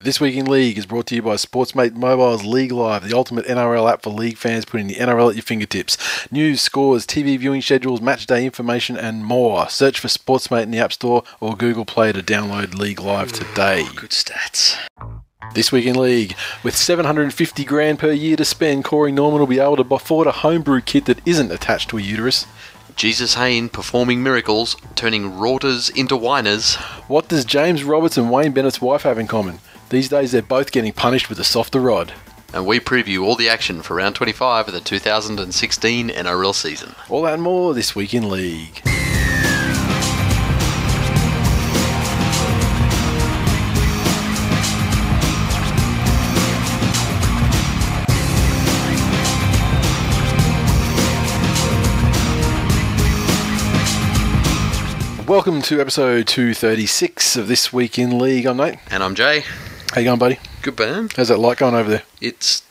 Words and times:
This 0.00 0.20
Week 0.20 0.36
in 0.36 0.44
League 0.44 0.76
is 0.76 0.84
brought 0.84 1.06
to 1.06 1.14
you 1.14 1.22
by 1.22 1.36
Sportsmate 1.36 1.94
Mobile's 1.94 2.44
League 2.44 2.70
Live, 2.70 3.08
the 3.08 3.16
ultimate 3.16 3.46
NRL 3.46 3.90
app 3.90 4.02
for 4.02 4.10
league 4.10 4.36
fans, 4.36 4.66
putting 4.66 4.88
the 4.88 4.96
NRL 4.96 5.30
at 5.30 5.36
your 5.36 5.42
fingertips. 5.42 5.96
News, 6.30 6.60
scores, 6.60 7.06
TV 7.06 7.38
viewing 7.38 7.62
schedules, 7.62 8.02
match 8.02 8.26
day 8.26 8.44
information, 8.44 8.98
and 8.98 9.24
more. 9.24 9.70
Search 9.70 9.98
for 9.98 10.08
Sportsmate 10.08 10.64
in 10.64 10.70
the 10.70 10.78
App 10.78 10.92
Store 10.92 11.24
or 11.40 11.56
Google 11.56 11.86
Play 11.86 12.12
to 12.12 12.22
download 12.22 12.74
League 12.74 13.00
Live 13.00 13.32
today. 13.32 13.86
Good 13.96 14.10
stats. 14.10 14.76
This 15.54 15.72
Week 15.72 15.86
in 15.86 15.98
League, 15.98 16.36
with 16.62 16.76
750 16.76 17.64
grand 17.64 17.98
per 17.98 18.12
year 18.12 18.36
to 18.36 18.44
spend, 18.44 18.84
Corey 18.84 19.12
Norman 19.12 19.40
will 19.40 19.46
be 19.46 19.60
able 19.60 19.82
to 19.82 19.94
afford 19.94 20.26
a 20.26 20.32
homebrew 20.32 20.82
kit 20.82 21.06
that 21.06 21.26
isn't 21.26 21.50
attached 21.50 21.88
to 21.88 21.96
a 21.96 22.02
uterus. 22.02 22.44
Jesus 22.96 23.34
Hayne 23.34 23.70
performing 23.70 24.22
miracles, 24.22 24.76
turning 24.94 25.32
routers 25.32 25.94
into 25.96 26.18
whiners. 26.18 26.74
What 27.08 27.28
does 27.28 27.46
James 27.46 27.82
Roberts 27.82 28.18
and 28.18 28.30
Wayne 28.30 28.52
Bennett's 28.52 28.82
wife 28.82 29.02
have 29.02 29.18
in 29.18 29.26
common? 29.26 29.60
These 29.88 30.08
days 30.08 30.32
they're 30.32 30.42
both 30.42 30.72
getting 30.72 30.92
punished 30.92 31.28
with 31.28 31.38
a 31.38 31.44
softer 31.44 31.78
rod. 31.78 32.12
And 32.52 32.66
we 32.66 32.80
preview 32.80 33.22
all 33.22 33.36
the 33.36 33.48
action 33.48 33.82
for 33.82 33.94
round 33.94 34.16
25 34.16 34.66
of 34.66 34.74
the 34.74 34.80
2016 34.80 36.08
NRL 36.08 36.54
season. 36.54 36.96
All 37.08 37.22
that 37.22 37.34
and 37.34 37.42
more 37.42 37.72
this 37.72 37.94
week 37.94 38.12
in 38.12 38.28
League. 38.28 38.82
Welcome 55.28 55.62
to 55.62 55.80
episode 55.80 56.26
236 56.26 57.36
of 57.36 57.46
This 57.46 57.72
Week 57.72 58.00
in 58.00 58.18
League. 58.18 58.46
I'm 58.46 58.56
Nate. 58.56 58.78
And 58.90 59.04
I'm 59.04 59.14
Jay. 59.14 59.44
How 59.92 60.00
you 60.00 60.04
going, 60.04 60.18
buddy? 60.18 60.38
Good 60.62 60.78
man. 60.78 61.08
How's 61.16 61.28
that 61.28 61.38
light 61.38 61.58
going 61.58 61.74
over 61.74 61.88
there? 61.88 62.02
It's 62.20 62.62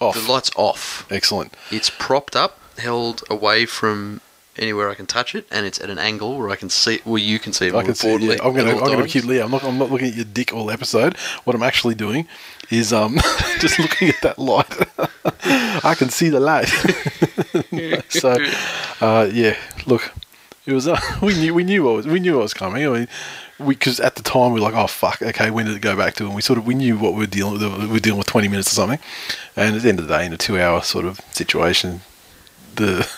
Off. 0.00 0.14
the 0.14 0.30
light's 0.32 0.50
off. 0.56 1.06
Excellent. 1.10 1.54
It's 1.70 1.90
propped 1.90 2.34
up, 2.36 2.58
held 2.78 3.22
away 3.28 3.66
from 3.66 4.20
anywhere 4.56 4.90
I 4.90 4.94
can 4.94 5.06
touch 5.06 5.34
it, 5.34 5.46
and 5.50 5.66
it's 5.66 5.80
at 5.80 5.90
an 5.90 5.98
angle 5.98 6.38
where 6.38 6.48
I 6.50 6.56
can 6.56 6.70
see. 6.70 7.00
Well, 7.04 7.18
you 7.18 7.38
can 7.38 7.52
see. 7.52 7.66
it 7.68 7.74
I 7.74 7.82
can 7.82 7.94
see. 7.94 8.08
broadly 8.08 8.28
Yeah, 8.36 8.44
I'm 8.44 8.54
gonna. 8.54 8.70
I'm 8.70 8.84
gonna 8.84 9.08
keep 9.08 9.24
Leah. 9.24 9.44
I'm 9.44 9.50
not. 9.50 9.64
I'm 9.64 9.78
not 9.78 9.90
looking 9.90 10.08
at 10.08 10.14
your 10.14 10.24
dick 10.24 10.52
all 10.52 10.70
episode. 10.70 11.16
What 11.44 11.54
I'm 11.54 11.62
actually 11.62 11.94
doing 11.94 12.26
is 12.70 12.92
um 12.92 13.16
just 13.58 13.78
looking 13.78 14.08
at 14.08 14.20
that 14.22 14.38
light. 14.38 14.72
I 15.84 15.94
can 15.96 16.08
see 16.08 16.28
the 16.28 16.40
light. 16.40 16.68
so, 18.08 18.36
uh, 19.00 19.28
yeah. 19.32 19.56
Look, 19.86 20.12
it 20.66 20.72
was. 20.72 20.88
Uh, 20.88 21.00
we 21.20 21.34
knew. 21.34 21.52
We 21.52 21.64
knew 21.64 21.84
what 21.84 21.94
was. 21.96 22.06
We 22.06 22.20
knew 22.20 22.34
what 22.34 22.42
was 22.42 22.54
coming. 22.54 22.86
I 22.86 22.90
mean, 22.90 23.08
because 23.66 24.00
at 24.00 24.16
the 24.16 24.22
time 24.22 24.52
we 24.52 24.60
were 24.60 24.66
like, 24.66 24.74
oh 24.74 24.86
fuck, 24.86 25.20
okay, 25.20 25.50
when 25.50 25.66
did 25.66 25.76
it 25.76 25.80
go 25.80 25.96
back 25.96 26.14
to? 26.14 26.26
And 26.26 26.34
we 26.34 26.42
sort 26.42 26.58
of 26.58 26.66
we 26.66 26.74
knew 26.74 26.96
what 26.98 27.14
we 27.14 27.20
were 27.20 27.26
dealing 27.26 27.54
with. 27.54 27.80
We 27.80 27.86
were 27.86 28.00
dealing 28.00 28.18
with 28.18 28.26
20 28.26 28.48
minutes 28.48 28.72
or 28.72 28.74
something. 28.74 28.98
And 29.56 29.76
at 29.76 29.82
the 29.82 29.88
end 29.88 29.98
of 29.98 30.06
the 30.06 30.16
day, 30.16 30.26
in 30.26 30.32
a 30.32 30.36
two-hour 30.36 30.82
sort 30.82 31.04
of 31.04 31.20
situation, 31.32 32.02
the 32.76 33.08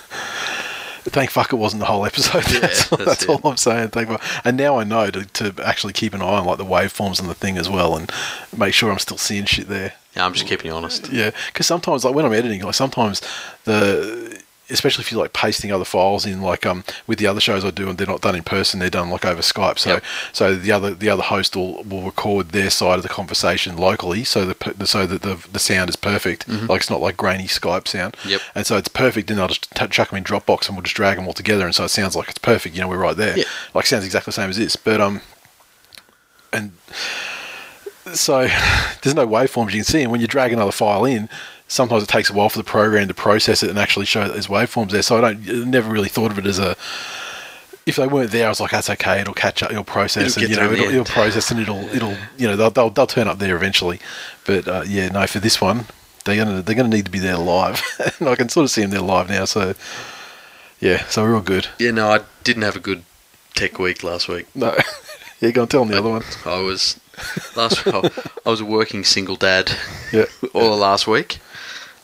thank 1.05 1.31
fuck 1.31 1.53
it 1.53 1.57
wasn't 1.57 1.81
the 1.81 1.87
whole 1.87 2.05
episode. 2.07 2.45
Yeah, 2.51 2.61
that's 2.61 2.89
that's 2.89 3.05
that's 3.05 3.27
all 3.27 3.41
I'm 3.45 3.57
saying. 3.57 3.89
Thank 3.89 4.09
fuck. 4.09 4.23
And 4.45 4.57
now 4.57 4.79
I 4.79 4.85
know 4.85 5.11
to, 5.11 5.25
to 5.25 5.55
actually 5.65 5.93
keep 5.93 6.15
an 6.15 6.23
eye 6.23 6.39
on 6.39 6.47
like 6.47 6.59
the 6.59 6.65
waveforms 6.65 7.21
and 7.21 7.29
the 7.29 7.35
thing 7.35 7.59
as 7.59 7.69
well, 7.69 7.97
and 7.97 8.11
make 8.57 8.75
sure 8.75 8.91
I'm 8.91 8.99
still 8.99 9.19
seeing 9.19 9.45
shit 9.45 9.69
there. 9.69 9.95
Yeah, 10.17 10.27
I'm 10.27 10.33
just 10.33 10.47
keeping 10.47 10.67
you 10.67 10.73
honest. 10.73 11.11
Yeah, 11.13 11.31
because 11.47 11.67
sometimes 11.67 12.05
like 12.05 12.15
when 12.15 12.25
I'm 12.25 12.33
editing, 12.33 12.63
like 12.63 12.75
sometimes 12.75 13.23
the 13.65 14.30
especially 14.71 15.03
if 15.03 15.11
you're 15.13 15.21
like 15.21 15.33
pasting 15.33 15.73
other 15.73 15.85
files 15.85 16.25
in, 16.27 16.41
like 16.43 16.65
um 16.67 16.85
with 17.07 17.19
the 17.19 17.27
other 17.27 17.41
shows 17.41 17.65
I 17.65 17.71
do, 17.71 17.89
and 17.89 17.99
they're 17.99 18.07
not 18.07 18.21
done 18.21 18.35
in 18.35 18.43
person, 18.43 18.81
they're 18.81 18.91
done 18.91 19.11
like 19.11 19.25
over 19.25 19.43
Skype. 19.43 19.79
So 19.79 19.91
Yep. 19.95 20.05
so 20.33 20.55
the 20.55 20.73
other 20.73 20.95
the 20.95 21.09
other 21.09 21.23
host 21.23 21.57
will, 21.57 21.83
will 21.85 22.03
record 22.03 22.51
their 22.51 22.71
side 22.71 22.97
of 22.97 23.03
the 23.03 23.09
conversation 23.09 23.77
locally, 23.77 24.25
so 24.25 24.45
the 24.47 24.87
so 24.87 25.07
that 25.07 25.23
the 25.23 25.45
the 25.53 25.59
sound 25.59 25.91
is 25.91 25.97
perfect. 25.97 26.49
Like 26.49 26.81
it's 26.83 26.91
not 26.91 27.01
like 27.01 27.17
grainy 27.17 27.45
Skype 27.47 27.89
sound. 27.89 28.17
Yep. 28.27 28.41
And 28.55 28.67
so 28.67 28.77
it's 28.77 28.89
perfect. 28.89 29.29
Then 29.29 29.39
I'll 29.41 29.49
just 29.49 29.71
t- 29.75 29.87
chuck 29.89 30.11
them 30.11 30.19
in 30.19 30.25
Dropbox, 30.25 30.69
and 30.69 30.77
we'll 30.77 30.83
just 30.85 30.97
drag 30.97 31.17
them 31.17 31.27
all 31.27 31.33
together, 31.33 31.65
and 31.67 31.75
so 31.75 31.85
it 31.85 31.89
sounds 31.91 32.15
like 32.17 32.29
it's 32.29 32.39
perfect. 32.39 32.75
You 32.75 32.81
know, 32.83 32.89
we're 32.89 32.97
right 32.99 33.17
there. 33.17 33.37
Yeah. 33.39 33.45
Like 33.75 33.87
sounds 33.87 34.05
exactly 34.05 34.31
the 34.31 34.35
same 34.35 34.51
as 34.51 34.57
this, 34.57 34.77
but 34.77 35.01
um 35.01 35.21
and 36.53 36.73
so 38.13 38.49
there's 39.03 39.15
no 39.15 39.27
waveforms 39.27 39.67
you 39.73 39.79
can 39.79 39.85
see, 39.85 40.03
and 40.03 40.11
when 40.11 40.21
you 40.21 40.27
drag 40.27 40.53
another 40.53 40.73
file 40.73 41.05
in, 41.05 41.29
sometimes 41.71 42.03
it 42.03 42.09
takes 42.09 42.29
a 42.29 42.33
while 42.33 42.49
for 42.49 42.59
the 42.59 42.65
program 42.65 43.09
to 43.09 43.15
process 43.15 43.63
it 43.63 43.71
and 43.71 43.79
actually 43.79 44.05
show 44.05 44.25
that 44.25 44.33
there's 44.33 44.49
waveforms 44.49 44.91
there. 44.91 45.03
So 45.03 45.17
I 45.17 45.21
don't 45.33 45.71
never 45.71 45.91
really 45.91 46.09
thought 46.09 46.31
of 46.31 46.39
it 46.39 46.47
as 46.47 46.59
a 46.59 46.77
if 47.87 47.97
they 47.97 48.07
weren't 48.07 48.31
there, 48.31 48.47
I 48.47 48.49
was 48.51 48.61
like, 48.61 48.71
that's 48.73 48.91
okay. 48.91 49.21
It'll 49.21 49.35
catch 49.35 49.63
up. 49.63 49.71
It'll 49.71 49.85
process, 49.85 50.37
It'll 50.37 50.43
and 50.43 50.51
you 50.51 50.57
know, 50.57 50.63
there 50.63 50.73
in 50.75 50.79
the 50.79 50.85
it'll, 50.85 51.01
it'll 51.01 51.13
process, 51.13 51.51
and 51.51 51.61
it'll 51.61 51.85
it'll 51.95 52.17
you 52.37 52.47
know 52.47 52.57
they'll 52.57 52.71
they'll, 52.71 52.91
they'll 52.91 53.07
turn 53.07 53.27
up 53.27 53.39
there 53.39 53.57
eventually. 53.57 54.01
But 54.47 54.69
uh, 54.69 54.85
yeah, 54.87 55.09
no, 55.09 55.27
for 55.27 55.41
this 55.41 55.61
one, 55.61 55.87
they're 56.25 56.37
gonna 56.37 56.63
they're 56.63 56.75
gonna 56.75 56.89
need 56.89 57.07
to 57.07 57.11
be 57.11 57.19
there 57.19 57.39
live, 57.39 57.83
and 58.21 58.29
I 58.29 58.37
can 58.37 58.49
sort 58.49 58.65
of 58.65 58.71
see 58.71 58.83
them 58.83 58.91
there 58.91 59.01
live 59.01 59.29
now. 59.29 59.45
So 59.45 59.75
yeah, 60.79 61.05
so 61.07 61.23
we're 61.23 61.35
all 61.35 61.41
good. 61.41 61.69
Yeah, 61.79 61.93
no, 61.93 62.11
I 62.11 62.21
didn't 62.45 62.63
have 62.63 62.77
a 62.77 62.81
good 62.81 63.03
tech 63.55 63.79
week 63.79 64.03
last 64.03 64.29
week. 64.29 64.47
No, 64.55 64.77
yeah, 65.41 65.51
go 65.51 65.63
and 65.63 65.71
tell 65.71 65.81
them 65.81 65.91
the 65.91 65.99
other 65.99 66.11
one. 66.11 66.23
I 66.45 66.61
was 66.61 67.01
last. 67.57 67.87
I 67.87 68.11
was 68.45 68.61
a 68.61 68.65
working 68.65 69.05
single 69.05 69.37
dad 69.37 69.73
Yeah, 70.13 70.27
all 70.55 70.75
of 70.75 70.79
last 70.81 71.07
week, 71.07 71.39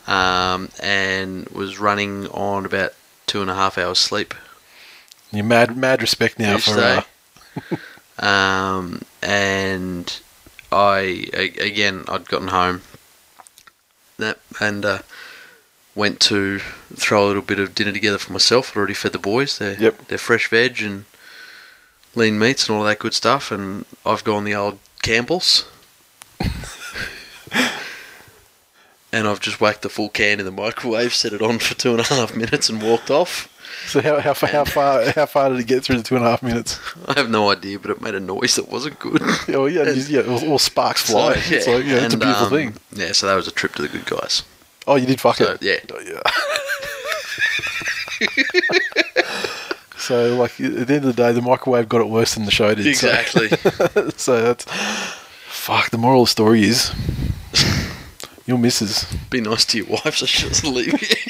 um, 0.07 0.69
and 0.81 1.47
was 1.49 1.77
running 1.79 2.27
on 2.27 2.65
about 2.65 2.93
two 3.25 3.41
and 3.41 3.49
a 3.51 3.55
half 3.55 3.77
hours 3.77 3.99
sleep 3.99 4.33
you 5.31 5.43
mad 5.43 5.75
mad 5.77 6.01
respect 6.01 6.39
now 6.39 6.55
each 6.55 6.65
for 6.65 6.75
day. 6.77 7.01
uh, 8.19 8.25
um, 8.25 9.01
and 9.21 10.19
I 10.71 11.27
again 11.33 12.05
I'd 12.07 12.27
gotten 12.29 12.47
home 12.49 12.81
that 14.17 14.39
and 14.59 14.85
uh, 14.85 14.99
went 15.95 16.19
to 16.21 16.59
throw 16.95 17.25
a 17.25 17.27
little 17.27 17.41
bit 17.41 17.59
of 17.59 17.75
dinner 17.75 17.91
together 17.91 18.17
for 18.17 18.31
myself. 18.33 18.71
I'd 18.71 18.77
already 18.77 18.93
fed 18.93 19.11
the 19.11 19.19
boys. 19.19 19.57
They're 19.57 19.79
Yep. 19.79 20.07
they're 20.07 20.17
fresh 20.17 20.49
veg 20.49 20.81
and 20.81 21.05
lean 22.15 22.39
meats 22.39 22.67
and 22.69 22.77
all 22.77 22.83
that 22.85 22.99
good 22.99 23.13
stuff. 23.13 23.51
And 23.51 23.85
I've 24.05 24.23
gone 24.23 24.43
the 24.43 24.55
old 24.55 24.79
Campbell's. 25.01 25.65
And 29.17 29.27
I've 29.27 29.39
just 29.39 29.59
whacked 29.59 29.81
the 29.81 29.89
full 29.89 30.09
can 30.09 30.39
in 30.39 30.45
the 30.45 30.51
microwave, 30.51 31.11
set 31.13 31.33
it 31.33 31.41
on 31.41 31.57
for 31.57 31.73
two 31.73 31.89
and 31.91 31.99
a 32.01 32.03
half 32.03 32.35
minutes, 32.35 32.69
and 32.69 32.81
walked 32.83 33.09
off. 33.09 33.49
So 33.87 33.99
how, 34.01 34.19
how, 34.19 34.33
far, 34.35 34.49
how 34.49 34.63
far 34.65 35.09
how 35.11 35.25
far 35.25 35.49
did 35.49 35.59
it 35.59 35.65
get 35.67 35.83
through 35.83 35.97
the 35.97 36.03
two 36.03 36.15
and 36.17 36.23
a 36.25 36.29
half 36.29 36.43
minutes? 36.43 36.79
I 37.07 37.13
have 37.15 37.29
no 37.29 37.49
idea, 37.49 37.79
but 37.79 37.89
it 37.89 37.99
made 38.01 38.13
a 38.15 38.19
noise 38.19 38.55
that 38.57 38.69
wasn't 38.69 38.99
good. 38.99 39.21
Oh 39.49 39.65
yeah, 39.65 39.89
you- 39.89 40.19
yeah, 40.21 40.21
all, 40.49 40.59
sparks 40.59 41.09
fly. 41.09 41.35
So, 41.39 41.55
It's 41.55 41.67
like, 41.67 41.85
yeah, 41.85 42.05
it's 42.05 42.13
a 42.13 42.17
beautiful 42.17 42.45
um, 42.45 42.51
thing. 42.51 42.73
Yeah, 42.93 43.11
so 43.13 43.25
that 43.27 43.35
was 43.35 43.47
a 43.47 43.51
trip 43.51 43.73
to 43.75 43.81
the 43.81 43.87
good 43.87 44.05
guys. 44.05 44.43
Oh, 44.85 44.95
you 44.97 45.05
did 45.07 45.19
fuck 45.19 45.37
So, 45.37 45.51
it. 45.53 45.61
yeah. 45.63 45.79
Oh, 45.91 45.99
yeah. 45.99 46.21
so 49.97 50.35
like 50.35 50.59
at 50.61 50.87
the 50.87 50.93
end 50.95 51.05
of 51.05 51.15
the 51.15 51.23
day, 51.23 51.31
the 51.31 51.41
microwave 51.41 51.89
got 51.89 52.01
it 52.01 52.09
worse 52.09 52.35
than 52.35 52.45
the 52.45 52.51
show 52.51 52.73
did. 52.75 52.83
so- 52.95 53.07
Exactly. 53.09 53.49
So, 54.17 54.41
that's 54.41 54.65
fuck. 55.47 55.89
The 55.89 55.97
moral 55.97 56.21
of 56.23 56.27
the 56.27 56.31
story 56.31 56.63
is 56.63 56.91
your 58.47 58.57
missus. 58.57 59.05
Be 59.29 59.41
nice 59.41 59.65
to 59.65 59.77
your 59.77 59.87
wife 59.87 60.15
so 60.15 60.25
she 60.25 60.47
doesn't 60.47 60.73
leave 60.73 60.99
you. 60.99 61.07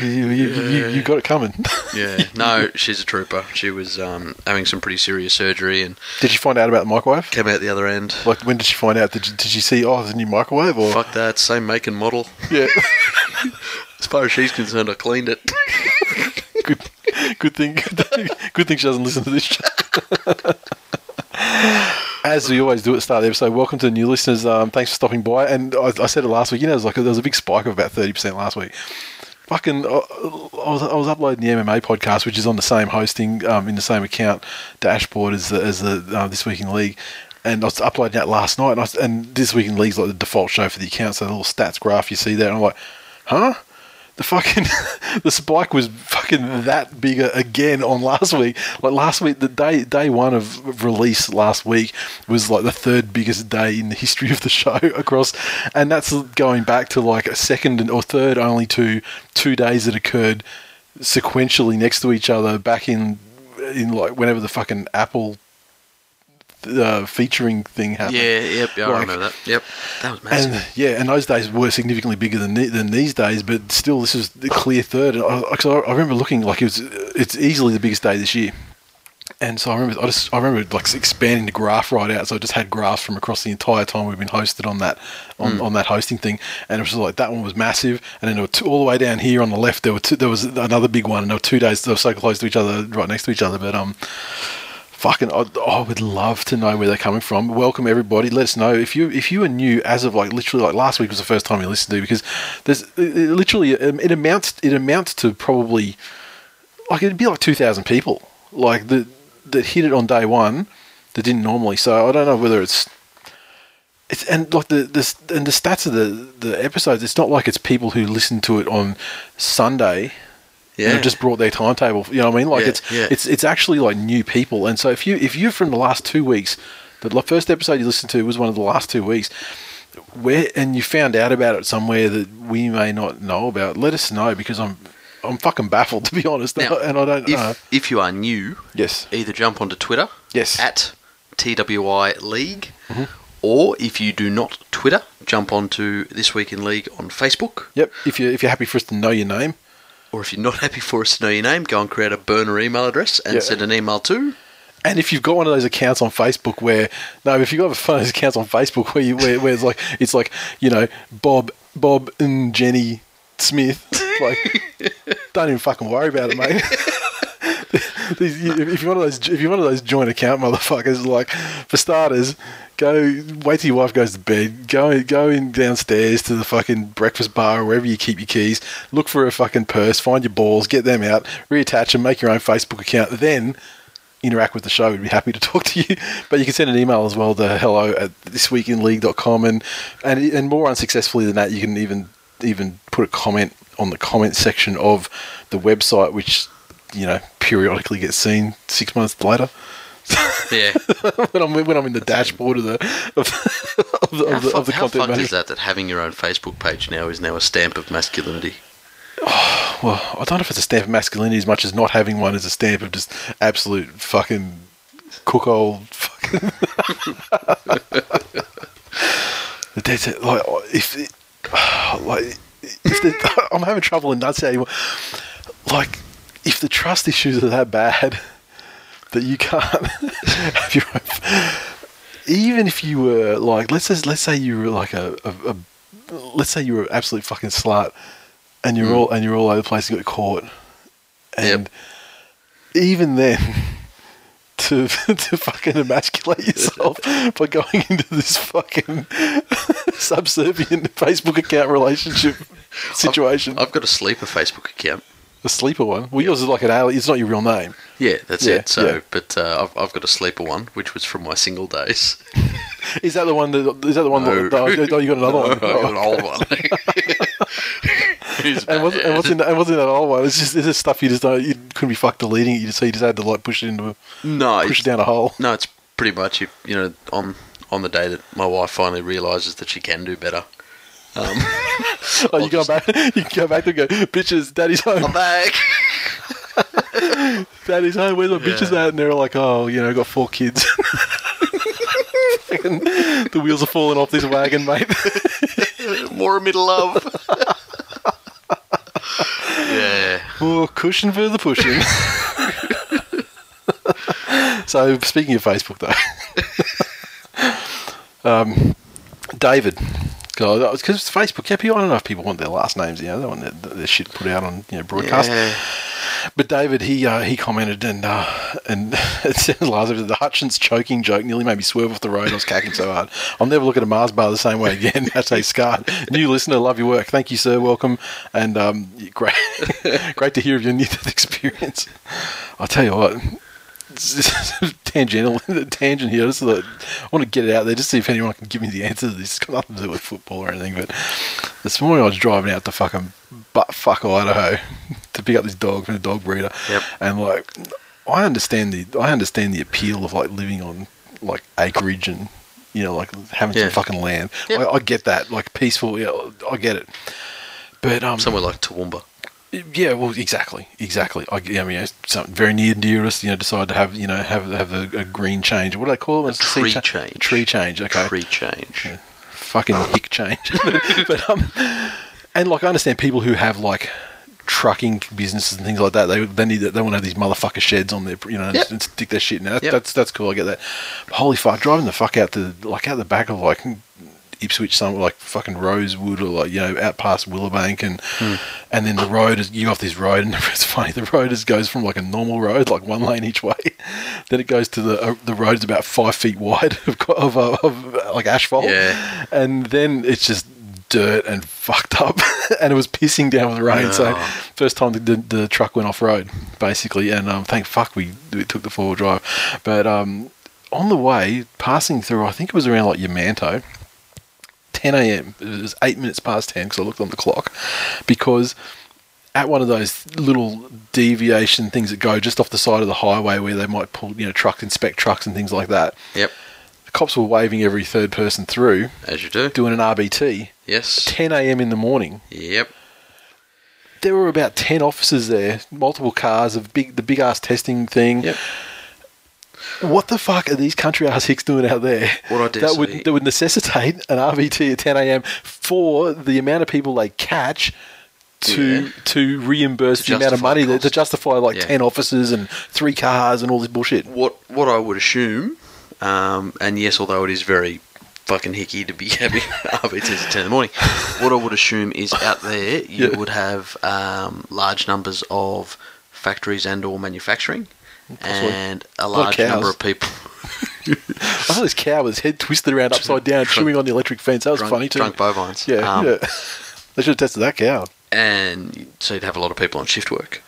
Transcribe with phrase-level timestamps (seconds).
[0.00, 1.52] You, you, you, you, got it coming.
[1.94, 2.24] yeah.
[2.34, 3.44] No, she's a trooper.
[3.54, 6.86] She was um, having some pretty serious surgery and did you find out about the
[6.86, 7.30] microwave?
[7.30, 8.14] came out the other end.
[8.24, 9.12] Like when did she find out?
[9.12, 9.84] Did you, did you see?
[9.84, 12.26] Oh, there's a new microwave or Fuck that, same make and model.
[12.50, 12.66] yeah.
[14.00, 15.40] As far as she's concerned, I cleaned it.
[16.64, 16.80] good,
[17.38, 17.74] good thing.
[18.54, 19.44] Good thing she doesn't listen to this.
[19.44, 19.62] show.
[22.22, 24.44] As we always do at the start of the episode, welcome to the new listeners.
[24.44, 25.46] Um, thanks for stopping by.
[25.46, 26.60] And I, I said it last week.
[26.60, 28.56] You know, there was like there was a big spike of about thirty percent last
[28.56, 28.74] week.
[29.46, 32.88] fucking, I, I was I was uploading the MMA podcast, which is on the same
[32.88, 34.44] hosting, um, in the same account
[34.80, 36.98] dashboard as the as the uh, this week in league.
[37.42, 40.14] And I was uploading that last night, and, and this week in league's like the
[40.14, 41.14] default show for the account.
[41.14, 42.76] So the little stats graph you see there, and I'm like,
[43.24, 43.54] huh?
[44.20, 44.64] The fucking
[45.22, 48.54] the spike was fucking that bigger again on last week.
[48.82, 51.94] Like last week, the day day one of release last week
[52.28, 55.32] was like the third biggest day in the history of the show across,
[55.74, 59.00] and that's going back to like a second or third only to
[59.32, 60.44] two days that occurred
[60.98, 63.18] sequentially next to each other back in
[63.72, 65.38] in like whenever the fucking Apple
[66.66, 68.16] uh, featuring thing happened.
[68.16, 69.34] Yeah, yep, yeah, I remember that.
[69.46, 69.62] Yep,
[70.02, 70.52] that was massive.
[70.52, 74.00] And yeah, and those days were significantly bigger than the- than these days, but still,
[74.00, 75.14] this is the clear third.
[75.16, 78.34] And I, I, I remember looking like it was it's easily the biggest day this
[78.34, 78.52] year.
[79.42, 82.28] And so I remember, I just I remember like expanding the graph right out.
[82.28, 84.98] So I just had graphs from across the entire time we've been hosted on that
[85.38, 88.02] on, on that hosting thing, and it was just like that one was massive.
[88.20, 90.00] And then there were two, all the way down here on the left, there were
[90.00, 92.38] two, there was another big one, and there were two days they were so close
[92.40, 93.56] to each other, right next to each other.
[93.58, 93.94] But um,
[95.00, 97.48] fucking I, I would love to know where they're coming from.
[97.48, 98.28] Welcome everybody.
[98.28, 98.74] Let us know.
[98.74, 101.24] If you if you are new as of like literally like last week was the
[101.24, 102.22] first time you listened to because
[102.64, 105.96] there's it, it literally um, it amounts it amounts to probably
[106.90, 109.06] like it'd be like 2000 people like that
[109.46, 110.66] that hit it on day one
[111.14, 111.76] that didn't normally.
[111.76, 112.86] So i don't know whether it's
[114.10, 117.48] it's and like the the and the stats of the the episodes it's not like
[117.48, 118.96] it's people who listen to it on
[119.38, 120.12] sunday
[120.76, 122.06] yeah, and have just brought their timetable.
[122.10, 122.48] You know what I mean?
[122.48, 123.06] Like Yeah, it's yeah.
[123.10, 124.66] it's it's actually like new people.
[124.66, 126.56] And so if you if you're from the last two weeks,
[127.00, 129.28] the first episode you listened to was one of the last two weeks,
[130.14, 133.94] where and you found out about it somewhere that we may not know about, let
[133.94, 134.76] us know because I'm
[135.22, 137.54] I'm fucking baffled to be honest, Now, and I don't if know.
[137.70, 139.06] if you are new, Yes.
[139.12, 140.58] either jump onto Twitter Yes.
[140.58, 140.92] at
[141.36, 143.04] TWI League, Mm-hmm.
[143.42, 147.66] or if you do not Twitter, jump onto This Week in League on Facebook.
[147.74, 147.92] Yep.
[148.06, 149.54] If you if you're happy for us to know your name,
[150.12, 152.16] Or if you're not happy for us to know your name, go and create a
[152.16, 153.40] burner email address and Yeah.
[153.40, 154.34] send an email to.
[154.84, 156.88] And if you've got one of those accounts on Facebook where
[157.24, 159.62] no, if you've got one of those accounts on Facebook where you where, where it's
[159.62, 163.02] like it's like you know Bob Bob and Jenny
[163.38, 163.86] Smith,
[164.20, 164.96] like
[165.34, 166.62] don't even fucking worry about it, mate.
[168.18, 171.76] If you're one of those if you're one of those joint account motherfuckers, like for
[171.76, 172.36] starters,
[172.76, 174.68] go wait till your wife goes to bed.
[174.68, 178.60] Go go in downstairs to the fucking breakfast bar or wherever you keep your keys.
[178.92, 182.30] Look for a fucking purse, find your balls, get them out, reattach them, make your
[182.30, 183.10] own Facebook account.
[183.10, 183.56] Then
[184.22, 184.90] interact with the show.
[184.90, 185.96] We'd be happy to talk to you.
[186.28, 189.64] But you can send an email as well to hello at thisweekinleague.com and,
[190.04, 192.08] and and more unsuccessfully than that, you can even
[192.42, 195.08] even put a comment on the comment section of
[195.50, 196.48] the website, which
[196.94, 199.48] you know periodically gets seen six months later.
[200.50, 200.72] Yeah.
[201.30, 202.74] when I'm when I'm in the dashboard of the
[203.16, 203.28] of,
[204.02, 205.46] of the, how of the, of the how content fucked is that?
[205.46, 208.54] That having your own Facebook page now is now a stamp of masculinity.
[209.82, 212.20] Well, I don't know if it's a stamp of masculinity as much as not having
[212.20, 213.10] one is a stamp of just
[213.40, 214.58] absolute fucking
[215.24, 216.40] cook old fucking.
[219.82, 220.22] That's it.
[220.22, 220.42] Like
[220.74, 221.10] if it,
[222.02, 222.36] like
[222.84, 224.66] if I'm having trouble enunciating.
[225.72, 225.98] Like
[226.44, 228.18] if the trust issues are that bad
[229.12, 229.86] that you can't
[230.26, 231.50] have your own.
[232.26, 235.56] Even if you were like, let's say, let's say you were like a, a, a
[236.34, 237.92] let's say you were an absolute fucking slut,
[238.62, 238.96] and you're mm.
[238.96, 239.90] all and you're all over the place.
[239.90, 240.44] You got caught,
[241.36, 241.68] and
[242.74, 243.38] even then,
[244.58, 246.98] to to fucking emasculate yourself
[247.36, 249.06] by going into this fucking
[249.94, 252.36] subservient Facebook account relationship
[252.92, 255.02] situation, I've got a sleeper Facebook account.
[255.44, 256.08] A sleeper one.
[256.10, 256.96] Well, yours is like an alien.
[256.98, 257.74] It's not your real name.
[257.98, 258.68] Yeah, that's Yeah, it.
[258.68, 259.00] So, yeah.
[259.10, 262.22] but uh, I've, I've got a sleeper one, which was from my single days.
[263.02, 263.84] Is that the one that?
[263.84, 264.24] Is that the one?
[264.24, 264.48] No.
[264.48, 264.58] That,
[264.92, 265.50] oh, you got another one.
[265.52, 266.04] I got an Oh.
[266.04, 266.40] old one.
[268.42, 270.24] And what's, and what's in and what's in that old one?
[270.24, 272.58] It's just it's just stuff you just don't you couldn't be fucked deleting it.
[272.60, 274.84] You just so you just had to like push it into a, no, push it
[274.84, 275.34] down a hole.
[275.38, 275.66] no, it's
[275.98, 277.34] pretty much you, you know on
[277.70, 280.44] on the day that my wife finally realizes that she can do better.
[281.16, 281.36] Um,
[282.32, 282.86] Oh, you go back.
[283.16, 284.52] You go back and go, bitches.
[284.52, 285.04] Daddy's home.
[285.06, 285.54] I'm back.
[287.66, 288.16] Daddy's home.
[288.16, 288.82] Where's my bitches Yeah.
[288.84, 288.88] at?
[288.90, 290.64] And they're like, oh, you know, got four kids.
[292.50, 294.86] The wheels are falling off this wagon, mate.
[296.12, 297.02] More middle love.
[299.70, 300.20] yeah.
[300.40, 301.80] oh, cushion for the pushing.
[304.66, 305.78] so speaking of Facebook,
[308.22, 308.74] though, um,
[309.38, 309.78] David.
[310.32, 313.08] Because it's Facebook, yeah, people, I don't know if people want their last names, you
[313.08, 315.30] know, they want their, their shit put out on, you know, broadcast.
[315.30, 315.54] Yeah.
[316.36, 318.26] But David, he uh, he commented and uh,
[318.68, 318.92] and
[319.24, 322.28] it says Lars the Hutchins choking joke nearly made me swerve off the road.
[322.28, 323.08] I was cacking so hard.
[323.38, 325.08] I'll never look at a Mars bar the same way again.
[325.14, 325.88] That's a scarred.
[326.10, 327.06] New listener, love your work.
[327.06, 327.60] Thank you, sir.
[327.60, 327.98] Welcome
[328.32, 329.34] and um, great
[330.16, 331.88] great to hear of your near death experience.
[332.58, 333.22] I'll tell you what.
[334.84, 336.26] tangential tangent here.
[336.26, 338.62] Just like, I want to get it out there, just see if anyone can give
[338.62, 339.36] me the answer to this.
[339.36, 340.74] It's got nothing to do with football or anything.
[340.74, 340.90] But
[341.62, 343.12] this morning I was driving out to fucking
[343.52, 344.58] butt fuck Idaho
[345.12, 346.82] to pick up this dog from a dog breeder, Yep.
[347.00, 347.52] and like
[348.08, 350.86] I understand the I understand the appeal of like living on
[351.22, 352.28] like acreage and
[352.72, 353.64] you know like having Yeah.
[353.64, 354.30] some fucking land.
[354.48, 354.60] Yep.
[354.60, 355.98] I, I get that, like peaceful.
[355.98, 356.10] Yeah,
[356.50, 356.88] I get it.
[357.82, 359.02] But um, Somewhere like Toowoomba.
[359.52, 361.24] Yeah, well, exactly, exactly.
[361.30, 363.24] I, I mean, something very near and dear to us.
[363.24, 365.76] You know, decide to have you know have have a, a green change.
[365.76, 366.36] What do they call it?
[366.36, 367.18] A tree cha- change.
[367.18, 367.80] Tree change.
[367.82, 368.06] Okay.
[368.06, 368.88] Tree change.
[369.30, 370.38] Fucking hick change.
[371.08, 371.50] but um,
[372.34, 373.90] and like I understand people who have like
[374.46, 376.06] trucking businesses and things like that.
[376.06, 378.54] They they need they want to have these motherfucker sheds on their you know and,
[378.54, 378.70] Yep.
[378.70, 379.44] and stick their shit in.
[379.44, 379.54] there.
[379.54, 379.72] That, Yep.
[379.72, 380.30] That's that's cool.
[380.30, 380.60] I get that.
[381.06, 383.60] But holy fuck, driving the fuck out the like out the back of like.
[384.40, 388.00] Ipswich, some like fucking Rosewood, or like you know, out past Willowbank, and
[388.70, 390.92] and then the road is you off this road, and it's funny.
[390.92, 393.54] The road is goes from like a normal road, like one lane each way,
[394.30, 397.36] then it goes to the uh, the road is about five feet wide of of,
[397.36, 399.26] uh, of uh, like asphalt, Yeah.
[399.30, 400.46] and then it's just
[400.88, 402.18] dirt and fucked up,
[402.60, 403.92] and it was pissing down with the rain.
[403.92, 404.50] So Oh.
[404.56, 406.28] first time the, the, the truck went off road,
[406.58, 409.60] basically, and um, thank fuck we, we took the four wheel drive.
[409.62, 410.30] But um,
[410.72, 413.62] on the way, passing through, I think it was around like Yamanto,
[414.72, 415.34] 10 a.m.
[415.40, 417.52] It was eight minutes past 10 because I looked on the clock,
[418.06, 418.54] because
[419.34, 422.94] at one of those little deviation things that go just off the side of the
[422.94, 425.94] highway where they might pull, you know, truck inspect trucks and things like that.
[426.14, 426.30] Yep.
[426.86, 429.48] The cops were waving every third person through, As you do.
[429.50, 430.48] doing an RBT.
[430.66, 431.04] Yes.
[431.04, 431.60] 10 a.m.
[431.60, 432.20] in the morning.
[432.30, 432.70] Yep.
[434.02, 438.22] There were about 10 officers there, multiple cars, of big the big ass testing thing.
[438.24, 438.36] Yep.
[439.80, 442.10] What the fuck are these country ass hicks doing out there?
[442.28, 445.22] What I dare that would that would necessitate an RBT at 10 a.m.
[445.42, 447.72] for the amount of people they catch
[448.40, 448.88] to Yeah.
[449.04, 451.66] to reimburse To the amount of money that, to justify like Yeah.
[451.66, 454.06] 10 officers and three cars and all this bullshit.
[454.06, 455.56] What what I would assume,
[456.00, 457.80] um, and yes, although it is very
[458.24, 460.70] fucking hicky to be having RBTs at ten in the morning,
[461.20, 463.16] what I would assume is out there you Yeah.
[463.18, 465.76] would have um, large numbers of
[466.12, 467.66] factories and or manufacturing,
[468.18, 468.50] Possibly.
[468.52, 470.08] and a large number of people.
[470.86, 470.94] I
[471.52, 474.20] saw this cow with his head twisted around upside down, Drunk- chewing on the electric
[474.20, 474.44] fence.
[474.44, 474.98] That was drunk, funny too.
[474.98, 475.68] drunk bovines.
[475.68, 476.16] Yeah, Um, yeah.
[476.94, 477.86] they should have tested that cow.
[478.10, 480.42] and so you'd have a lot of people on shift work.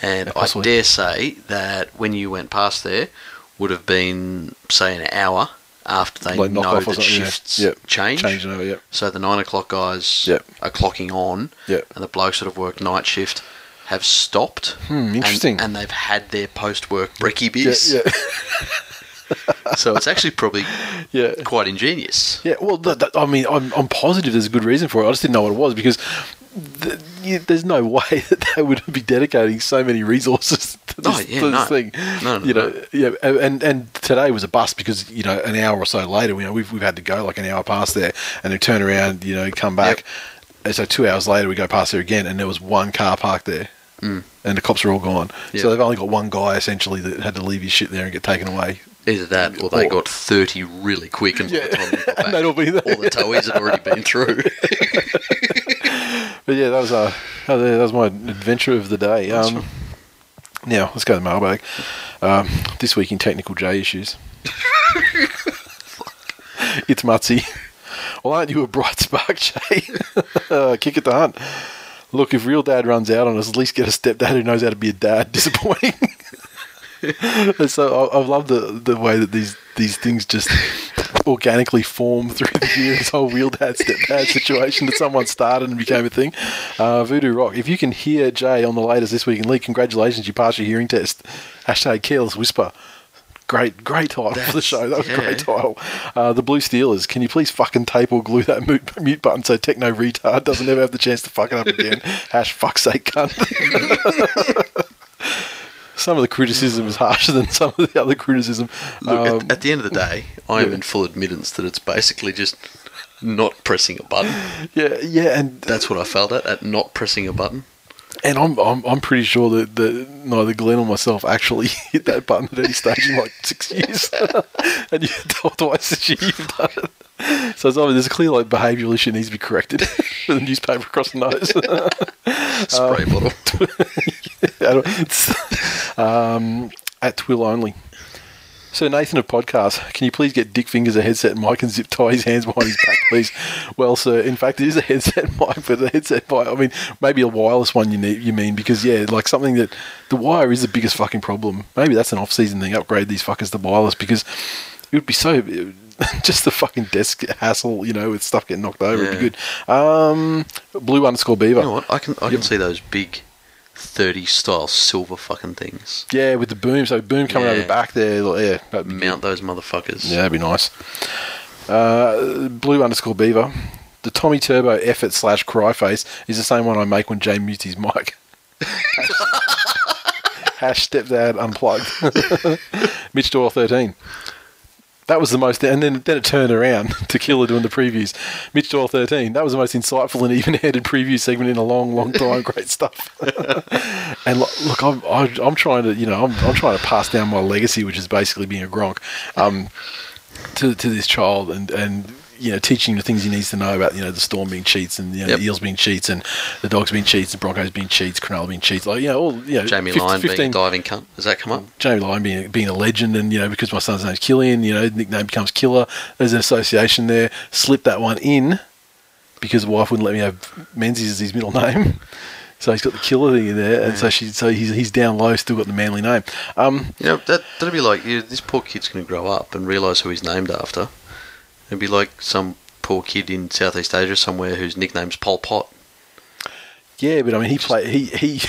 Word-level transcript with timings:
And 0.00 0.32
Yeah, 0.34 0.42
I 0.42 0.62
dare 0.62 0.84
say 0.84 1.32
that 1.48 1.88
when 1.98 2.12
you 2.12 2.30
went 2.30 2.50
past 2.50 2.84
there, 2.84 3.08
would 3.58 3.70
have 3.70 3.86
been 3.86 4.54
say 4.68 4.96
an 4.96 5.08
hour 5.12 5.50
after 5.86 6.22
they 6.24 6.36
Like 6.36 6.50
know 6.52 6.62
that 6.62 6.84
something, 6.84 6.94
yeah. 7.02 7.24
shifts 7.24 7.58
Yep. 7.58 7.78
change. 7.86 8.22
Changing 8.22 8.50
over, 8.52 8.64
yep. 8.64 8.82
So 8.90 9.10
the 9.10 9.18
nine 9.18 9.38
o'clock 9.38 9.68
guys 9.68 10.26
Yep. 10.26 10.44
are 10.60 10.70
clocking 10.70 11.10
on, 11.12 11.50
Yep. 11.66 11.86
and 11.94 12.04
the 12.04 12.08
blokes 12.08 12.38
that 12.40 12.44
have 12.46 12.56
worked 12.56 12.80
night 12.80 13.06
shift 13.06 13.42
have 13.92 14.04
stopped. 14.04 14.70
Hmm, 14.88 15.14
interesting. 15.14 15.60
And, 15.60 15.76
they've 15.76 15.90
had 15.90 16.30
their 16.30 16.48
post 16.48 16.90
work 16.90 17.14
brekkie 17.14 17.42
Yeah, 17.42 17.50
beers. 17.50 17.92
yeah, 17.94 18.00
So 19.76 19.94
it's 19.96 20.06
actually 20.06 20.32
probably 20.32 20.64
yeah. 21.12 21.32
quite 21.44 21.66
ingenious. 21.68 22.40
Yeah, 22.44 22.54
well, 22.60 22.76
that, 22.78 22.98
that, 23.00 23.10
I 23.16 23.24
mean, 23.26 23.46
I'm, 23.48 23.72
I'm 23.74 23.88
positive 23.88 24.32
there's 24.34 24.46
a 24.46 24.50
good 24.50 24.64
reason 24.64 24.88
for 24.88 25.02
it. 25.02 25.06
I 25.06 25.10
just 25.10 25.22
didn't 25.22 25.34
know 25.34 25.42
what 25.42 25.52
it 25.52 25.58
was 25.58 25.74
because 25.74 25.96
th- 26.82 26.98
you, 27.22 27.38
there's 27.38 27.64
no 27.64 27.82
way 27.98 28.24
that 28.28 28.44
they 28.56 28.62
would 28.62 28.82
be 28.90 29.00
dedicating 29.00 29.60
so 29.60 29.82
many 29.84 30.02
resources 30.02 30.76
to 30.88 31.00
this, 31.00 31.16
Oh, 31.16 31.20
yeah, 31.28 31.40
to 31.40 31.50
this 31.50 31.60
no. 31.60 31.64
thing. 31.66 31.92
No, 32.22 32.38
no, 32.38 32.44
you 32.44 32.54
know, 32.54 32.84
yeah, 32.92 33.10
and 33.22 33.62
and 33.62 33.92
today 33.94 34.30
was 34.30 34.44
a 34.44 34.48
bust 34.48 34.76
because 34.76 35.10
you 35.10 35.22
know 35.22 35.38
an 35.40 35.54
hour 35.56 35.78
or 35.78 35.86
so 35.86 36.06
later, 36.08 36.34
you 36.34 36.42
know, 36.46 36.52
we've 36.52 36.70
we've 36.72 36.82
had 36.82 36.96
to 36.96 37.02
go 37.02 37.24
like 37.24 37.38
an 37.38 37.46
hour 37.46 37.62
past 37.64 37.94
there, 37.94 38.12
and 38.42 38.52
then 38.52 38.58
turn 38.60 38.82
around, 38.82 39.24
you 39.24 39.34
know, 39.34 39.50
come 39.50 39.76
back. 39.76 40.04
And 40.64 40.74
so 40.74 40.84
two 40.84 41.08
hours 41.08 41.26
later, 41.26 41.48
we 41.48 41.54
go 41.54 41.66
past 41.66 41.92
there 41.92 42.00
again, 42.00 42.26
and 42.26 42.38
there 42.38 42.46
was 42.46 42.60
one 42.60 42.92
car 42.92 43.16
parked 43.16 43.46
there. 43.46 43.68
Mm. 44.02 44.24
And 44.44 44.58
the 44.58 44.62
cops 44.62 44.84
are 44.84 44.90
all 44.92 44.98
gone. 44.98 45.30
Yeah. 45.52 45.62
So 45.62 45.70
they've 45.70 45.80
only 45.80 45.96
got 45.96 46.08
one 46.08 46.28
guy 46.28 46.56
essentially 46.56 47.00
that 47.00 47.20
had 47.20 47.34
to 47.36 47.42
leave 47.42 47.62
his 47.62 47.72
shit 47.72 47.90
there 47.90 48.02
and 48.04 48.12
get 48.12 48.22
taken 48.22 48.48
away. 48.48 48.80
Either 49.06 49.26
that, 49.26 49.60
or 49.62 49.68
they 49.70 49.86
Or- 49.86 49.90
got 49.90 50.08
thirty 50.08 50.62
really 50.64 51.08
quick, 51.08 51.40
and 51.40 51.48
by 51.50 51.56
the 51.58 51.96
they 51.96 51.96
got 52.06 52.18
And 52.18 52.32
back, 52.32 52.42
they'd 52.42 52.56
be 52.56 52.70
there. 52.70 52.82
all 52.96 53.00
the 53.02 53.10
towies 53.10 53.50
had 53.50 53.60
already 53.62 53.82
been 53.82 54.02
through. 54.02 54.42
But 56.44 56.56
yeah, 56.56 56.70
that 56.70 56.80
was 56.80 56.90
uh, 56.90 57.12
that 57.46 57.56
was- 57.56 57.92
my 57.92 58.06
adventure 58.06 58.72
of 58.72 58.88
the 58.88 58.98
day. 58.98 59.30
Um, 59.30 59.64
now 60.66 60.86
let's 60.86 61.04
go 61.04 61.14
to 61.14 61.20
the 61.20 61.24
mailbag. 61.24 61.62
Um, 62.20 62.48
this 62.80 62.96
week 62.96 63.12
in 63.12 63.18
technical 63.18 63.54
J 63.54 63.78
issues, 63.80 64.16
it's 66.88 67.02
Mutsy. 67.02 67.44
Well, 68.24 68.34
aren't 68.34 68.50
you 68.50 68.62
a 68.62 68.66
bright 68.68 68.98
spark, 69.00 69.36
Jay? 69.36 69.86
uh, 70.50 70.76
kick 70.80 70.96
at 70.98 71.04
the 71.04 71.12
hunt. 71.12 71.36
Look, 72.12 72.34
if 72.34 72.46
real 72.46 72.62
dad 72.62 72.86
runs 72.86 73.10
out 73.10 73.26
on 73.26 73.38
us, 73.38 73.48
at 73.48 73.56
least 73.56 73.74
get 73.74 73.88
a 73.88 73.90
stepdad 73.90 74.30
who 74.30 74.42
knows 74.42 74.62
how 74.62 74.70
to 74.70 74.76
be 74.76 74.90
a 74.90 74.92
dad. 74.92 75.32
Disappointing. 75.32 75.94
so 77.66 78.08
I, 78.12 78.18
I 78.18 78.24
love 78.24 78.46
the 78.46 78.80
the 78.84 78.96
way 78.96 79.18
that 79.18 79.32
these 79.32 79.56
these 79.76 79.96
things 79.96 80.24
just 80.24 80.48
organically 81.26 81.82
form 81.82 82.28
through 82.28 82.58
the 82.60 82.70
year. 82.76 82.96
This 82.96 83.08
whole 83.08 83.28
real 83.28 83.50
dad 83.50 83.76
stepdad 83.76 84.26
situation 84.26 84.86
that 84.86 84.96
someone 84.96 85.26
started 85.26 85.68
and 85.70 85.78
became 85.78 86.06
a 86.06 86.10
thing. 86.10 86.32
Uh, 86.78 87.04
Voodoo 87.04 87.32
Rock. 87.32 87.56
If 87.56 87.68
you 87.68 87.76
can 87.76 87.92
hear 87.92 88.30
Jay 88.30 88.64
on 88.64 88.74
the 88.74 88.82
latest 88.82 89.12
this 89.12 89.26
week 89.26 89.40
in 89.40 89.48
League, 89.48 89.62
congratulations, 89.62 90.26
you 90.26 90.32
passed 90.32 90.58
your 90.58 90.66
hearing 90.66 90.88
test. 90.88 91.22
Hashtag 91.66 92.02
careless 92.02 92.36
whisper. 92.36 92.72
Great, 93.52 93.84
great 93.84 94.08
title 94.08 94.32
for 94.32 94.52
the 94.52 94.62
show. 94.62 94.88
That 94.88 94.96
was 94.96 95.08
a 95.10 95.14
great 95.14 95.40
title. 95.40 95.76
Uh, 96.16 96.32
the 96.32 96.42
Blue 96.42 96.60
Steelers. 96.60 97.06
Can 97.06 97.20
you 97.20 97.28
please 97.28 97.50
fucking 97.50 97.84
tape 97.84 98.10
or 98.10 98.22
glue 98.22 98.42
that 98.44 98.66
mute, 98.66 98.98
mute 98.98 99.20
button 99.20 99.44
so 99.44 99.58
Techno 99.58 99.92
Retard 99.92 100.44
doesn't 100.44 100.66
ever 100.66 100.80
have 100.80 100.90
the 100.90 100.96
chance 100.96 101.20
to 101.20 101.28
fuck 101.28 101.52
it 101.52 101.58
up 101.58 101.66
again? 101.66 102.00
Hash 102.30 102.52
fuck's 102.52 102.80
sake, 102.80 103.04
cunt. 103.04 103.34
some 105.96 106.16
of 106.16 106.22
the 106.22 106.28
criticism 106.28 106.86
is 106.86 106.96
harsher 106.96 107.32
than 107.32 107.50
some 107.50 107.74
of 107.76 107.92
the 107.92 108.00
other 108.00 108.14
criticism. 108.14 108.70
Look, 109.02 109.28
Um, 109.28 109.36
at, 109.42 109.52
at 109.52 109.60
the 109.60 109.70
end 109.70 109.82
of 109.82 109.90
the 109.90 110.00
day, 110.00 110.24
I 110.48 110.62
am 110.62 110.70
yeah. 110.70 110.76
in 110.76 110.80
full 110.80 111.04
admittance 111.04 111.50
that 111.50 111.66
it's 111.66 111.78
basically 111.78 112.32
just 112.32 112.56
not 113.20 113.62
pressing 113.64 114.00
a 114.00 114.04
button. 114.04 114.32
yeah, 114.72 114.96
yeah, 115.02 115.38
and 115.38 115.60
That's 115.60 115.90
what 115.90 115.98
I 115.98 116.04
felt 116.04 116.32
at, 116.32 116.46
at 116.46 116.62
not 116.62 116.94
pressing 116.94 117.28
a 117.28 117.34
button. 117.34 117.64
And 118.24 118.38
I'm, 118.38 118.58
I'm 118.58 118.84
I'm 118.84 119.00
pretty 119.00 119.24
sure 119.24 119.50
that, 119.50 119.76
that 119.76 120.08
neither 120.24 120.54
Glenn 120.54 120.78
or 120.78 120.86
myself 120.86 121.24
actually 121.24 121.68
hit 121.92 122.04
that 122.06 122.26
button 122.26 122.48
at 122.52 122.58
any 122.58 122.72
stage 122.72 123.08
in 123.08 123.16
like 123.16 123.32
six 123.42 123.70
years, 123.70 124.10
and 124.92 125.02
you 125.02 125.08
told 125.28 125.58
twice 125.58 125.90
this 125.90 126.08
year 126.08 126.18
you've 126.20 126.48
done 126.56 126.70
it. 126.76 126.90
So 127.58 127.68
it's 127.68 127.78
obvious 127.78 127.94
there's 127.94 128.06
a 128.06 128.10
clear 128.10 128.30
like 128.30 128.48
behavioural 128.48 128.94
issue 128.94 129.12
needs 129.12 129.26
to 129.26 129.32
be 129.32 129.38
corrected 129.38 129.80
with 130.28 130.38
a 130.38 130.40
newspaper 130.40 130.82
across 130.82 131.12
the 131.12 131.18
nose. 131.20 131.50
Spray 132.68 133.04
bottle. 133.04 133.32
It's, 135.00 135.98
um, 135.98 136.70
at 137.00 137.16
Twill 137.16 137.44
only. 137.44 137.74
So 138.72 138.88
Nathan 138.88 139.18
of 139.18 139.26
podcast, 139.26 139.92
can 139.92 140.06
you 140.06 140.10
please 140.10 140.32
get 140.32 140.54
Dick 140.54 140.66
Fingers 140.66 140.96
a 140.96 141.02
headset 141.02 141.36
mic 141.36 141.62
and 141.62 141.70
zip 141.70 141.88
tie 141.88 142.12
his 142.12 142.24
hands 142.24 142.46
behind 142.46 142.68
his 142.68 142.78
back, 142.86 142.96
please? 143.10 143.30
well, 143.76 143.96
sir, 143.96 144.20
in 144.20 144.34
fact, 144.34 144.62
it 144.62 144.68
is 144.68 144.76
a 144.78 144.80
headset 144.80 145.24
mic, 145.38 145.66
but 145.66 145.82
a 145.82 145.88
headset 145.90 146.30
mic. 146.30 146.46
I 146.46 146.54
mean, 146.54 146.72
maybe 147.02 147.20
a 147.20 147.28
wireless 147.28 147.74
one. 147.74 147.92
You 147.92 147.98
need, 147.98 148.22
you 148.22 148.32
mean 148.32 148.54
because 148.54 148.82
yeah, 148.82 149.04
like 149.10 149.28
something 149.28 149.56
that 149.56 149.74
the 150.08 150.16
wire 150.16 150.50
is 150.50 150.62
the 150.62 150.68
biggest 150.68 150.96
fucking 150.96 151.20
problem. 151.20 151.64
Maybe 151.76 151.94
that's 151.94 152.14
an 152.14 152.18
off-season 152.18 152.60
thing. 152.60 152.74
Upgrade 152.74 153.08
these 153.08 153.22
fuckers 153.22 153.50
to 153.50 153.58
wireless 153.58 153.94
because 153.94 154.24
it 154.90 154.96
would 154.96 155.06
be 155.06 155.12
so. 155.12 155.42
Just 156.22 156.46
the 156.46 156.50
fucking 156.50 156.84
desk 156.84 157.26
hassle, 157.38 157.84
you 157.86 157.92
know, 157.92 158.10
with 158.10 158.22
stuff 158.22 158.46
getting 158.46 158.62
knocked 158.62 158.80
over. 158.80 159.04
It'd 159.04 159.20
be 159.20 159.28
good. 159.28 159.70
Um, 159.70 160.46
blue 160.72 161.06
underscore 161.06 161.36
beaver. 161.36 161.60
You 161.60 161.66
know 161.66 161.72
what? 161.72 161.90
I 161.90 161.98
can 161.98 162.14
I 162.22 162.30
can 162.30 162.40
see 162.40 162.56
those 162.56 162.80
big, 162.80 163.20
thirty 163.74 164.24
style 164.26 164.68
silver 164.68 165.16
fucking 165.16 165.54
things. 165.54 166.06
Yeah, 166.12 166.34
with 166.36 166.48
the 166.50 166.54
boom. 166.54 166.86
So 166.86 167.00
boom 167.00 167.26
coming 167.26 167.48
Yeah. 167.48 167.60
the 167.62 167.66
back 167.66 167.92
there. 167.92 168.22
like, 168.22 168.40
Yeah, 168.40 168.58
that'd 168.70 168.88
be 168.88 168.94
good. 168.94 169.04
Mount 169.04 169.22
those 169.22 169.40
motherfuckers. 169.40 170.08
Yeah, 170.10 170.16
that'd 170.18 170.32
be 170.32 170.38
nice. 170.38 170.70
Uh, 171.68 172.48
blue 172.48 172.82
underscore 172.82 173.14
beaver. 173.14 173.52
The 174.02 174.10
Tommy 174.10 174.38
Turbo 174.40 174.70
effort 174.78 175.12
slash 175.12 175.44
cry 175.44 175.72
face 175.72 176.04
is 176.26 176.36
the 176.36 176.42
same 176.44 176.64
one 176.64 176.76
I 176.76 176.84
make 176.84 177.08
when 177.08 177.20
Jay 177.20 177.38
mutes 177.38 177.64
his 177.64 177.78
mic. 177.78 178.16
Hash 180.58 180.88
stepdad 180.88 181.38
unplugged. 181.42 182.60
Mitch 183.14 183.30
Doyle 183.30 183.50
thirteen. 183.50 183.94
That 185.12 185.20
was 185.20 185.28
the 185.28 185.36
most, 185.36 185.62
and 185.62 185.82
then 185.82 186.00
then 186.06 186.16
it 186.16 186.24
turned 186.24 186.50
around 186.50 186.88
to 187.08 187.18
Killer 187.18 187.46
doing 187.46 187.60
the 187.60 187.68
previews. 187.68 188.14
Mitch 188.54 188.70
Doyle 188.70 188.88
thirteen. 188.88 189.34
That 189.34 189.44
was 189.44 189.52
the 189.52 189.58
most 189.58 189.74
insightful 189.74 190.22
and 190.22 190.32
even-handed 190.32 190.84
preview 190.84 191.20
segment 191.20 191.50
in 191.50 191.58
a 191.58 191.62
long, 191.62 191.94
long 191.94 192.12
time. 192.14 192.40
Great 192.54 192.70
stuff. 192.70 193.14
and 194.26 194.40
lo- 194.40 194.46
look, 194.64 194.82
I'm 194.82 195.38
I'm 195.38 195.54
trying 195.54 195.82
to, 195.82 195.92
you 195.92 196.06
know, 196.06 196.24
I'm, 196.24 196.32
I'm 196.46 196.54
trying 196.54 196.78
to 196.78 196.82
pass 196.82 197.12
down 197.12 197.28
my 197.28 197.40
legacy, 197.40 197.84
which 197.84 197.98
is 197.98 198.08
basically 198.08 198.46
being 198.46 198.62
a 198.62 198.66
Gronk, 198.66 199.00
um, 199.36 199.68
to 200.54 200.74
to 200.74 200.88
this 200.88 201.06
child, 201.06 201.50
and 201.50 201.70
and 201.70 202.10
you 202.42 202.50
know, 202.52 202.58
teaching 202.58 202.92
him 202.92 202.98
the 202.98 203.04
things 203.04 203.22
he 203.22 203.30
needs 203.30 203.50
to 203.50 203.56
know 203.56 203.76
about, 203.76 203.94
you 203.94 204.00
know, 204.00 204.10
the 204.10 204.20
Storm 204.20 204.48
being 204.50 204.64
cheats, 204.64 204.98
and 204.98 205.14
you 205.14 205.22
know, 205.22 205.28
Yep. 205.28 205.38
the 205.38 205.44
Eels 205.44 205.60
being 205.60 205.76
cheats, 205.76 206.08
and 206.08 206.22
the 206.60 206.68
Dogs 206.68 206.90
being 206.90 207.04
cheats, 207.04 207.30
the 207.32 207.38
Broncos 207.38 207.70
being 207.70 207.88
cheats, 207.88 208.18
Cronulla 208.18 208.48
being 208.48 208.60
cheats, 208.60 208.86
like 208.86 209.00
you 209.00 209.08
know, 209.08 209.20
all 209.20 209.34
you 209.44 209.58
know, 209.60 209.66
Jamie 209.66 209.92
50 209.92 210.00
Lyon 210.06 210.20
being 210.20 210.30
15 210.36 210.50
a 210.50 210.52
diving 210.52 210.82
cunt. 210.82 211.04
Does 211.16 211.24
that 211.24 211.38
come 211.38 211.52
up? 211.52 211.78
Jamie 211.78 212.00
Lyon 212.00 212.22
being 212.22 212.50
being 212.50 212.68
a 212.68 212.74
legend, 212.74 213.16
and 213.16 213.32
you 213.32 213.38
know 213.38 213.48
because 213.48 213.72
my 213.72 213.78
son's 213.78 214.04
name's 214.04 214.18
Killian, 214.18 214.64
you 214.64 214.74
know 214.74 214.88
nickname 214.88 215.26
becomes 215.26 215.50
Killer. 215.50 215.86
There's 216.18 216.32
an 216.32 216.40
association 216.40 217.06
there. 217.06 217.30
Slip 217.52 217.84
that 217.84 218.00
one 218.00 218.18
in 218.18 218.58
because 219.40 219.64
the 219.64 219.70
wife 219.70 219.90
wouldn't 219.90 220.04
let 220.04 220.12
me 220.14 220.20
have 220.20 220.66
Menzies 220.76 221.10
as 221.12 221.18
his 221.20 221.34
middle 221.34 221.52
name, 221.62 222.00
so 222.58 222.70
he's 222.72 222.82
got 222.82 222.92
the 222.92 222.98
Killer 223.00 223.32
thing 223.32 223.48
in 223.48 223.56
there, 223.56 223.82
and 223.82 223.96
so 223.98 224.10
she 224.10 224.26
so 224.28 224.48
he's 224.50 224.70
he's 224.74 224.90
down 224.90 225.16
low, 225.18 225.34
still 225.36 225.56
got 225.56 225.66
the 225.66 225.72
manly 225.72 226.00
name. 226.02 226.22
Um, 226.56 226.94
You 226.98 227.06
know 227.06 227.16
that 227.26 227.42
that'd 227.58 227.72
be 227.72 227.80
like 227.80 228.04
you 228.04 228.22
this 228.22 228.40
poor 228.40 228.60
kid's 228.62 228.88
going 228.88 229.04
to 229.04 229.08
grow 229.08 229.26
up 229.26 229.54
and 229.54 229.66
realise 229.66 230.00
who 230.00 230.08
he's 230.10 230.22
named 230.24 230.50
after. 230.50 230.88
It'd 231.68 231.78
be 231.78 231.86
like 231.86 232.20
some 232.20 232.56
poor 232.82 233.02
kid 233.02 233.30
in 233.30 233.50
Southeast 233.50 233.94
Asia 233.94 234.16
somewhere 234.16 234.56
whose 234.56 234.76
nickname's 234.76 235.16
Pol 235.16 235.38
Pot. 235.38 235.72
yeah, 236.98 237.22
but 237.22 237.34
I 237.34 237.38
mean 237.38 237.50
he 237.50 237.58
played 237.58 237.88
he 237.88 238.06
he 238.06 238.40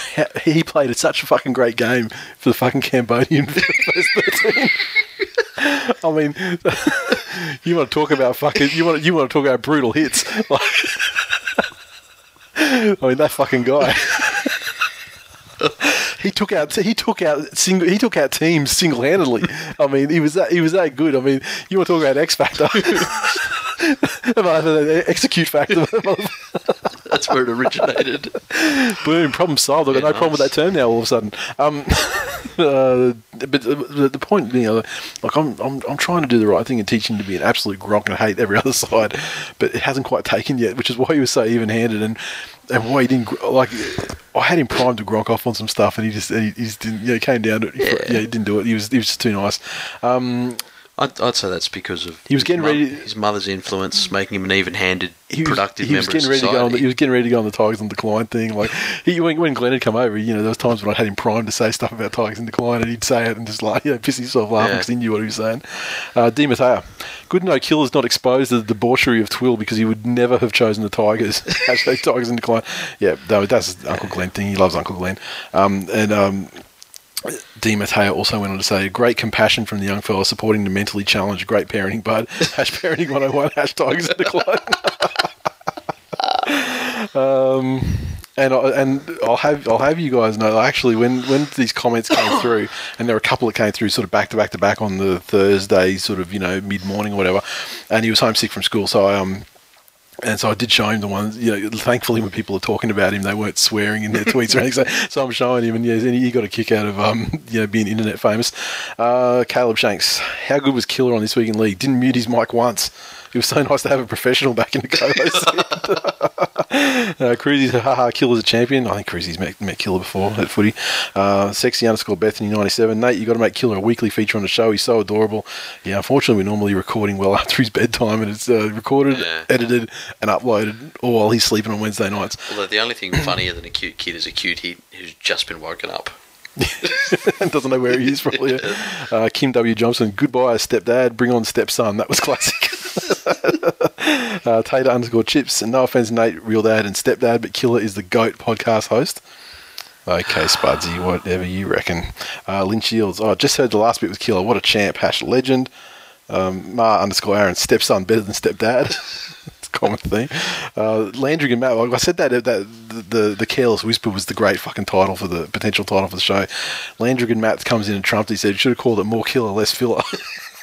he 0.51 0.63
played 0.63 0.89
at 0.89 0.97
such 0.97 1.23
a 1.23 1.25
fucking 1.25 1.53
great 1.53 1.75
game 1.75 2.09
for 2.37 2.49
the 2.49 2.53
fucking 2.53 2.81
Cambodian 2.81 3.45
first 3.47 4.09
thirteen. 4.15 4.69
I 6.03 6.11
mean, 6.11 6.35
you 7.63 7.75
want 7.77 7.89
to 7.89 7.93
talk 7.93 8.11
about 8.11 8.35
fucking 8.35 8.69
you 8.73 8.85
want 8.85 9.03
you 9.03 9.13
want 9.13 9.29
to 9.29 9.33
talk 9.33 9.45
about 9.45 9.61
brutal 9.61 9.93
hits. 9.93 10.25
Like, 10.49 10.61
I 12.55 12.97
mean 13.01 13.17
that 13.17 13.31
fucking 13.31 13.63
guy. 13.63 13.93
He 16.23 16.31
took 16.31 16.51
out 16.51 16.73
he 16.73 16.93
took 16.95 17.21
out 17.21 17.55
single 17.55 17.87
he 17.87 17.97
took 17.97 18.17
out 18.17 18.31
teams 18.31 18.71
single 18.71 19.01
handedly. 19.01 19.43
I 19.79 19.87
mean 19.87 20.09
he 20.09 20.19
was 20.19 20.33
that 20.33 20.51
he 20.51 20.61
was 20.61 20.71
that 20.71 20.95
good. 20.95 21.15
I 21.15 21.19
mean 21.19 21.41
you 21.69 21.77
want 21.77 21.87
to 21.87 21.93
talk 21.93 22.01
about 22.01 22.17
X 22.17 22.33
Factor. 22.33 22.67
Execute 25.07 25.47
factor. 25.47 25.85
That's 27.09 27.29
where 27.29 27.43
it 27.43 27.49
originated. 27.49 28.33
Boom, 29.05 29.31
problem 29.31 29.57
solved. 29.57 29.89
I've 29.89 29.95
got 29.95 30.03
Yeah, 30.03 30.11
no 30.11 30.17
problem 30.17 30.31
with 30.31 30.41
that 30.41 30.51
term 30.51 30.73
now. 30.73 30.89
All 30.89 30.97
of 30.97 31.03
a 31.03 31.07
sudden, 31.07 31.31
um, 31.59 31.79
uh, 32.57 33.13
but 33.37 33.61
the, 33.61 34.09
the 34.11 34.19
point, 34.19 34.53
you 34.53 34.63
know, 34.63 34.83
like 35.21 35.35
I'm, 35.35 35.59
I'm, 35.59 35.81
I'm 35.87 35.97
trying 35.97 36.23
to 36.23 36.27
do 36.27 36.39
the 36.39 36.47
right 36.47 36.65
thing 36.65 36.79
and 36.79 36.87
teach 36.87 37.09
him 37.09 37.17
to 37.17 37.23
be 37.23 37.35
an 37.35 37.43
absolute 37.43 37.79
gronk 37.79 38.07
and 38.07 38.17
hate 38.17 38.39
every 38.39 38.57
other 38.63 38.73
side, 38.73 39.15
but 39.59 39.75
it 39.75 39.81
hasn't 39.81 40.05
quite 40.05 40.25
taken 40.25 40.57
yet, 40.57 40.75
which 40.75 40.89
is 40.89 40.97
why 40.97 41.13
he 41.13 41.19
was 41.19 41.31
so 41.31 41.43
even-handed 41.45 42.01
and 42.01 42.17
and 42.71 42.89
why 42.89 43.01
he 43.01 43.07
didn't 43.07 43.43
like. 43.43 43.69
I 44.35 44.41
had 44.41 44.57
him 44.57 44.67
primed 44.67 44.97
to 44.97 45.05
gronk 45.05 45.29
off 45.29 45.45
on 45.45 45.53
some 45.53 45.67
stuff, 45.67 45.97
and 45.97 46.07
he 46.07 46.13
just 46.13 46.29
he, 46.29 46.51
he 46.51 46.63
just 46.63 46.79
didn't. 46.79 47.01
You 47.01 47.13
know, 47.13 47.19
came 47.19 47.41
down 47.41 47.61
to 47.61 47.67
it. 47.67 47.75
Yeah. 47.75 48.13
Yeah, 48.13 48.19
he 48.21 48.27
didn't 48.27 48.45
do 48.45 48.59
it. 48.59 48.65
He 48.65 48.73
was 48.73 48.87
he 48.87 48.97
was 48.97 49.07
just 49.07 49.21
too 49.21 49.33
nice. 49.33 49.59
Um, 50.01 50.57
I'd, 50.95 51.19
I'd 51.19 51.33
say 51.35 51.49
that's 51.49 51.69
because 51.69 52.05
of 52.05 52.23
He 52.27 52.35
was 52.35 52.43
his 52.43 52.47
getting 52.47 52.61
mo- 52.61 52.71
His 52.71 53.15
mother's 53.15 53.47
influence, 53.47 54.11
making 54.11 54.35
him 54.35 54.43
an 54.45 54.51
even-handed, 54.51 55.11
was, 55.31 55.41
productive 55.49 55.87
he 55.87 55.95
was 55.95 56.05
member 56.05 56.19
getting 56.19 56.25
of 56.27 56.29
ready 56.29 56.39
to 56.41 56.45
go 56.45 56.49
on. 56.51 56.53
society. 56.55 56.71
The, 56.73 56.79
he 56.79 56.85
was 56.85 56.93
getting 56.95 57.11
ready 57.11 57.23
to 57.23 57.29
go 57.31 57.39
on 57.39 57.45
the 57.45 57.51
Tigers 57.51 57.81
and 57.81 57.89
decline 57.89 58.25
thing. 58.27 58.53
Like 58.53 58.69
he, 59.03 59.19
when, 59.19 59.39
when 59.39 59.55
Glenn 59.55 59.71
had 59.71 59.81
come 59.81 59.95
over, 59.95 60.15
you 60.15 60.33
know, 60.35 60.41
there 60.41 60.49
was 60.49 60.57
times 60.57 60.83
when 60.83 60.93
I 60.93 60.97
had 60.99 61.07
him 61.07 61.15
primed 61.15 61.47
to 61.47 61.51
say 61.51 61.71
stuff 61.71 61.91
about 61.91 62.13
Tigers 62.13 62.37
and 62.37 62.45
decline, 62.45 62.81
and 62.83 62.91
he'd 62.91 63.03
say 63.03 63.27
it 63.27 63.37
and 63.37 63.47
just 63.47 63.63
like 63.63 63.85
you 63.85 63.93
know, 63.93 63.97
piss 63.97 64.17
himself 64.17 64.51
laughing 64.51 64.69
Yeah. 64.69 64.75
because 64.75 64.87
he 64.87 64.95
knew 64.95 65.11
what 65.11 65.17
he 65.21 65.25
was 65.25 65.35
saying. 65.35 65.63
Uh, 66.15 66.29
Di 66.29 66.45
Matteo, 66.45 66.83
good 67.27 67.43
know 67.43 67.57
Killer's 67.59 67.95
not 67.95 68.05
exposed 68.05 68.49
to 68.49 68.59
the 68.61 68.63
debauchery 68.67 69.19
of 69.19 69.29
Twill 69.29 69.57
because 69.57 69.77
he 69.79 69.85
would 69.85 70.05
never 70.05 70.37
have 70.37 70.51
chosen 70.51 70.83
the 70.83 70.89
Tigers. 70.91 71.41
Actually, 71.67 71.97
Tigers 71.97 72.29
and 72.29 72.37
decline. 72.37 72.61
Yeah, 72.99 73.15
no, 73.31 73.47
that's 73.47 73.83
Uncle 73.87 74.09
Glenn 74.09 74.29
thing. 74.29 74.45
He 74.45 74.55
loves 74.55 74.75
Uncle 74.75 74.95
Glenn. 74.95 75.17
Um, 75.55 75.87
and 75.91 76.11
um, 76.13 76.49
Di 77.59 77.75
Matteo 77.75 78.13
also 78.13 78.39
went 78.39 78.51
on 78.51 78.57
to 78.57 78.63
say, 78.63 78.89
great 78.89 79.17
compassion 79.17 79.65
from 79.65 79.79
the 79.79 79.85
young 79.85 80.01
fella 80.01 80.25
supporting 80.25 80.63
the 80.63 80.69
mentally 80.69 81.03
challenged. 81.03 81.47
Great 81.47 81.67
parenting, 81.67 82.03
bud. 82.03 82.27
Hash 82.29 82.71
parenting 82.71 83.09
101, 83.09 83.51
hash 83.55 83.73
tigers 83.73 84.09
in 84.09 84.17
decline. 84.17 84.57
um, 87.15 87.81
and 88.35 88.53
I, 88.53 88.69
and 88.71 89.01
I'll 89.23 89.37
have 89.37 89.67
I'll 89.67 89.77
have 89.77 89.99
you 89.99 90.11
guys 90.11 90.37
know 90.37 90.59
actually 90.59 90.95
when 90.95 91.21
when 91.23 91.47
these 91.55 91.71
comments 91.71 92.09
came 92.09 92.39
through 92.41 92.67
and 92.97 93.07
there 93.07 93.15
were 93.15 93.19
a 93.19 93.21
couple 93.21 93.47
that 93.47 93.55
came 93.55 93.71
through 93.71 93.89
sort 93.89 94.05
of 94.05 94.11
back 94.11 94.29
to 94.29 94.37
back 94.37 94.49
to 94.51 94.57
back 94.57 94.81
on 94.81 94.97
the 94.97 95.19
Thursday 95.19 95.97
sort 95.97 96.19
of 96.19 96.33
you 96.33 96.39
know 96.39 96.59
mid 96.61 96.83
morning 96.83 97.13
or 97.13 97.15
whatever 97.15 97.41
and 97.89 98.03
he 98.03 98.09
was 98.09 98.19
homesick 98.19 98.51
from 98.51 98.63
school 98.63 98.87
so 98.87 99.05
I 99.05 99.15
um 99.15 99.43
and 100.25 100.39
so 100.39 100.49
I 100.49 100.53
did 100.55 100.71
show 100.71 100.89
him 100.89 101.01
the 101.01 101.07
ones, 101.07 101.37
you 101.37 101.51
know, 101.59 101.69
thankfully 101.69 102.21
when 102.21 102.31
people 102.31 102.55
are 102.55 102.59
talking 102.59 102.89
about 102.91 103.13
him, 103.13 103.21
they 103.23 103.33
weren't 103.33 103.57
swearing 103.57 104.03
in 104.03 104.11
their 104.13 104.23
tweets 104.25 104.55
or 104.55 104.59
anything. 104.59 104.85
So, 104.87 105.07
so 105.09 105.25
I'm 105.25 105.31
showing 105.31 105.63
him, 105.63 105.75
and 105.75 105.85
yeah, 105.85 105.97
he 105.97 106.31
got 106.31 106.43
a 106.43 106.47
kick 106.49 106.71
out 106.71 106.85
of, 106.85 106.99
um, 106.99 107.29
you 107.49 107.61
know, 107.61 107.67
being 107.67 107.87
internet 107.87 108.19
famous. 108.19 108.51
Uh, 108.97 109.43
Caleb 109.47 109.77
Shanks, 109.77 110.19
how 110.19 110.59
good 110.59 110.73
was 110.73 110.85
Killer 110.85 111.13
on 111.13 111.21
this 111.21 111.35
week 111.35 111.49
in 111.49 111.57
league? 111.57 111.79
Didn't 111.79 111.99
mute 111.99 112.15
his 112.15 112.27
mic 112.29 112.53
once. 112.53 112.89
It 113.33 113.37
was 113.39 113.47
so 113.47 113.61
nice 113.69 113.81
to 113.83 113.89
have 113.89 113.99
a 113.99 114.05
professional 114.05 114.53
back 114.53 114.75
in 114.75 114.81
the 114.81 114.87
co-host. 114.87 115.47
uh, 117.21 117.35
Cruzy's 117.35 117.71
haha, 117.71 118.11
Killer's 118.11 118.39
a 118.39 118.43
champion. 118.43 118.87
I 118.87 118.95
think 118.95 119.07
Cruzy's 119.07 119.39
met, 119.39 119.59
met 119.59 119.77
Killer 119.79 119.99
before 119.99 120.31
at 120.33 120.49
footy. 120.49 120.73
Uh, 121.15 121.51
sexy 121.51 121.87
underscore 121.87 122.15
Bethany 122.17 122.49
ninety 122.49 122.69
seven. 122.69 122.99
Nate, 122.99 123.17
you 123.17 123.25
got 123.25 123.33
to 123.33 123.39
make 123.39 123.53
Killer 123.55 123.77
a 123.77 123.79
weekly 123.79 124.09
feature 124.09 124.37
on 124.37 124.43
the 124.43 124.47
show. 124.47 124.71
He's 124.71 124.81
so 124.83 124.99
adorable. 124.99 125.45
Yeah, 125.83 125.97
unfortunately, 125.97 126.43
we're 126.43 126.49
normally 126.49 126.73
recording 126.75 127.17
well 127.17 127.35
after 127.43 127.57
his 127.57 127.69
bedtime, 127.69 128.21
and 128.21 128.29
it's 128.31 128.47
uh, 128.49 128.69
recorded, 128.71 129.17
Yeah. 129.19 129.45
edited, 129.49 129.89
and 130.21 130.29
uploaded 130.29 130.95
all 131.01 131.13
while 131.13 131.29
he's 131.31 131.43
sleeping 131.43 131.71
on 131.71 131.79
Wednesday 131.79 132.09
nights. 132.09 132.37
Although 132.51 132.67
the 132.67 132.79
only 132.79 132.95
thing 132.95 133.13
funnier 133.23 133.53
than 133.53 133.65
a 133.65 133.69
cute 133.69 133.97
kid 133.97 134.15
is 134.15 134.25
a 134.25 134.31
cute 134.31 134.59
kid 134.59 134.77
who's 134.91 135.13
just 135.15 135.47
been 135.47 135.59
woken 135.61 135.89
up. 135.89 136.09
and 137.39 137.51
doesn't 137.51 137.71
know 137.71 137.79
where 137.79 137.97
he 137.99 138.11
is 138.11 138.21
probably. 138.21 138.53
yeah. 138.53 138.75
Uh, 139.11 139.29
Kim 139.33 139.51
W. 139.53 139.73
Johnson, 139.73 140.11
goodbye, 140.15 140.55
stepdad. 140.55 141.17
Bring 141.17 141.31
on 141.31 141.45
stepson. 141.45 141.97
That 141.97 142.09
was 142.09 142.19
classic. 142.19 142.69
uh, 144.45 144.61
Tater 144.61 144.89
underscore 144.89 145.23
chips. 145.23 145.61
And 145.61 145.71
no 145.71 145.83
offense, 145.83 146.11
Nate, 146.11 146.41
real 146.43 146.61
dad 146.61 146.85
and 146.85 146.95
stepdad, 146.95 147.41
but 147.41 147.53
Killer 147.53 147.81
is 147.81 147.95
the 147.95 148.03
goat 148.03 148.37
podcast 148.37 148.89
host. 148.89 149.21
Okay, 150.07 150.43
Spudsy, 150.45 151.03
whatever 151.05 151.43
you 151.45 151.67
reckon. 151.67 152.03
Uh, 152.47 152.63
Lynn 152.65 152.81
Shields. 152.81 153.19
Oh, 153.19 153.33
just 153.35 153.57
heard 153.57 153.71
the 153.71 153.77
last 153.77 154.01
bit 154.01 154.09
with 154.09 154.19
Killer. 154.19 154.41
What 154.41 154.57
a 154.57 154.61
champ. 154.61 154.97
Hash 154.97 155.21
legend. 155.23 155.69
Um, 156.29 156.75
Ma 156.75 157.01
underscore 157.01 157.37
Aaron. 157.37 157.55
Stepson 157.55 158.03
better 158.03 158.21
than 158.21 158.33
stepdad. 158.33 158.95
common 159.73 159.97
theme. 159.97 160.29
Uh, 160.77 161.11
Landry 161.15 161.51
and 161.51 161.59
Matt. 161.59 161.75
Like 161.75 161.91
I 161.91 161.97
said 161.97 162.17
that 162.17 162.31
that 162.31 162.45
the, 162.45 162.65
the 163.09 163.35
the 163.35 163.45
careless 163.45 163.83
whisper 163.83 164.09
was 164.09 164.27
the 164.27 164.33
great 164.33 164.59
fucking 164.59 164.85
title 164.85 165.15
for 165.15 165.27
the 165.27 165.47
potential 165.47 165.83
title 165.83 166.07
for 166.07 166.15
the 166.15 166.21
show. 166.21 166.45
Landry 166.99 167.29
and 167.31 167.41
Matt 167.41 167.65
comes 167.65 167.89
in 167.89 167.95
and 167.95 168.03
trumped. 168.03 168.29
He 168.29 168.35
said 168.35 168.49
you 168.49 168.57
should 168.57 168.69
have 168.69 168.77
called 168.77 168.99
it 168.99 169.03
more 169.03 169.23
killer, 169.23 169.51
less 169.51 169.73
filler. 169.73 170.01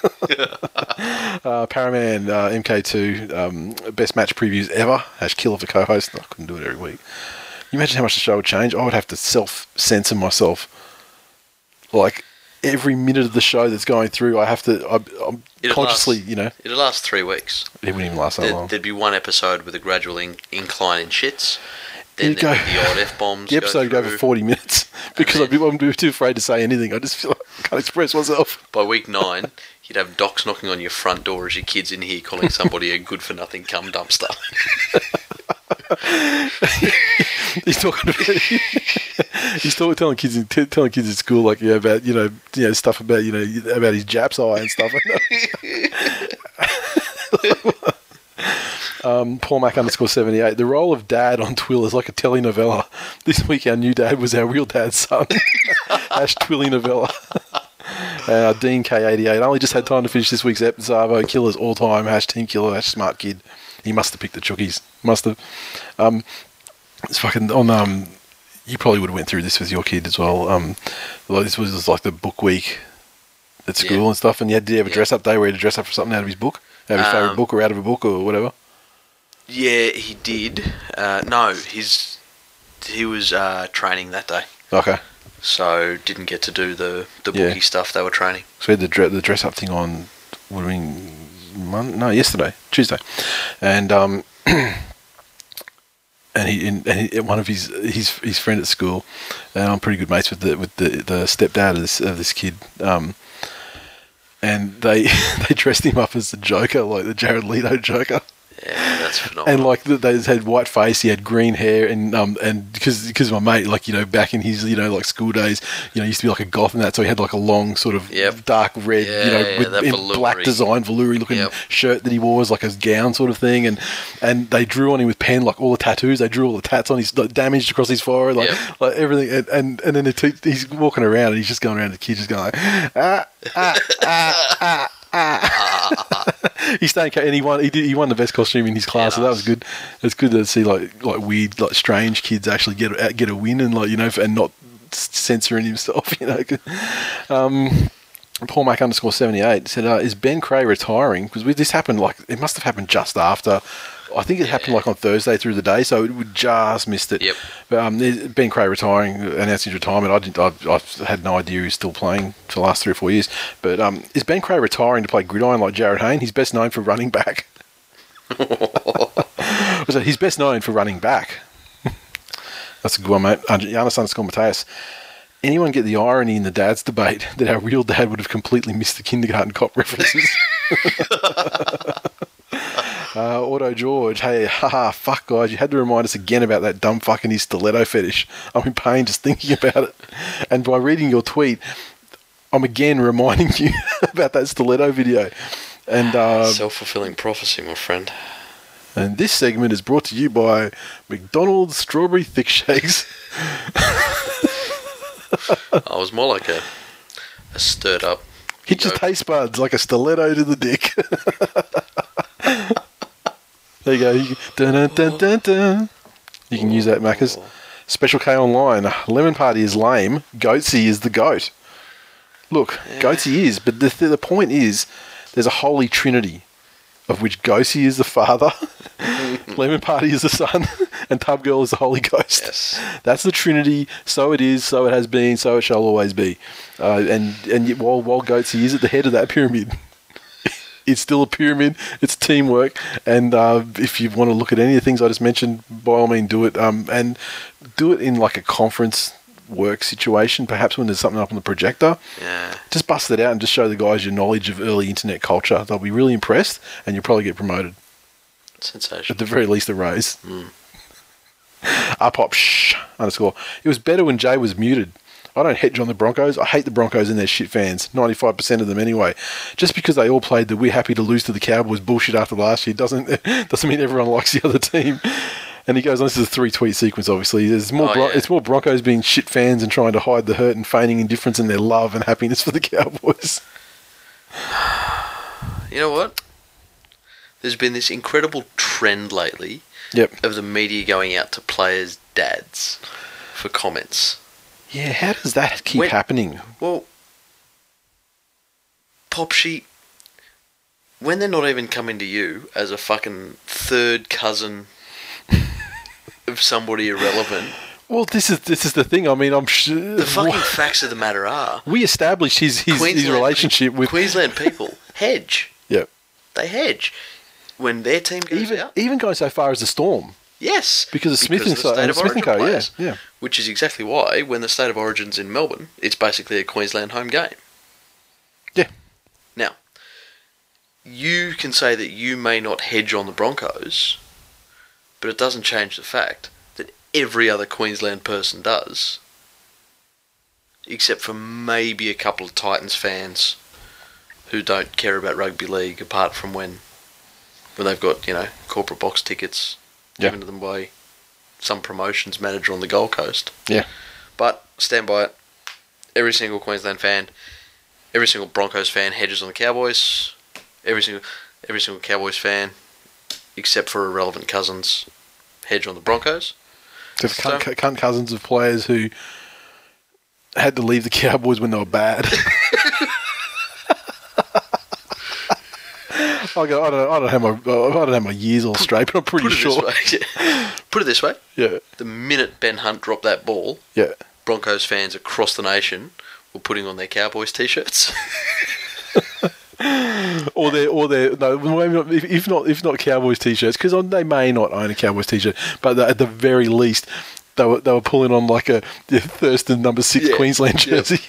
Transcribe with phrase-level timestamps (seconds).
[0.02, 4.98] uh, Paraman uh, MK2 um, best match previews ever.
[5.18, 6.10] Hash killer for co-host.
[6.14, 7.00] I couldn't do it every week.
[7.70, 8.74] You imagine how much the show would change?
[8.74, 10.68] I would have to self censor myself.
[11.92, 12.24] Like
[12.62, 14.86] every minute of the show that's going through, I have to.
[14.88, 14.96] I,
[15.26, 17.64] I'm It'll consciously, last- you know, It'll last three weeks.
[17.82, 18.68] it wouldn't even last that There, long.
[18.68, 21.58] there'd be one episode with a gradual in- incline in shits.
[22.16, 23.50] then the, go- the odd f bombs.
[23.50, 26.62] The episode would go for 40 minutes because then- I'm, I'm too afraid to say
[26.62, 26.92] anything.
[26.94, 28.66] I just feel like I can't express myself.
[28.72, 29.50] By week nine,
[29.84, 32.90] you'd have docs knocking on your front door as your kids in here calling somebody
[32.92, 34.28] a good for nothing cum dumpster.
[37.64, 38.26] He's talking about,
[39.60, 42.30] he's talking, telling kids in, t- telling kids at school like yeah about you know
[42.54, 44.92] you know stuff about you know about his Japs eye and stuff.
[49.04, 50.58] um, Paul Mac underscore seventy eight.
[50.58, 52.86] The role of dad on Twill is like a telenovela.
[53.24, 55.26] This week our new dad was our real dad's son.
[56.10, 57.10] Ash Twilly novella.
[58.28, 59.42] Uh, Dean K88.
[59.42, 61.26] I only just had time to finish this week's episode.
[61.28, 62.04] Killers all time.
[62.04, 62.74] Hash Team Killer.
[62.74, 63.40] Hash Smart Kid.
[63.84, 64.80] He must have picked the Chookies.
[65.02, 65.38] Must have.
[65.98, 66.24] Um,
[67.04, 67.70] it's fucking on.
[67.70, 68.06] Um,
[68.66, 70.48] you probably would have went through this with your kid as well.
[70.48, 70.76] Um,
[71.28, 72.78] like this was like the book week
[73.66, 74.06] at school Yeah.
[74.08, 74.94] and stuff, and you had to have a Yeah.
[74.94, 76.60] dress up day where you had to dress up for something out of his book,
[76.88, 78.52] out of his favorite Um, book, or out of a book, or whatever.
[79.46, 80.72] yeah, he did.
[80.96, 82.18] Uh, no, he's
[82.86, 84.98] he was uh, training that day, Okay,
[85.42, 87.48] so didn't get to do the the Yeah.
[87.48, 88.44] bookie stuff they were training.
[88.60, 90.08] so we had the dre- the dress up thing on.
[90.50, 91.19] Would have been
[91.56, 92.98] No yesterday, Tuesday,
[93.60, 94.24] and um.
[96.32, 99.04] And he, and he, one of his his his friend at school,
[99.52, 102.32] and I'm pretty good mates with the with the, the stepdad of this of this
[102.32, 102.54] kid.
[102.80, 103.16] Um,
[104.40, 105.02] and they
[105.48, 108.20] they dressed him up as the Joker, like the Jared Leto Joker.
[108.66, 109.54] Yeah, that's phenomenal.
[109.54, 113.06] and like th- they had white face, he had green hair, and um and because
[113.06, 115.62] because my mate like you know back in his you know like school days,
[115.94, 117.38] you know used to be like a goth and that, so he had like a
[117.38, 118.44] long sort of Yep.
[118.44, 120.14] dark red, you know, Yeah, yeah, with in velour-y.
[120.16, 121.52] black design velour looking Yep.
[121.68, 123.80] shirt that he wore as like a gown sort of thing, and
[124.20, 126.62] and they drew on him with pen like all the tattoos, they drew all the
[126.62, 128.80] tats on his like, damaged across his forehead, like Yep.
[128.80, 131.78] like everything, and and, and then the t- he's walking around and he's just going
[131.78, 132.56] around the kid just going like
[132.94, 134.90] ah ah ah ah.
[136.80, 137.60] He's staying, and he won.
[137.62, 137.84] He did.
[137.84, 139.64] He won the best costume in his class, so that was good.
[140.02, 143.34] It's good to see like like weird, like strange kids actually get a- get a
[143.34, 144.52] win and like you know and not
[144.92, 146.14] censoring himself.
[146.20, 146.44] You know.
[147.28, 147.90] Um,
[148.46, 151.24] Paul Mac underscore seventy eight said, uh, "Is Ben Creagh retiring?
[151.24, 153.60] Because this happened like it must have happened just after.
[154.16, 157.22] I think it happened like on Thursday through the day, so we just missed it.
[157.22, 157.36] Yep.
[157.68, 160.12] But um, Ben Creagh retiring, announcing his retirement.
[160.12, 160.38] I didn't.
[160.38, 163.10] I, I had no idea he was still playing for the last three or four
[163.10, 163.28] years.
[163.62, 166.20] But um, is Ben Creagh retiring to play gridiron like Jarryd Hayne?
[166.20, 167.46] He's best known for running back.
[168.38, 170.02] Was it?
[170.04, 171.40] He's best known for running back.
[172.82, 173.40] That's a good one, mate.
[173.48, 174.64] Giannis underscore Mateus.
[175.42, 178.74] Anyone get the irony in the dad's debate that our real dad would have completely
[178.74, 180.28] missed the kindergarten cop references?
[183.14, 186.80] uh, Auto George, hey, haha, fuck guys, you had to remind us again about that
[186.80, 188.26] dumb fucking his stiletto fetish.
[188.54, 189.94] I'm in pain just thinking about it.
[190.50, 191.58] And by reading your tweet,
[192.52, 193.70] I'm again reminding you
[194.02, 195.30] about that stiletto video.
[195.86, 198.12] And uh, Self fulfilling prophecy, my friend.
[198.94, 200.70] and this segment is brought to you by
[201.08, 203.06] McDonald's Strawberry Thick Shakes.
[205.72, 206.60] I was more like a
[207.54, 208.22] a stirred up.
[208.64, 210.94] Hit your taste buds like a stiletto to the dick.
[213.84, 214.10] There you go.
[214.12, 215.88] You can, dun, dun, dun, dun.
[216.50, 217.38] You can use that, Macca's.
[217.86, 218.92] Special K online.
[219.08, 220.22] Lemon Party is lame.
[220.36, 221.50] Goatsy is the goat.
[222.50, 224.86] Look, Goatsy is, but the, the point is,
[225.32, 226.42] there's a holy trinity,
[227.08, 228.52] of which Goatsy is the father,
[229.56, 230.66] Lemon Party is the son,
[231.10, 232.42] and Tub Girl is the Holy Ghost.
[232.44, 232.80] Yes.
[233.02, 233.88] That's the Trinity.
[234.04, 234.64] So it is.
[234.64, 235.36] So it has been.
[235.36, 236.38] So it shall always be.
[236.78, 239.72] Uh, and and while while Goatsy is at the head of that pyramid,
[240.90, 241.76] it's still a pyramid.
[242.00, 242.78] It's teamwork.
[243.06, 245.64] And uh, if you want to look at any of the things I just mentioned,
[245.70, 246.56] by all means, do it.
[246.58, 247.18] Um, and
[247.76, 249.14] do it in like a conference
[249.48, 250.46] work situation.
[250.46, 252.54] Perhaps when there's something up on the projector, Yeah.
[252.70, 255.64] just bust it out and just show the guys your knowledge of early internet culture.
[255.64, 257.74] They'll be really impressed, and you'll probably get promoted.
[259.10, 260.18] At the very least, a raise.
[262.00, 263.34] Up hop shh underscore.
[263.64, 264.92] It was better when Jay was muted.
[265.36, 266.36] I don't hedge on the Broncos.
[266.38, 267.92] I hate the Broncos and their shit fans.
[267.94, 269.14] Ninety five percent of them anyway.
[269.56, 272.34] Just because they all played the we're happy to lose to the Cowboys bullshit after
[272.34, 275.00] last year doesn't doesn't mean everyone likes the other team.
[275.66, 276.06] And he goes on.
[276.06, 277.08] This is a three tweet sequence.
[277.08, 277.90] Obviously, there's more.
[277.90, 278.16] Oh, Bron- yeah.
[278.16, 281.38] It's more Broncos being shit fans and trying to hide the hurt and feigning indifference
[281.38, 283.40] in their love and happiness for the Cowboys.
[285.70, 286.20] You know what?
[287.42, 289.62] There's been this incredible trend lately
[289.94, 290.24] Yep.
[290.24, 292.80] of the media going out to players' dads
[293.34, 294.18] for comments.
[294.70, 294.92] Yeah.
[294.92, 296.40] How does that keep When- happening?
[296.60, 296.84] Well,
[299.10, 299.66] Pop Sheet,
[301.00, 304.66] when they're not even coming to you as a fucking third cousin
[306.26, 307.50] of somebody irrelevant,
[307.88, 309.08] Well, this is this is the thing.
[309.08, 312.80] I mean, I'm sure the fucking facts of the matter are we established his his,
[312.84, 315.50] his relationship with Queensland people hedge.
[315.68, 315.88] Yep.
[316.34, 316.92] They hedge
[317.58, 318.72] when their team goes even out.
[318.76, 320.14] even going so far as the Storm.
[320.40, 322.96] Yes, Because of Smith and the State of Smith Origin yeah, yeah.
[323.20, 326.92] Which is exactly why when the State of Origin's in Melbourne, it's basically a Queensland
[326.92, 327.34] home game.
[328.54, 328.68] Yeah.
[329.36, 329.56] Now,
[330.82, 333.98] you can say that you may not hedge on the Broncos,
[335.02, 338.98] but it doesn't change the fact that every other Queensland person does,
[340.66, 343.36] except for maybe a couple of Titans fans
[344.28, 346.60] who don't care about rugby league apart from when
[347.56, 349.58] when they've got, you know, corporate box tickets
[350.00, 350.08] Yeah.
[350.08, 350.70] given to them by
[351.38, 353.32] some promotions manager on the Gold Coast.
[353.48, 353.66] Yeah.
[354.16, 355.16] But stand by it.
[355.96, 357.08] Every single Queensland fan,
[357.94, 360.14] every single Broncos fan hedges on the Cowboys.
[360.64, 361.02] Every single
[361.48, 362.50] every single Cowboys fan,
[363.36, 364.86] except for irrelevant cousins,
[365.46, 366.34] hedge on the Broncos.
[367.00, 368.90] The cunt, cunt cousins of players who
[370.36, 372.06] had to leave the Cowboys when they were bad.
[376.36, 378.86] I, go, I, don't, I don't have my I don't have my years all straight,
[378.92, 379.62] but I'm pretty Put it sure.
[379.62, 380.00] this way.
[380.20, 380.50] yeah.
[380.70, 381.14] Put it this way.
[381.36, 383.92] Yeah, The minute Ben Hunt dropped that ball, yeah.
[384.24, 385.90] Broncos fans across the nation
[386.32, 387.92] were putting on their Cowboys t-shirts.
[390.34, 393.74] Or they, or they, no, maybe not, if, if not, if not Cowboys t-shirts, because
[393.90, 396.86] they may not own a Cowboys t-shirt, but at the very least,
[397.36, 400.76] they were they were pulling on like a Thurston number six Yeah, Queensland yeah.
[400.76, 401.00] jersey.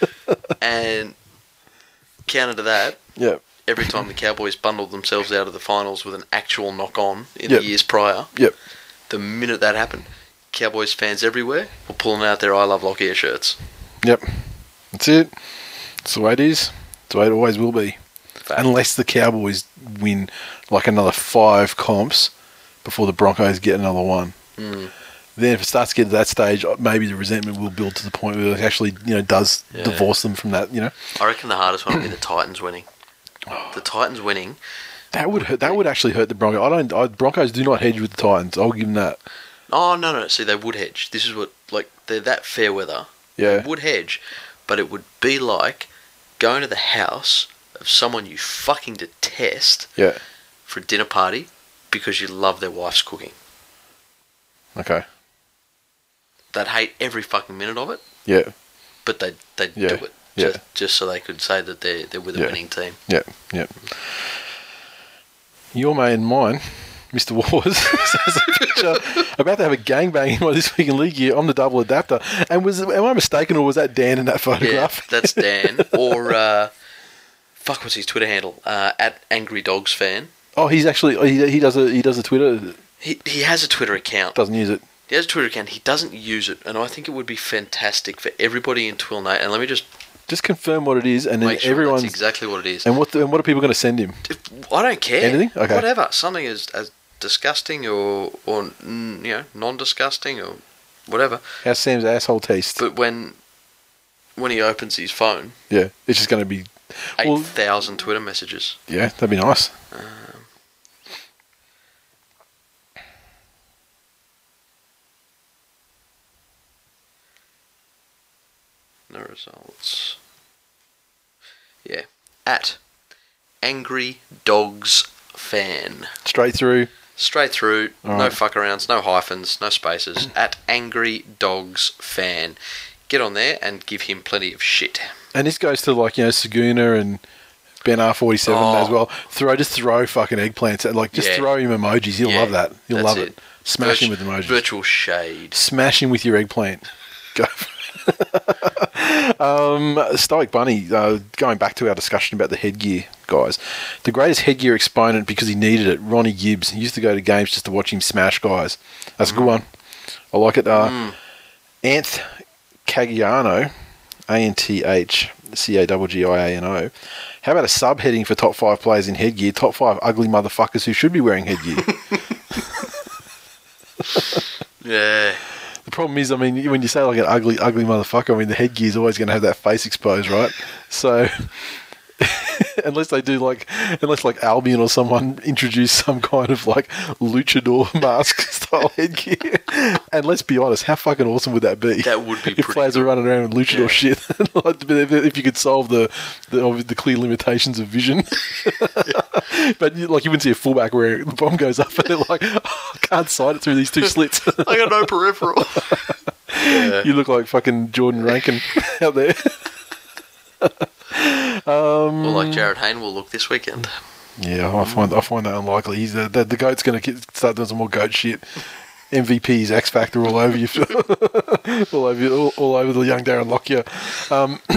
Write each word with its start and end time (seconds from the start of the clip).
and 0.62 1.14
counter 2.28 2.54
to 2.54 2.62
that, 2.62 2.98
Yeah, 3.16 3.36
every 3.70 3.84
time 3.84 4.08
the 4.08 4.14
Cowboys 4.14 4.56
bundled 4.56 4.90
themselves 4.90 5.32
out 5.32 5.46
of 5.46 5.52
the 5.52 5.60
finals 5.60 6.04
with 6.04 6.14
an 6.14 6.24
actual 6.32 6.72
knock-on 6.72 7.26
in 7.36 7.50
Yep. 7.50 7.60
the 7.60 7.66
years 7.66 7.82
prior, 7.82 8.26
yep. 8.36 8.54
the 9.10 9.18
minute 9.18 9.60
that 9.60 9.74
happened, 9.76 10.04
Cowboys 10.52 10.92
fans 10.92 11.22
everywhere 11.22 11.68
were 11.88 11.94
pulling 11.94 12.22
out 12.22 12.40
their 12.40 12.54
I 12.54 12.64
Love 12.64 12.82
Lockyer 12.82 13.14
shirts. 13.14 13.56
Yep. 14.04 14.22
That's 14.92 15.08
it. 15.08 15.30
That's 15.98 16.14
the 16.14 16.20
way 16.20 16.32
it 16.32 16.40
is. 16.40 16.70
That's 17.04 17.12
the 17.12 17.18
way 17.18 17.26
it 17.26 17.30
always 17.32 17.56
will 17.58 17.72
be. 17.72 17.96
Fact. 18.34 18.60
Unless 18.60 18.96
the 18.96 19.04
Cowboys 19.04 19.64
win 20.00 20.28
like 20.70 20.88
another 20.88 21.12
five 21.12 21.76
comps 21.76 22.30
before 22.82 23.06
the 23.06 23.12
Broncos 23.12 23.60
get 23.60 23.78
another 23.78 24.02
one. 24.02 24.32
Mm. 24.56 24.90
Then 25.36 25.54
if 25.54 25.62
it 25.62 25.66
starts 25.66 25.90
to 25.92 25.96
get 25.96 26.04
to 26.04 26.10
that 26.10 26.26
stage, 26.26 26.66
maybe 26.78 27.06
the 27.06 27.14
resentment 27.14 27.58
will 27.60 27.70
build 27.70 27.94
to 27.96 28.04
the 28.04 28.10
point 28.10 28.36
where 28.36 28.46
it 28.46 28.60
actually, 28.60 28.96
you 29.06 29.14
know, 29.14 29.22
does 29.22 29.62
Yeah. 29.72 29.84
divorce 29.84 30.22
them 30.22 30.34
from 30.34 30.50
that, 30.50 30.72
you 30.74 30.80
know. 30.80 30.90
I 31.20 31.26
reckon 31.26 31.48
the 31.48 31.56
hardest 31.56 31.86
one 31.86 31.94
will 31.96 32.02
be 32.02 32.08
the 32.08 32.16
Titans 32.16 32.60
winning. 32.60 32.84
The 33.74 33.80
Titans 33.80 34.20
winning. 34.20 34.56
That 35.12 35.30
would 35.30 35.44
hurt, 35.44 35.60
that 35.60 35.74
would 35.74 35.86
actually 35.86 36.12
hurt 36.12 36.28
the 36.28 36.34
Broncos. 36.34 36.60
I 36.62 36.68
don't 36.68 36.92
I, 36.92 37.06
Broncos 37.08 37.50
do 37.52 37.64
not 37.64 37.80
hedge 37.80 38.00
with 38.00 38.12
the 38.12 38.16
Titans. 38.22 38.56
I'll 38.56 38.72
give 38.72 38.86
them 38.86 38.94
that. 38.94 39.18
Oh 39.72 39.96
no 39.96 40.12
no! 40.12 40.28
See, 40.28 40.44
they 40.44 40.56
would 40.56 40.74
hedge. 40.76 41.10
This 41.10 41.24
is 41.24 41.34
what 41.34 41.52
like 41.70 41.90
they're 42.06 42.20
that 42.20 42.44
fair 42.44 42.72
weather. 42.72 43.06
Yeah. 43.36 43.58
They 43.58 43.68
would 43.68 43.80
hedge, 43.80 44.20
but 44.66 44.78
it 44.78 44.90
would 44.90 45.04
be 45.20 45.38
like 45.38 45.88
going 46.38 46.62
to 46.62 46.68
the 46.68 46.76
house 46.76 47.46
of 47.80 47.88
someone 47.88 48.26
you 48.26 48.36
fucking 48.38 48.94
detest 48.94 49.86
Yeah. 49.96 50.18
for 50.64 50.80
a 50.80 50.84
dinner 50.84 51.04
party 51.04 51.48
because 51.90 52.20
you 52.20 52.26
love 52.28 52.60
their 52.60 52.70
wife's 52.70 53.02
cooking. 53.02 53.32
Okay. 54.76 55.04
They'd 56.52 56.68
hate 56.68 56.94
every 57.00 57.22
fucking 57.22 57.56
minute 57.56 57.78
of 57.78 57.90
it, 57.90 58.00
Yeah. 58.26 58.52
but 59.04 59.18
they 59.20 59.34
they'd 59.56 59.76
Yeah, 59.76 59.88
do 59.96 60.04
it 60.06 60.14
yeah. 60.36 60.46
just, 60.52 60.74
just 60.74 60.94
so 60.96 61.06
they 61.06 61.20
could 61.20 61.40
say 61.40 61.60
that 61.62 61.80
they're 61.80 62.06
they're 62.06 62.20
with 62.20 62.36
a 62.36 62.40
Yeah. 62.40 62.46
winning 62.46 62.68
team. 62.68 62.94
Yeah. 63.08 63.22
Yeah. 63.52 63.66
Your 65.72 65.94
mate 65.94 66.14
and 66.14 66.26
mine, 66.26 66.60
Mr. 67.12 67.30
Wars, 67.32 67.78
about 69.38 69.56
to 69.58 69.62
have 69.62 69.72
a 69.72 69.76
gangbang 69.76 70.36
in 70.40 70.44
my 70.44 70.52
this 70.52 70.76
week 70.76 70.88
in 70.88 70.96
league 70.96 71.16
year 71.16 71.36
on 71.36 71.46
the 71.46 71.54
double 71.54 71.78
adapter. 71.80 72.18
And 72.48 72.64
was 72.64 72.80
am 72.82 73.04
I 73.04 73.12
mistaken 73.12 73.56
or 73.56 73.64
was 73.64 73.76
that 73.76 73.94
Dan 73.94 74.18
in 74.18 74.24
that 74.26 74.34
Yeah, 74.34 74.38
photograph? 74.38 75.06
that's 75.10 75.32
Dan 75.32 75.80
or 75.96 76.34
uh, 76.34 76.70
fuck, 77.54 77.82
what's 77.82 77.94
his 77.94 78.06
Twitter 78.06 78.26
handle? 78.26 78.60
Uh, 78.64 78.92
at 78.98 79.22
Angry 79.30 79.62
Dogs 79.62 79.92
Fan. 79.92 80.28
oh, 80.56 80.66
he's 80.66 80.86
actually 80.86 81.16
he, 81.30 81.48
he 81.50 81.60
does 81.60 81.76
a 81.76 81.88
he 81.90 82.02
does 82.02 82.18
a 82.18 82.22
Twitter 82.22 82.74
He 82.98 83.20
he 83.24 83.42
has 83.42 83.62
a 83.62 83.68
Twitter 83.68 83.94
account. 83.94 84.34
doesn't 84.34 84.54
use 84.54 84.70
it. 84.70 84.82
He 85.08 85.14
has 85.16 85.24
a 85.24 85.28
Twitter 85.28 85.46
account. 85.48 85.70
He 85.70 85.80
doesn't 85.80 86.14
use 86.14 86.48
it, 86.48 86.58
and 86.64 86.76
I 86.78 86.86
think 86.88 87.06
it 87.08 87.12
would 87.12 87.26
be 87.26 87.34
fantastic 87.36 88.20
for 88.20 88.30
everybody 88.38 88.86
in 88.88 88.96
Twilnate. 88.96 89.40
And 89.40 89.50
let 89.52 89.60
me 89.60 89.66
just 89.66 89.84
Just 90.30 90.44
confirm 90.44 90.84
what 90.84 90.96
it 90.96 91.06
is, 91.06 91.26
and 91.26 91.42
then 91.42 91.48
make 91.48 91.58
sure 91.60 91.72
everyone's 91.72 92.02
that's 92.02 92.14
exactly 92.14 92.46
what 92.46 92.60
it 92.64 92.66
is. 92.66 92.86
and 92.86 92.96
what 92.96 93.10
the, 93.10 93.18
and 93.22 93.32
what 93.32 93.40
are 93.40 93.42
people 93.42 93.60
going 93.60 93.72
to 93.72 93.78
send 93.78 93.98
him? 93.98 94.12
I 94.70 94.80
don't 94.80 95.00
care. 95.00 95.24
Anything? 95.28 95.50
Okay. 95.56 95.74
Whatever. 95.74 96.06
Something 96.12 96.46
as 96.46 96.68
as 96.68 96.92
disgusting 97.18 97.84
or 97.88 98.30
or 98.46 98.70
you 98.84 99.32
know 99.34 99.44
non-disgusting 99.54 100.40
or 100.40 100.52
whatever. 101.06 101.40
How's 101.64 101.80
Sam's 101.80 102.04
asshole 102.04 102.38
taste? 102.38 102.78
But 102.78 102.94
when 102.94 103.34
when 104.36 104.52
he 104.52 104.60
opens 104.62 104.94
his 104.94 105.10
phone, 105.10 105.50
yeah, 105.68 105.88
it's 106.06 106.18
just 106.20 106.28
going 106.30 106.42
to 106.42 106.48
be 106.48 106.60
eight 107.18 107.26
Well- 107.26 107.38
thousand 107.38 107.96
Twitter 107.98 108.20
messages. 108.20 108.76
yeah, 108.86 109.08
that'd 109.08 109.30
be 109.30 109.36
nice. 109.36 109.70
Um, 109.92 110.46
no 119.12 119.20
results. 119.28 120.16
Yeah. 121.84 122.02
At 122.46 122.78
Angry 123.62 124.18
Dogs 124.44 125.02
Fan. 125.34 126.06
Straight 126.24 126.54
through. 126.54 126.88
Straight 127.16 127.50
through, 127.50 127.90
All 128.04 128.12
no 128.16 128.24
right. 128.24 128.32
fuck 128.32 128.54
arounds, 128.54 128.88
no 128.88 129.00
hyphens, 129.02 129.60
no 129.60 129.68
spaces. 129.68 130.28
At 130.36 130.56
Angry 130.68 131.24
Dogs 131.38 131.92
Fan. 131.98 132.56
Get 133.08 133.20
on 133.20 133.34
there 133.34 133.58
and 133.60 133.84
give 133.84 134.02
him 134.02 134.22
plenty 134.22 134.52
of 134.54 134.62
shit. 134.62 135.00
And 135.34 135.46
this 135.46 135.58
goes 135.58 135.82
to 135.82 135.92
like 135.92 136.16
you 136.16 136.24
know 136.24 136.30
Saguna 136.30 136.98
and 136.98 137.18
Ben 137.84 138.00
R 138.00 138.14
forty 138.14 138.38
seven 138.38 138.62
Oh. 138.62 138.82
as 138.82 138.88
well. 138.88 139.06
Throw 139.28 139.54
just 139.56 139.72
throw 139.72 140.06
fucking 140.06 140.38
eggplants 140.38 140.86
at 140.86 140.94
like 140.94 141.12
just 141.12 141.28
Yeah. 141.28 141.36
throw 141.36 141.56
him 141.56 141.70
emojis. 141.70 142.14
He'll 142.14 142.30
Yeah, 142.30 142.40
love 142.40 142.50
that. 142.52 142.72
He'll 142.88 142.96
that's 142.98 143.08
love 143.08 143.18
it. 143.18 143.38
Smash 143.64 144.02
him 144.02 144.10
with 144.10 144.20
emojis. 144.20 144.44
Virtual 144.44 144.82
shade. 144.82 145.52
Smash 145.54 146.02
him 146.02 146.08
with 146.10 146.24
your 146.24 146.36
eggplant. 146.36 146.84
Go. 147.34 147.44
um, 149.40 149.98
Stoic 150.16 150.50
Bunny. 150.50 150.86
Uh, 150.92 151.18
going 151.36 151.58
back 151.58 151.74
to 151.76 151.88
our 151.88 151.94
discussion 151.94 152.36
about 152.36 152.50
the 152.50 152.56
headgear, 152.56 153.04
guys. 153.26 153.58
The 154.04 154.12
greatest 154.12 154.42
headgear 154.42 154.74
exponent 154.74 155.26
because 155.26 155.48
he 155.48 155.54
needed 155.54 155.86
it. 155.86 156.00
Ronnie 156.00 156.32
Gibbs. 156.32 156.70
He 156.70 156.80
used 156.80 156.94
to 156.94 157.00
go 157.00 157.14
to 157.14 157.20
games 157.20 157.50
just 157.50 157.64
to 157.66 157.70
watch 157.70 157.92
him 157.92 158.00
smash 158.00 158.38
guys. 158.38 158.78
That's 159.16 159.30
a 159.30 159.34
good 159.34 159.46
one. 159.46 159.62
I 160.32 160.38
like 160.38 160.58
it. 160.58 160.66
Uh, 160.66 161.12
Anth 161.82 162.20
Caggiano, 162.86 163.70
A 164.28 164.32
N 164.32 164.54
T 164.54 164.84
H 164.84 165.30
C 165.54 165.76
A 165.76 165.86
G 165.86 166.06
G 166.06 166.24
I 166.24 166.48
A 166.48 166.56
N 166.56 166.64
O. 166.64 166.90
How 167.42 167.52
about 167.52 167.64
a 167.64 167.68
subheading 167.68 168.26
for 168.26 168.34
top 168.34 168.54
five 168.54 168.80
players 168.80 169.08
in 169.08 169.14
headgear? 169.14 169.52
Top 169.52 169.74
five 169.74 169.98
ugly 170.02 170.28
motherfuckers 170.28 170.84
who 170.84 170.92
should 170.92 171.12
be 171.12 171.20
wearing 171.20 171.46
headgear. 171.46 171.78
Yeah. 174.84 175.34
The 175.90 175.94
problem 175.94 176.18
is, 176.18 176.30
I 176.30 176.36
mean, 176.36 176.70
when 176.70 176.82
you 176.82 176.88
say 176.88 177.02
like 177.02 177.18
an 177.18 177.24
ugly, 177.26 177.58
ugly 177.58 177.84
motherfucker, 177.84 178.34
I 178.34 178.38
mean, 178.38 178.48
the 178.48 178.54
headgear 178.54 178.86
is 178.88 178.96
always 178.96 179.18
going 179.18 179.26
to 179.26 179.32
have 179.32 179.42
that 179.42 179.56
face 179.56 179.86
exposed, 179.86 180.30
right? 180.30 180.52
So. 180.88 181.28
unless 182.84 183.08
they 183.08 183.22
do 183.22 183.38
like, 183.38 183.66
unless 184.02 184.24
like 184.24 184.44
Albion 184.44 184.78
or 184.78 184.90
someone 184.90 185.38
introduce 185.44 185.90
some 185.90 186.20
kind 186.20 186.50
of 186.50 186.66
like 186.66 186.86
luchador 187.18 187.88
mask 188.02 188.40
style 188.42 188.90
headgear, 188.90 189.58
and 190.12 190.26
let's 190.26 190.42
be 190.42 190.58
honest, 190.58 190.82
how 190.84 190.96
fucking 190.96 191.26
awesome 191.26 191.54
would 191.54 191.62
that 191.62 191.80
be? 191.80 192.02
That 192.02 192.20
would 192.26 192.42
be 192.44 192.50
if 192.50 192.56
pretty 192.56 192.62
players 192.74 192.96
are 192.98 193.04
running 193.04 193.26
around 193.26 193.54
with 193.54 193.66
luchador 193.66 193.80
Yeah. 193.80 193.86
shit. 193.86 194.26
If, 194.90 195.12
if 195.12 195.36
you 195.38 195.42
could 195.42 195.56
solve 195.56 195.88
the 195.88 196.10
the, 196.50 196.84
the 196.86 196.94
clear 196.94 197.16
limitations 197.16 197.78
of 197.78 197.86
vision, 197.86 198.24
but 199.78 199.96
you, 199.96 200.06
like 200.08 200.24
you 200.24 200.30
wouldn't 200.30 200.42
see 200.42 200.50
a 200.50 200.54
fullback 200.54 200.94
where 200.94 201.24
the 201.24 201.32
bomb 201.32 201.56
goes 201.56 201.78
up 201.78 201.96
and 201.98 202.06
they're 202.06 202.16
like, 202.28 202.42
oh, 202.42 202.92
I 202.94 202.98
can't 202.98 203.28
sight 203.28 203.56
it 203.56 203.62
through 203.62 203.76
these 203.76 203.90
two 203.90 204.06
slits. 204.06 204.46
I 204.66 204.76
got 204.76 204.90
no 204.90 205.04
peripheral. 205.06 205.64
yeah. 206.54 207.02
you 207.04 207.12
look 207.12 207.28
like 207.28 207.46
fucking 207.46 207.92
Jordan 207.92 208.22
Rankin 208.22 208.60
out 209.00 209.14
there. 209.14 209.34
Well, 211.66 212.32
like 212.32 212.48
Jarryd 212.48 212.78
Hayne 212.78 213.00
will 213.00 213.14
look 213.14 213.30
this 213.30 213.48
weekend. 213.50 213.88
Yeah, 214.38 214.74
I 214.74 214.84
find 214.84 215.12
I 215.12 215.20
find 215.20 215.44
that 215.46 215.54
unlikely. 215.54 215.98
He's 215.98 216.16
uh, 216.16 216.28
the, 216.28 216.44
the 216.44 216.56
goat's 216.56 216.82
going 216.82 217.00
to 217.00 217.16
start 217.34 217.56
doing 217.56 217.68
some 217.68 217.78
more 217.78 217.88
goat 217.88 218.14
shit. 218.14 218.40
MVP's 219.10 219.70
X 219.70 219.90
Factor 219.90 220.24
all 220.24 220.36
over 220.36 220.56
you, 220.56 220.68
all 221.92 222.06
over 222.06 222.20
you, 222.20 222.36
all, 222.36 222.52
all 222.56 222.74
over 222.76 222.92
the 222.92 223.00
young 223.00 223.24
Darren 223.24 223.48
Lockyer. 223.48 223.84
Um, 224.32 224.60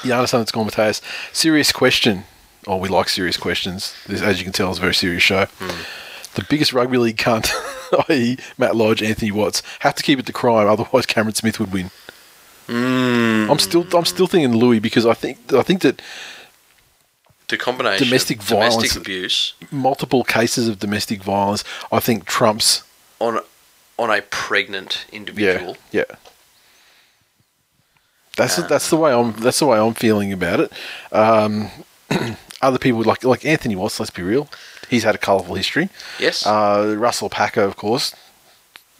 Giannis 0.00 0.32
Antetokounmpo. 0.32 1.02
Serious 1.32 1.70
question. 1.70 2.24
Oh, 2.66 2.76
we 2.76 2.88
like 2.88 3.08
serious 3.08 3.36
questions. 3.36 3.94
This, 4.06 4.20
as 4.22 4.38
you 4.38 4.44
can 4.44 4.52
tell, 4.52 4.68
it's 4.70 4.78
a 4.78 4.82
very 4.82 4.94
serious 4.94 5.22
show. 5.22 5.46
Hmm. 5.58 5.82
The 6.34 6.44
biggest 6.48 6.72
rugby 6.72 6.98
league 6.98 7.16
cunt, 7.16 7.50
i.e., 8.10 8.36
Matt 8.58 8.76
Lodge, 8.76 9.02
Anthony 9.02 9.30
Watts, 9.32 9.62
have 9.80 9.94
to 9.96 10.02
keep 10.02 10.18
it 10.18 10.26
to 10.26 10.32
crime. 10.32 10.68
Otherwise, 10.68 11.06
Cameron 11.06 11.34
Smith 11.34 11.58
would 11.58 11.72
win. 11.72 11.90
Hmm. 12.66 13.50
I'm 13.50 13.58
still, 13.58 13.84
I'm 13.96 14.04
still 14.04 14.26
thinking 14.26 14.54
Louis 14.56 14.78
because 14.78 15.06
I 15.06 15.14
think, 15.14 15.52
I 15.52 15.62
think 15.62 15.80
that 15.82 16.00
The 17.48 17.56
combination 17.56 18.06
Domestic 18.06 18.40
violence- 18.42 18.76
domestic 18.76 19.00
abuse 19.02 19.54
multiple 19.72 20.22
cases 20.22 20.68
of 20.68 20.78
domestic 20.78 21.22
violence, 21.22 21.64
I 21.90 21.98
think 22.00 22.26
trumps. 22.26 22.82
on 23.20 23.40
on 23.98 24.10
a 24.10 24.22
pregnant 24.22 25.04
individual. 25.12 25.76
Yeah, 25.90 26.04
yeah. 26.08 26.16
That's 28.36 28.56
that's 28.56 28.88
the 28.88 28.96
um, 28.96 29.02
way 29.02 29.12
I'm. 29.12 29.32
That's 29.32 29.58
the 29.58 29.66
way 29.66 29.78
I'm 29.78 29.94
feeling 29.94 30.32
about 30.32 30.60
it. 30.60 30.72
Um, 31.12 31.70
other 32.62 32.78
people 32.78 33.02
like 33.02 33.24
like 33.24 33.44
Anthony 33.44 33.76
Watts. 33.76 33.98
Let's 34.00 34.10
be 34.10 34.22
real. 34.22 34.48
He's 34.88 35.04
had 35.04 35.14
a 35.14 35.18
colourful 35.18 35.54
history. 35.54 35.88
Yes. 36.18 36.44
Uh, 36.46 36.94
Russell 36.98 37.28
Packer, 37.30 37.62
of 37.62 37.76
course. 37.76 38.14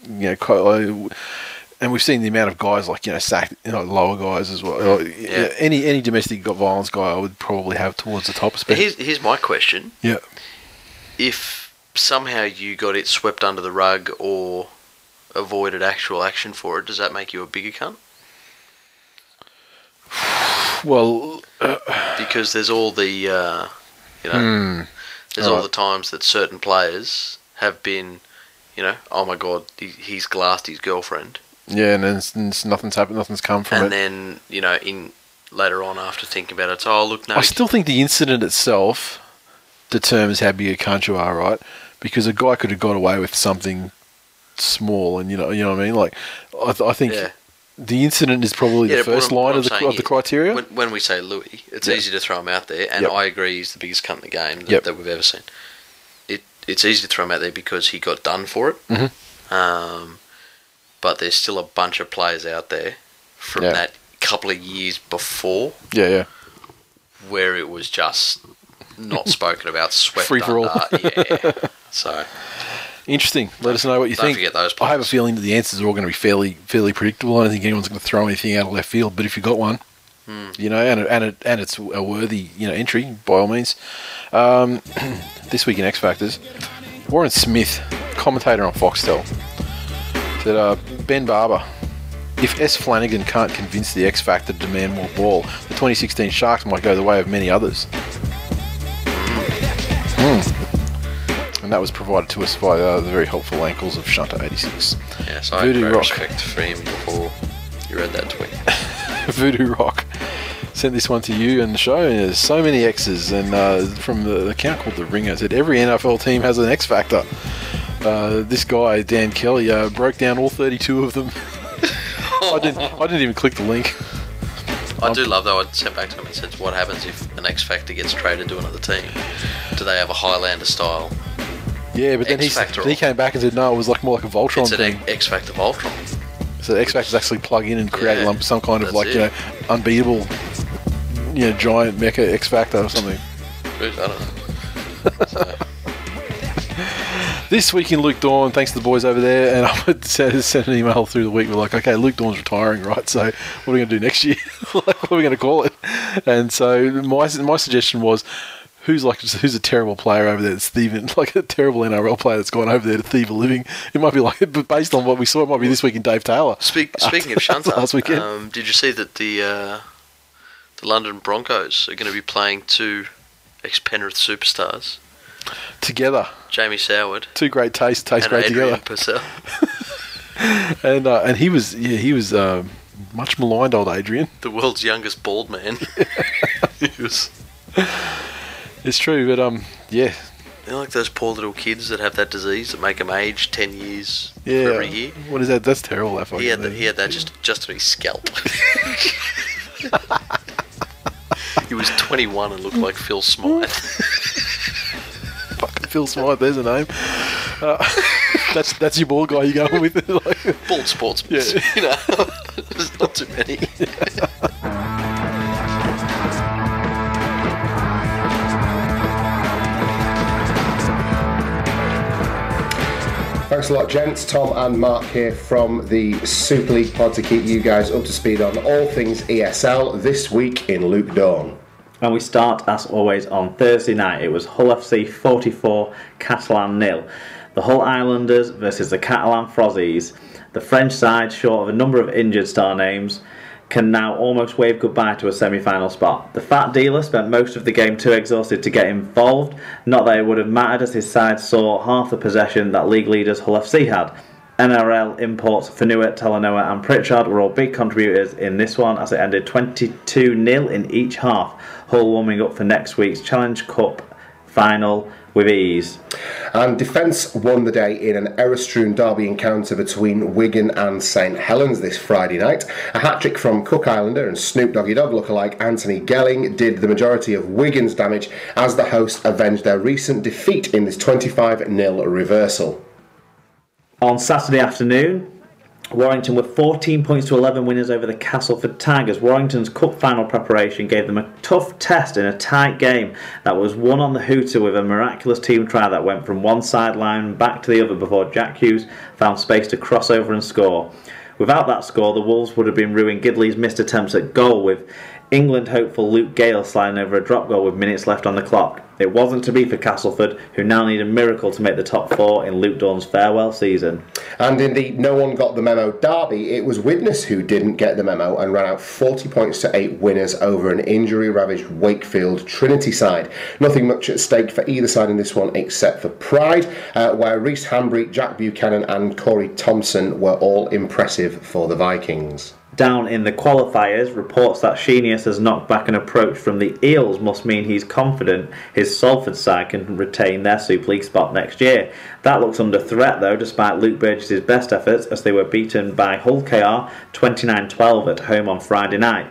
You 0.09 0.37
know, 0.49 0.55
uh, 0.55 1.09
and 1.81 1.93
we've 1.93 2.03
seen 2.03 2.23
the 2.23 2.29
amount 2.29 2.51
of 2.51 2.59
guys 2.59 2.89
like 2.89 3.07
you 3.07 3.13
know 3.13 3.19
sacked, 3.19 3.55
you 3.65 3.73
know, 3.73 3.83
lower 3.83 4.17
guys 4.17 4.51
as 4.51 4.63
well. 4.63 4.99
Uh, 4.99 5.05
Yeah. 5.05 5.49
Any 5.59 5.85
any 5.85 6.01
domestic 6.01 6.43
violence 6.45 6.91
guy, 6.91 7.13
I 7.13 7.17
would 7.17 7.39
probably 7.39 7.77
have 7.77 7.97
towards 7.97 8.27
the 8.27 8.33
top. 8.33 8.53
But 8.53 8.61
Especially. 8.61 8.83
here's 8.85 8.97
here's 8.97 9.23
my 9.23 9.37
question: 9.37 9.93
Yeah. 10.03 10.19
If 11.19 11.75
somehow 11.95 12.45
you 12.45 12.77
got 12.77 12.97
it 12.97 13.07
swept 13.07 13.43
under 13.45 13.61
the 13.61 13.73
rug 13.73 14.11
or 14.19 14.69
avoided 15.35 15.83
actual 15.83 16.23
action 16.23 16.53
for 16.53 16.79
it, 16.79 16.87
does 16.87 16.99
that 16.99 17.13
make 17.13 17.33
you 17.33 17.43
a 17.43 17.47
bigger 17.47 17.71
cunt? 17.71 17.97
Well, 20.85 21.43
Because 22.19 22.53
there's 22.53 22.71
all 22.71 22.91
the 22.91 23.29
uh, 23.29 23.69
you 24.25 24.31
know 24.33 24.39
hmm. 24.41 24.81
there's 25.35 25.47
all 25.47 25.55
Alright. 25.57 25.71
the 25.71 25.77
times 25.77 26.11
that 26.11 26.23
certain 26.23 26.59
players 26.59 27.39
have 27.57 27.83
been 27.83 28.21
you 28.77 28.83
know 28.83 28.95
oh 29.13 29.25
my 29.27 29.37
god 29.37 29.65
he, 29.79 29.89
he's 29.89 30.27
glassed 30.27 30.67
his 30.67 30.81
girlfriend 30.81 31.39
yeah, 31.67 31.95
and 31.95 32.03
then 32.03 32.17
s- 32.17 32.35
and 32.35 32.53
s- 32.53 32.65
nothing's 32.65 32.97
happened. 32.97 33.17
Nothing's 33.19 33.41
come 33.41 33.63
from 33.65 33.77
and 33.79 33.87
it. 33.87 33.91
then 33.91 34.41
you 34.49 34.61
know 34.61 34.77
in 34.83 35.13
later 35.53 35.83
on 35.83 35.99
after 35.99 36.25
thinking 36.27 36.57
about 36.57 36.71
it 36.71 36.75
it's, 36.75 36.87
oh 36.87 37.05
look 37.07 37.29
no 37.29 37.35
I 37.37 37.43
still 37.43 37.69
think 37.69 37.87
the 37.87 38.01
incident 38.01 38.43
itself 38.43 39.19
determines 39.91 40.41
how 40.41 40.53
big 40.53 40.69
a 40.81 40.83
cunt 40.83 41.07
you 41.09 41.17
are, 41.17 41.37
right? 41.37 41.61
Because 42.01 42.27
a 42.27 42.33
guy 42.33 42.55
could 42.57 42.71
have 42.71 42.79
got 42.81 42.97
away 42.97 43.19
with 43.19 43.35
something 43.35 43.91
small, 44.57 45.19
and 45.19 45.31
you 45.31 45.37
know, 45.37 45.51
you 45.51 45.63
know 45.65 45.71
what 45.75 45.81
I 45.81 45.85
mean. 45.87 45.95
Like, 45.97 46.15
I, 46.65 46.73
th- 46.73 46.89
I 46.89 46.93
think 46.93 47.13
Yeah. 47.13 47.31
The 47.83 48.05
incident 48.05 48.45
is 48.45 48.53
probably 48.53 48.91
Yeah, 48.91 48.97
the 48.99 49.05
first 49.05 49.33
line 49.33 49.57
of 49.57 49.65
the 49.65 49.87
of 49.87 49.97
the 49.97 50.03
criteria. 50.03 50.55
When, 50.55 50.65
when 50.67 50.91
we 50.91 51.01
say 51.01 51.21
Louis, 51.21 51.65
it's 51.73 51.89
Yeah. 51.89 51.95
easy 51.95 52.11
to 52.11 52.21
throw 52.21 52.39
him 52.39 52.49
out 52.49 52.69
there, 52.69 52.87
and 52.93 53.03
Yep. 53.05 53.13
I 53.13 53.25
agree 53.25 53.57
he's 53.57 53.73
the 53.73 53.79
biggest 53.79 54.05
cunt 54.05 54.17
in 54.17 54.21
the 54.21 54.29
game 54.29 54.61
that, 54.61 54.71
Yep. 54.71 54.85
that 54.85 54.95
we've 54.97 55.07
ever 55.07 55.23
seen. 55.23 55.43
It 56.29 56.43
it's 56.69 56.85
easy 56.85 57.01
to 57.03 57.09
throw 57.09 57.25
him 57.25 57.31
out 57.31 57.41
there 57.41 57.51
because 57.51 57.89
he 57.89 57.99
got 57.99 58.23
done 58.23 58.45
for 58.47 58.69
it. 58.71 58.89
Mhm. 58.89 59.11
Um, 59.51 60.19
but 61.01 61.19
there's 61.19 61.35
still 61.35 61.59
a 61.59 61.63
bunch 61.65 61.99
of 62.01 62.11
players 62.11 62.45
out 62.45 62.69
there 62.69 62.97
from 63.39 63.65
Yeah. 63.65 63.73
that 63.73 63.93
couple 64.21 64.51
of 64.51 64.59
years 64.59 64.99
before 64.99 65.73
yeah, 65.95 66.09
yeah. 66.09 66.25
where 67.31 67.57
it 67.57 67.69
was 67.71 67.89
just 67.89 68.41
not 68.99 69.29
spoken 69.39 69.69
about, 69.69 69.95
swept 69.95 70.29
Free 70.29 70.41
for 70.41 70.59
all. 70.59 70.85
Yeah. 71.03 71.53
So 71.93 72.25
Interesting. 73.07 73.51
Let 73.63 73.75
us 73.75 73.85
know 73.85 73.99
what 74.01 74.11
you 74.11 74.17
Don't 74.17 74.27
think. 74.27 74.37
forget 74.39 74.53
those 74.53 74.75
I 74.81 74.89
have 74.89 75.01
a 75.01 75.05
feeling 75.05 75.35
that 75.37 75.41
the 75.41 75.55
answers 75.55 75.81
are 75.81 75.87
all 75.87 75.93
going 75.93 76.03
to 76.03 76.09
be 76.09 76.13
fairly 76.13 76.53
fairly 76.67 76.93
predictable. 76.93 77.39
I 77.39 77.45
don't 77.45 77.53
think 77.53 77.65
anyone's 77.65 77.89
going 77.89 77.99
to 77.99 78.05
throw 78.05 78.27
anything 78.27 78.55
out 78.57 78.67
of 78.67 78.73
left 78.73 78.89
field. 78.89 79.17
But 79.17 79.27
if 79.27 79.37
you've 79.37 79.45
got 79.45 79.59
one, 79.59 79.79
Hmm. 80.27 80.51
you 80.59 80.69
know, 80.71 80.79
and 80.85 81.01
and 81.01 81.25
it, 81.25 81.37
and 81.45 81.61
it's 81.61 81.79
a 81.79 82.03
worthy 82.03 82.49
you 82.57 82.69
know 82.69 82.75
entry 82.75 83.17
by 83.25 83.35
all 83.35 83.49
means. 83.49 83.75
Um, 84.33 84.81
this 85.51 85.67
week 85.67 85.79
in 85.79 85.85
X 85.85 85.99
Factors, 85.99 86.39
Warren 87.09 87.31
Smith, 87.31 87.81
commentator 88.17 88.65
on 88.65 88.73
Foxtel, 88.75 89.25
said 90.45 90.57
uh, 90.57 90.77
Ben 91.07 91.25
Barba. 91.27 91.65
If 92.43 92.59
S. 92.61 92.75
Flanagan 92.75 93.25
can't 93.25 93.53
convince 93.53 93.93
the 93.93 94.07
X 94.07 94.21
Factor 94.23 94.53
to 94.55 94.59
demand 94.59 94.95
more 94.95 95.09
ball, 95.15 95.43
the 95.43 95.75
2016 95.75 96.31
Sharks 96.31 96.65
might 96.65 96.83
go 96.83 96.95
the 96.97 97.03
way 97.03 97.21
of 97.21 97.29
many 97.29 97.51
others. 97.51 97.87
And 101.71 101.75
that 101.77 101.81
was 101.81 101.93
provided 101.93 102.29
to 102.31 102.43
us 102.43 102.57
by 102.57 102.81
uh, 102.81 102.99
the 102.99 103.13
very 103.13 103.27
helpful 103.27 103.65
ankles 103.65 103.97
of 103.97 104.05
Shunter86. 104.05 104.99
yes, 105.25 105.53
I 105.53 105.67
Voodoo 105.67 105.85
Rock. 105.85 106.01
respect 106.01 106.41
for 106.41 106.63
him 106.63 106.81
before 106.81 107.31
you 107.89 107.97
read 107.97 108.11
that 108.11 108.29
tweet. 108.29 108.51
Voodoo 109.37 109.73
Rock 109.77 110.05
sent 110.73 110.95
this 110.95 111.09
one 111.09 111.23
to 111.23 111.33
you 111.33 111.63
and 111.63 111.73
the 111.73 111.79
show. 111.79 111.99
And 111.99 112.19
there's 112.19 112.41
so 112.41 112.61
many 112.61 112.83
X's, 112.83 113.31
and 113.31 113.55
uh, 113.55 113.87
from 113.87 114.25
the 114.25 114.49
account 114.49 114.81
called 114.81 114.97
The 114.97 115.05
Ringer, 115.05 115.35
it 115.35 115.39
said 115.39 115.53
every 115.53 115.79
NFL 115.79 116.21
team 116.21 116.43
has 116.43 116.59
an 116.59 116.69
X 116.69 116.87
factor. 116.87 117.23
Uh, 118.01 118.41
this 118.41 118.65
guy 118.65 119.03
Dan 119.03 119.31
Kelly 119.31 119.71
uh, 119.71 119.91
broke 119.91 120.19
down 120.19 120.39
all 120.39 120.51
32 120.51 121.05
of 121.05 121.13
them. 121.13 121.31
I 122.53 122.59
didn't. 122.61 122.81
I 122.81 123.07
didn't 123.07 123.23
even 123.23 123.35
click 123.35 123.55
the 123.55 123.63
link. 123.63 123.95
I 125.01 125.13
do 125.13 125.25
love 125.25 125.45
though. 125.45 125.61
I 125.61 125.71
sent 125.71 125.95
back 125.95 126.09
to 126.09 126.19
him 126.19 126.27
and 126.27 126.35
said, 126.35 126.53
"What 126.59 126.75
happens 126.75 127.07
if 127.07 127.39
an 127.39 127.47
X 127.47 127.63
Factor 127.63 127.95
gets 127.95 128.13
traded 128.13 128.49
to 128.49 128.59
another 128.59 128.81
team? 128.81 129.05
Do 129.77 129.85
they 129.85 129.99
have 129.99 130.11
a 130.11 130.15
Highlander 130.15 130.65
style? 130.65 131.13
Yeah, 132.01 132.17
but 132.17 132.29
then 132.29 132.39
he, 132.41 132.49
he 132.89 132.97
came 132.97 133.17
back 133.17 133.35
and 133.35 133.43
said 133.43 133.55
no, 133.55 133.73
it 133.73 133.77
was 133.77 133.89
like 133.89 134.03
more 134.03 134.17
like 134.17 134.25
a 134.25 134.29
Voltron 134.29 134.63
It's 134.63 134.75
thing. 134.77 134.99
X 135.07 135.27
Factor 135.27 135.53
Voltron. 135.53 135.93
So 136.63 136.75
X 136.75 136.93
Factors 136.93 137.15
actually 137.15 137.39
plug 137.41 137.67
in 137.67 137.79
and 137.79 137.91
create 137.93 138.23
Yeah, 138.23 138.39
some 138.41 138.61
kind 138.61 138.83
of 138.83 138.93
like 138.93 139.09
it. 139.09 139.15
you 139.15 139.21
know 139.21 139.31
unbeatable, 139.69 140.27
you 141.35 141.51
know 141.51 141.53
giant 141.59 141.99
mecha 141.99 142.33
X 142.33 142.49
Factor 142.49 142.79
or 142.79 142.89
something. 142.89 143.19
I 143.65 143.79
don't 143.97 143.97
know. 143.99 145.27
So, 145.27 145.55
This 147.51 147.73
week 147.75 147.91
in 147.91 147.99
Luke 148.01 148.21
Dorn, 148.21 148.53
thanks 148.53 148.71
to 148.73 148.79
the 148.79 148.85
boys 148.85 149.05
over 149.05 149.21
there, 149.21 149.57
and 149.57 149.67
I 149.67 149.83
would 149.87 150.05
send, 150.05 150.45
send 150.45 150.69
an 150.69 150.75
email 150.75 151.05
through 151.05 151.25
the 151.25 151.31
week. 151.33 151.49
We're 151.49 151.57
like, 151.57 151.75
okay, 151.75 151.97
Luke 151.97 152.15
Dorn's 152.15 152.39
retiring, 152.39 152.85
right? 152.85 153.09
So 153.09 153.25
what 153.25 153.35
are 153.67 153.73
we 153.73 153.79
going 153.79 153.89
to 153.89 153.99
do 153.99 154.01
next 154.01 154.23
year? 154.23 154.37
like, 154.75 155.03
what 155.03 155.11
are 155.13 155.17
we 155.17 155.23
going 155.23 155.33
to 155.33 155.37
call 155.37 155.65
it? 155.65 155.73
And 156.27 156.53
so 156.53 156.89
my 157.03 157.29
my 157.43 157.57
suggestion 157.57 158.03
was, 158.03 158.23
who's 158.83 159.05
like 159.05 159.21
who's 159.21 159.55
a 159.55 159.61
terrible 159.61 159.97
player 159.97 160.27
over 160.29 160.43
there 160.43 160.53
that's 160.53 160.69
thieving, 160.69 161.11
like 161.17 161.37
a 161.37 161.43
terrible 161.43 161.81
NRL 161.83 162.19
player 162.19 162.37
that's 162.37 162.51
gone 162.51 162.69
over 162.69 162.87
there 162.87 162.97
to 162.97 163.03
thieve 163.03 163.31
a 163.31 163.35
living. 163.35 163.65
It 163.95 164.01
might 164.01 164.15
be 164.15 164.21
like, 164.21 164.39
but 164.53 164.69
based 164.69 164.95
on 164.95 165.05
what 165.05 165.19
we 165.19 165.27
saw, 165.27 165.43
it 165.43 165.49
might 165.49 165.61
be 165.61 165.69
this 165.69 165.83
week 165.83 165.95
in 165.95 166.03
Dave 166.03 166.25
Taylor. 166.25 166.57
speak, 166.61 166.95
speaking 166.99 167.33
of 167.33 167.43
Shunter, 167.43 167.71
Last 167.71 167.95
weekend. 167.95 168.21
um, 168.21 168.49
did 168.49 168.67
you 168.67 168.73
see 168.73 168.91
that 168.93 169.17
the 169.17 169.43
uh, 169.43 169.81
the 170.79 170.89
London 170.89 171.19
Broncos 171.19 171.89
are 171.89 171.95
going 171.95 172.11
to 172.11 172.15
be 172.15 172.23
playing 172.23 172.63
two 172.67 173.07
ex 173.63 173.79
Penrith 173.79 174.15
superstars, 174.15 174.99
Together, 175.81 176.29
Jamie 176.49 176.77
Soward 176.77 177.27
two 177.35 177.49
great 177.49 177.75
tastes 177.75 178.03
taste 178.05 178.29
great 178.29 178.47
Adrian 178.47 178.81
together. 178.81 179.21
And 180.83 181.07
uh, 181.07 181.23
and 181.23 181.37
he 181.37 181.51
was 181.51 181.75
yeah 181.75 181.99
he 181.99 182.15
was 182.15 182.33
uh, 182.33 182.65
much 183.13 183.39
maligned, 183.39 183.75
old 183.75 183.89
Adrian. 183.89 184.29
the 184.41 184.51
world's 184.51 184.83
youngest 184.83 185.23
bald 185.23 185.51
man. 185.51 185.77
he 186.79 187.03
was. 187.03 187.31
It's 188.85 188.99
true, 188.99 189.29
but 189.29 189.39
um 189.39 189.63
yeah 189.91 190.15
know, 190.71 190.79
like 190.79 190.91
those 190.91 191.09
poor 191.09 191.35
little 191.35 191.53
kids 191.53 191.89
that 191.89 191.99
have 192.01 192.15
that 192.17 192.31
disease 192.31 192.73
that 192.73 192.81
make 192.81 192.99
them 192.99 193.11
age 193.11 193.51
ten 193.51 193.75
years 193.75 194.33
yeah. 194.45 194.65
for 194.65 194.73
every 194.75 194.89
year. 194.89 195.11
What 195.29 195.41
is 195.43 195.49
that? 195.49 195.65
That's 195.65 195.83
terrible. 195.83 196.15
That 196.17 196.29
He 196.29 196.47
had 196.47 196.61
thing. 196.61 196.75
He 196.75 196.85
had 196.85 196.97
that 196.97 197.11
just 197.11 197.33
just 197.43 197.69
on 197.69 197.75
his 197.75 197.83
scalp. 197.83 198.29
he 201.69 201.75
was 201.75 201.91
21 201.91 202.53
and 202.53 202.63
looked 202.63 202.77
like 202.77 202.95
Phil 202.95 203.21
Smythe. 203.23 203.71
Fucking 205.59 205.89
Phil 205.89 206.07
Smythe, 206.07 206.39
there's 206.39 206.57
a 206.57 206.63
name. 206.63 206.87
Uh, 207.61 207.85
that's 208.55 208.73
that's 208.79 208.99
your 208.99 209.07
ball 209.07 209.27
guy 209.27 209.43
you're 209.45 209.69
going 209.69 209.83
with. 209.83 210.09
like, 210.09 210.69
Bald 210.69 210.87
sportsman. 210.87 211.41
Yeah. 211.41 211.61
You 211.77 211.83
know, 211.83 211.97
there's 212.71 212.99
not 212.99 213.15
too 213.15 213.27
many. 213.37 213.59
Thanks 223.61 223.69
a 223.69 223.75
lot, 223.75 223.91
gents. 223.91 224.25
Tom 224.25 224.57
and 224.57 224.81
Mark 224.81 225.05
here 225.05 225.33
from 225.33 225.87
the 225.87 226.15
Super 226.25 226.73
League 226.73 226.95
pod 226.95 227.13
to 227.13 227.21
keep 227.21 227.45
you 227.45 227.61
guys 227.61 227.91
up 227.91 228.07
to 228.07 228.11
speed 228.11 228.41
on 228.41 228.57
all 228.57 228.87
things 228.87 229.21
ESL 229.25 230.01
this 230.01 230.31
week 230.31 230.71
in 230.71 230.87
Luke 230.87 231.15
Dorn. 231.15 231.59
And 232.01 232.11
we 232.11 232.21
start, 232.21 232.67
as 232.67 232.87
always, 232.87 233.27
on 233.27 233.55
Thursday 233.57 233.93
night. 233.93 234.23
It 234.23 234.29
was 234.29 234.47
Hull 234.47 234.69
FC 234.69 235.07
44, 235.07 235.95
Catalan 236.19 236.79
nil. 236.79 237.07
The 237.53 237.61
Hull 237.61 237.83
Islanders 237.83 238.49
versus 238.49 238.89
the 238.89 238.99
Catalan 238.99 239.45
Frozzies. 239.45 240.15
The 240.55 240.61
French 240.63 240.95
side, 240.95 241.31
short 241.31 241.65
of 241.65 241.75
a 241.75 241.77
number 241.77 242.01
of 242.01 242.09
injured 242.09 242.49
star 242.49 242.75
names, 242.75 243.21
can 243.71 243.91
now 243.91 244.17
almost 244.17 244.59
wave 244.59 244.81
goodbye 244.81 245.15
to 245.15 245.29
a 245.29 245.33
semi 245.33 245.61
final 245.61 245.89
spot. 245.89 246.35
The 246.35 246.41
fat 246.41 246.73
dealer 246.73 247.03
spent 247.03 247.31
most 247.31 247.57
of 247.57 247.65
the 247.65 247.73
game 247.73 247.97
too 247.97 248.13
exhausted 248.13 248.63
to 248.65 248.71
get 248.71 248.89
involved, 248.89 249.55
not 249.87 250.05
that 250.07 250.19
it 250.19 250.27
would 250.27 250.39
have 250.39 250.49
mattered 250.49 250.83
as 250.83 250.93
his 250.93 251.11
side 251.11 251.41
saw 251.41 251.83
half 251.83 252.11
the 252.11 252.17
possession 252.17 252.73
that 252.73 252.89
league 252.89 253.09
leaders 253.09 253.41
Hull 253.41 253.59
FC 253.59 253.89
had. 253.89 254.13
NRL 254.59 255.19
imports 255.21 255.71
Fonua, 255.71 256.15
Talanoa, 256.15 256.71
and 256.71 256.83
Pritchard 256.83 257.27
were 257.27 257.41
all 257.41 257.49
big 257.49 257.73
contributors 257.73 258.35
in 258.35 258.59
this 258.59 258.77
one 258.77 258.99
as 258.99 259.13
it 259.13 259.21
ended 259.21 259.47
22 259.47 260.45
0 260.45 260.69
in 260.69 260.91
each 260.91 261.17
half. 261.17 261.59
Hull 261.89 262.11
warming 262.11 262.43
up 262.43 262.53
for 262.53 262.65
next 262.65 262.99
week's 262.99 263.23
Challenge 263.23 263.67
Cup 263.67 264.03
final 264.45 265.11
with 265.35 265.49
ease. 265.49 265.99
And 266.53 266.79
Defence 266.79 267.35
won 267.35 267.65
the 267.65 267.73
day 267.73 267.95
in 267.95 268.17
an 268.17 268.35
error-strewn 268.39 268.95
derby 268.95 269.29
encounter 269.29 269.77
between 269.77 270.35
Wigan 270.35 270.71
and 270.73 271.03
St 271.03 271.39
Helens 271.39 271.81
this 271.81 271.97
Friday 271.97 272.39
night. 272.39 272.65
A 272.95 272.99
hat-trick 272.99 273.39
from 273.39 273.65
Cook 273.65 273.87
Islander 273.87 274.29
and 274.29 274.37
Snoop 274.37 274.73
Doggy 274.73 274.95
Dogg 274.95 275.13
lookalike 275.13 275.61
Anthony 275.61 276.01
Gelling 276.01 276.57
did 276.57 276.79
the 276.79 276.89
majority 276.89 277.35
of 277.35 277.51
Wigan's 277.51 277.95
damage 277.95 278.31
as 278.57 278.77
the 278.77 278.91
hosts 278.91 279.25
avenged 279.25 279.65
their 279.65 279.79
recent 279.79 280.23
defeat 280.23 280.75
in 280.75 280.85
this 280.85 280.97
25-0 280.97 282.13
reversal. 282.13 282.85
On 284.03 284.19
Saturday 284.19 284.61
afternoon, 284.61 285.40
Warrington 285.93 286.37
were 286.37 286.45
14 286.45 287.03
points 287.03 287.27
to 287.27 287.37
11 287.37 287.67
winners 287.67 287.91
over 287.91 288.07
the 288.07 288.15
Castleford 288.15 288.79
Tigers. 288.79 289.19
Warrington's 289.19 289.69
cup 289.69 289.99
final 289.99 290.25
preparation 290.25 290.87
gave 290.87 291.09
them 291.09 291.19
a 291.19 291.33
tough 291.43 291.77
test 291.81 292.17
in 292.17 292.27
a 292.27 292.39
tight 292.39 292.79
game 292.79 293.15
that 293.43 293.57
was 293.57 293.75
won 293.75 293.99
on 293.99 294.13
the 294.13 294.23
hooter 294.23 294.61
with 294.61 294.77
a 294.77 294.85
miraculous 294.85 295.41
team 295.41 295.67
try 295.67 295.89
that 295.89 296.05
went 296.05 296.25
from 296.25 296.45
one 296.45 296.63
sideline 296.63 297.35
back 297.35 297.61
to 297.65 297.73
the 297.73 297.85
other 297.85 297.97
before 297.97 298.31
Jack 298.31 298.59
Hughes 298.59 298.87
found 299.17 299.41
space 299.41 299.67
to 299.69 299.77
cross 299.77 300.11
over 300.11 300.33
and 300.33 300.45
score. 300.45 300.93
Without 301.39 301.67
that 301.67 301.85
score, 301.85 302.15
the 302.15 302.21
Wolves 302.21 302.57
would 302.57 302.67
have 302.67 302.77
been 302.77 302.93
ruining 302.93 303.21
Gidley's 303.21 303.57
missed 303.57 303.81
attempts 303.81 304.15
at 304.15 304.35
goal 304.35 304.63
with 304.63 304.89
England 305.31 305.69
hopeful 305.69 306.11
Luke 306.11 306.35
Gale 306.35 306.65
sliding 306.65 306.99
over 306.99 307.17
a 307.17 307.25
drop 307.25 307.49
goal 307.49 307.65
with 307.65 307.77
minutes 307.77 308.07
left 308.07 308.27
on 308.27 308.35
the 308.35 308.43
clock. 308.43 308.83
It 308.99 309.13
wasn't 309.13 309.45
to 309.45 309.53
be 309.53 309.65
for 309.65 309.79
Castleford, 309.79 310.39
who 310.55 310.63
now 310.65 310.85
need 310.85 311.01
a 311.01 311.07
miracle 311.07 311.51
to 311.53 311.63
make 311.63 311.77
the 311.77 311.83
top 311.83 312.13
four 312.15 312.45
in 312.45 312.61
Luke 312.61 312.79
Dorn's 312.79 313.05
farewell 313.07 313.53
season. 313.53 314.03
And 314.39 314.61
in 314.61 314.75
the 314.75 314.91
no 314.91 315.15
one 315.15 315.37
got 315.37 315.55
the 315.55 315.63
memo 315.63 315.93
derby, 315.93 316.51
it 316.51 316.65
was 316.65 316.81
Widnes 316.81 317.25
who 317.25 317.43
didn't 317.43 317.77
get 317.77 317.97
the 317.97 318.03
memo 318.03 318.37
and 318.39 318.53
ran 318.53 318.67
out 318.67 318.81
40 318.81 319.29
points 319.31 319.61
to 319.63 319.75
8 319.75 320.01
winners 320.01 320.35
over 320.35 320.71
an 320.71 320.81
injury 320.81 321.31
ravaged 321.31 321.69
Wakefield 321.69 322.47
Trinity 322.47 322.93
side. 322.93 323.31
Nothing 323.61 323.87
much 323.87 324.11
at 324.11 324.21
stake 324.21 324.51
for 324.51 324.69
either 324.69 324.89
side 324.89 325.11
in 325.11 325.17
this 325.17 325.35
one 325.35 325.55
except 325.57 326.03
for 326.03 326.11
pride, 326.11 326.69
uh, 326.95 327.15
where 327.15 327.39
Rhys 327.39 327.65
Hanbury, 327.65 328.11
Jack 328.11 328.37
Buchanan, 328.37 328.85
and 328.85 329.17
Corey 329.17 329.49
Thompson 329.51 330.21
were 330.21 330.35
all 330.35 330.69
impressive 330.69 331.41
for 331.41 331.69
the 331.69 331.77
Vikings. 331.77 332.55
Down 332.77 333.09
in 333.09 333.25
the 333.25 333.33
qualifiers, 333.33 334.15
reports 334.15 334.61
that 334.61 334.79
Sheenius 334.79 335.25
has 335.25 335.41
knocked 335.41 335.69
back 335.69 335.89
an 335.89 335.97
approach 335.97 336.39
from 336.39 336.61
the 336.61 336.79
Eels 336.85 337.19
must 337.19 337.45
mean 337.45 337.65
he's 337.65 337.83
confident 337.83 338.49
his 338.73 338.97
Salford 338.97 339.37
side 339.37 339.71
can 339.71 339.97
retain 339.97 340.45
their 340.45 340.59
Super 340.59 340.93
League 340.93 341.03
spot 341.03 341.35
next 341.35 341.61
year. 341.61 341.93
That 342.23 342.41
looks 342.41 342.61
under 342.61 342.79
threat 342.79 343.21
though, 343.21 343.37
despite 343.37 343.81
Luke 343.81 343.99
Burgess' 343.99 344.41
best 344.41 344.73
efforts 344.73 345.07
as 345.07 345.23
they 345.23 345.33
were 345.33 345.45
beaten 345.45 345.95
by 345.97 346.17
Hull 346.17 346.43
KR 346.43 346.91
29 347.13 347.69
12 347.69 348.09
at 348.09 348.21
home 348.21 348.49
on 348.49 348.61
Friday 348.61 348.99
night. 348.99 349.31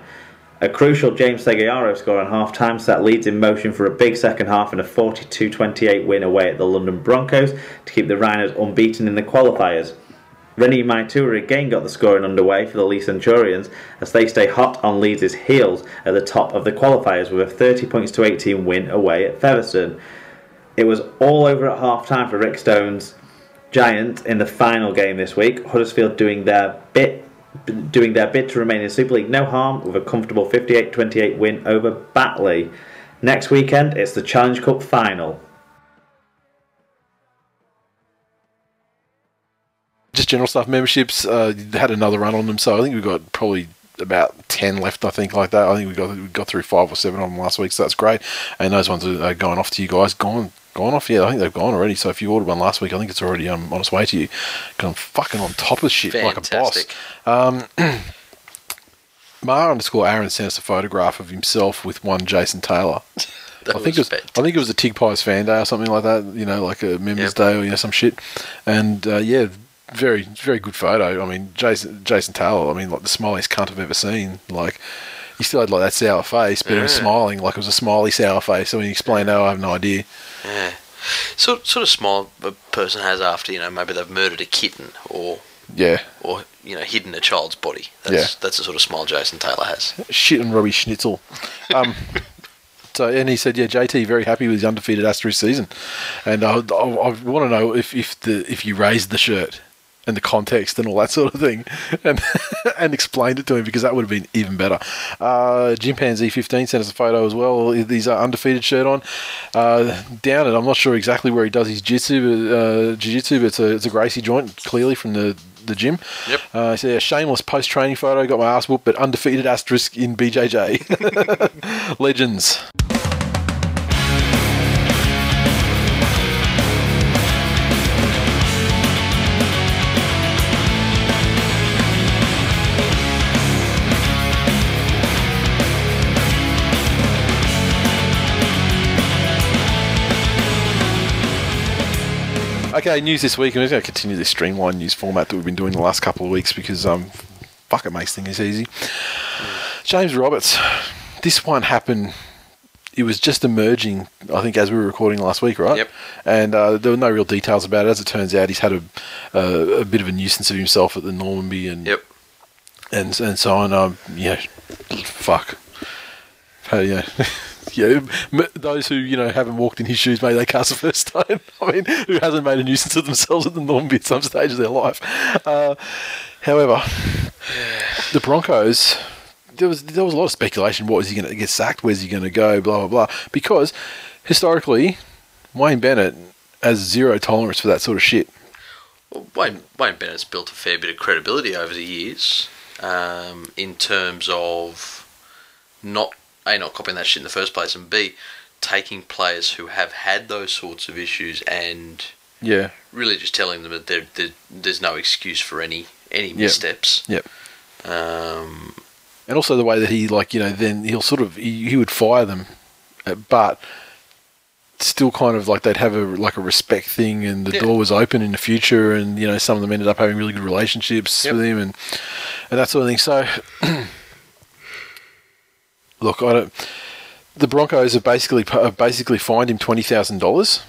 A 0.62 0.68
crucial 0.68 1.12
James 1.12 1.46
Segeyaro 1.46 1.98
score 1.98 2.20
on 2.20 2.30
half 2.30 2.52
time 2.52 2.78
set 2.78 3.02
Leeds 3.02 3.26
in 3.26 3.40
motion 3.40 3.72
for 3.72 3.86
a 3.86 3.96
big 3.96 4.18
second 4.18 4.48
half 4.48 4.74
and 4.74 4.82
a 4.82 4.84
42 4.84 5.50
28 5.50 6.06
win 6.06 6.24
away 6.24 6.52
at 6.52 6.58
the 6.58 6.66
London 6.66 7.02
Broncos 7.02 7.54
to 7.86 7.94
keep 7.94 8.10
the 8.10 8.18
Rhinos 8.18 8.52
unbeaten 8.58 9.08
in 9.08 9.16
the 9.16 9.24
qualifiers. 9.24 9.94
Reni 10.60 10.84
Maitua 10.84 11.42
again 11.42 11.70
got 11.70 11.84
the 11.84 11.90
scoring 11.90 12.26
underway 12.26 12.66
for 12.66 12.76
the 12.76 12.86
Leeds 12.86 13.06
Centurions 13.06 13.70
as 14.02 14.12
they 14.12 14.28
stay 14.28 14.48
hot 14.48 14.84
on 14.84 15.00
Leeds' 15.00 15.34
heels 15.34 15.86
at 16.04 16.14
the 16.14 16.22
top 16.22 16.54
of 16.54 16.66
the 16.66 16.72
qualifiers 16.72 17.32
with 17.32 17.48
a 17.48 17.50
30 17.50 17.88
points 17.88 18.12
to 18.12 18.26
18 18.26 18.66
win 18.66 18.90
away 18.90 19.26
at 19.26 19.40
Featherstone. 19.40 20.00
It 20.76 20.84
was 20.84 21.02
all 21.20 21.46
over 21.46 21.70
at 21.70 21.80
half 21.80 22.08
time 22.08 22.30
for 22.30 22.38
Rick 22.38 22.58
Stone's 22.58 23.16
Giant 23.72 24.26
in 24.26 24.38
the 24.38 24.46
final 24.46 24.92
game 24.92 25.18
this 25.18 25.36
week. 25.36 25.66
Huddersfield 25.66 26.18
doing 26.18 26.44
their 26.44 26.82
bit 26.94 27.26
doing 27.92 28.14
their 28.14 28.28
bid 28.28 28.48
to 28.50 28.60
remain 28.60 28.82
in 28.82 28.90
Super 28.90 29.16
League 29.16 29.30
no 29.30 29.44
harm 29.44 29.84
with 29.84 29.96
a 29.96 30.02
comfortable 30.02 30.48
58-28 30.48 31.38
win 31.38 31.68
over 31.68 31.92
Batley. 31.92 32.70
Next 33.22 33.50
weekend 33.50 33.98
it's 33.98 34.14
the 34.14 34.22
Challenge 34.22 34.62
Cup 34.62 34.84
final. 34.84 35.40
Just 40.20 40.30
general 40.30 40.48
stuff. 40.48 40.68
Memberships 40.68 41.26
uh, 41.26 41.54
had 41.74 41.92
another 41.92 42.20
run 42.20 42.36
on 42.36 42.46
them, 42.46 42.58
so 42.58 42.78
I 42.78 42.82
think 42.82 42.94
we've 42.94 43.04
got 43.04 43.32
probably 43.32 43.68
about 44.00 44.36
ten 44.50 44.78
left. 44.78 45.04
I 45.06 45.10
think 45.10 45.34
like 45.34 45.50
that. 45.52 45.68
I 45.68 45.76
think 45.76 45.90
we 45.90 45.96
got 45.96 46.16
we 46.16 46.28
got 46.28 46.48
through 46.48 46.62
five 46.64 46.92
or 46.92 46.96
seven 46.96 47.20
of 47.22 47.30
them 47.30 47.40
last 47.40 47.58
week, 47.60 47.72
so 47.72 47.84
that's 47.84 47.96
great. 47.96 48.22
And 48.60 48.74
those 48.74 48.90
ones 48.90 49.06
are 49.06 49.34
going 49.34 49.58
off 49.58 49.72
to 49.72 49.82
you 49.82 49.88
guys. 49.88 50.14
Gone. 50.14 50.52
Gone 50.76 50.94
off, 50.94 51.10
yeah. 51.10 51.24
I 51.24 51.30
think 51.30 51.40
they've 51.42 51.52
gone 51.52 51.74
already. 51.74 51.96
So 51.96 52.10
if 52.10 52.22
you 52.22 52.32
ordered 52.32 52.48
one 52.48 52.60
last 52.60 52.80
week, 52.80 52.94
I 52.94 53.00
think 53.00 53.10
it's 53.10 53.24
already 53.24 53.50
um, 53.50 53.74
on 53.74 53.80
its 53.82 53.92
way 53.92 54.06
to 54.06 54.18
you. 54.20 54.28
Because 54.70 54.88
I'm 54.90 54.94
fucking 54.94 55.42
on 55.42 55.50
top 55.54 55.82
of 55.82 55.92
shit 55.92 56.12
Fantastic. 56.14 56.96
like 57.26 57.26
a 57.26 57.30
boss. 57.58 57.68
Um, 57.80 58.00
Mar 59.44 59.72
underscore 59.72 60.08
Aaron 60.08 60.30
sent 60.30 60.48
us 60.48 60.58
a 60.58 60.62
photograph 60.62 61.20
of 61.20 61.30
himself 61.32 61.84
with 61.84 62.04
one 62.04 62.26
Jason 62.26 62.62
Taylor. 62.62 63.02
I 63.68 63.74
think 63.80 63.88
it 63.88 63.98
was 63.98 64.10
fantastic. 64.10 64.38
I 64.38 64.42
think 64.44 64.56
it 64.56 64.60
was 64.60 64.70
a 64.70 64.74
Tig 64.74 64.96
Pies 64.96 65.22
fan 65.22 65.46
day 65.46 65.60
or 65.60 65.66
something 65.66 65.90
like 65.92 66.04
that. 66.04 66.24
You 66.34 66.46
know, 66.46 66.64
like 66.64 66.82
a 66.84 66.98
Members 67.00 67.26
Yep. 67.26 67.34
Day 67.34 67.58
or 67.58 67.64
you 67.64 67.70
know 67.72 67.76
some 67.76 67.92
shit. 67.92 68.20
And 68.66 69.06
uh, 69.08 69.18
yeah, 69.18 69.48
very 69.94 70.24
very 70.24 70.60
good 70.60 70.76
photo. 70.76 71.24
I 71.24 71.26
mean, 71.30 71.52
Jason 71.56 72.04
Jason 72.04 72.34
Taylor. 72.34 72.72
I 72.72 72.74
mean, 72.74 72.90
like 72.90 73.02
the 73.02 73.08
smiliest 73.10 73.50
cunt 73.50 73.72
I've 73.72 73.80
ever 73.80 73.94
seen. 73.94 74.40
Like 74.50 74.80
he 75.38 75.44
still 75.44 75.62
had 75.62 75.70
like 75.70 75.82
that 75.82 75.94
sour 75.94 76.24
face, 76.24 76.62
but 76.62 76.74
he 76.74 76.80
was 76.80 76.94
smiling 76.96 77.40
like 77.40 77.54
it 77.56 77.58
was 77.58 77.68
a 77.68 77.72
smiley 77.72 78.12
sour 78.12 78.42
face. 78.42 78.70
So 78.70 78.78
when 78.78 78.86
he 78.86 78.92
explained, 78.92 79.28
"No, 79.28 79.46
I 79.46 79.50
have 79.50 79.60
no 79.60 79.74
idea." 79.74 80.04
Yeah. 80.46 80.74
Sort 81.38 81.66
sort 81.66 81.84
of 81.84 81.90
smile 81.90 82.30
a 82.44 82.52
person 82.52 83.02
has 83.02 83.22
after 83.22 83.52
you 83.54 83.60
know 83.60 83.70
maybe 83.70 83.94
they've 83.94 84.10
murdered 84.10 84.42
a 84.42 84.46
kitten 84.46 84.90
or 85.10 85.40
Yeah, 85.74 86.02
or 86.22 86.44
you 86.64 86.76
know 86.76 86.84
hidden 86.84 87.16
a 87.16 87.22
child's 87.22 87.56
body. 87.56 87.88
That's 88.04 88.14
Yeah. 88.34 88.40
that's 88.42 88.58
the 88.58 88.64
sort 88.64 88.76
of 88.76 88.82
smile 88.82 89.06
Jason 89.06 89.40
Taylor 89.40 89.64
has. 89.66 89.94
shit 90.10 90.42
and 90.42 90.54
Robbie 90.54 90.72
Schnitzel. 90.72 91.22
Um, 91.74 91.96
so 92.94 93.08
and 93.08 93.30
he 93.30 93.38
said, 93.38 93.58
yeah, 93.58 93.68
JT 93.68 94.06
very 94.08 94.26
happy 94.26 94.48
with 94.48 94.56
his 94.56 94.66
undefeated 94.66 95.06
Asterisk 95.06 95.40
season, 95.40 95.68
and 96.26 96.44
I, 96.44 96.56
I, 96.56 96.60
I 96.60 97.10
want 97.24 97.46
to 97.46 97.50
know 97.50 97.74
if 97.74 97.96
if 97.96 98.20
the 98.20 98.40
if 98.52 98.66
you 98.66 98.76
raised 98.76 99.10
the 99.12 99.18
shirt 99.18 99.62
and 100.10 100.18
the 100.18 100.22
context 100.22 100.78
and 100.78 100.88
all 100.88 100.98
that 100.98 101.12
sort 101.12 101.34
of 101.34 101.40
thing, 101.40 101.64
and 102.04 102.22
and 102.78 102.94
explained 102.94 103.40
it 103.40 103.48
to 103.48 103.56
him 103.56 103.64
because 103.64 103.84
that 103.84 103.96
would 103.96 104.02
have 104.02 104.10
been 104.10 104.28
even 104.34 104.58
better. 104.58 104.80
Uh, 105.22 105.76
Jimpanzee 105.80 106.32
fifteen 106.32 106.68
sent 106.68 106.82
us 106.82 106.92
a 106.92 106.94
photo 106.94 107.26
as 107.26 107.34
well. 107.34 107.72
These 107.72 108.08
are 108.08 108.22
undefeated 108.22 108.64
shirt 108.66 108.86
on. 108.86 109.02
Uh, 109.56 110.04
down 110.22 110.48
it, 110.48 110.54
I'm 110.54 110.66
not 110.66 110.76
sure 110.76 110.96
exactly 110.96 111.32
where 111.32 111.46
he 111.46 111.50
does 111.50 111.68
his 111.68 111.82
jiu-jitsu, 111.82 112.54
uh, 112.54 112.96
jiu-jitsu, 112.96 113.40
but 113.40 113.46
it's 113.46 113.60
a 113.60 113.76
it's 113.76 113.86
a 113.86 113.90
Gracie 113.90 114.22
joint 114.22 114.58
clearly 114.58 114.96
from 114.96 115.14
the 115.14 115.38
the 115.66 115.76
gym. 115.76 116.00
Yep. 116.28 116.42
Uh, 116.54 116.76
so 116.76 116.88
yeah, 116.88 117.00
shameless 117.00 117.42
post 117.42 117.70
training 117.70 117.96
photo. 117.96 118.28
Got 118.28 118.40
my 118.40 118.46
ass 118.46 118.68
whooped, 118.68 118.86
but 118.86 118.96
undefeated 118.96 119.46
asterisk 119.46 119.98
in 119.98 120.18
BJJ. 120.18 122.00
Legends. 122.00 122.60
Okay, 142.80 143.02
news 143.02 143.22
this 143.22 143.38
week. 143.38 143.58
I'm 143.58 143.62
just 143.64 143.72
going 143.72 143.82
to 143.82 143.86
continue 143.86 144.16
this 144.16 144.30
streamlined 144.30 144.80
news 144.80 144.94
format 144.94 145.28
that 145.28 145.36
we've 145.36 145.44
been 145.44 145.54
doing 145.54 145.74
the 145.74 145.82
last 145.82 146.00
couple 146.00 146.26
of 146.26 146.32
weeks 146.32 146.54
because, 146.54 146.86
um, 146.86 147.08
fuck, 147.68 147.86
it 147.86 147.92
makes 147.92 148.16
things 148.16 148.40
easy. 148.40 148.68
James 149.84 150.16
Roberts. 150.16 150.58
This 151.22 151.46
one 151.46 151.64
happened. 151.64 152.14
It 152.94 153.04
was 153.04 153.20
just 153.20 153.44
emerging, 153.44 154.08
I 154.34 154.42
think, 154.42 154.56
as 154.56 154.72
we 154.72 154.78
were 154.78 154.86
recording 154.86 155.20
last 155.20 155.42
week, 155.42 155.60
right? 155.60 155.76
Yep. 155.80 155.90
And 156.24 156.56
uh, 156.56 156.78
there 156.78 156.94
were 156.94 156.98
no 156.98 157.10
real 157.10 157.26
details 157.26 157.66
about 157.66 157.86
it. 157.86 157.90
As 157.90 158.00
it 158.00 158.08
turns 158.08 158.34
out, 158.34 158.48
he's 158.48 158.60
had 158.60 158.72
a, 158.72 158.82
a, 159.34 159.82
a 159.82 159.86
bit 159.86 160.00
of 160.00 160.08
a 160.08 160.14
nuisance 160.14 160.50
of 160.50 160.56
himself 160.56 160.96
at 160.96 161.04
the 161.04 161.12
Normanby 161.12 161.70
and 161.70 161.86
Yep. 161.86 162.02
and 162.94 163.20
and 163.20 163.38
so 163.38 163.58
on. 163.58 163.74
Um, 163.74 163.98
yeah, 164.16 164.38
fuck. 165.04 165.58
Uh, 166.72 166.78
yeah, 166.78 167.06
yeah. 168.32 168.48
Those 168.54 168.88
who 168.88 168.96
you 168.96 169.18
know 169.18 169.30
haven't 169.30 169.58
walked 169.58 169.80
in 169.80 169.86
his 169.86 169.98
shoes, 169.98 170.22
maybe 170.22 170.36
they 170.36 170.46
cast 170.46 170.70
the 170.70 170.76
first 170.76 171.08
stone. 171.08 171.40
I 171.62 171.72
mean, 171.72 171.86
who 171.86 172.20
hasn't 172.20 172.44
made 172.44 172.60
a 172.60 172.64
nuisance 172.64 172.96
of 172.96 173.06
themselves 173.06 173.46
at 173.46 173.54
the 173.54 173.62
Normanby 173.62 173.94
at 173.94 174.06
some 174.06 174.22
stage 174.22 174.52
of 174.52 174.58
their 174.58 174.70
life? 174.70 175.02
Uh, 175.46 175.76
however, 176.42 176.82
the 178.14 178.20
Broncos. 178.22 178.98
There 179.54 179.68
was 179.68 179.84
there 179.84 180.06
was 180.06 180.14
a 180.14 180.18
lot 180.18 180.26
of 180.26 180.32
speculation. 180.32 180.88
What 180.88 180.98
was 180.98 181.10
he 181.10 181.16
going 181.16 181.28
to 181.28 181.36
get 181.36 181.50
sacked? 181.50 181.84
Where's 181.84 182.02
he 182.02 182.08
going 182.08 182.24
to 182.24 182.30
go? 182.30 182.62
Blah 182.62 182.88
blah 182.88 183.08
blah. 183.08 183.16
Because 183.34 183.74
historically, 184.24 184.98
Wayne 185.54 185.80
Bennett 185.80 186.16
has 186.64 186.80
zero 186.80 187.18
tolerance 187.18 187.60
for 187.60 187.68
that 187.68 187.82
sort 187.82 187.98
of 187.98 188.04
shit. 188.04 188.30
Well, 189.12 189.28
Wayne 189.36 189.60
Wayne 189.78 189.96
Bennett's 189.98 190.24
built 190.24 190.50
a 190.50 190.54
fair 190.56 190.80
bit 190.80 190.90
of 190.90 190.96
credibility 190.96 191.56
over 191.58 191.74
the 191.74 191.84
years. 191.84 192.48
um, 192.82 193.52
in 193.58 193.76
terms 193.76 194.30
of 194.32 195.08
not 195.84 196.14
a 196.46 196.58
not 196.58 196.74
copying 196.74 196.96
that 196.96 197.06
shit 197.08 197.22
in 197.22 197.24
the 197.24 197.30
first 197.30 197.54
place, 197.54 197.76
and 197.76 197.90
b 197.90 198.16
taking 198.62 199.02
players 199.04 199.54
who 199.54 199.68
have 199.68 199.92
had 199.94 200.28
those 200.28 200.52
sorts 200.52 200.90
of 200.90 200.98
issues 200.98 201.42
and 201.44 202.06
Yeah. 202.42 202.72
really 202.92 203.16
just 203.18 203.34
telling 203.34 203.64
them 203.64 203.72
that 203.72 203.88
there, 203.88 204.08
there, 204.16 204.30
there's 204.52 204.82
no 204.82 204.96
excuse 204.96 205.40
for 205.40 205.62
any 205.62 205.86
any 206.12 206.34
missteps. 206.34 207.04
Yep. 207.08 207.26
Um, 207.86 208.76
And 209.28 209.36
also 209.38 209.56
the 209.56 209.64
way 209.64 209.80
that 209.80 209.90
he, 209.90 210.08
like, 210.08 210.34
you 210.34 210.40
know, 210.40 210.50
then 210.50 210.84
he'll 210.84 211.02
sort 211.04 211.22
of, 211.22 211.36
he, 211.36 211.70
he 211.70 211.78
would 211.78 211.92
fire 211.92 212.26
them, 212.26 212.48
uh, 213.06 213.14
but 213.16 213.62
still 214.80 215.12
kind 215.12 215.36
of 215.38 215.48
like 215.48 215.62
they'd 215.64 215.78
have 215.78 215.94
a 215.94 216.00
like 216.00 216.36
a 216.38 216.42
respect 216.42 216.88
thing 216.88 217.26
and 217.26 217.46
the 217.46 217.52
Yeah. 217.54 217.60
door 217.62 217.78
was 217.78 217.92
open 217.92 218.22
in 218.22 218.32
the 218.32 218.38
future 218.38 218.94
and 218.94 219.20
you 219.20 219.28
know 219.28 219.38
some 219.38 219.56
of 219.58 219.62
them 219.62 219.72
ended 219.74 219.88
up 219.90 219.98
having 219.98 220.16
really 220.18 220.32
good 220.34 220.42
relationships 220.42 221.26
Yep. 221.26 221.36
with 221.36 221.44
him 221.46 221.58
and 221.60 221.76
and 222.50 222.58
that 222.60 222.70
sort 222.70 222.84
of 222.84 222.88
thing 222.88 222.98
so 222.98 223.26
look 226.02 226.22
I 226.22 226.34
don't 226.34 226.68
the 227.36 227.48
Broncos 227.48 227.94
have 227.94 228.04
basically 228.04 228.44
have 228.52 228.78
basically 228.78 229.18
fined 229.18 229.50
him 229.50 229.58
twenty 229.58 229.82
thousand 229.82 230.20
dollars 230.20 230.64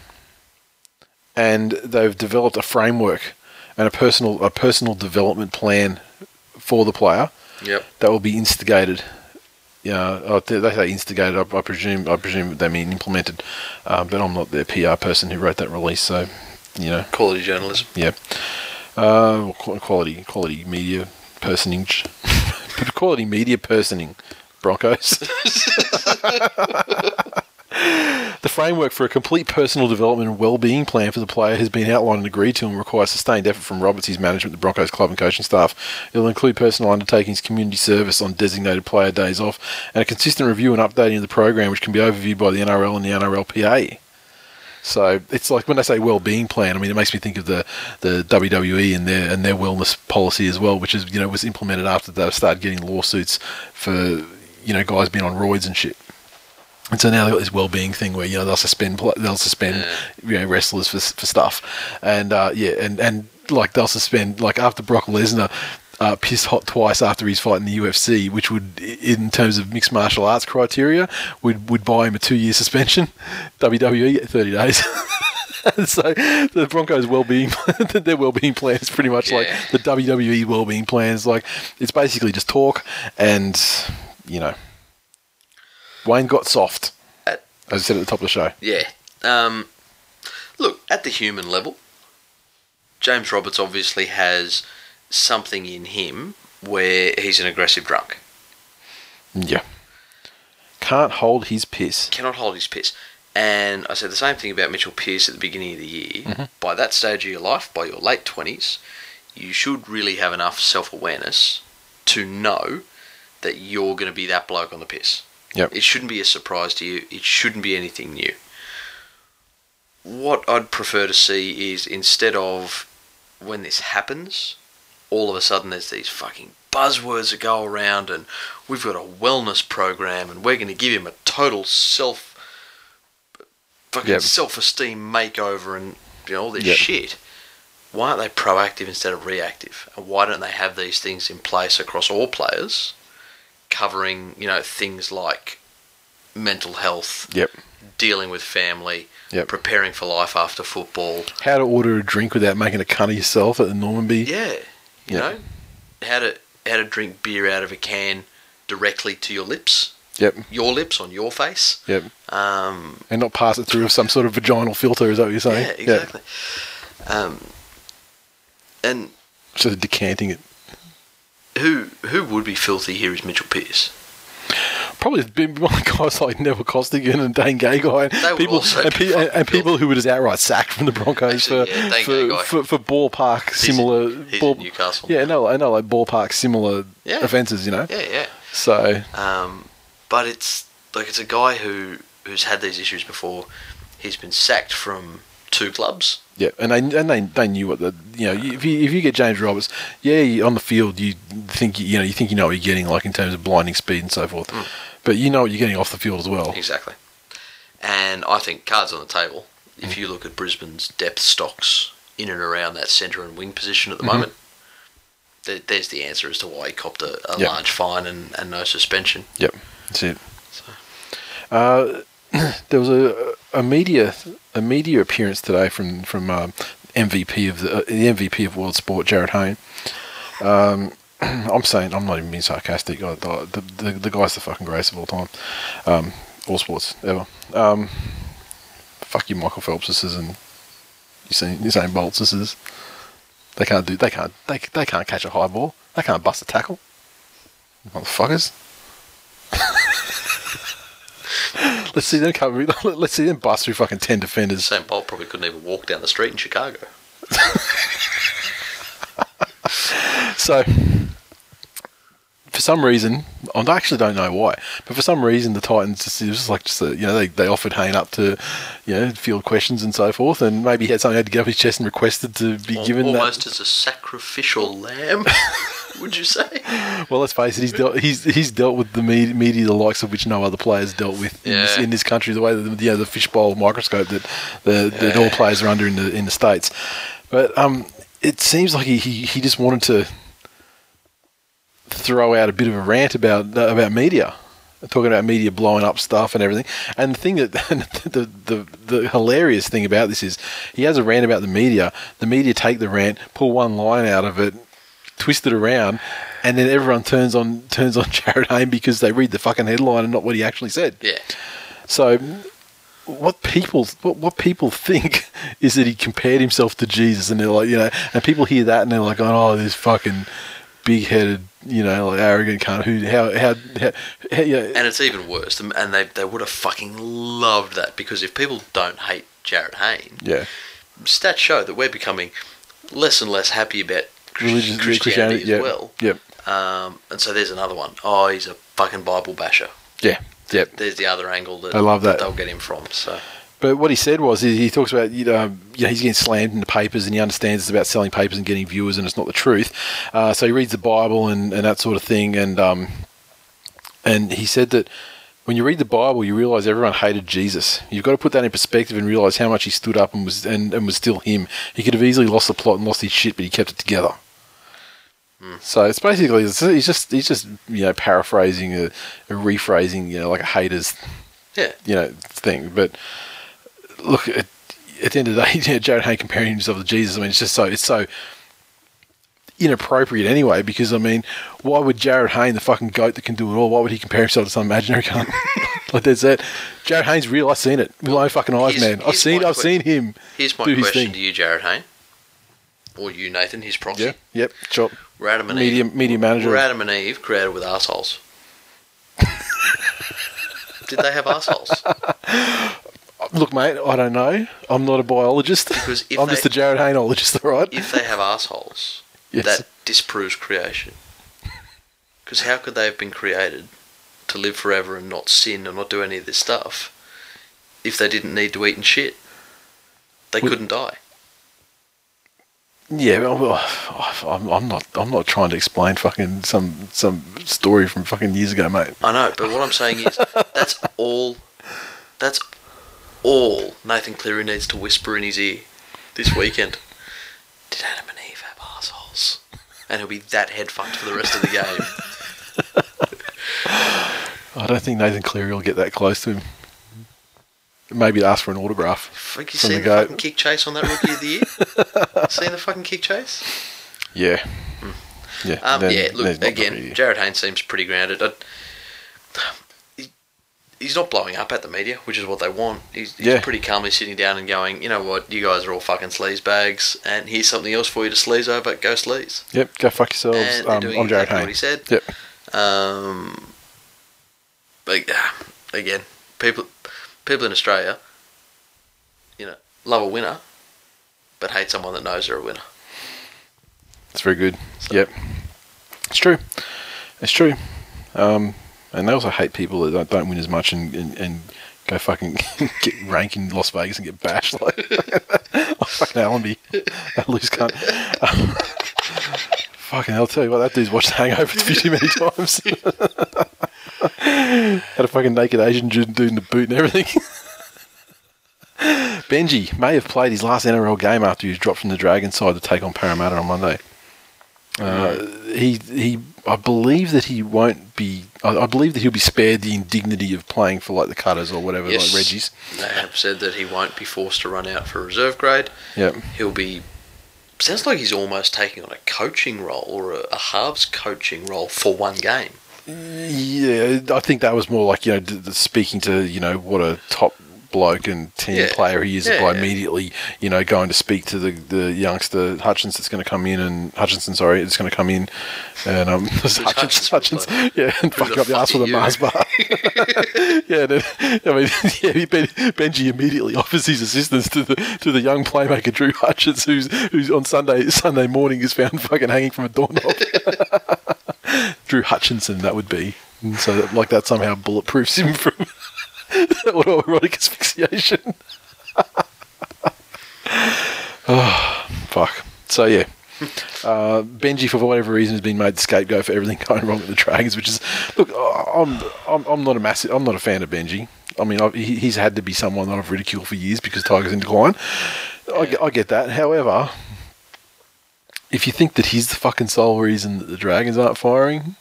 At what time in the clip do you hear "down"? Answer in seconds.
255.86-256.00, 464.16-464.38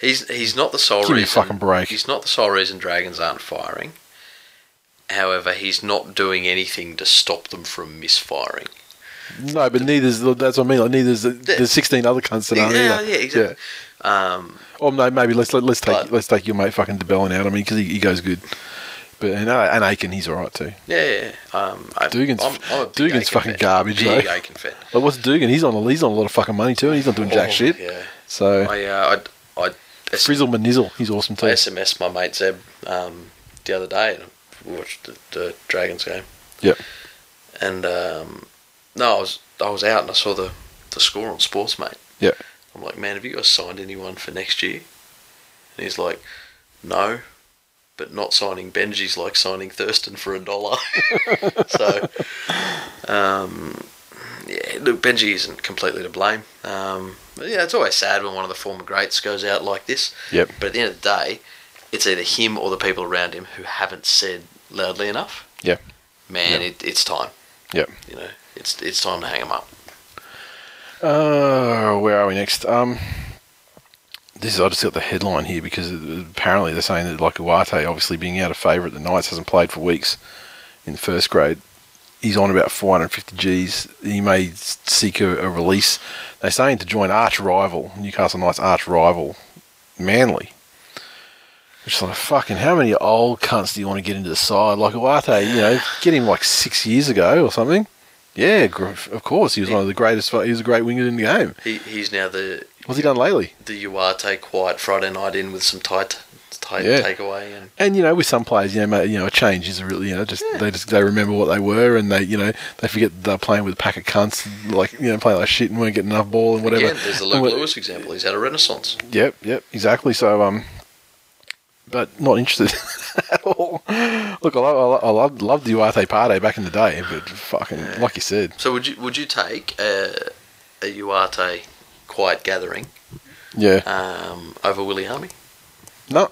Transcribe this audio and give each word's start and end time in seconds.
He's 0.00 0.28
he's 0.28 0.54
not 0.54 0.72
the 0.72 0.78
sole 0.78 1.02
Give 1.02 1.16
reason. 1.16 1.42
fucking 1.42 1.58
break. 1.58 1.88
He's 1.88 2.06
not 2.06 2.22
the 2.22 2.28
sole 2.28 2.50
reason 2.50 2.78
Dragons 2.78 3.18
aren't 3.18 3.40
firing. 3.40 3.92
However, 5.10 5.52
he's 5.54 5.82
not 5.82 6.14
doing 6.14 6.46
anything 6.46 6.96
to 6.96 7.06
stop 7.06 7.48
them 7.48 7.64
from 7.64 7.98
misfiring. 7.98 8.66
no, 9.40 9.68
but 9.70 9.82
neither's 9.82 10.20
that's 10.20 10.58
what 10.58 10.66
I 10.66 10.68
mean. 10.70 10.78
Like 10.80 10.90
neither's 10.90 11.22
the, 11.22 11.30
there's 11.30 11.72
16 11.72 12.04
other 12.06 12.20
cunts 12.20 12.50
that 12.50 12.58
aren't 12.58 12.74
Yeah, 12.76 12.98
either. 13.00 13.10
yeah, 13.10 13.16
exactly. 13.16 13.56
Um, 14.02 14.58
Or 14.80 14.92
no, 14.92 15.10
maybe 15.10 15.32
let's 15.34 15.52
let, 15.52 15.62
let's 15.62 15.80
take 15.80 15.94
But- 15.96 16.12
let's 16.12 16.28
take 16.28 16.46
your 16.46 16.56
mate 16.56 16.74
fucking 16.74 16.98
de 16.98 17.04
Belin 17.04 17.32
out. 17.32 17.46
I 17.46 17.50
mean, 17.50 17.62
because 17.64 17.78
he, 17.78 17.84
he 17.84 17.98
goes 17.98 18.20
good. 18.20 18.40
But 19.20 19.30
and, 19.32 19.48
uh, 19.48 19.68
and 19.72 19.82
Aitken, 19.82 20.12
he's 20.12 20.28
all 20.28 20.36
right 20.36 20.52
too. 20.54 20.72
yeah, 20.86 21.32
yeah. 21.52 21.58
Um, 21.58 21.90
Dugan's- 22.10 22.40
I'm, 22.44 22.56
I'm 22.70 22.88
Dugan's 22.90 23.24
Aitken 23.24 23.32
fucking 23.32 23.52
fan. 23.52 23.58
garbage, 23.58 23.98
Big 24.04 24.24
though. 24.24 24.30
Aitken 24.32 24.54
fan. 24.54 24.72
Like 24.92 25.02
what's 25.02 25.16
Dugan? 25.16 25.48
He's 25.48 25.64
on 25.64 25.74
a, 25.74 25.90
he's 25.90 26.02
on 26.04 26.12
a 26.12 26.14
lot 26.14 26.24
of 26.26 26.30
fucking 26.30 26.54
money 26.54 26.74
too, 26.76 26.88
and 26.88 26.96
he's 26.96 27.06
not 27.06 27.16
doing 27.16 27.30
jack 27.30 27.48
Oh, 27.48 27.52
shit. 27.52 27.78
Yeah. 27.80 28.02
So 28.28 28.62
I 28.70 28.84
uh, 28.84 29.20
I 29.56 29.62
I 29.64 29.70
S- 30.12 30.26
Frizzle 30.26 30.46
Manizzle, 30.48 30.90
he's 30.96 31.10
awesome 31.10 31.36
too. 31.36 31.46
I 31.46 31.50
SMS 31.50 32.00
my 32.00 32.08
mate 32.08 32.34
Zeb 32.34 32.56
um, 32.86 33.30
the 33.64 33.74
other 33.74 33.86
day 33.86 34.16
and 34.16 34.76
watched 34.76 35.04
the, 35.04 35.18
the 35.32 35.54
Dragons 35.68 36.04
game. 36.04 36.24
Yep. 36.60 36.78
And 37.60 37.84
um, 37.84 38.46
no, 38.94 39.16
I 39.16 39.20
was 39.20 39.38
I 39.60 39.70
was 39.70 39.84
out 39.84 40.02
and 40.02 40.10
I 40.10 40.14
saw 40.14 40.34
the, 40.34 40.52
the 40.90 41.00
score 41.00 41.28
on 41.28 41.38
Sportsmate. 41.38 41.96
Yep. 42.20 42.36
I'm 42.74 42.82
like, 42.82 42.98
man, 42.98 43.14
have 43.14 43.24
you 43.24 43.34
guys 43.34 43.48
signed 43.48 43.80
anyone 43.80 44.14
for 44.14 44.30
next 44.30 44.62
year? 44.62 44.80
And 45.76 45.84
he's 45.84 45.98
like, 45.98 46.20
no, 46.82 47.20
but 47.96 48.14
not 48.14 48.32
signing 48.32 48.70
Benji's 48.70 49.16
like 49.16 49.36
signing 49.36 49.70
Thurston 49.70 50.16
for 50.16 50.34
a 50.34 50.38
dollar. 50.38 50.76
so, 51.66 52.08
um, 53.08 53.84
yeah, 54.46 54.78
look, 54.80 55.02
Benji 55.02 55.32
isn't 55.34 55.62
completely 55.62 56.02
to 56.02 56.08
blame. 56.08 56.44
Um, 56.64 57.16
yeah, 57.46 57.62
it's 57.64 57.74
always 57.74 57.94
sad 57.94 58.22
when 58.22 58.34
one 58.34 58.44
of 58.44 58.48
the 58.48 58.54
former 58.54 58.82
greats 58.84 59.20
goes 59.20 59.44
out 59.44 59.62
like 59.64 59.86
this. 59.86 60.14
Yep. 60.32 60.50
But 60.60 60.66
at 60.68 60.72
the 60.72 60.80
end 60.80 60.90
of 60.90 61.00
the 61.00 61.08
day, 61.08 61.40
it's 61.92 62.06
either 62.06 62.22
him 62.22 62.58
or 62.58 62.70
the 62.70 62.76
people 62.76 63.04
around 63.04 63.34
him 63.34 63.44
who 63.56 63.62
haven't 63.62 64.06
said 64.06 64.42
loudly 64.70 65.08
enough. 65.08 65.48
Yep. 65.62 65.80
Man, 66.28 66.60
Yep. 66.60 66.70
it, 66.70 66.84
it's 66.84 67.04
time. 67.04 67.30
Yep. 67.72 67.90
You 68.08 68.16
know, 68.16 68.28
it's 68.56 68.80
it's 68.82 69.00
time 69.00 69.20
to 69.22 69.26
hang 69.26 69.42
him 69.42 69.52
up. 69.52 69.68
Uh, 71.02 71.96
where 71.98 72.18
are 72.20 72.26
we 72.26 72.34
next? 72.34 72.64
Um, 72.64 72.98
this 74.40 74.54
is 74.54 74.60
I 74.60 74.68
just 74.68 74.82
got 74.82 74.94
the 74.94 75.00
headline 75.00 75.44
here 75.44 75.62
because 75.62 75.90
apparently 75.92 76.72
they're 76.72 76.82
saying 76.82 77.06
that 77.06 77.20
like 77.20 77.34
Uate, 77.36 77.86
obviously 77.88 78.16
being 78.16 78.40
out 78.40 78.50
of 78.50 78.56
favour 78.56 78.86
at 78.86 78.92
the 78.94 79.00
Knights, 79.00 79.28
hasn't 79.30 79.46
played 79.46 79.70
for 79.70 79.80
weeks 79.80 80.16
in 80.86 80.96
first 80.96 81.30
grade. 81.30 81.58
He's 82.20 82.36
on 82.36 82.50
about 82.50 82.70
450 82.72 83.36
Gs. 83.36 83.88
He 84.02 84.20
may 84.20 84.50
seek 84.54 85.20
a, 85.20 85.38
a 85.38 85.48
release. 85.48 85.98
They're 86.40 86.50
saying 86.50 86.78
to 86.78 86.86
join 86.86 87.10
arch 87.10 87.38
rival 87.38 87.92
Newcastle 87.98 88.40
Knights 88.40 88.58
arch 88.58 88.86
rival 88.88 89.36
Manly. 89.98 90.52
Which 91.84 91.94
is 91.96 92.02
like 92.02 92.16
fucking 92.16 92.56
how 92.58 92.74
many 92.76 92.94
old 92.94 93.40
cunts 93.40 93.74
do 93.74 93.80
you 93.80 93.88
want 93.88 93.98
to 93.98 94.02
get 94.02 94.16
into 94.16 94.28
the 94.28 94.36
side? 94.36 94.78
Like 94.78 94.94
Uate, 94.94 95.48
you 95.48 95.56
know, 95.56 95.80
get 96.02 96.12
him 96.12 96.26
like 96.26 96.44
six 96.44 96.84
years 96.84 97.08
ago 97.08 97.44
or 97.44 97.52
something. 97.52 97.86
Yeah, 98.34 98.66
gr- 98.66 98.88
of 98.88 99.22
course 99.24 99.54
he 99.54 99.60
was 99.60 99.70
one 99.70 99.80
of 99.80 99.86
the 99.86 99.94
greatest. 99.94 100.30
He 100.30 100.36
was 100.50 100.60
a 100.60 100.64
great 100.64 100.82
winger 100.84 101.06
in 101.06 101.16
the 101.16 101.22
game. 101.22 101.54
He, 101.64 101.78
he's 101.78 102.12
now 102.12 102.28
the 102.28 102.64
What's 102.86 102.96
he 102.96 103.02
done 103.02 103.16
lately? 103.16 103.54
the 103.64 103.84
Uate 103.84 104.40
quiet 104.40 104.78
Friday 104.80 105.10
night 105.10 105.34
in 105.34 105.50
with 105.52 105.62
some 105.62 105.80
tight 105.80 106.20
tight 106.56 106.84
Yeah. 106.84 107.00
takeaway 107.02 107.56
and 107.56 107.70
And 107.78 107.96
you 107.96 108.02
know, 108.02 108.14
with 108.14 108.26
some 108.26 108.44
players, 108.44 108.74
you 108.74 108.86
know, 108.86 109.02
you 109.02 109.18
know, 109.18 109.26
a 109.26 109.30
change 109.30 109.68
is 109.68 109.82
really, 109.82 110.08
you 110.08 110.16
know, 110.16 110.24
just 110.24 110.42
they 110.58 110.70
just 110.70 110.88
they 110.88 111.02
remember 111.04 111.32
what 111.32 111.46
they 111.46 111.58
were, 111.58 111.96
and 111.96 112.10
they, 112.10 112.22
you 112.22 112.36
know, 112.36 112.52
they 112.78 112.88
forget 112.88 113.24
they're 113.24 113.38
playing 113.38 113.64
with 113.64 113.74
a 113.74 113.76
pack 113.76 113.96
of 113.96 114.04
cunts, 114.04 114.46
like 114.72 114.92
you 114.94 115.08
know, 115.10 115.18
playing 115.18 115.38
like 115.38 115.48
shit 115.48 115.70
and 115.70 115.78
weren't 115.80 115.94
getting 115.94 116.10
enough 116.10 116.30
ball 116.30 116.54
and 116.56 116.64
whatever. 116.64 116.86
again 116.86 116.96
there's 117.04 117.18
the 117.18 117.24
Luke 117.26 117.52
Lewis 117.52 117.76
example. 117.76 118.12
He's 118.12 118.22
had 118.22 118.34
a 118.34 118.38
renaissance. 118.38 118.96
Yep, 119.10 119.36
yep, 119.42 119.64
exactly. 119.72 120.12
So, 120.14 120.42
um, 120.42 120.64
but 121.90 122.20
not 122.20 122.38
interested 122.38 122.72
at 123.32 123.42
all. 123.42 123.82
Look, 124.42 124.54
I 124.56 124.60
love, 124.60 125.04
I 125.04 125.10
love, 125.10 125.42
loved 125.42 125.64
the 125.64 125.72
Uate 125.72 125.94
Pate 125.94 126.42
back 126.42 126.58
in 126.58 126.64
the 126.64 126.70
day, 126.70 127.02
but 127.10 127.28
fucking, 127.28 128.00
like 128.00 128.14
you 128.14 128.20
said, 128.22 128.52
So 128.58 128.72
would 128.72 128.86
you 128.86 128.96
would 129.00 129.16
you 129.16 129.24
take 129.26 129.74
a, 129.80 130.30
a 130.82 130.92
Uate 131.00 131.64
quiet 132.06 132.44
gathering 132.44 132.86
yeah, 133.56 133.76
um, 133.86 134.54
over 134.62 134.84
Willie 134.84 135.06
Army? 135.06 135.28
No, 136.10 136.30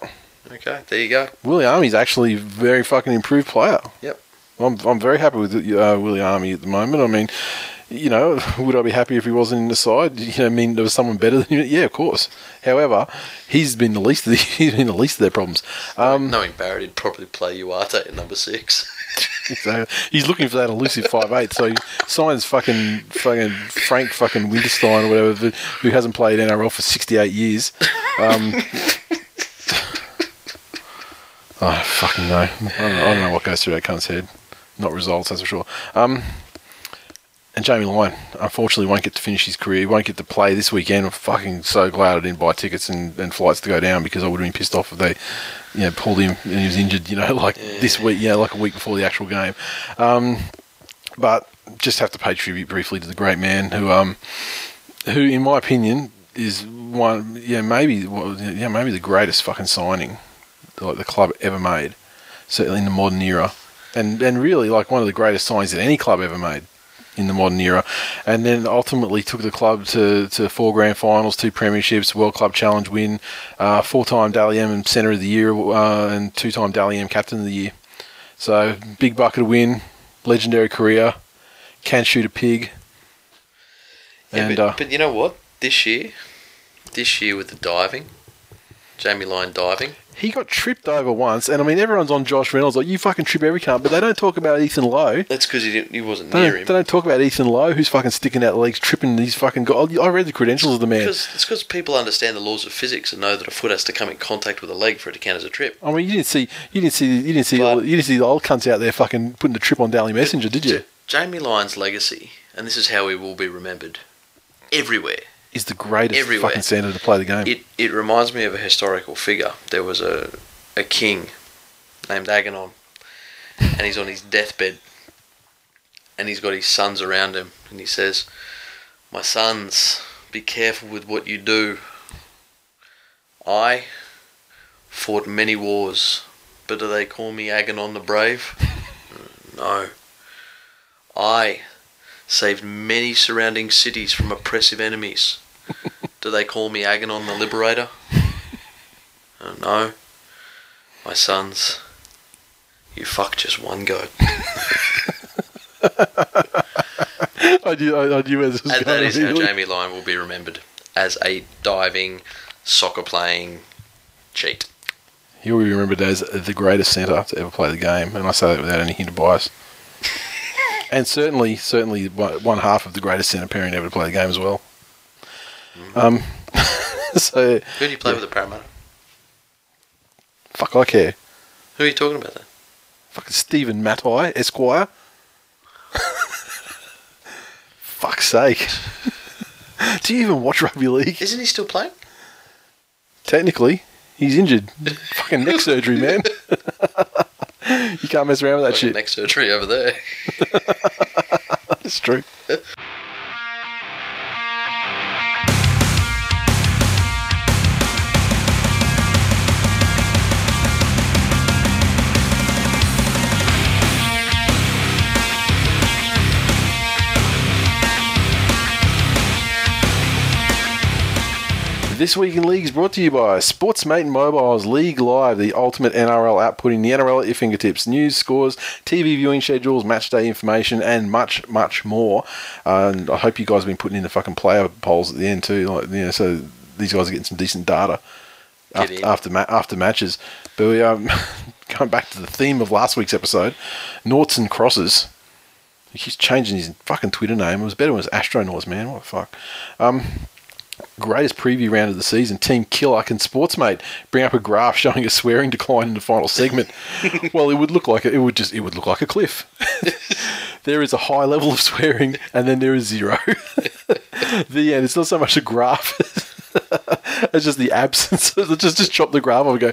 Okay, 0.53 0.81
there 0.89 0.99
you 1.01 1.09
go. 1.09 1.29
Willie 1.43 1.65
Army's 1.67 1.95
actually 1.95 2.35
a 2.35 2.39
very 2.39 2.85
fucking 2.85 3.13
improved 3.13 3.49
player. 3.49 3.81
Yep. 4.03 4.21
I'm 4.61 4.79
I'm 4.87 5.01
very 5.01 5.19
happy 5.19 5.39
with 5.39 5.55
uh, 5.55 5.99
Willie 6.01 6.21
Army 6.21 6.53
at 6.53 6.61
the 6.61 6.67
moment. 6.69 7.03
I 7.03 7.07
mean, 7.09 7.29
you 7.91 8.09
know, 8.11 8.39
would 8.59 8.77
I 8.77 8.83
be 8.83 8.91
happy 8.93 9.17
if 9.17 9.25
he 9.25 9.31
wasn't 9.33 9.63
in 9.63 9.69
the 9.69 9.77
side? 9.77 10.19
You 10.21 10.33
know, 10.39 10.47
I 10.47 10.49
mean, 10.51 10.75
there 10.77 10.85
was 10.85 10.95
someone 10.95 11.17
better 11.17 11.39
than 11.39 11.47
him. 11.49 11.67
Yeah, 11.67 11.83
of 11.85 11.93
course. 11.93 12.29
However, 12.65 13.07
he's 13.49 13.75
been 13.77 13.93
the 13.93 14.01
least 14.01 14.27
of 14.27 14.31
the, 14.33 14.37
he's 14.59 14.75
been 14.75 14.87
the 14.87 14.95
least 14.95 15.17
of 15.17 15.21
their 15.23 15.31
problems. 15.31 15.63
Um, 15.97 16.31
Knowing 16.31 16.53
Barrett, 16.53 16.83
he'd 16.83 16.97
probably 16.97 17.27
play 17.27 17.59
Uate 17.61 18.07
at 18.07 18.15
number 18.15 18.37
six. 18.37 18.89
so 19.63 19.87
he's 20.11 20.29
looking 20.29 20.49
for 20.49 20.57
that 20.59 20.71
elusive 20.71 21.07
five 21.09 21.33
eight. 21.33 21.53
So 21.53 21.67
he 21.71 21.75
signs 22.07 22.45
fucking 22.45 23.01
fucking 23.11 23.51
Frank 23.51 24.11
fucking 24.11 24.49
Winterstein 24.49 25.07
or 25.07 25.09
whatever, 25.09 25.51
who 25.83 25.91
hasn't 25.91 26.15
played 26.15 26.39
NRL 26.39 26.71
for 26.71 26.83
sixty 26.83 27.17
eight 27.17 27.33
years. 27.33 27.73
Um, 28.19 28.55
I 31.61 31.83
fucking 31.83 32.29
know. 32.29 32.41
I 32.41 32.47
don't, 32.61 32.81
I 32.81 33.15
don't 33.15 33.21
know 33.21 33.33
what 33.33 33.43
goes 33.43 33.63
through 33.63 33.75
that 33.75 33.85
cunt's 33.85 34.07
head. 34.07 34.29
Not 34.79 34.93
results, 34.93 35.31
that's 35.31 35.41
for 35.41 35.47
sure. 35.47 35.67
Um, 35.95 36.23
and 37.55 37.65
Jamie 37.65 37.87
Lyon, 37.87 38.13
unfortunately, 38.39 38.85
won't 38.85 39.03
get 39.03 39.15
to 39.15 39.23
finish 39.23 39.47
his 39.47 39.57
career. 39.57 39.81
He 39.81 39.87
won't 39.87 40.05
get 40.05 40.19
to 40.19 40.25
play 40.25 40.55
this 40.55 40.71
weekend. 40.71 41.07
I'm 41.07 41.13
fucking 41.13 41.63
so 41.63 41.91
glad 41.91 42.19
I 42.19 42.21
didn't 42.21 42.39
buy 42.39 42.53
tickets 42.53 42.91
and, 42.91 43.19
and 43.19 43.33
flights 43.33 43.63
to 43.63 43.71
go 43.71 43.81
down 43.81 44.03
because 44.03 44.23
I 44.23 44.29
would 44.29 44.41
have 44.41 44.47
been 44.47 44.53
pissed 44.53 44.75
off 44.75 44.93
if 44.93 44.99
they, 44.99 45.15
you 45.75 45.87
know, 45.87 45.91
pulled 45.93 46.19
him 46.19 46.37
and 46.45 46.61
he 46.61 46.67
was 46.67 46.77
injured. 46.77 47.09
You 47.09 47.17
know, 47.17 47.35
like 47.35 47.55
this 47.55 47.99
week, 47.99 48.21
you 48.21 48.29
know, 48.29 48.39
like 48.39 48.53
a 48.53 48.59
week 48.59 48.75
before 48.75 48.95
the 48.95 49.05
actual 49.05 49.25
game. 49.25 49.55
Um, 49.97 50.37
but 51.17 51.49
just 51.79 51.99
have 52.01 52.11
to 52.11 52.19
pay 52.19 52.35
tribute 52.35 52.69
briefly 52.69 53.01
to 53.01 53.09
the 53.09 53.15
great 53.15 53.39
man 53.39 53.71
who, 53.71 53.91
um, 53.91 54.17
who, 55.07 55.23
in 55.23 55.43
my 55.43 55.57
opinion, 55.57 56.13
is 56.35 56.67
one, 56.67 57.41
yeah, 57.43 57.63
maybe, 57.63 58.07
well, 58.07 58.39
yeah, 58.39 58.69
maybe 58.69 58.91
the 58.91 59.01
greatest 59.01 59.43
fucking 59.43 59.65
signing 59.65 60.19
like 60.81 60.97
the 60.97 61.05
club 61.05 61.33
ever 61.41 61.59
made, 61.59 61.95
certainly 62.49 62.79
in 62.81 62.85
the 62.85 62.91
modern 62.91 63.23
era, 63.23 63.53
and 63.95 64.23
and 64.23 64.43
really 64.43 64.69
like 64.71 64.91
one 64.91 65.01
of 65.01 65.07
the 65.07 65.13
greatest 65.13 65.49
signings 65.49 65.73
that 65.73 65.81
any 65.81 65.97
club 65.97 66.21
ever 66.21 66.39
made 66.39 66.65
in 67.17 67.29
the 67.29 67.33
modern 67.33 67.59
era, 67.61 67.83
and 68.27 68.45
then 68.45 68.67
ultimately 68.67 69.23
took 69.23 69.41
the 69.41 69.51
club 69.51 69.87
to, 69.87 70.29
to 70.29 70.51
four 70.51 70.75
grand 70.75 70.99
finals, 70.99 71.35
two 71.35 71.51
premierships, 71.51 72.15
World 72.15 72.35
Club 72.35 72.53
Challenge 72.53 72.91
win, 72.91 73.21
uh, 73.59 73.81
four-time 73.81 74.33
Dally 74.33 74.59
M 74.59 74.85
Centre 74.85 75.13
of 75.13 75.21
the 75.21 75.27
Year, 75.27 75.55
uh, 75.55 76.09
and 76.09 76.35
two-time 76.35 76.73
Dally 76.73 76.99
M 76.99 77.09
Captain 77.09 77.39
of 77.39 77.47
the 77.47 77.53
Year. 77.53 77.73
So 78.37 78.77
big 78.99 79.17
bucket 79.17 79.45
of 79.45 79.49
win, 79.49 79.81
legendary 80.27 80.69
career, 80.69 81.15
can 81.85 82.05
shoot 82.05 82.27
a 82.27 82.29
pig, 82.29 82.71
Yeah, 84.31 84.47
and 84.49 84.57
but, 84.57 84.63
uh, 84.63 84.75
but 84.77 84.93
you 84.93 84.99
know 84.99 85.13
what? 85.13 85.37
This 85.61 85.87
year, 85.87 86.13
this 86.93 87.23
year 87.23 87.35
with 87.35 87.49
the 87.49 87.57
diving, 87.57 88.11
Jamie 88.99 89.25
Lyon 89.25 89.53
diving, 89.53 89.93
he 90.19 90.31
got 90.31 90.49
tripped 90.49 90.89
over 90.89 91.13
once, 91.13 91.49
and 91.49 91.61
I 91.61 91.65
mean 91.65 91.79
everyone's 91.79 92.11
on 92.11 92.25
Josh 92.25 92.53
Reynolds 92.55 92.77
like 92.77 92.87
you 92.87 92.97
fucking 92.99 93.25
trip 93.27 93.43
every 93.43 93.61
cunt, 93.61 93.83
but 93.83 93.93
they 93.93 94.01
don't 94.01 94.17
talk 94.17 94.37
about 94.37 94.61
Ethan 94.61 94.85
Lowe. 94.85 95.23
That's 95.23 95.47
because 95.47 95.63
he 95.63 95.73
didn't. 95.73 95.93
He 95.93 96.01
wasn't 96.01 96.31
They 96.31 96.41
near 96.41 96.51
don't, 96.53 96.61
him. 96.61 96.67
they 96.67 96.75
don't 96.75 96.89
talk 96.89 97.05
about 97.05 97.21
Ethan 97.21 97.47
Lowe, 97.47 97.73
who's 97.73 97.89
fucking 97.89 98.11
sticking 98.13 98.43
out 98.43 98.57
legs, 98.57 98.79
tripping 98.79 99.17
these 99.17 99.35
fucking 99.35 99.65
guys. 99.65 99.97
I 99.99 100.09
read 100.09 100.27
the 100.27 100.33
credentials 100.33 100.75
of 100.75 100.81
the 100.81 100.87
man. 100.87 101.01
Because 101.01 101.29
it's 101.35 101.45
because 101.45 101.63
people 101.63 101.95
understand 101.95 102.37
the 102.37 102.41
laws 102.41 102.65
of 102.65 102.73
physics 102.73 103.13
and 103.13 103.21
know 103.21 103.37
that 103.37 103.47
a 103.47 103.51
foot 103.51 103.71
has 103.71 103.85
to 103.85 103.93
come 103.93 104.09
in 104.09 104.17
contact 104.17 104.61
with 104.61 104.71
a 104.71 104.75
leg 104.75 104.99
for 104.99 105.11
it 105.11 105.15
to 105.15 105.19
count 105.19 105.37
as 105.37 105.45
a 105.45 105.51
trip. 105.51 105.79
I 105.83 105.93
mean, 105.93 106.07
you 106.07 106.13
didn't 106.15 106.27
see, 106.27 106.49
you 106.73 106.81
didn't 106.81 106.95
see, 106.95 107.17
you 107.17 107.33
didn't 107.35 107.45
see, 107.47 107.59
But- 107.59 107.65
all, 107.67 107.85
you 107.85 107.97
didn't 107.97 108.07
see 108.07 108.17
the 108.19 108.25
old 108.25 108.43
cunts 108.43 108.67
out 108.71 108.81
there 108.81 108.93
fucking 108.93 109.35
putting 109.35 109.53
the 109.55 109.59
trip 109.61 109.81
on 109.81 109.91
Dally 109.91 110.13
Messenger, 110.13 110.49
did 110.49 110.65
you? 110.65 110.75
Ja- 110.77 110.81
Jamie 111.07 111.39
Lyon's 111.39 111.77
legacy, 111.77 112.31
and 112.55 112.67
this 112.67 112.77
is 112.77 112.89
how 112.89 113.09
he 113.09 113.15
will 113.15 113.35
be 113.35 113.49
remembered 113.49 113.99
everywhere. 114.73 115.21
Is 115.53 115.65
the 115.65 115.75
greatest 115.75 116.21
Everywhere. 116.21 116.51
fucking 116.51 116.63
center 116.63 116.93
to 116.93 116.99
play 116.99 117.19
the 117.19 117.25
game. 117.25 117.47
It 117.47 117.61
it 117.79 117.93
reminds 117.93 118.35
me 118.35 118.45
of 118.45 118.55
a 118.55 118.59
historical 118.59 119.15
figure. 119.15 119.53
There 119.71 119.83
was 119.83 120.01
a 120.01 120.31
a 120.77 120.85
king 120.85 121.29
named 122.09 122.29
Agamemnon, 122.29 122.71
and 123.59 123.81
he's 123.83 123.99
on 123.99 124.07
his 124.07 124.21
deathbed, 124.21 124.79
and 126.19 126.29
he's 126.29 126.41
got 126.41 126.53
his 126.53 126.67
sons 126.67 127.01
around 127.01 127.35
him, 127.37 127.53
and 127.71 127.81
he 127.81 127.87
says, 127.87 128.27
"My 129.11 129.23
sons, 129.23 130.03
be 130.31 130.41
careful 130.43 130.89
with 130.89 131.07
what 131.09 131.27
you 131.27 131.39
do. 131.39 131.79
I 133.47 133.85
fought 134.91 135.27
many 135.27 135.57
wars, 135.57 136.25
but 136.67 136.79
do 136.79 136.89
they 136.89 137.07
call 137.07 137.33
me 137.33 137.51
Agamemnon 137.51 137.95
the 137.95 138.01
Brave? 138.01 138.55
no. 139.57 139.89
I 141.17 141.63
saved 142.27 142.63
many 142.65 143.15
surrounding 143.15 143.71
cities 143.71 144.13
from 144.13 144.31
oppressive 144.33 144.81
enemies." 144.81 145.39
Do 146.21 146.31
they 146.31 146.45
call 146.45 146.71
me 146.71 146.85
Agamemnon 146.85 147.27
the 147.27 147.35
Liberator? 147.35 147.89
Oh, 149.39 149.55
no. 149.61 149.93
My 151.05 151.13
sons, 151.13 151.79
you 152.97 153.05
fucked 153.05 153.41
just 153.41 153.63
one 153.63 153.85
goat. 153.85 154.11
I 157.65 157.77
knew, 157.79 157.95
I, 157.97 158.19
I 158.19 158.23
knew 158.23 158.39
where 158.39 158.49
this 158.51 158.63
was 158.63 158.73
And 158.73 158.85
going. 158.85 158.97
that 158.97 159.03
is 159.07 159.17
how. 159.17 159.35
Jamie 159.35 159.65
Lyon 159.65 159.93
will 159.93 160.03
be 160.03 160.17
remembered 160.17 160.61
as 160.97 161.19
a 161.25 161.45
diving, 161.63 162.23
soccer 162.65 163.03
playing 163.03 163.61
cheat. 164.35 164.67
He'll 165.43 165.59
be 165.59 165.71
remembered 165.71 166.01
as 166.01 166.21
the 166.21 166.55
greatest 166.55 166.93
centre 166.93 167.23
to 167.29 167.39
ever 167.39 167.51
play 167.51 167.71
the 167.71 167.77
game, 167.77 168.17
and 168.17 168.27
I 168.27 168.33
say 168.33 168.55
that 168.55 168.61
without 168.63 168.81
any 168.81 168.95
hint 168.95 169.11
of 169.11 169.15
bias. 169.17 169.49
And 170.91 171.07
certainly, 171.07 171.57
certainly 171.57 172.07
one 172.09 172.59
half 172.59 172.87
of 172.87 172.93
the 172.95 173.01
greatest 173.01 173.31
centre 173.31 173.47
pairing 173.49 173.75
ever 173.75 173.87
to 173.87 173.91
play 173.91 174.07
the 174.07 174.13
game 174.13 174.29
as 174.31 174.39
well. 174.39 174.61
Um, 175.95 176.21
so 177.17 177.59
Who 177.79 177.87
do 177.87 177.91
you 177.91 177.99
play 177.99 178.13
with 178.13 178.21
the 178.23 178.27
Parramatta? 178.29 178.65
fuck, 180.55 180.75
I 180.75 180.85
care. 180.85 181.15
Who 181.77 181.85
are 181.85 181.87
you 181.89 181.93
talking 181.93 182.17
about 182.21 182.35
then? 182.35 182.45
Fucking 183.11 183.33
Stephen 183.33 183.83
Matai, 183.83 184.33
Esquire. 184.35 184.89
Fuck's 187.79 188.29
sake. 188.29 188.69
Do 190.03 190.15
you 190.15 190.23
even 190.23 190.43
watch 190.43 190.63
rugby 190.63 190.89
league? 190.89 191.21
Isn't 191.21 191.41
he 191.41 191.47
still 191.47 191.65
playing? 191.67 191.93
Technically, 193.25 193.83
he's 194.17 194.37
injured. 194.39 194.71
Fucking 195.15 195.45
neck 195.45 195.61
surgery, 195.61 195.99
man. 195.99 196.23
You 197.69 198.09
can't 198.09 198.27
mess 198.27 198.43
around 198.43 198.61
with 198.61 198.65
that 198.67 198.75
Fucking 198.75 198.89
shit. 198.89 198.95
Neck 198.95 199.09
surgery 199.09 199.51
over 199.53 199.67
there. 199.67 199.93
It's 201.87 202.01
true. 202.01 202.25
This 221.97 222.15
week 222.15 222.37
in 222.37 222.43
league 222.43 222.65
is 222.65 222.73
brought 222.73 222.93
to 222.93 223.03
you 223.03 223.11
by 223.11 223.39
Sportsmate 223.39 224.03
and 224.03 224.11
Mobile's 224.11 224.67
League 224.67 225.01
Live, 225.01 225.39
the 225.39 225.55
ultimate 225.55 225.95
NRL 225.95 226.45
app, 226.45 226.59
putting 226.59 226.83
the 226.83 226.91
NRL 226.91 227.23
at 227.23 227.27
your 227.27 227.35
fingertips. 227.35 227.87
News, 227.87 228.15
scores, 228.15 228.57
TV 228.85 229.17
viewing 229.17 229.41
schedules, 229.41 229.83
match 229.83 230.11
day 230.11 230.29
information, 230.29 230.83
and 230.83 231.11
much, 231.11 231.49
much 231.49 231.87
more. 231.87 232.23
Uh, 232.67 232.93
and 232.95 233.09
I 233.09 233.17
hope 233.17 233.39
you 233.39 233.47
guys 233.47 233.63
have 233.63 233.67
been 233.67 233.79
putting 233.79 233.97
in 233.97 234.03
the 234.03 234.11
fucking 234.11 234.35
player 234.35 234.69
polls 234.69 235.11
at 235.11 235.17
the 235.17 235.27
end 235.27 235.43
too, 235.43 235.69
like 235.69 235.89
you 235.89 236.03
know, 236.03 236.11
so 236.11 236.43
these 236.77 236.93
guys 236.93 237.09
are 237.09 237.13
getting 237.13 237.25
some 237.25 237.39
decent 237.39 237.65
data 237.65 237.99
after 238.75 239.07
after, 239.07 239.31
ma- 239.31 239.47
after 239.49 239.75
matches. 239.75 240.19
But 240.59 240.69
we 240.69 240.83
um, 240.83 241.09
going 241.79 241.89
back 241.89 242.11
to 242.11 242.21
the 242.21 242.27
theme 242.27 242.61
of 242.61 242.71
last 242.71 242.99
week's 242.99 243.15
episode, 243.15 243.55
noughts 244.05 244.37
and 244.37 244.51
crosses. 244.51 245.09
He 245.93 245.99
keeps 245.99 246.17
changing 246.17 246.59
his 246.59 246.75
fucking 246.81 247.13
Twitter 247.13 247.37
name. 247.37 247.63
It 247.63 247.65
was 247.65 247.75
better 247.75 247.93
when 247.93 248.01
it 248.01 248.13
was 248.13 248.21
Astronauts, 248.21 248.67
man. 248.67 248.93
What 248.93 249.01
the 249.01 249.09
fuck? 249.09 249.35
Um, 249.81 250.03
greatest 251.01 251.37
preview 251.37 251.71
round 251.71 251.91
of 251.91 251.97
the 251.97 252.03
season. 252.03 252.39
Team 252.39 252.65
Killer 252.65 253.05
and 253.09 253.21
Sportsmate 253.21 253.81
bring 254.11 254.25
up 254.25 254.35
a 254.35 254.39
graph 254.39 254.77
showing 254.77 255.05
a 255.05 255.11
swearing 255.11 255.51
decline 255.51 255.89
in 255.89 255.95
the 255.95 256.01
final 256.01 256.29
segment. 256.29 256.71
well, 257.33 257.51
it 257.51 257.55
would 257.55 257.71
look 257.71 257.89
like 257.89 258.05
a, 258.05 258.13
it 258.13 258.19
would 258.19 258.37
just 258.37 258.53
it 258.53 258.61
would 258.61 258.75
look 258.75 258.87
like 258.87 259.03
a 259.03 259.07
cliff. 259.07 259.47
there 260.65 260.83
is 260.83 260.93
a 260.93 260.99
high 260.99 261.25
level 261.25 261.53
of 261.53 261.61
swearing, 261.61 262.17
and 262.33 262.47
then 262.49 262.59
there 262.59 262.75
is 262.75 262.87
zero. 262.87 263.19
the 264.49 264.73
end. 264.75 264.85
It's 264.85 264.97
not 264.97 265.07
so 265.07 265.19
much 265.19 265.37
a 265.37 265.41
graph. 265.41 265.97
it's 267.35 267.45
just 267.45 267.59
the 267.59 267.73
absence. 267.73 268.35
just 268.35 268.77
just 268.77 268.93
chop 268.93 269.13
the 269.13 269.21
graph 269.21 269.47
off 269.47 269.53
and 269.53 269.61
go. 269.61 269.73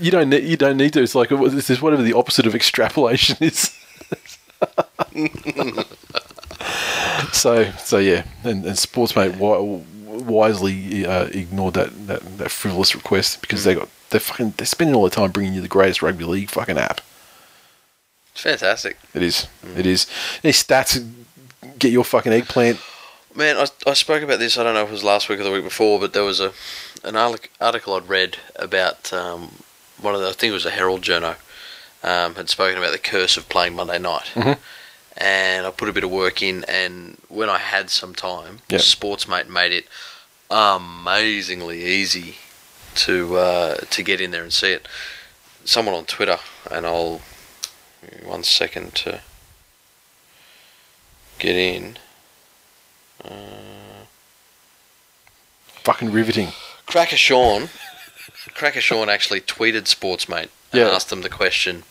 You 0.00 0.10
don't 0.10 0.30
need. 0.30 0.44
You 0.44 0.56
don't 0.56 0.76
need 0.76 0.92
to. 0.94 1.02
It's 1.02 1.14
like 1.14 1.28
this 1.28 1.70
is 1.70 1.82
whatever 1.82 2.02
the 2.02 2.14
opposite 2.14 2.46
of 2.46 2.54
extrapolation 2.54 3.36
is. 3.40 3.78
so 7.32 7.70
so 7.78 7.98
yeah, 7.98 8.24
and, 8.42 8.64
and 8.64 8.76
Sportsmate 8.76 9.32
wi- 9.32 9.84
wisely 10.26 11.06
uh, 11.06 11.24
ignored 11.26 11.74
that, 11.74 12.06
that, 12.06 12.38
that 12.38 12.50
frivolous 12.50 12.94
request 12.94 13.40
because 13.40 13.64
they 13.64 13.74
got 13.74 13.88
they're 14.10 14.20
fucking 14.20 14.54
they're 14.56 14.66
spending 14.66 14.94
all 14.94 15.02
their 15.02 15.10
time 15.10 15.30
bringing 15.30 15.54
you 15.54 15.60
the 15.60 15.68
greatest 15.68 16.02
rugby 16.02 16.24
league 16.24 16.50
fucking 16.50 16.78
app. 16.78 17.00
It's 18.32 18.42
fantastic. 18.42 18.98
It 19.14 19.22
is. 19.22 19.46
It 19.76 19.86
is. 19.86 20.06
Any 20.42 20.52
stats? 20.52 21.08
Get 21.78 21.92
your 21.92 22.04
fucking 22.04 22.32
eggplant. 22.32 22.80
Man, 23.34 23.56
I, 23.56 23.66
I 23.86 23.94
spoke 23.94 24.22
about 24.22 24.38
this. 24.38 24.56
I 24.58 24.62
don't 24.62 24.74
know 24.74 24.82
if 24.82 24.88
it 24.88 24.92
was 24.92 25.04
last 25.04 25.28
week 25.28 25.40
or 25.40 25.44
the 25.44 25.50
week 25.50 25.64
before, 25.64 25.98
but 26.00 26.12
there 26.12 26.22
was 26.24 26.40
a 26.40 26.52
an 27.02 27.16
artic- 27.16 27.50
article 27.60 27.94
I'd 27.94 28.08
read 28.08 28.38
about 28.56 29.12
um, 29.12 29.56
one 30.00 30.14
of 30.14 30.20
the. 30.20 30.28
I 30.28 30.32
think 30.32 30.50
it 30.50 30.54
was 30.54 30.66
a 30.66 30.70
Herald 30.70 31.02
journo 31.02 31.36
um, 32.02 32.34
had 32.36 32.48
spoken 32.48 32.78
about 32.78 32.92
the 32.92 32.98
curse 32.98 33.36
of 33.36 33.48
playing 33.48 33.74
Monday 33.74 33.98
night, 33.98 34.30
Mhm. 34.34 34.58
and 35.16 35.66
I 35.66 35.70
put 35.70 35.88
a 35.88 35.92
bit 35.92 36.04
of 36.04 36.10
work 36.10 36.42
in. 36.42 36.64
And 36.68 37.18
when 37.28 37.48
I 37.50 37.58
had 37.58 37.90
some 37.90 38.14
time, 38.14 38.60
Yep. 38.68 38.80
Sportsmate 38.80 39.48
made 39.48 39.72
it 39.72 39.86
amazingly 40.50 41.82
easy 41.84 42.36
to 42.96 43.36
uh, 43.36 43.74
to 43.90 44.02
get 44.02 44.20
in 44.20 44.30
there 44.30 44.42
and 44.42 44.52
see 44.52 44.72
it. 44.72 44.86
Someone 45.64 45.94
on 45.94 46.04
Twitter, 46.04 46.38
and 46.70 46.86
I'll 46.86 47.22
one 48.22 48.42
second 48.44 48.94
to 48.96 49.20
get 51.38 51.56
in. 51.56 51.96
Fucking 55.82 56.12
riveting. 56.12 56.52
Cracker 56.86 57.16
Sean, 57.16 57.68
Cracker 58.54 58.80
Sean 58.80 59.08
actually 59.08 59.40
tweeted 59.40 59.82
Sportsmate 59.84 60.48
and 60.72 60.80
Yeah. 60.80 60.88
asked 60.90 61.10
them 61.10 61.22
the 61.22 61.28
question 61.28 61.84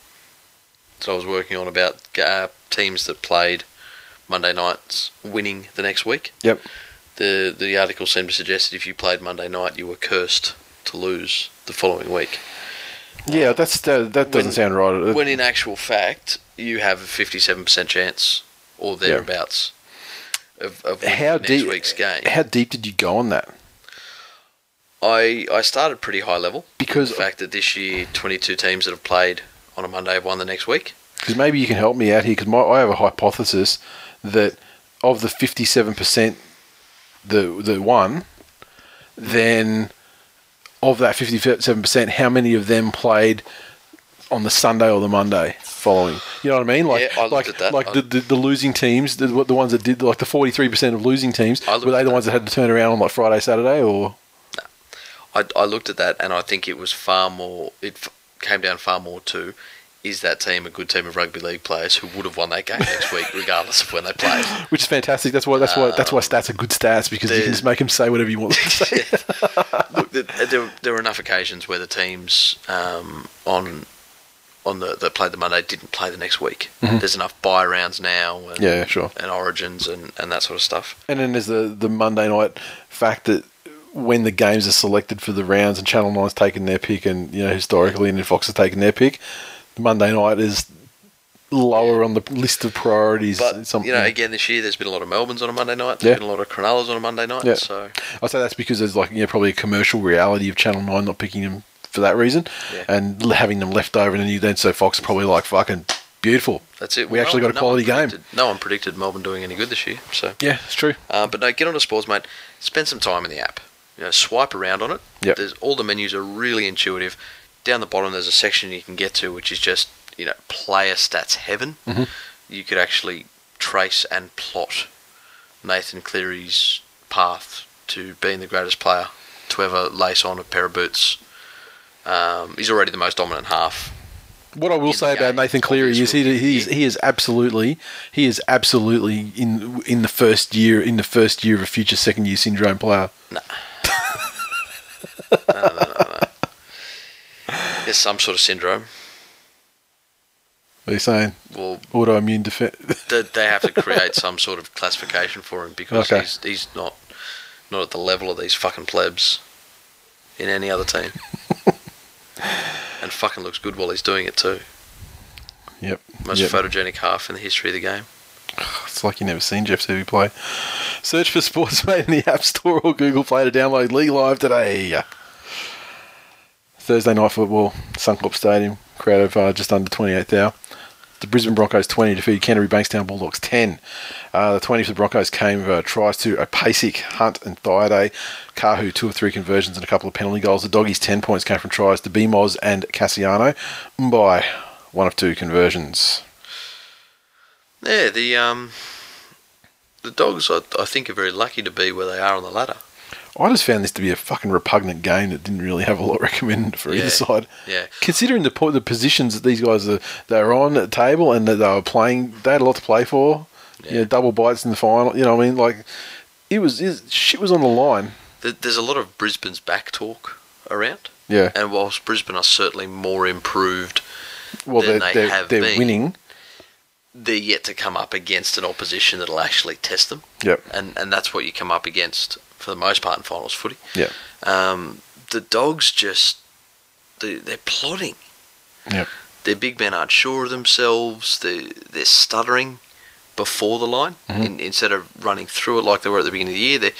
that 0.99 1.09
I 1.09 1.13
was 1.13 1.25
working 1.25 1.57
on 1.57 1.67
about 1.67 1.97
uh, 2.17 2.47
teams 2.69 3.05
that 3.05 3.21
played 3.21 3.63
Monday 4.27 4.53
nights 4.53 5.11
winning 5.23 5.67
the 5.75 5.81
next 5.83 6.05
week. 6.05 6.33
Yep. 6.41 6.61
The 7.17 7.55
the 7.57 7.77
article 7.77 8.05
seemed 8.05 8.29
to 8.29 8.33
suggest 8.35 8.69
that 8.71 8.75
if 8.75 8.87
you 8.87 8.93
played 8.93 9.21
Monday 9.21 9.47
night, 9.47 9.77
you 9.77 9.87
were 9.87 9.95
cursed 9.95 10.55
to 10.85 10.97
lose 10.97 11.49
the 11.65 11.73
following 11.73 12.11
week. 12.11 12.39
Yeah, 13.27 13.53
that's 13.53 13.79
that, 13.81 14.13
that 14.13 14.31
doesn't 14.31 14.47
When- 14.49 14.51
sound 14.53 14.75
right. 14.75 15.13
When 15.15 15.27
in 15.27 15.39
actual 15.39 15.75
fact, 15.75 16.39
you 16.57 16.79
have 16.79 16.99
a 17.01 17.05
fifty-seven 17.05 17.63
percent 17.65 17.89
chance 17.89 18.43
or 18.77 18.97
thereabouts 18.97 19.71
of, 20.59 20.83
of 20.83 21.01
winning 21.03 21.17
how 21.17 21.35
next 21.35 21.47
deep? 21.47 21.67
week's 21.69 21.93
game. 21.93 22.23
How 22.25 22.43
deep 22.43 22.69
did 22.71 22.85
you 22.85 22.93
go 22.93 23.17
on 23.17 23.29
that? 23.29 23.49
I 25.01 25.45
I 25.51 25.61
started 25.61 26.01
pretty 26.01 26.21
high 26.21 26.37
level. 26.37 26.65
Because 26.77 27.09
the 27.09 27.15
fact 27.15 27.37
that 27.39 27.51
this 27.51 27.75
year 27.77 28.07
22 28.13 28.55
teams 28.55 28.85
that 28.85 28.91
have 28.91 29.03
played 29.03 29.41
on 29.77 29.85
a 29.85 29.87
Monday 29.87 30.13
have 30.13 30.25
won 30.25 30.37
the 30.39 30.45
next 30.45 30.67
week. 30.67 30.93
because 31.19 31.35
maybe 31.35 31.59
you 31.59 31.67
can 31.67 31.77
help 31.77 31.95
me 31.97 32.11
out 32.13 32.25
here 32.25 32.35
because 32.35 32.51
I 32.53 32.79
have 32.79 32.89
a 32.89 32.95
hypothesis 32.95 33.79
that 34.23 34.55
of 35.03 35.21
the 35.21 35.29
fifty-seven 35.29 35.93
percent 35.95 36.37
the 37.25 37.61
the 37.63 37.81
one, 37.81 38.25
then 39.17 39.89
of 40.81 40.97
that 40.99 41.15
fifty-seven 41.15 41.81
percent, 41.81 42.11
how 42.11 42.29
many 42.29 42.53
of 42.53 42.67
them 42.67 42.91
played 42.91 43.41
on 44.31 44.43
the 44.43 44.49
Sunday 44.49 44.89
or 44.89 44.99
the 44.99 45.07
Monday 45.07 45.55
following? 45.61 46.15
You 46.43 46.49
know 46.49 46.57
what 46.57 46.69
I 46.69 46.73
mean? 46.73 46.87
Like 46.87 47.01
Yeah, 47.15 47.21
I 47.21 47.27
like 47.27 47.47
at 47.47 47.57
that. 47.59 47.73
like 47.73 47.87
I- 47.89 47.93
the, 47.93 48.01
the 48.01 48.19
the 48.21 48.35
losing 48.35 48.73
teams, 48.73 49.17
the 49.17 49.27
the 49.27 49.53
ones 49.53 49.71
that 49.71 49.83
did 49.83 50.01
like 50.01 50.17
the 50.17 50.25
forty-three 50.25 50.69
percent 50.69 50.95
of 50.95 51.05
losing 51.05 51.31
teams, 51.31 51.65
were 51.67 51.79
they 51.91 52.03
the 52.03 52.09
ones 52.11 52.25
that 52.25 52.31
had 52.31 52.45
to 52.47 52.51
turn 52.53 52.69
around 52.69 52.93
on 52.93 52.99
like 52.99 53.11
Friday, 53.11 53.39
Saturday, 53.39 53.81
or 53.81 54.15
I, 55.35 55.45
I 55.55 55.65
looked 55.65 55.89
at 55.89 55.97
that 55.97 56.15
and 56.19 56.33
I 56.33 56.41
think 56.41 56.67
it 56.67 56.77
was 56.77 56.91
far 56.91 57.29
more. 57.29 57.71
It 57.81 57.93
f- 57.95 58.09
came 58.41 58.61
down 58.61 58.77
far 58.77 58.99
more 58.99 59.19
to. 59.21 59.53
Is 60.03 60.19
that 60.19 60.41
team 60.41 60.65
a 60.65 60.69
good 60.69 60.89
team 60.89 61.07
of 61.07 61.15
rugby 61.15 61.39
league 61.39 61.63
players 61.63 61.95
who 61.95 62.07
would 62.07 62.25
have 62.25 62.35
won 62.35 62.49
that 62.49 62.65
game 62.65 62.79
next 62.79 63.13
week, 63.13 63.33
regardless 63.33 63.81
of 63.81 63.93
when 63.93 64.03
they 64.03 64.11
played? 64.11 64.43
Which 64.69 64.81
is 64.81 64.87
fantastic. 64.87 65.31
That's 65.31 65.47
why. 65.47 65.59
That's 65.59 65.77
why. 65.77 65.91
That's 65.91 66.11
why 66.11 66.19
stats 66.19 66.49
are 66.49 66.53
good 66.53 66.71
stats 66.71 67.09
because 67.09 67.31
you 67.31 67.41
can 67.43 67.51
just 67.51 67.63
make 67.63 67.79
them 67.79 67.87
say 67.87 68.09
whatever 68.09 68.29
you 68.29 68.39
want 68.39 68.53
them 68.55 68.63
to 68.63 68.69
say. 68.85 69.17
Look, 69.95 70.11
there, 70.11 70.69
there, 70.81 70.91
were 70.93 70.99
enough 70.99 71.19
occasions 71.19 71.69
where 71.69 71.79
the 71.79 71.87
teams 71.87 72.57
um, 72.67 73.29
on 73.45 73.85
on 74.65 74.79
the 74.79 74.97
that 74.99 75.13
played 75.15 75.31
the 75.31 75.37
Monday 75.37 75.61
didn't 75.61 75.93
play 75.93 76.09
the 76.09 76.17
next 76.17 76.41
week. 76.41 76.69
There's 76.81 77.15
enough 77.15 77.39
buy 77.41 77.65
rounds 77.65 78.01
now, 78.01 78.39
and, 78.39 78.57
Mm-hmm. 78.57 78.63
Yeah, 78.63 78.85
sure. 78.85 79.11
and 79.15 79.31
origins 79.31 79.87
and, 79.87 80.11
and 80.17 80.29
that 80.33 80.43
sort 80.43 80.55
of 80.55 80.61
stuff. 80.61 81.01
And 81.07 81.19
then 81.21 81.31
there's 81.31 81.45
the 81.47 81.73
the 81.79 81.87
Monday 81.89 82.27
night 82.27 82.59
fact 82.89 83.23
that 83.25 83.45
when 83.93 84.23
the 84.23 84.31
games 84.31 84.67
are 84.67 84.71
selected 84.73 85.21
for 85.21 85.31
the 85.31 85.45
rounds 85.45 85.77
and 85.77 85.87
Channel 85.87 86.11
Nine's 86.11 86.33
taken 86.33 86.65
their 86.65 86.79
pick, 86.79 87.05
and 87.05 87.33
you 87.33 87.43
know 87.43 87.53
historically, 87.53 88.09
and 88.09 88.25
Fox 88.25 88.47
has 88.47 88.55
taken 88.55 88.81
their 88.81 88.91
pick, 88.91 89.19
Monday 89.77 90.11
night 90.13 90.39
is 90.39 90.65
lower 91.51 92.03
on 92.03 92.15
the 92.15 92.21
list 92.31 92.65
of 92.65 92.73
priorities. 92.73 93.39
But 93.39 93.67
Some- 93.67 93.83
you 93.83 93.91
know, 93.91 94.03
again 94.03 94.31
this 94.31 94.47
year 94.49 94.61
there's 94.61 94.75
been 94.75 94.87
a 94.87 94.91
lot 94.91 95.01
of 95.03 95.07
Melbournes 95.07 95.41
on 95.41 95.49
a 95.49 95.53
Monday 95.53 95.75
night. 95.75 95.99
There's 95.99 96.11
Yeah. 96.15 96.19
been 96.19 96.23
a 96.27 96.31
lot 96.31 96.39
of 96.39 96.49
Cronulla's 96.49 96.89
on 96.89 96.97
a 96.97 96.99
Monday 96.99 97.27
night. 97.27 97.43
Yeah. 97.45 97.53
So 97.55 97.89
I 98.21 98.27
say 98.27 98.39
that's 98.39 98.55
because 98.55 98.79
there's 98.79 98.95
like 98.95 99.11
you 99.11 99.19
know 99.19 99.27
probably 99.27 99.49
a 99.51 99.53
commercial 99.53 100.01
reality 100.01 100.49
of 100.49 100.55
Channel 100.55 100.81
Nine 100.81 101.05
not 101.05 101.17
picking 101.19 101.43
them 101.43 101.63
for 101.91 102.01
that 102.01 102.15
reason, 102.17 102.47
Yeah. 102.73 102.85
and 102.87 103.31
having 103.33 103.59
them 103.59 103.69
left 103.69 103.95
over, 103.95 104.15
and 104.15 104.19
then 104.23 104.27
you 104.27 104.39
then 104.39 104.55
so 104.55 104.73
Fox 104.73 104.97
are 104.99 105.03
probably 105.03 105.25
like 105.25 105.45
fucking 105.45 105.85
beautiful. 106.23 106.63
that's 106.79 106.97
it. 106.97 107.07
We 107.09 107.19
actually 107.19 107.41
got 107.41 107.51
a 107.51 107.53
no 107.53 107.59
quality 107.59 107.83
game. 107.83 108.11
No 108.35 108.47
one 108.47 108.57
predicted 108.57 108.97
Melbourne 108.97 109.21
doing 109.21 109.43
any 109.43 109.53
good 109.55 109.69
this 109.69 109.85
year. 109.85 109.99
So, 110.11 110.33
Yeah, 110.41 110.57
it's 110.65 110.73
true. 110.73 110.95
uh, 111.11 111.27
but 111.27 111.39
no, 111.39 111.51
get 111.51 111.67
on 111.67 111.75
to 111.75 111.79
sports, 111.79 112.07
mate. 112.07 112.23
Spend 112.59 112.87
some 112.87 112.99
time 112.99 113.25
in 113.25 113.29
the 113.31 113.39
app. 113.39 113.59
You 113.97 114.05
know, 114.05 114.11
swipe 114.11 114.55
around 114.55 114.81
on 114.81 114.89
it. 114.89 115.01
Yep. 115.21 115.35
There's 115.37 115.53
all 115.61 115.75
the 115.75 115.83
menus 115.83 116.15
are 116.15 116.23
really 116.23 116.65
intuitive. 116.67 117.15
Down 117.63 117.79
the 117.79 117.85
bottom, 117.85 118.11
there's 118.11 118.27
a 118.27 118.31
section 118.31 118.71
you 118.71 118.81
can 118.81 118.95
get 118.95 119.13
to, 119.15 119.33
which 119.33 119.51
is 119.51 119.59
just 119.59 119.89
you 120.17 120.25
know 120.25 120.33
player 120.47 120.95
stats 120.95 121.35
heaven. 121.35 121.77
Mhm. 121.87 122.07
You 122.49 122.63
could 122.63 122.77
actually 122.77 123.25
trace 123.57 124.05
and 124.05 124.35
plot 124.35 124.87
Nathan 125.63 126.01
Cleary's 126.01 126.81
path 127.09 127.65
to 127.87 128.15
being 128.15 128.39
the 128.39 128.47
greatest 128.47 128.79
player 128.79 129.07
to 129.49 129.63
ever 129.63 129.89
lace 129.89 130.25
on 130.25 130.39
a 130.39 130.43
pair 130.43 130.65
of 130.65 130.73
boots. 130.73 131.17
Um, 132.05 132.55
he's 132.57 132.69
already 132.69 132.91
the 132.91 132.97
most 132.97 133.17
dominant 133.17 133.47
half. 133.47 133.93
What 134.55 134.71
I 134.71 134.75
will 134.75 134.93
say 134.93 135.15
about 135.15 135.35
Nathan 135.35 135.61
Cleary 135.61 135.91
is 135.91 136.11
he, 136.11 136.37
he 136.37 136.57
is 136.57 136.65
he 136.65 136.83
is 136.83 136.99
absolutely 137.01 137.79
he 138.11 138.25
is 138.25 138.41
absolutely 138.47 139.31
in 139.35 139.81
in 139.87 140.01
the 140.03 140.07
first 140.07 140.53
year 140.53 140.81
in 140.81 140.97
the 140.97 141.03
first 141.03 141.43
year 141.43 141.55
of 141.55 141.63
a 141.63 141.65
future 141.65 141.95
second 141.95 142.27
year 142.27 142.37
syndrome 142.37 142.77
player. 142.77 143.09
There's 147.93 147.99
some 148.01 148.17
sort 148.17 148.33
of 148.33 148.41
syndrome. 148.41 148.85
What 150.83 150.91
are 150.91 150.93
you 150.93 150.99
saying? 150.99 151.33
Well, 151.55 151.77
Autoimmune 151.93 152.41
defense. 152.41 153.03
they, 153.09 153.21
they 153.21 153.45
have 153.45 153.61
to 153.61 153.71
create 153.71 154.15
some 154.15 154.39
sort 154.39 154.57
of 154.57 154.73
classification 154.73 155.43
for 155.43 155.67
him 155.67 155.73
because 155.73 156.11
Okay. 156.11 156.21
he's 156.21 156.39
he's 156.41 156.67
not 156.75 156.95
not 157.69 157.83
at 157.83 157.91
the 157.91 157.99
level 157.99 158.31
of 158.31 158.39
these 158.39 158.55
fucking 158.55 158.87
plebs 158.87 159.41
in 160.39 160.49
any 160.49 160.71
other 160.71 160.83
team. 160.83 161.11
and 163.03 163.11
fucking 163.11 163.43
looks 163.43 163.59
good 163.59 163.75
while 163.75 163.91
he's 163.91 164.01
doing 164.01 164.25
it 164.25 164.37
too. 164.37 164.61
yep. 165.79 166.01
Most 166.25 166.39
yep. 166.39 166.49
photogenic 166.49 166.97
half 166.97 167.29
in 167.29 167.35
the 167.35 167.41
history 167.43 167.69
of 167.69 167.75
the 167.75 167.79
game. 167.79 168.05
It's 168.87 169.03
like 169.03 169.19
you 169.19 169.27
never 169.27 169.39
seen 169.39 169.65
Jeff 169.65 169.85
Seavey 169.85 170.05
play. 170.07 170.29
Search 171.03 171.29
for 171.29 171.39
Sportsmate 171.39 172.07
in 172.07 172.11
the 172.11 172.27
App 172.27 172.43
Store 172.43 172.79
or 172.81 172.95
Google 172.95 173.23
Play 173.23 173.43
to 173.43 173.51
download 173.51 173.91
League 173.91 174.09
Live 174.09 174.39
today. 174.39 175.03
Thursday 176.83 177.13
night 177.13 177.31
football, 177.31 177.69
Suncorp 177.93 178.35
Stadium, 178.35 178.77
crowd 178.97 179.21
of 179.21 179.37
uh, 179.37 179.53
just 179.53 179.71
under 179.71 179.89
28,000. 179.89 180.53
The 181.21 181.27
Brisbane 181.27 181.55
Broncos 181.55 181.87
20 181.87 182.15
defeated 182.15 182.41
Canterbury 182.41 182.67
Bankstown 182.67 183.07
Bulldogs 183.07 183.39
10. 183.39 183.79
Uh, 184.33 184.55
the 184.55 184.59
20 184.59 184.83
for 184.83 184.89
the 184.91 184.95
Broncos 184.95 185.29
came 185.29 185.63
uh, 185.63 185.81
tries 185.81 186.17
to 186.17 186.35
Opasic, 186.35 186.97
Hunt, 186.97 187.41
and 187.43 187.55
Thaiday. 187.63 188.11
Kahu, 188.57 188.93
two 188.93 189.07
or 189.07 189.13
three 189.13 189.31
conversions 189.31 189.77
and 189.77 189.83
a 189.85 189.87
couple 189.87 190.09
of 190.09 190.13
penalty 190.13 190.41
goals. 190.41 190.63
The 190.63 190.67
Doggies 190.67 190.99
10 190.99 191.21
points 191.21 191.45
came 191.45 191.57
from 191.57 191.69
tries 191.69 192.01
to 192.01 192.09
Bimoz 192.09 192.57
and 192.61 192.85
Kasiano. 192.91 193.55
Mbye, 193.97 194.43
one 194.91 195.07
of 195.07 195.15
two 195.15 195.35
conversions. 195.35 196.21
Yeah, 197.81 198.09
the 198.09 198.35
um 198.35 198.71
the 200.01 200.11
dogs 200.11 200.51
I, 200.51 200.59
I 200.77 200.83
think 200.83 201.09
are 201.09 201.13
very 201.13 201.31
lucky 201.31 201.61
to 201.61 201.71
be 201.71 201.93
where 201.93 202.07
they 202.07 202.19
are 202.19 202.35
on 202.35 202.43
the 202.43 202.51
ladder. 202.51 202.75
I 203.39 203.49
just 203.49 203.63
found 203.63 203.83
this 203.83 203.91
to 203.93 204.01
be 204.01 204.11
a 204.11 204.15
fucking 204.15 204.51
repugnant 204.51 205.01
game 205.01 205.31
that 205.31 205.43
didn't 205.43 205.61
really 205.63 205.83
have 205.85 205.99
a 205.99 206.03
lot 206.03 206.21
recommended 206.29 206.79
for 206.79 206.93
Yeah. 206.93 207.01
either 207.01 207.09
side. 207.09 207.47
Yeah. 207.67 207.87
Considering 208.01 208.43
the 208.43 208.51
po- 208.51 208.71
the 208.71 208.81
positions 208.81 209.33
that 209.33 209.47
these 209.47 209.59
guys 209.61 209.87
are 209.89 209.99
they 210.27 210.41
were 210.43 210.53
on 210.53 210.77
at 210.77 210.81
the 210.91 210.95
table 210.95 211.31
and 211.33 211.47
that 211.47 211.55
they 211.55 211.67
were 211.67 211.81
playing, 211.81 212.33
they 212.43 212.51
had 212.51 212.61
a 212.61 212.65
lot 212.65 212.75
to 212.75 212.81
play 212.81 213.03
for. 213.05 213.47
You 213.83 213.91
know, 213.91 213.97
Yeah. 213.99 214.05
double 214.05 214.31
bites 214.31 214.63
in 214.65 214.71
the 214.71 214.77
final. 214.77 215.17
You 215.17 215.23
know, 215.23 215.35
what 215.35 215.43
I 215.43 215.47
mean, 215.47 215.57
like 215.57 215.77
it 216.49 216.59
was 216.59 216.79
it, 216.79 217.01
shit 217.11 217.39
was 217.39 217.51
on 217.51 217.61
the 217.61 217.67
line. 217.67 218.11
There's 218.41 218.77
a 218.77 218.81
lot 218.81 218.97
of 218.97 219.17
Brisbane's 219.17 219.59
back 219.59 219.91
talk 219.91 220.39
around. 220.69 221.09
Yeah. 221.27 221.51
And 221.55 221.71
whilst 221.71 222.03
Brisbane 222.05 222.35
are 222.35 222.43
certainly 222.43 222.85
more 222.87 223.25
improved, 223.25 224.01
Well, 224.65 224.81
than 224.83 224.99
they're 224.99 224.99
they 224.99 225.13
they're, 225.13 225.29
have 225.29 225.49
they're 225.49 225.61
been. 225.61 225.77
winning. 225.79 226.15
they're 227.15 227.35
yet 227.35 227.63
to 227.63 227.73
come 227.73 227.95
up 227.95 228.13
against 228.13 228.57
an 228.57 228.65
opposition 228.65 229.19
that'll 229.19 229.39
actually 229.39 229.75
test 229.77 230.09
them. 230.09 230.23
Yep. 230.43 230.61
And 230.71 230.97
and 230.97 231.11
that's 231.11 231.33
what 231.33 231.45
you 231.45 231.51
come 231.53 231.71
up 231.71 231.85
against 231.87 232.37
for 232.63 232.71
the 232.71 232.77
most 232.77 233.01
part 233.01 233.17
in 233.17 233.23
finals 233.23 233.53
footy. 233.53 233.77
Yep. 233.95 234.11
Um, 234.43 235.01
the 235.31 235.41
dogs 235.41 235.91
just 235.91 236.37
they, 237.19 237.35
they're 237.35 237.57
plotting. 237.65 238.15
Yep. 238.91 239.07
Their 239.43 239.55
big 239.55 239.79
men 239.79 239.93
aren't 239.93 240.11
sure 240.11 240.45
of 240.45 240.49
themselves. 240.49 241.39
They 241.39 241.67
they're 241.91 242.05
stuttering 242.05 242.79
before 243.35 243.79
the 243.79 243.87
line 243.87 244.15
Mm-hmm. 244.29 244.43
in, 244.43 244.59
instead 244.59 244.91
of 244.91 245.09
running 245.25 245.47
through 245.47 245.79
it 245.79 245.85
like 245.85 246.01
they 246.01 246.09
were 246.09 246.19
at 246.19 246.25
the 246.25 246.31
beginning 246.31 246.53
of 246.53 246.59
the 246.59 246.65
year. 246.69 246.79
They 246.79 246.91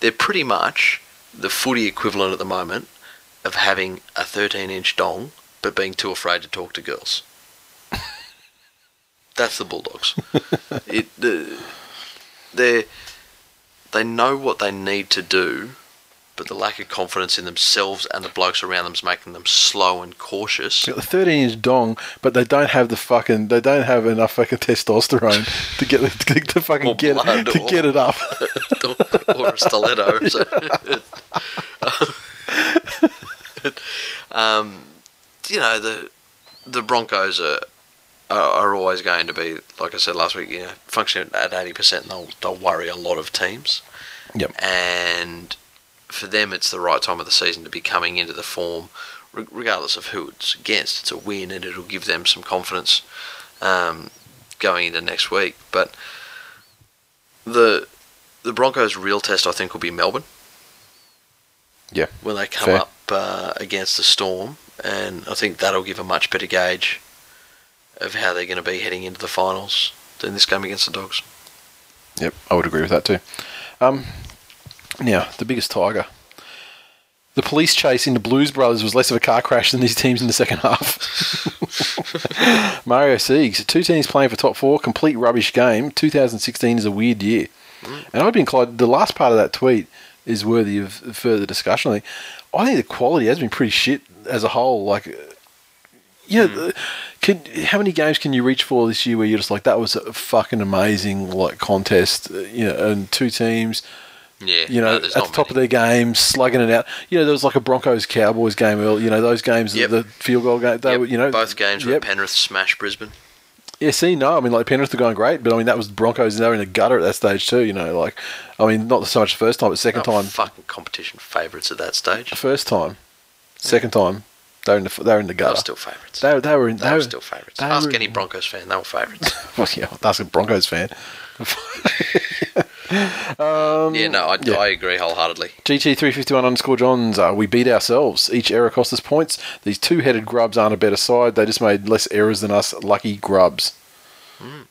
they're 0.00 0.12
pretty 0.12 0.44
much 0.44 1.00
the 1.32 1.50
footy 1.50 1.86
equivalent 1.86 2.32
at 2.32 2.38
the 2.38 2.44
moment 2.44 2.88
of 3.44 3.54
having 3.56 4.00
a 4.16 4.24
13 4.24 4.70
inch 4.70 4.96
dong 4.96 5.32
but 5.62 5.74
being 5.76 5.94
too 5.94 6.10
afraid 6.10 6.42
to 6.42 6.48
talk 6.48 6.72
to 6.74 6.82
girls. 6.82 7.22
That's 9.36 9.58
the 9.58 9.64
Bulldogs. 9.64 10.14
it 10.86 11.08
the, 11.18 11.58
they 12.52 12.84
they 13.94 14.04
know 14.04 14.36
what 14.36 14.58
they 14.58 14.70
need 14.70 15.08
to 15.10 15.22
do, 15.22 15.70
but 16.36 16.48
the 16.48 16.54
lack 16.54 16.78
of 16.80 16.88
confidence 16.88 17.38
in 17.38 17.44
themselves 17.44 18.06
and 18.12 18.24
the 18.24 18.28
blokes 18.28 18.62
around 18.62 18.84
them 18.84 18.92
is 18.94 19.02
making 19.04 19.32
them 19.34 19.46
slow 19.46 20.02
and 20.02 20.18
cautious. 20.18 20.84
Got 20.84 20.96
the 20.96 21.02
13 21.02 21.32
inch 21.50 21.62
dong, 21.62 21.96
but 22.20 22.34
they 22.34 22.42
don't 22.44 22.70
have 22.70 22.88
the 22.88 22.96
fucking. 22.96 23.48
They 23.48 23.60
don't 23.60 23.84
have 23.84 24.04
enough 24.06 24.32
fucking 24.32 24.58
testosterone 24.58 25.46
to 25.78 25.86
get 25.86 26.00
to, 26.00 26.40
to 26.40 26.60
fucking 26.60 26.88
Or 26.88 26.96
get 26.96 27.14
blood 27.14 27.46
to 27.46 27.60
or- 27.62 27.68
get 27.68 27.84
it 27.86 27.96
up. 27.96 28.16
or 29.38 29.54
a 29.54 29.58
stiletto. 29.58 30.18
So. 30.28 30.44
um, 34.32 34.82
you 35.48 35.58
know 35.58 35.78
the 35.78 36.10
the 36.66 36.82
Broncos 36.82 37.40
are, 37.40 37.60
are 38.30 38.40
are 38.70 38.74
always 38.74 39.02
going 39.02 39.26
to 39.26 39.32
be 39.34 39.58
like 39.80 39.94
I 39.94 39.98
said 39.98 40.16
last 40.16 40.34
week. 40.34 40.50
You 40.50 40.60
know, 40.60 40.68
function 40.86 41.30
at 41.34 41.52
eighty 41.52 41.72
percent. 41.72 42.06
They'll 42.08 42.28
they'll 42.40 42.54
worry 42.56 42.88
a 42.88 42.96
lot 42.96 43.18
of 43.18 43.32
teams. 43.32 43.82
Yep. 44.34 44.52
And 44.62 45.56
for 46.08 46.26
them, 46.26 46.52
it's 46.52 46.70
the 46.70 46.80
right 46.80 47.00
time 47.02 47.20
of 47.20 47.26
the 47.26 47.32
season 47.32 47.64
to 47.64 47.70
be 47.70 47.80
coming 47.80 48.16
into 48.16 48.32
the 48.32 48.42
form, 48.42 48.88
re- 49.32 49.46
regardless 49.50 49.96
of 49.96 50.06
who 50.08 50.28
it's 50.28 50.54
against. 50.54 51.00
It's 51.02 51.12
a 51.12 51.16
win, 51.16 51.50
and 51.50 51.64
it'll 51.64 51.82
give 51.84 52.04
them 52.06 52.24
some 52.26 52.42
confidence 52.42 53.02
um, 53.60 54.10
going 54.58 54.86
into 54.88 55.00
next 55.00 55.30
week. 55.30 55.56
But 55.70 55.94
the 57.44 57.86
the 58.42 58.52
Broncos' 58.52 58.96
real 58.96 59.20
test, 59.20 59.46
I 59.46 59.52
think, 59.52 59.72
will 59.72 59.80
be 59.80 59.90
Melbourne 59.90 60.24
Yeah. 61.92 62.06
when 62.22 62.36
they 62.36 62.46
come 62.46 62.66
Fair. 62.66 62.76
up 62.78 62.92
uh, 63.10 63.52
against 63.56 63.96
the 63.96 64.02
Storm, 64.02 64.56
and 64.82 65.24
I 65.28 65.34
think 65.34 65.58
that'll 65.58 65.82
give 65.82 65.98
a 65.98 66.04
much 66.04 66.28
better 66.30 66.46
gauge 66.46 67.00
of 67.98 68.14
how 68.14 68.32
they're 68.32 68.46
going 68.46 68.56
to 68.56 68.62
be 68.62 68.78
heading 68.80 69.02
into 69.04 69.20
the 69.20 69.28
finals 69.28 69.92
than 70.20 70.34
this 70.34 70.46
game 70.46 70.64
against 70.64 70.86
the 70.86 70.92
Dogs. 70.92 71.22
Yep, 72.20 72.34
I 72.50 72.54
would 72.54 72.66
agree 72.66 72.80
with 72.80 72.90
that 72.90 73.04
too. 73.04 73.18
Um, 73.80 74.04
now, 75.00 75.28
the 75.38 75.44
biggest 75.44 75.70
tiger. 75.70 76.06
The 77.34 77.42
police 77.42 77.74
chase 77.74 78.06
into 78.06 78.20
Blues 78.20 78.52
Brothers 78.52 78.84
was 78.84 78.94
less 78.94 79.10
of 79.10 79.16
a 79.16 79.20
car 79.20 79.42
crash 79.42 79.72
than 79.72 79.80
these 79.80 79.96
teams 79.96 80.20
in 80.20 80.28
the 80.28 80.32
second 80.32 80.58
half. 80.58 81.00
Mario 82.86 83.16
Siegs, 83.16 83.66
two 83.66 83.82
teams 83.82 84.06
playing 84.06 84.28
for 84.30 84.36
top 84.36 84.54
four, 84.56 84.78
complete 84.78 85.16
rubbish 85.16 85.52
game. 85.52 85.90
2016 85.90 86.78
is 86.78 86.84
a 86.84 86.90
weird 86.92 87.22
year. 87.22 87.48
And 88.12 88.22
I'd 88.22 88.32
be 88.32 88.40
inclined, 88.40 88.78
the 88.78 88.86
last 88.86 89.14
part 89.16 89.32
of 89.32 89.38
that 89.38 89.52
tweet 89.52 89.88
is 90.24 90.44
worthy 90.44 90.78
of 90.78 90.92
further 90.92 91.44
discussion. 91.44 91.90
I 91.90 91.94
think, 92.00 92.04
I 92.54 92.64
think 92.66 92.76
the 92.76 92.94
quality 92.94 93.26
has 93.26 93.40
been 93.40 93.50
pretty 93.50 93.70
shit 93.70 94.00
as 94.26 94.44
a 94.44 94.48
whole. 94.48 94.84
Like, 94.84 95.06
yeah, 96.26 96.46
the- 96.46 96.74
can, 97.24 97.42
how 97.64 97.78
many 97.78 97.90
games 97.92 98.18
can 98.18 98.32
you 98.32 98.42
reach 98.42 98.62
for 98.62 98.86
this 98.86 99.04
year 99.06 99.16
where 99.16 99.26
you're 99.26 99.38
just 99.38 99.50
like 99.50 99.62
that 99.64 99.80
was 99.80 99.96
a 99.96 100.12
fucking 100.12 100.60
amazing 100.60 101.30
like 101.30 101.58
contest, 101.58 102.30
uh, 102.30 102.38
you 102.40 102.66
know, 102.66 102.90
and 102.90 103.10
two 103.10 103.30
teams 103.30 103.82
Yeah, 104.40 104.66
you 104.68 104.80
know, 104.80 104.98
no, 104.98 105.04
at 105.06 105.12
the 105.14 105.20
top 105.32 105.48
of 105.48 105.56
their 105.56 105.66
game, 105.66 106.14
slugging 106.14 106.60
it 106.60 106.70
out. 106.70 106.86
You 107.08 107.18
know, 107.18 107.24
there 107.24 107.32
was 107.32 107.44
like 107.44 107.54
a 107.54 107.60
Broncos 107.60 108.04
Cowboys 108.06 108.54
game 108.54 108.78
earlier. 108.78 109.02
You 109.04 109.10
know, 109.10 109.20
those 109.22 109.42
games, 109.42 109.74
Yep. 109.74 109.90
the 109.90 110.04
field 110.04 110.42
goal 110.42 110.58
game. 110.58 110.78
They 110.78 110.90
Yep, 110.92 111.00
were, 111.00 111.06
you 111.06 111.16
know, 111.18 111.30
both 111.30 111.56
games 111.56 111.84
were 111.86 111.98
Penrith 112.00 112.30
smash 112.30 112.76
Brisbane. 112.78 113.12
Yeah, 113.80 113.90
see, 113.90 114.14
no, 114.14 114.36
I 114.36 114.40
mean, 114.40 114.52
like 114.52 114.66
Penrith 114.66 114.94
are 114.94 114.98
going 114.98 115.14
great, 115.16 115.42
but 115.42 115.52
I 115.52 115.56
mean 115.56 115.66
that 115.66 115.76
was 115.76 115.88
the 115.88 115.94
Broncos, 115.94 116.36
and 116.36 116.44
they 116.44 116.48
were 116.48 116.54
in 116.54 116.60
the 116.60 116.66
gutter 116.66 116.98
at 116.98 117.02
that 117.02 117.14
stage 117.14 117.48
too. 117.48 117.60
You 117.60 117.72
know, 117.72 117.98
like, 117.98 118.16
I 118.60 118.66
mean, 118.66 118.86
not 118.86 119.06
so 119.08 119.20
much 119.20 119.32
the 119.32 119.38
first 119.38 119.58
time, 119.60 119.70
but 119.70 119.78
second 119.78 120.02
Oh, 120.06 120.12
time, 120.12 120.24
fucking 120.24 120.64
competition 120.66 121.18
favourites 121.20 121.70
at 121.72 121.78
that 121.78 121.94
stage. 121.94 122.30
first 122.34 122.66
time, 122.68 122.96
second 123.56 123.90
time, 123.92 124.22
they 124.66 124.72
were 124.72 124.78
in 124.78 124.84
the 124.84 125.02
they 125.04 125.12
were 125.14 125.20
in 125.20 125.26
the 125.26 125.34
They 125.34 125.42
were 125.44 125.48
gutter. 125.50 125.60
still 125.60 125.76
favourites. 125.76 126.20
They, 126.20 126.40
they 126.40 126.56
were 126.56 126.68
in. 126.68 126.76
They 126.78 126.84
They 126.84 126.90
were 126.90 126.96
were 126.96 127.02
still 127.02 127.20
favourites. 127.20 127.60
Ask 127.60 127.88
were- 127.88 127.94
any 127.94 128.06
Broncos 128.08 128.46
fan, 128.46 128.68
they 128.68 128.76
were 128.76 128.84
favourites. 128.84 129.32
Well, 129.58 129.68
yeah, 129.76 129.86
that's 130.00 130.18
a 130.20 130.24
Broncos 130.24 130.66
fan. 130.66 130.88
Um, 133.38 133.94
yeah, 133.94 134.08
no, 134.08 134.26
I, 134.26 134.38
yeah. 134.42 134.54
I 134.56 134.68
agree 134.68 134.96
wholeheartedly. 134.98 135.50
GT 135.64 135.96
three 135.96 136.12
fifty 136.12 136.34
one 136.34 136.44
underscore 136.44 136.76
Johns. 136.76 137.18
Uh, 137.18 137.32
we 137.34 137.46
beat 137.46 137.66
ourselves. 137.68 138.32
Each 138.32 138.50
error 138.50 138.70
cost 138.70 138.92
us 138.92 139.00
points. 139.00 139.38
These 139.62 139.78
two 139.78 140.00
headed 140.00 140.26
grubs 140.26 140.56
aren't 140.58 140.74
a 140.74 140.76
better 140.78 140.96
side. 140.96 141.34
They 141.34 141.46
just 141.46 141.60
made 141.60 141.88
less 141.88 142.08
errors 142.10 142.40
than 142.40 142.50
us. 142.50 142.72
Lucky 142.82 143.16
grubs. 143.16 143.76
Hmm. 144.38 144.62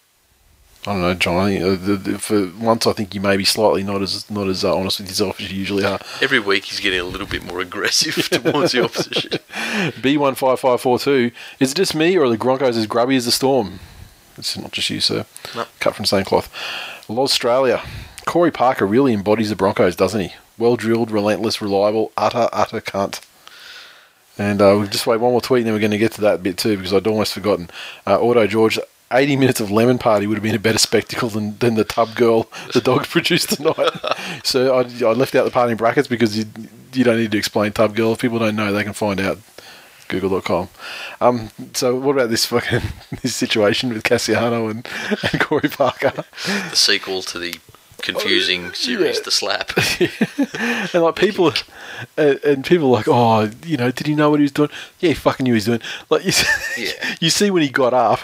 I 0.86 0.92
don't 0.92 1.02
know, 1.02 1.14
Johnny. 1.14 1.62
Uh, 1.62 1.76
the, 1.76 1.96
the, 1.96 2.20
for 2.20 2.52
once, 2.60 2.86
I 2.86 2.92
think 2.92 3.16
you 3.16 3.22
may 3.22 3.38
be 3.38 3.46
slightly 3.46 3.84
not 3.84 4.02
as 4.02 4.30
not 4.30 4.48
as 4.48 4.66
uh, 4.66 4.76
honest 4.76 5.00
with 5.00 5.08
yourself 5.08 5.40
as 5.40 5.50
you 5.50 5.58
usually 5.58 5.86
are. 5.86 6.00
Every 6.22 6.40
week 6.40 6.66
he's 6.66 6.82
getting 6.82 7.00
a 7.00 7.06
little 7.06 7.28
bit 7.28 7.44
more 7.46 7.62
aggressive 7.62 8.16
towards 8.30 8.74
the 8.74 8.84
opposition. 8.84 9.40
B 10.02 10.18
one 10.18 10.36
five 10.36 10.60
five 10.60 10.82
four 10.82 11.00
two. 11.00 11.32
Is 11.60 11.72
it 11.72 11.76
just 11.76 11.96
me 11.96 12.18
or 12.18 12.26
are 12.26 12.30
the 12.30 12.38
Broncos 12.38 12.76
as 12.76 12.86
grubby 12.86 13.16
as 13.16 13.26
the 13.26 13.32
Storm? 13.32 13.80
It's 14.38 14.58
not 14.58 14.72
just 14.72 14.90
you, 14.90 15.00
sir. 15.00 15.26
No. 15.56 15.66
Cut 15.80 15.96
from 15.96 16.04
the 16.04 16.08
same 16.08 16.26
cloth. 16.26 16.52
Australia. 17.10 17.82
Corey 18.26 18.52
Parker 18.52 18.86
really 18.86 19.14
embodies 19.14 19.50
the 19.50 19.56
Broncos, 19.56 19.96
doesn't 19.96 20.20
he? 20.20 20.34
Well 20.58 20.76
drilled, 20.76 21.12
relentless, 21.12 21.62
reliable, 21.62 22.12
utter, 22.18 22.50
utter 22.52 22.82
cunt. 22.82 23.22
And 24.38 24.62
uh, 24.62 24.76
we'll 24.78 24.88
just 24.88 25.06
wait 25.06 25.20
one 25.20 25.32
more 25.32 25.42
tweet 25.42 25.60
and 25.60 25.68
then 25.68 25.74
we're 25.74 25.80
going 25.80 25.92
to 25.92 25.98
get 25.98 26.14
to 26.14 26.22
that 26.22 26.42
bit 26.42 26.58
too 26.58 26.76
because 26.76 26.94
I'd 26.94 27.06
almost 27.06 27.34
forgotten. 27.34 27.70
Uh, 28.08 28.20
Auto 28.20 28.48
George, 28.48 28.80
80 29.14 29.36
minutes 29.38 29.60
of 29.60 29.72
Lemon 29.72 29.98
Party 29.98 30.28
would 30.28 30.36
have 30.36 30.44
been 30.44 30.56
a 30.56 30.60
better 30.60 30.78
spectacle 30.78 31.30
than, 31.30 31.58
than 31.60 31.76
the 31.76 31.84
Tub 31.84 32.16
Girl 32.16 32.50
the 32.74 32.82
dogs 32.82 33.08
produced 33.12 33.52
tonight. 33.54 33.92
so 34.44 34.76
I, 34.76 34.82
I 35.06 35.14
left 35.14 35.36
out 35.36 35.46
the 35.46 35.52
party 35.52 35.72
in 35.72 35.78
brackets 35.78 36.08
because 36.08 36.38
you, 36.38 36.46
you 36.94 37.04
don't 37.04 37.18
need 37.18 37.32
to 37.32 37.38
explain 37.38 37.72
Tub 37.72 37.96
Girl. 37.96 38.14
If 38.14 38.20
people 38.20 38.40
don't 38.40 38.56
know, 38.56 38.72
they 38.74 38.84
can 38.84 38.94
find 38.94 39.20
out. 39.22 39.40
Google.com. 40.10 40.68
Um, 41.22 41.50
so 41.74 41.96
what 41.96 42.12
about 42.12 42.30
this 42.30 42.46
fucking 42.46 42.82
this 43.24 43.34
situation 43.36 43.92
with 43.92 44.04
Kasiano 44.04 44.70
and, 44.70 44.88
and 45.32 45.42
Corey 45.42 45.70
Parker? 45.70 46.12
the 46.46 46.76
sequel 46.76 47.22
to 47.24 47.40
the 47.40 47.56
confusing 48.02 48.74
series, 48.74 49.18
yeah. 49.18 49.24
The 49.24 49.32
Slap. 49.32 49.72
and 50.94 51.04
like 51.04 51.16
people, 51.16 51.54
and, 52.18 52.40
and 52.44 52.66
people 52.66 52.88
are 52.90 52.98
like, 52.98 53.08
oh, 53.08 53.50
you 53.66 53.78
know, 53.78 53.90
did 53.92 54.06
he 54.06 54.14
know 54.14 54.30
what 54.30 54.40
he 54.40 54.44
was 54.44 54.52
doing? 54.52 54.70
Yeah, 55.00 55.10
he 55.10 55.16
fucking 55.16 55.46
knew 55.46 55.54
he 55.54 55.56
was 55.56 55.66
doing. 55.66 55.82
Like 56.10 56.26
you, 56.26 56.32
see- 56.34 56.86
Yeah. 56.86 57.16
you 57.22 57.30
see 57.30 57.50
when 57.50 57.64
he 57.64 57.70
got 57.70 57.94
up, 57.94 58.20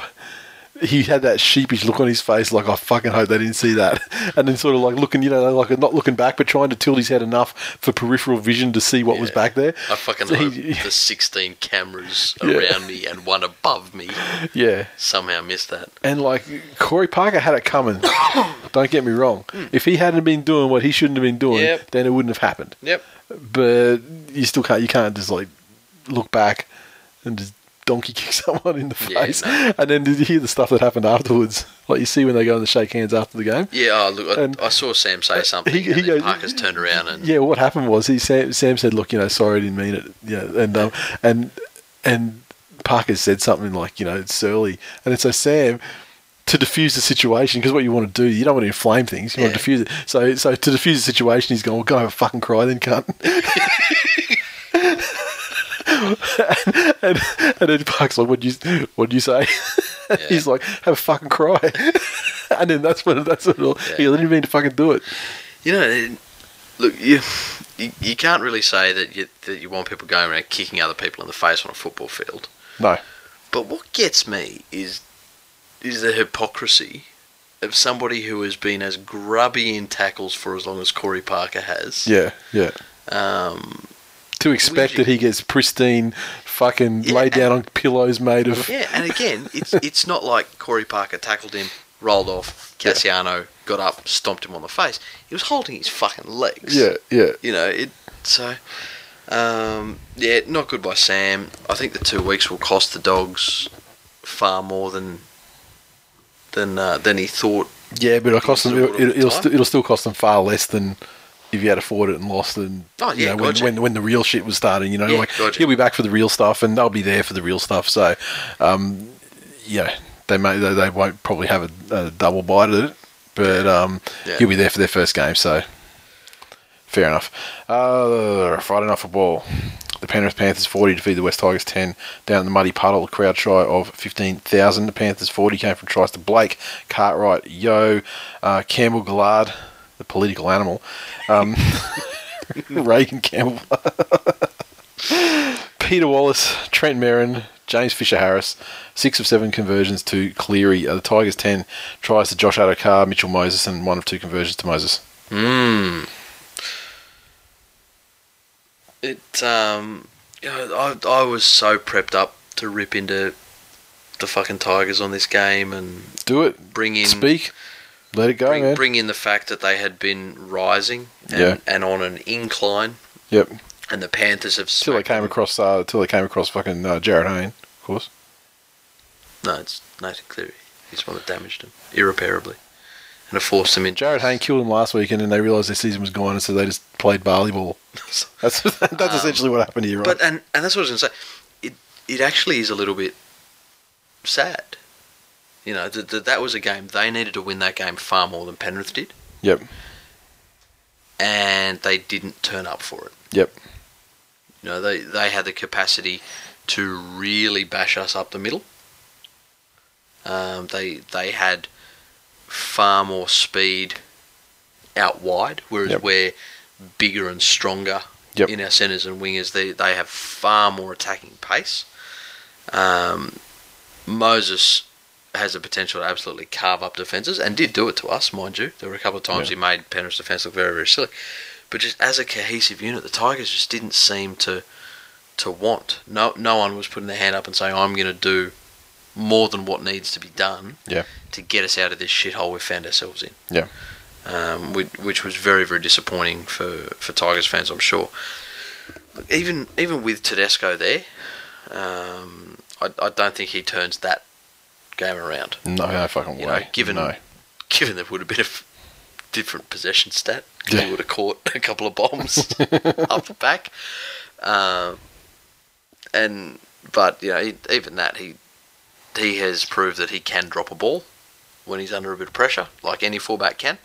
he 0.81 1.03
had 1.03 1.21
that 1.23 1.39
sheepish 1.39 1.83
look 1.85 1.99
on 1.99 2.07
his 2.07 2.21
face, 2.21 2.51
like 2.51 2.67
I 2.69 2.75
fucking 2.75 3.11
hope 3.11 3.29
they 3.29 3.37
didn't 3.37 3.53
see 3.55 3.73
that, 3.73 4.01
and 4.37 4.47
then 4.47 4.57
sort 4.57 4.75
of 4.75 4.81
like 4.81 4.95
looking, 4.95 5.21
you 5.21 5.29
know, 5.29 5.53
like 5.55 5.77
not 5.77 5.93
looking 5.93 6.15
back, 6.15 6.37
but 6.37 6.47
trying 6.47 6.69
to 6.69 6.75
tilt 6.75 6.97
his 6.97 7.07
head 7.09 7.21
enough 7.21 7.57
for 7.81 7.91
peripheral 7.91 8.37
vision 8.37 8.71
to 8.73 8.81
see 8.81 9.03
what 9.03 9.19
was 9.19 9.31
back 9.31 9.55
there. 9.55 9.73
I 9.89 9.95
fucking 9.95 10.27
So 10.27 10.35
hope 10.35 10.53
he- 10.53 10.73
the 10.83 10.91
16 10.91 11.55
cameras 11.59 12.35
Yeah. 12.43 12.57
around 12.71 12.87
me 12.87 13.05
and 13.05 13.25
one 13.25 13.43
above 13.43 13.93
me 13.93 14.09
yeah, 14.53 14.87
somehow 14.97 15.41
missed 15.41 15.69
that. 15.69 15.89
and 16.03 16.21
like 16.21 16.43
Corey 16.79 17.07
Parker 17.07 17.39
had 17.39 17.53
it 17.55 17.65
coming. 17.65 18.01
Don't 18.71 18.89
get 18.91 19.03
me 19.03 19.11
wrong. 19.11 19.45
Hmm. 19.49 19.65
If 19.71 19.85
he 19.85 19.97
hadn't 19.97 20.23
been 20.23 20.43
doing 20.43 20.69
what 20.69 20.83
he 20.83 20.91
shouldn't 20.91 21.17
have 21.17 21.23
been 21.23 21.37
doing. 21.39 21.61
Yep. 21.63 21.91
then 21.91 22.05
it 22.05 22.11
wouldn't 22.11 22.29
have 22.35 22.47
happened. 22.47 22.75
Yep. 22.81 23.03
but 23.51 23.97
you 24.31 24.45
still 24.45 24.63
can't. 24.63 24.81
You 24.81 24.87
can't 24.87 25.15
just 25.15 25.29
like 25.29 25.47
look 26.07 26.31
back 26.31 26.67
and 27.25 27.37
just 27.37 27.53
donkey 27.89 28.13
kick 28.19 28.31
someone 28.33 28.77
in 28.79 28.89
the 28.89 28.95
Yeah, 29.09 29.25
face, 29.25 29.43
no. 29.45 29.73
and 29.77 29.89
then 29.89 30.03
did 30.03 30.19
you 30.19 30.25
hear 30.25 30.39
the 30.39 30.47
stuff 30.47 30.69
that 30.69 30.81
happened 30.81 31.05
afterwards? 31.05 31.65
Like 31.87 31.99
you 31.99 32.05
see 32.05 32.23
when 32.25 32.35
they 32.35 32.45
go 32.45 32.57
and 32.57 32.67
shake 32.69 32.93
hands 32.93 33.13
after 33.13 33.37
the 33.37 33.43
game. 33.43 33.67
Yeah, 33.71 33.89
oh, 34.07 34.11
look, 34.15 34.37
I, 34.37 34.41
And- 34.43 34.59
I 34.61 34.69
saw 34.69 34.93
Sam 34.93 35.21
say 35.21 35.43
something, 35.43 35.73
he- 35.73 35.81
he 35.81 35.91
and 35.91 36.05
goes- 36.05 36.21
Parker's 36.21 36.53
turned 36.53 36.77
around 36.77 37.07
and 37.07 37.25
Yeah, 37.25 37.39
what 37.39 37.57
happened 37.57 37.87
was 37.89 38.07
he 38.07 38.19
Sam, 38.19 38.53
Sam 38.53 38.77
said, 38.77 38.93
"Look, 38.93 39.11
you 39.13 39.19
know, 39.19 39.27
sorry, 39.27 39.57
I 39.57 39.59
didn't 39.61 39.77
mean 39.77 39.95
it." 39.95 40.05
Yeah, 40.23 40.43
and 40.63 40.77
um, 40.77 40.91
and 41.23 41.51
and 42.05 42.41
Parker 42.83 43.15
said 43.15 43.41
something 43.41 43.73
like, 43.73 43.99
"You 43.99 44.05
know, 44.05 44.15
it's 44.17 44.33
Surly," 44.33 44.79
and 45.05 45.19
so 45.19 45.31
Sam. 45.31 45.79
To 46.45 46.57
diffuse 46.57 46.95
the 46.95 47.01
situation, 47.01 47.61
because 47.61 47.73
what 47.73 47.83
you 47.83 47.91
want 47.91 48.07
to 48.15 48.21
do, 48.23 48.27
you 48.27 48.43
don't 48.43 48.55
want 48.55 48.63
to 48.63 48.67
inflame 48.69 49.05
things. 49.05 49.37
You 49.37 49.43
want 49.43 49.53
to 49.53 49.53
Yeah. 49.53 49.57
diffuse 49.59 49.81
it. 49.81 49.89
So, 50.07 50.33
so 50.33 50.55
to 50.55 50.71
diffuse 50.71 50.97
the 50.97 51.03
situation, 51.13 51.53
he's 51.55 51.61
going, 51.61 51.77
"Well, 51.77 51.83
go 51.83 51.99
have 51.99 52.07
a 52.07 52.11
fucking 52.11 52.39
cry, 52.41 52.65
then, 52.65 52.79
cunt." 52.79 53.05
and, 57.01 57.19
and 57.59 57.69
then 57.69 57.83
Park's 57.85 58.17
like, 58.17 58.27
"What 58.27 58.39
do 58.39 58.47
you, 58.49 58.87
what 58.95 59.09
do 59.09 59.15
you 59.15 59.19
say?" 59.21 59.45
He's 60.29 60.47
like, 60.47 60.61
"Have 60.63 60.93
a 60.93 60.95
fucking 60.95 61.29
cry." 61.29 61.59
and 62.59 62.69
then 62.69 62.81
that's 62.81 63.05
when 63.05 63.23
that's 63.23 63.45
when 63.45 63.61
all, 63.63 63.77
Yeah. 63.91 63.95
he 63.97 64.03
didn't 64.05 64.29
mean 64.29 64.41
to 64.41 64.47
fucking 64.47 64.71
do 64.71 64.91
it. 64.93 65.03
You 65.63 65.71
know, 65.73 66.15
look, 66.79 66.99
you, 66.99 67.19
you 67.77 67.91
you 68.01 68.15
can't 68.15 68.41
really 68.41 68.61
say 68.61 68.93
that 68.93 69.15
you 69.15 69.27
that 69.45 69.59
you 69.59 69.69
want 69.69 69.89
people 69.89 70.07
going 70.07 70.29
around 70.31 70.49
kicking 70.49 70.81
other 70.81 70.93
people 70.93 71.23
in 71.23 71.27
the 71.27 71.33
face 71.33 71.65
on 71.65 71.71
a 71.71 71.75
football 71.75 72.07
field. 72.07 72.47
No, 72.79 72.97
But 73.51 73.65
what 73.65 73.91
gets 73.93 74.27
me 74.27 74.61
is 74.71 75.01
is 75.81 76.01
the 76.01 76.11
hypocrisy 76.13 77.03
of 77.61 77.75
somebody 77.75 78.21
who 78.21 78.41
has 78.43 78.55
been 78.55 78.81
as 78.81 78.95
grubby 78.95 79.75
in 79.75 79.87
tackles 79.87 80.33
for 80.33 80.55
as 80.55 80.65
long 80.65 80.79
as 80.79 80.91
Corey 80.91 81.21
Parker 81.21 81.59
has. 81.61 82.07
yeah, 82.07 82.31
yeah. 82.53 82.71
Um, 83.11 83.85
to 84.39 84.51
expect 84.51 84.95
that 84.97 85.05
he 85.07 85.17
gets 85.17 85.41
pristine, 85.41 86.11
fucking 86.45 87.03
Yeah, 87.03 87.13
laid 87.13 87.33
down 87.33 87.51
on 87.51 87.63
pillows 87.73 88.19
made 88.19 88.47
of. 88.47 88.69
yeah, 88.69 88.87
and 88.93 89.09
again, 89.09 89.49
it's 89.53 89.73
it's 89.75 90.07
not 90.07 90.23
like 90.23 90.57
Corey 90.59 90.85
Parker 90.85 91.17
tackled 91.17 91.53
him, 91.53 91.67
rolled 92.01 92.29
off, 92.29 92.75
Kasiano 92.79 93.47
got 93.65 93.79
up, 93.79 94.07
stomped 94.07 94.45
him 94.45 94.55
on 94.55 94.61
the 94.61 94.67
face. 94.69 94.99
He 95.27 95.35
was 95.35 95.43
holding 95.43 95.75
his 95.75 95.87
fucking 95.87 96.31
legs. 96.31 96.75
Yeah, 96.75 96.93
yeah. 97.11 97.31
You 97.41 97.51
know, 97.51 97.67
it 97.67 97.89
so 98.23 98.55
um, 99.29 99.99
yeah, 100.15 100.39
not 100.47 100.67
good 100.69 100.81
by 100.81 100.93
Sam. 100.95 101.51
I 101.69 101.75
think 101.75 101.93
the 101.93 101.99
two 102.03 102.21
weeks 102.21 102.49
will 102.49 102.57
cost 102.57 102.93
the 102.93 102.99
dogs 102.99 103.67
far 104.23 104.63
more 104.63 104.89
than 104.91 105.19
than 106.53 106.77
uh, 106.79 106.97
than 106.97 107.17
he 107.17 107.27
thought. 107.27 107.69
Yeah, 107.99 108.19
but 108.19 108.27
it'll 108.29 108.41
cost 108.41 108.63
them. 108.63 108.73
Still 108.73 108.83
It'll, 108.95 108.97
got 108.97 109.15
a 109.15 109.17
it'll, 109.17 109.31
st- 109.31 109.53
it'll 109.53 109.65
still 109.65 109.83
cost 109.83 110.03
them 110.03 110.13
far 110.13 110.41
less 110.41 110.65
than 110.67 110.95
if 111.51 111.61
you 111.63 111.69
had 111.69 111.77
afforded 111.77 112.13
it 112.13 112.21
and 112.21 112.29
lost. 112.29 112.57
And 112.57 112.83
Oh, 113.01 113.11
you 113.13 113.25
know, 113.27 113.35
when, 113.35 113.51
gotcha. 113.53 113.63
when 113.63 113.81
when 113.81 113.93
the 113.93 114.01
real 114.01 114.23
shit 114.23 114.45
was 114.45 114.57
starting, 114.57 114.91
you 114.91 114.97
know, 114.97 115.07
Yeah, 115.07 115.19
like 115.19 115.37
gotcha. 115.37 115.57
he'll 115.59 115.67
be 115.67 115.75
back 115.75 115.93
for 115.93 116.03
the 116.03 116.09
real 116.09 116.29
stuff, 116.29 116.61
and 116.63 116.77
they'll 116.77 116.89
be 116.89 117.01
there 117.01 117.23
for 117.23 117.33
the 117.33 117.41
real 117.41 117.59
stuff. 117.59 117.87
So, 117.89 118.15
um, 118.59 119.09
yeah, 119.65 119.95
they 120.27 120.37
may 120.37 120.57
they, 120.57 120.73
they 120.73 120.89
won't 120.89 121.21
probably 121.23 121.47
have 121.47 121.71
a, 121.91 121.95
a 122.07 122.11
double 122.11 122.43
bite 122.43 122.69
at 122.69 122.83
it, 122.91 122.95
but 123.35 123.65
um, 123.67 124.01
Yeah. 124.25 124.37
he'll 124.37 124.49
be 124.49 124.55
there 124.55 124.69
for 124.69 124.79
their 124.79 124.87
first 124.87 125.15
game. 125.15 125.35
So, 125.35 125.63
fair 126.85 127.07
enough. 127.07 127.31
Uh, 127.69 128.59
Friday 128.59 128.87
night 128.87 128.99
football. 128.99 129.43
The 130.01 130.07
Penrith 130.07 130.37
Panthers 130.37 130.65
40 130.65 130.95
defeat 130.95 131.15
the 131.15 131.23
West 131.23 131.41
Tigers 131.41 131.65
10 131.65 131.93
down 132.25 132.39
in 132.39 132.45
the 132.45 132.51
muddy 132.51 132.71
puddle. 132.71 133.05
Crowd 133.05 133.35
shy 133.37 133.51
of 133.51 133.89
15,000. 133.89 134.85
The 134.85 134.91
Panthers 134.93 135.27
40 135.27 135.57
came 135.57 135.75
from 135.75 135.89
tries 135.89 136.11
to 136.11 136.19
Blake, 136.19 136.57
Cartwright, 136.87 137.45
Yeo, 137.47 138.01
uh, 138.41 138.63
Campbell 138.65 139.03
Gillard, 139.03 139.51
the 139.99 140.03
political 140.03 140.49
animal, 140.49 140.81
um, 141.29 141.55
Reagan 142.69 143.21
Campbell, 143.21 143.59
Peter 145.79 146.07
Wallace, 146.07 146.55
Trent 146.71 146.99
Merrin, 146.99 147.43
James 147.67 147.93
Fisher 147.93 148.17
Harris. 148.17 148.57
Six 148.95 149.19
of 149.19 149.27
seven 149.27 149.51
conversions 149.51 150.01
to 150.03 150.31
Cleary. 150.33 150.87
Uh, 150.87 150.95
the 150.95 151.01
Tigers 151.01 151.35
10 151.35 151.65
tries 152.01 152.29
to 152.29 152.35
Josh 152.35 152.57
Addo-Carr, 152.57 153.05
Mitchell 153.05 153.29
Moses, 153.29 153.65
and 153.67 153.85
one 153.85 153.97
of 153.97 154.03
two 154.05 154.19
conversions 154.19 154.55
to 154.57 154.67
Moses. 154.67 155.05
Mm. 155.29 156.09
It 159.01 159.43
um, 159.43 160.07
you 160.41 160.49
know, 160.49 160.75
I 160.75 160.95
I 161.07 161.23
was 161.23 161.45
so 161.45 161.77
prepped 161.77 162.13
up 162.15 162.35
to 162.57 162.67
rip 162.67 162.95
into 162.95 163.33
the 164.19 164.27
fucking 164.27 164.59
Tigers 164.59 164.99
on 164.99 165.11
this 165.11 165.25
game 165.25 165.71
and 165.71 166.01
Do 166.25 166.43
it. 166.43 166.73
bring 166.73 166.97
in 166.97 167.05
Speak. 167.05 167.51
Let 168.15 168.29
it 168.29 168.35
go, 168.35 168.47
bring, 168.47 168.63
man. 168.63 168.75
bring 168.75 168.95
in 168.95 169.07
the 169.07 169.13
fact 169.13 169.47
that 169.49 169.61
they 169.61 169.77
had 169.77 169.99
been 169.99 170.35
rising 170.49 171.09
and, 171.29 171.39
Yeah. 171.39 171.57
and 171.67 171.83
on 171.83 172.01
an 172.01 172.17
incline, 172.25 172.95
Yep. 173.29 173.49
and 173.91 174.01
the 174.01 174.09
Panthers 174.09 174.55
have 174.57 174.67
Till 174.69 174.95
they 174.95 175.03
came 175.03 175.17
them. 175.17 175.25
across, 175.25 175.59
uh, 175.59 175.83
till 175.85 175.99
they 175.99 176.07
came 176.07 176.25
across 176.25 176.49
fucking 176.49 176.85
uh, 176.85 176.99
Jarryd 176.99 177.27
Hayne, 177.27 177.53
of 177.79 177.83
course. 177.83 178.09
No, 179.43 179.55
it's 179.55 179.81
Nathan 180.01 180.25
Cleary. 180.27 180.53
He's 180.89 181.03
the 181.03 181.11
one 181.11 181.17
that 181.17 181.27
damaged 181.27 181.61
them 181.61 181.71
irreparably, 181.93 182.55
and 183.29 183.37
it 183.37 183.41
forced 183.41 183.75
them 183.75 183.85
in. 183.85 183.93
Jarryd 183.93 184.21
Hayne 184.21 184.39
killed 184.39 184.61
him 184.61 184.69
last 184.69 184.95
week, 184.95 185.11
and 185.11 185.21
then 185.21 185.29
they 185.29 185.39
realised 185.39 185.69
their 185.69 185.75
season 185.75 186.01
was 186.01 186.09
gone, 186.09 186.31
and 186.31 186.41
so 186.43 186.51
they 186.53 186.65
just 186.65 186.81
played 186.97 187.23
barley 187.23 187.51
ball. 187.51 187.77
That's 188.41 188.61
that's 188.61 188.81
Um, 188.91 189.09
essentially 189.11 189.49
what 189.51 189.59
happened 189.59 189.85
here, 189.85 189.99
right? 189.99 190.05
But 190.05 190.21
and 190.21 190.41
and 190.55 190.63
that's 190.65 190.75
what 190.75 190.87
I 190.87 190.91
was 190.91 191.01
going 191.01 191.11
to 191.11 191.15
say. 191.15 191.21
It 191.61 191.73
it 192.07 192.21
actually 192.21 192.57
is 192.59 192.69
a 192.71 192.75
little 192.75 192.95
bit 192.95 193.13
sad. 194.23 194.63
You 195.69 195.75
know 195.75 195.87
that 195.87 196.07
that 196.07 196.25
that 196.25 196.41
was 196.41 196.55
a 196.55 196.59
game 196.59 196.87
they 196.87 197.11
needed 197.11 197.35
to 197.35 197.43
win 197.43 197.59
that 197.59 197.75
game 197.75 197.95
far 197.95 198.27
more 198.27 198.43
than 198.47 198.55
Penrith 198.55 198.91
did. 198.91 199.13
yep. 199.43 199.61
and 201.19 201.79
they 201.81 201.99
didn't 201.99 202.41
turn 202.41 202.65
up 202.65 202.81
for 202.81 203.05
it. 203.05 203.11
Yep. 203.31 203.53
You 204.63 204.69
know, 204.69 204.81
they 204.81 204.97
they 205.01 205.29
had 205.29 205.45
the 205.45 205.51
capacity 205.53 206.21
to 206.67 206.97
really 206.97 207.63
bash 207.63 207.97
us 207.97 208.15
up 208.15 208.31
the 208.31 208.39
middle. 208.39 208.63
Um, 210.25 210.65
they 210.67 210.95
they 210.95 211.29
had 211.31 211.67
far 212.47 213.05
more 213.05 213.29
speed 213.29 213.95
out 214.97 215.21
wide, 215.21 215.61
whereas 215.69 215.91
Yep. 215.91 216.01
we're 216.01 216.31
bigger 216.97 217.29
and 217.29 217.43
stronger 217.43 218.01
Yep. 218.33 218.49
in 218.49 218.59
our 218.59 218.71
centres 218.71 219.05
and 219.05 219.21
wingers. 219.21 219.51
They 219.51 219.71
they 219.71 219.93
have 219.93 220.09
far 220.09 220.71
more 220.71 220.93
attacking 220.93 221.37
pace. 221.41 221.85
Um, 222.73 223.37
Moses 224.07 224.81
has 225.35 225.53
the 225.53 225.59
potential 225.59 226.01
to 226.01 226.07
absolutely 226.07 226.45
carve 226.45 226.81
up 226.83 226.97
defences 226.97 227.39
and 227.39 227.55
did 227.55 227.71
do 227.73 227.87
it 227.87 227.95
to 227.97 228.07
us, 228.07 228.33
mind 228.33 228.57
you. 228.57 228.71
There 228.79 228.89
were 228.89 228.95
a 228.95 228.99
couple 228.99 229.17
of 229.17 229.23
times 229.23 229.49
Yeah. 229.49 229.55
he 229.55 229.61
made 229.61 229.89
Penrith's 229.89 230.17
defence 230.17 230.45
look 230.45 230.53
very 230.55 230.73
very 230.73 230.87
silly. 230.87 231.07
But 231.69 231.81
just 231.81 232.01
as 232.01 232.17
a 232.17 232.25
cohesive 232.25 232.81
unit, 232.81 233.03
the 233.03 233.09
Tigers 233.09 233.49
just 233.51 233.69
didn't 233.69 233.93
seem 233.93 234.35
to 234.37 234.63
to 235.37 235.51
want. 235.51 236.01
No 236.07 236.33
no 236.35 236.57
one 236.57 236.75
was 236.75 236.87
putting 236.87 237.07
their 237.07 237.17
hand 237.17 237.35
up 237.35 237.45
and 237.47 237.55
saying, 237.55 237.73
I'm 237.75 237.93
going 237.93 238.07
to 238.07 238.13
do 238.13 238.51
more 239.15 239.49
than 239.49 239.65
what 239.65 239.83
needs 239.83 240.11
to 240.13 240.19
be 240.19 240.29
done 240.29 240.77
Yeah. 240.87 241.03
to 241.31 241.41
get 241.41 241.63
us 241.63 241.77
out 241.77 241.91
of 241.91 241.99
this 241.99 242.09
shithole 242.11 242.51
we've 242.51 242.61
found 242.61 242.85
ourselves 242.85 243.21
in. 243.23 243.31
Yeah. 243.49 243.67
Um, 244.25 244.73
which, 244.73 244.93
which 244.99 245.23
was 245.23 245.35
very, 245.35 245.65
very 245.65 245.79
disappointing 245.81 246.43
for, 246.43 246.69
for 246.97 247.13
Tigers 247.13 247.47
fans, 247.47 247.69
I'm 247.69 247.79
sure. 247.79 248.09
Even 249.29 249.67
even 249.77 250.03
with 250.03 250.23
Tedesco 250.23 250.75
there, 250.77 251.03
um, 251.71 252.57
I, 252.81 252.89
I 253.01 253.09
don't 253.09 253.35
think 253.35 253.49
he 253.51 253.61
turns 253.61 253.97
that 253.99 254.23
game 254.99 255.17
around. 255.17 255.57
No, 255.65 255.87
no 255.87 256.07
fucking 256.07 256.39
You 256.39 256.47
way. 256.47 256.59
know, 256.59 256.65
given 256.71 256.95
no. 256.97 257.15
given 257.69 257.95
there 257.95 258.05
would 258.09 258.21
have 258.21 258.27
been 258.27 258.37
a 258.39 258.41
f- 258.41 258.65
different 259.31 259.69
possession 259.69 260.11
stat, 260.11 260.43
Yeah. 260.69 260.81
he 260.81 260.91
would 260.91 260.99
have 260.99 261.07
caught 261.07 261.49
a 261.55 261.59
couple 261.59 261.87
of 261.87 261.95
bombs 261.95 262.37
up 262.59 263.25
the 263.25 263.35
back. 263.39 263.71
Um, 264.43 264.99
and 266.13 266.59
but 266.91 267.21
you 267.23 267.29
know, 267.33 267.43
he, 267.43 267.55
even 267.71 267.95
that 267.95 268.17
he 268.17 268.35
he 269.17 269.37
has 269.39 269.65
proved 269.65 269.97
that 269.97 270.09
he 270.11 270.19
can 270.19 270.47
drop 270.49 270.71
a 270.71 270.75
ball 270.75 271.03
when 271.65 271.79
he's 271.79 271.93
under 271.93 272.11
a 272.13 272.17
bit 272.17 272.27
of 272.27 272.33
pressure, 272.33 272.67
like 272.83 273.03
any 273.03 273.19
fullback 273.19 273.57
can. 273.57 273.77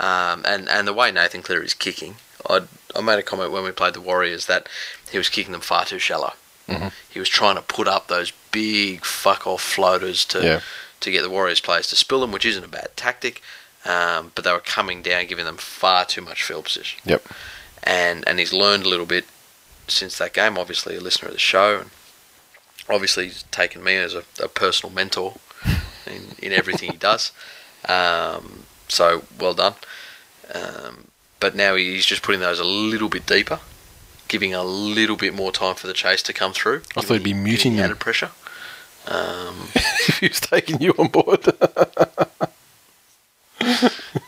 Um, 0.00 0.42
and 0.46 0.68
and 0.68 0.86
the 0.88 0.92
way 0.92 1.10
Nathan 1.12 1.42
Cleary 1.42 1.66
is 1.66 1.74
kicking, 1.74 2.16
I 2.48 2.62
I 2.96 3.00
made 3.00 3.18
a 3.18 3.22
comment 3.22 3.52
when 3.52 3.64
we 3.64 3.70
played 3.72 3.94
the 3.94 4.00
Warriors 4.00 4.46
that 4.46 4.68
he 5.10 5.18
was 5.18 5.28
kicking 5.28 5.52
them 5.52 5.60
far 5.60 5.84
too 5.84 5.98
shallow. 5.98 6.32
Mhm. 6.68 6.92
He 7.10 7.18
was 7.18 7.28
trying 7.28 7.56
to 7.56 7.62
put 7.62 7.88
up 7.88 8.08
those 8.08 8.32
big 8.50 9.04
fuck 9.04 9.46
off 9.46 9.62
floaters 9.62 10.24
to 10.26 10.42
Yeah. 10.44 10.60
to 11.00 11.10
get 11.10 11.22
the 11.22 11.30
Warriors 11.30 11.60
players 11.60 11.88
to 11.88 11.96
spill 11.96 12.20
them, 12.20 12.32
which 12.32 12.44
isn't 12.44 12.64
a 12.64 12.68
bad 12.68 12.96
tactic. 12.96 13.42
Um, 13.84 14.30
but 14.34 14.44
they 14.44 14.52
were 14.52 14.60
coming 14.60 15.02
down, 15.02 15.26
giving 15.26 15.44
them 15.44 15.56
far 15.56 16.04
too 16.04 16.20
much 16.20 16.42
field 16.44 16.64
position. 16.66 17.00
Yep. 17.04 17.26
And 17.82 18.22
and 18.28 18.38
he's 18.38 18.52
learned 18.52 18.84
a 18.86 18.88
little 18.88 19.06
bit 19.06 19.26
since 19.88 20.16
that 20.18 20.32
game. 20.32 20.56
Obviously, 20.56 20.94
a 20.96 21.00
listener 21.00 21.28
of 21.28 21.34
the 21.34 21.40
show, 21.40 21.80
and 21.80 21.90
obviously 22.88 23.24
he's 23.26 23.42
taken 23.50 23.82
me 23.82 23.96
as 23.96 24.14
a, 24.14 24.22
a 24.40 24.46
personal 24.48 24.94
mentor 24.94 25.34
in, 26.06 26.36
in 26.38 26.52
everything 26.52 26.92
he 26.92 26.96
does. 26.96 27.32
Um, 27.88 28.64
so 28.88 29.24
well 29.38 29.54
done. 29.54 29.74
Um, 30.54 31.08
but 31.40 31.56
now 31.56 31.74
he's 31.74 32.06
just 32.06 32.22
putting 32.22 32.40
those 32.40 32.60
a 32.60 32.64
little 32.64 33.08
bit 33.08 33.26
deeper, 33.26 33.58
giving 34.32 34.54
a 34.54 34.64
little 34.64 35.14
bit 35.14 35.34
more 35.34 35.52
time 35.52 35.74
for 35.74 35.86
the 35.86 35.92
chase 35.92 36.22
to 36.22 36.32
come 36.32 36.54
through. 36.54 36.80
I 36.96 37.02
thought 37.02 37.12
he'd 37.12 37.22
be 37.22 37.34
muting 37.34 37.76
them. 37.76 37.84
added 37.84 38.00
pressure. 38.00 38.30
Um, 39.06 39.68
if 39.74 40.20
he 40.20 40.28
was 40.28 40.40
taking 40.40 40.80
you 40.80 40.94
on 40.98 41.08
board. 41.08 41.44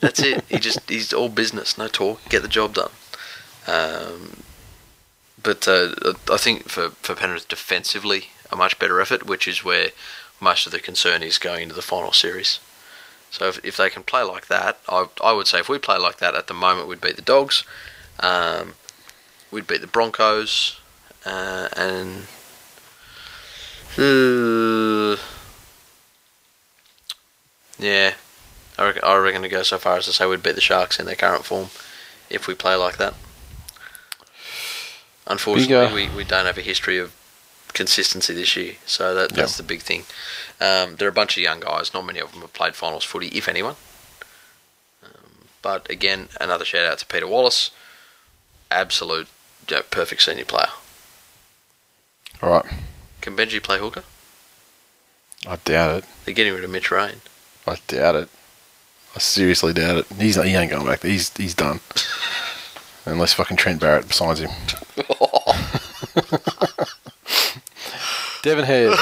That's 0.02 0.20
it. 0.20 0.44
He 0.50 0.58
just 0.58 0.88
he's 0.90 1.14
all 1.14 1.30
business, 1.30 1.78
no 1.78 1.88
talk. 1.88 2.20
Get 2.28 2.42
the 2.42 2.48
job 2.48 2.74
done. 2.74 2.90
Um, 3.66 4.42
but 5.42 5.66
uh, 5.66 5.94
I 6.30 6.36
think 6.36 6.68
for 6.68 6.90
for 6.90 7.14
Penrith 7.14 7.48
defensively, 7.48 8.26
a 8.52 8.56
much 8.56 8.78
better 8.78 9.00
effort, 9.00 9.24
which 9.24 9.48
is 9.48 9.64
where 9.64 9.88
most 10.38 10.66
of 10.66 10.72
the 10.72 10.80
concern 10.80 11.22
is 11.22 11.38
going 11.38 11.62
into 11.62 11.74
the 11.74 11.80
final 11.80 12.12
series. 12.12 12.60
So 13.30 13.48
if, 13.48 13.64
if 13.64 13.78
they 13.78 13.88
can 13.88 14.02
play 14.02 14.22
like 14.22 14.48
that, 14.48 14.78
I 14.86 15.06
I 15.22 15.32
would 15.32 15.46
say 15.46 15.60
if 15.60 15.68
we 15.70 15.78
play 15.78 15.96
like 15.96 16.18
that 16.18 16.34
at 16.34 16.46
the 16.46 16.54
moment, 16.54 16.88
we'd 16.88 17.00
beat 17.00 17.16
the 17.16 17.22
Dogs, 17.22 17.64
um, 18.20 18.74
we'd 19.54 19.66
beat 19.66 19.80
the 19.80 19.86
Broncos, 19.86 20.80
uh, 21.24 21.68
and. 21.76 22.26
Uh, 23.96 25.16
yeah, 27.78 28.14
I 28.76 28.84
reckon, 28.86 29.02
I 29.04 29.16
reckon 29.16 29.42
to 29.42 29.48
go 29.48 29.62
so 29.62 29.78
far 29.78 29.96
as 29.98 30.06
to 30.06 30.12
say 30.12 30.26
we'd 30.26 30.42
beat 30.42 30.56
the 30.56 30.60
Sharks 30.60 30.98
in 30.98 31.06
their 31.06 31.14
current 31.14 31.44
form 31.44 31.68
if 32.28 32.46
we 32.48 32.54
play 32.54 32.74
like 32.74 32.96
that. 32.96 33.14
Unfortunately, 35.26 36.08
we, 36.08 36.14
we 36.14 36.24
don't 36.24 36.46
have 36.46 36.58
a 36.58 36.62
history 36.62 36.98
of 36.98 37.14
consistency 37.72 38.34
this 38.34 38.56
year, 38.56 38.74
so 38.84 39.14
that, 39.14 39.32
that's 39.32 39.52
Yeah. 39.52 39.56
the 39.62 39.62
big 39.68 39.80
thing. 39.80 40.00
Um, 40.60 40.96
there 40.96 41.06
are 41.06 41.10
a 41.10 41.12
bunch 41.12 41.36
of 41.36 41.42
young 41.42 41.60
guys, 41.60 41.94
not 41.94 42.04
many 42.04 42.18
of 42.20 42.32
them 42.32 42.40
have 42.42 42.52
played 42.52 42.74
finals 42.74 43.04
footy, 43.04 43.28
if 43.28 43.48
anyone. 43.48 43.76
Um, 45.04 45.48
but 45.62 45.88
again, 45.90 46.28
another 46.40 46.64
shout 46.64 46.84
out 46.86 46.98
to 46.98 47.06
Peter 47.06 47.26
Wallace, 47.28 47.70
absolute 48.70 49.28
you 49.68 49.76
know, 49.76 49.82
perfect 49.90 50.22
senior 50.22 50.44
player. 50.44 50.68
All 52.42 52.50
right. 52.50 52.64
Can 53.20 53.36
Benji 53.36 53.62
play 53.62 53.78
hooker? 53.78 54.04
I 55.46 55.56
doubt 55.64 55.98
it. 55.98 56.04
They're 56.24 56.34
getting 56.34 56.54
rid 56.54 56.64
of 56.64 56.70
Mitch 56.70 56.90
Rein. 56.90 57.20
I 57.66 57.76
doubt 57.86 58.16
it. 58.16 58.28
I 59.14 59.18
seriously 59.18 59.72
doubt 59.72 59.98
it. 59.98 60.06
He's 60.18 60.36
he 60.36 60.54
ain't 60.54 60.70
going 60.70 60.86
back. 60.86 61.00
there. 61.00 61.10
He's 61.10 61.34
he's 61.36 61.54
done. 61.54 61.80
Unless 63.06 63.34
fucking 63.34 63.56
Trent 63.58 63.80
Barrett 63.80 64.12
signs 64.12 64.40
him. 64.40 64.50
Devon 68.42 68.64
Head. 68.64 68.96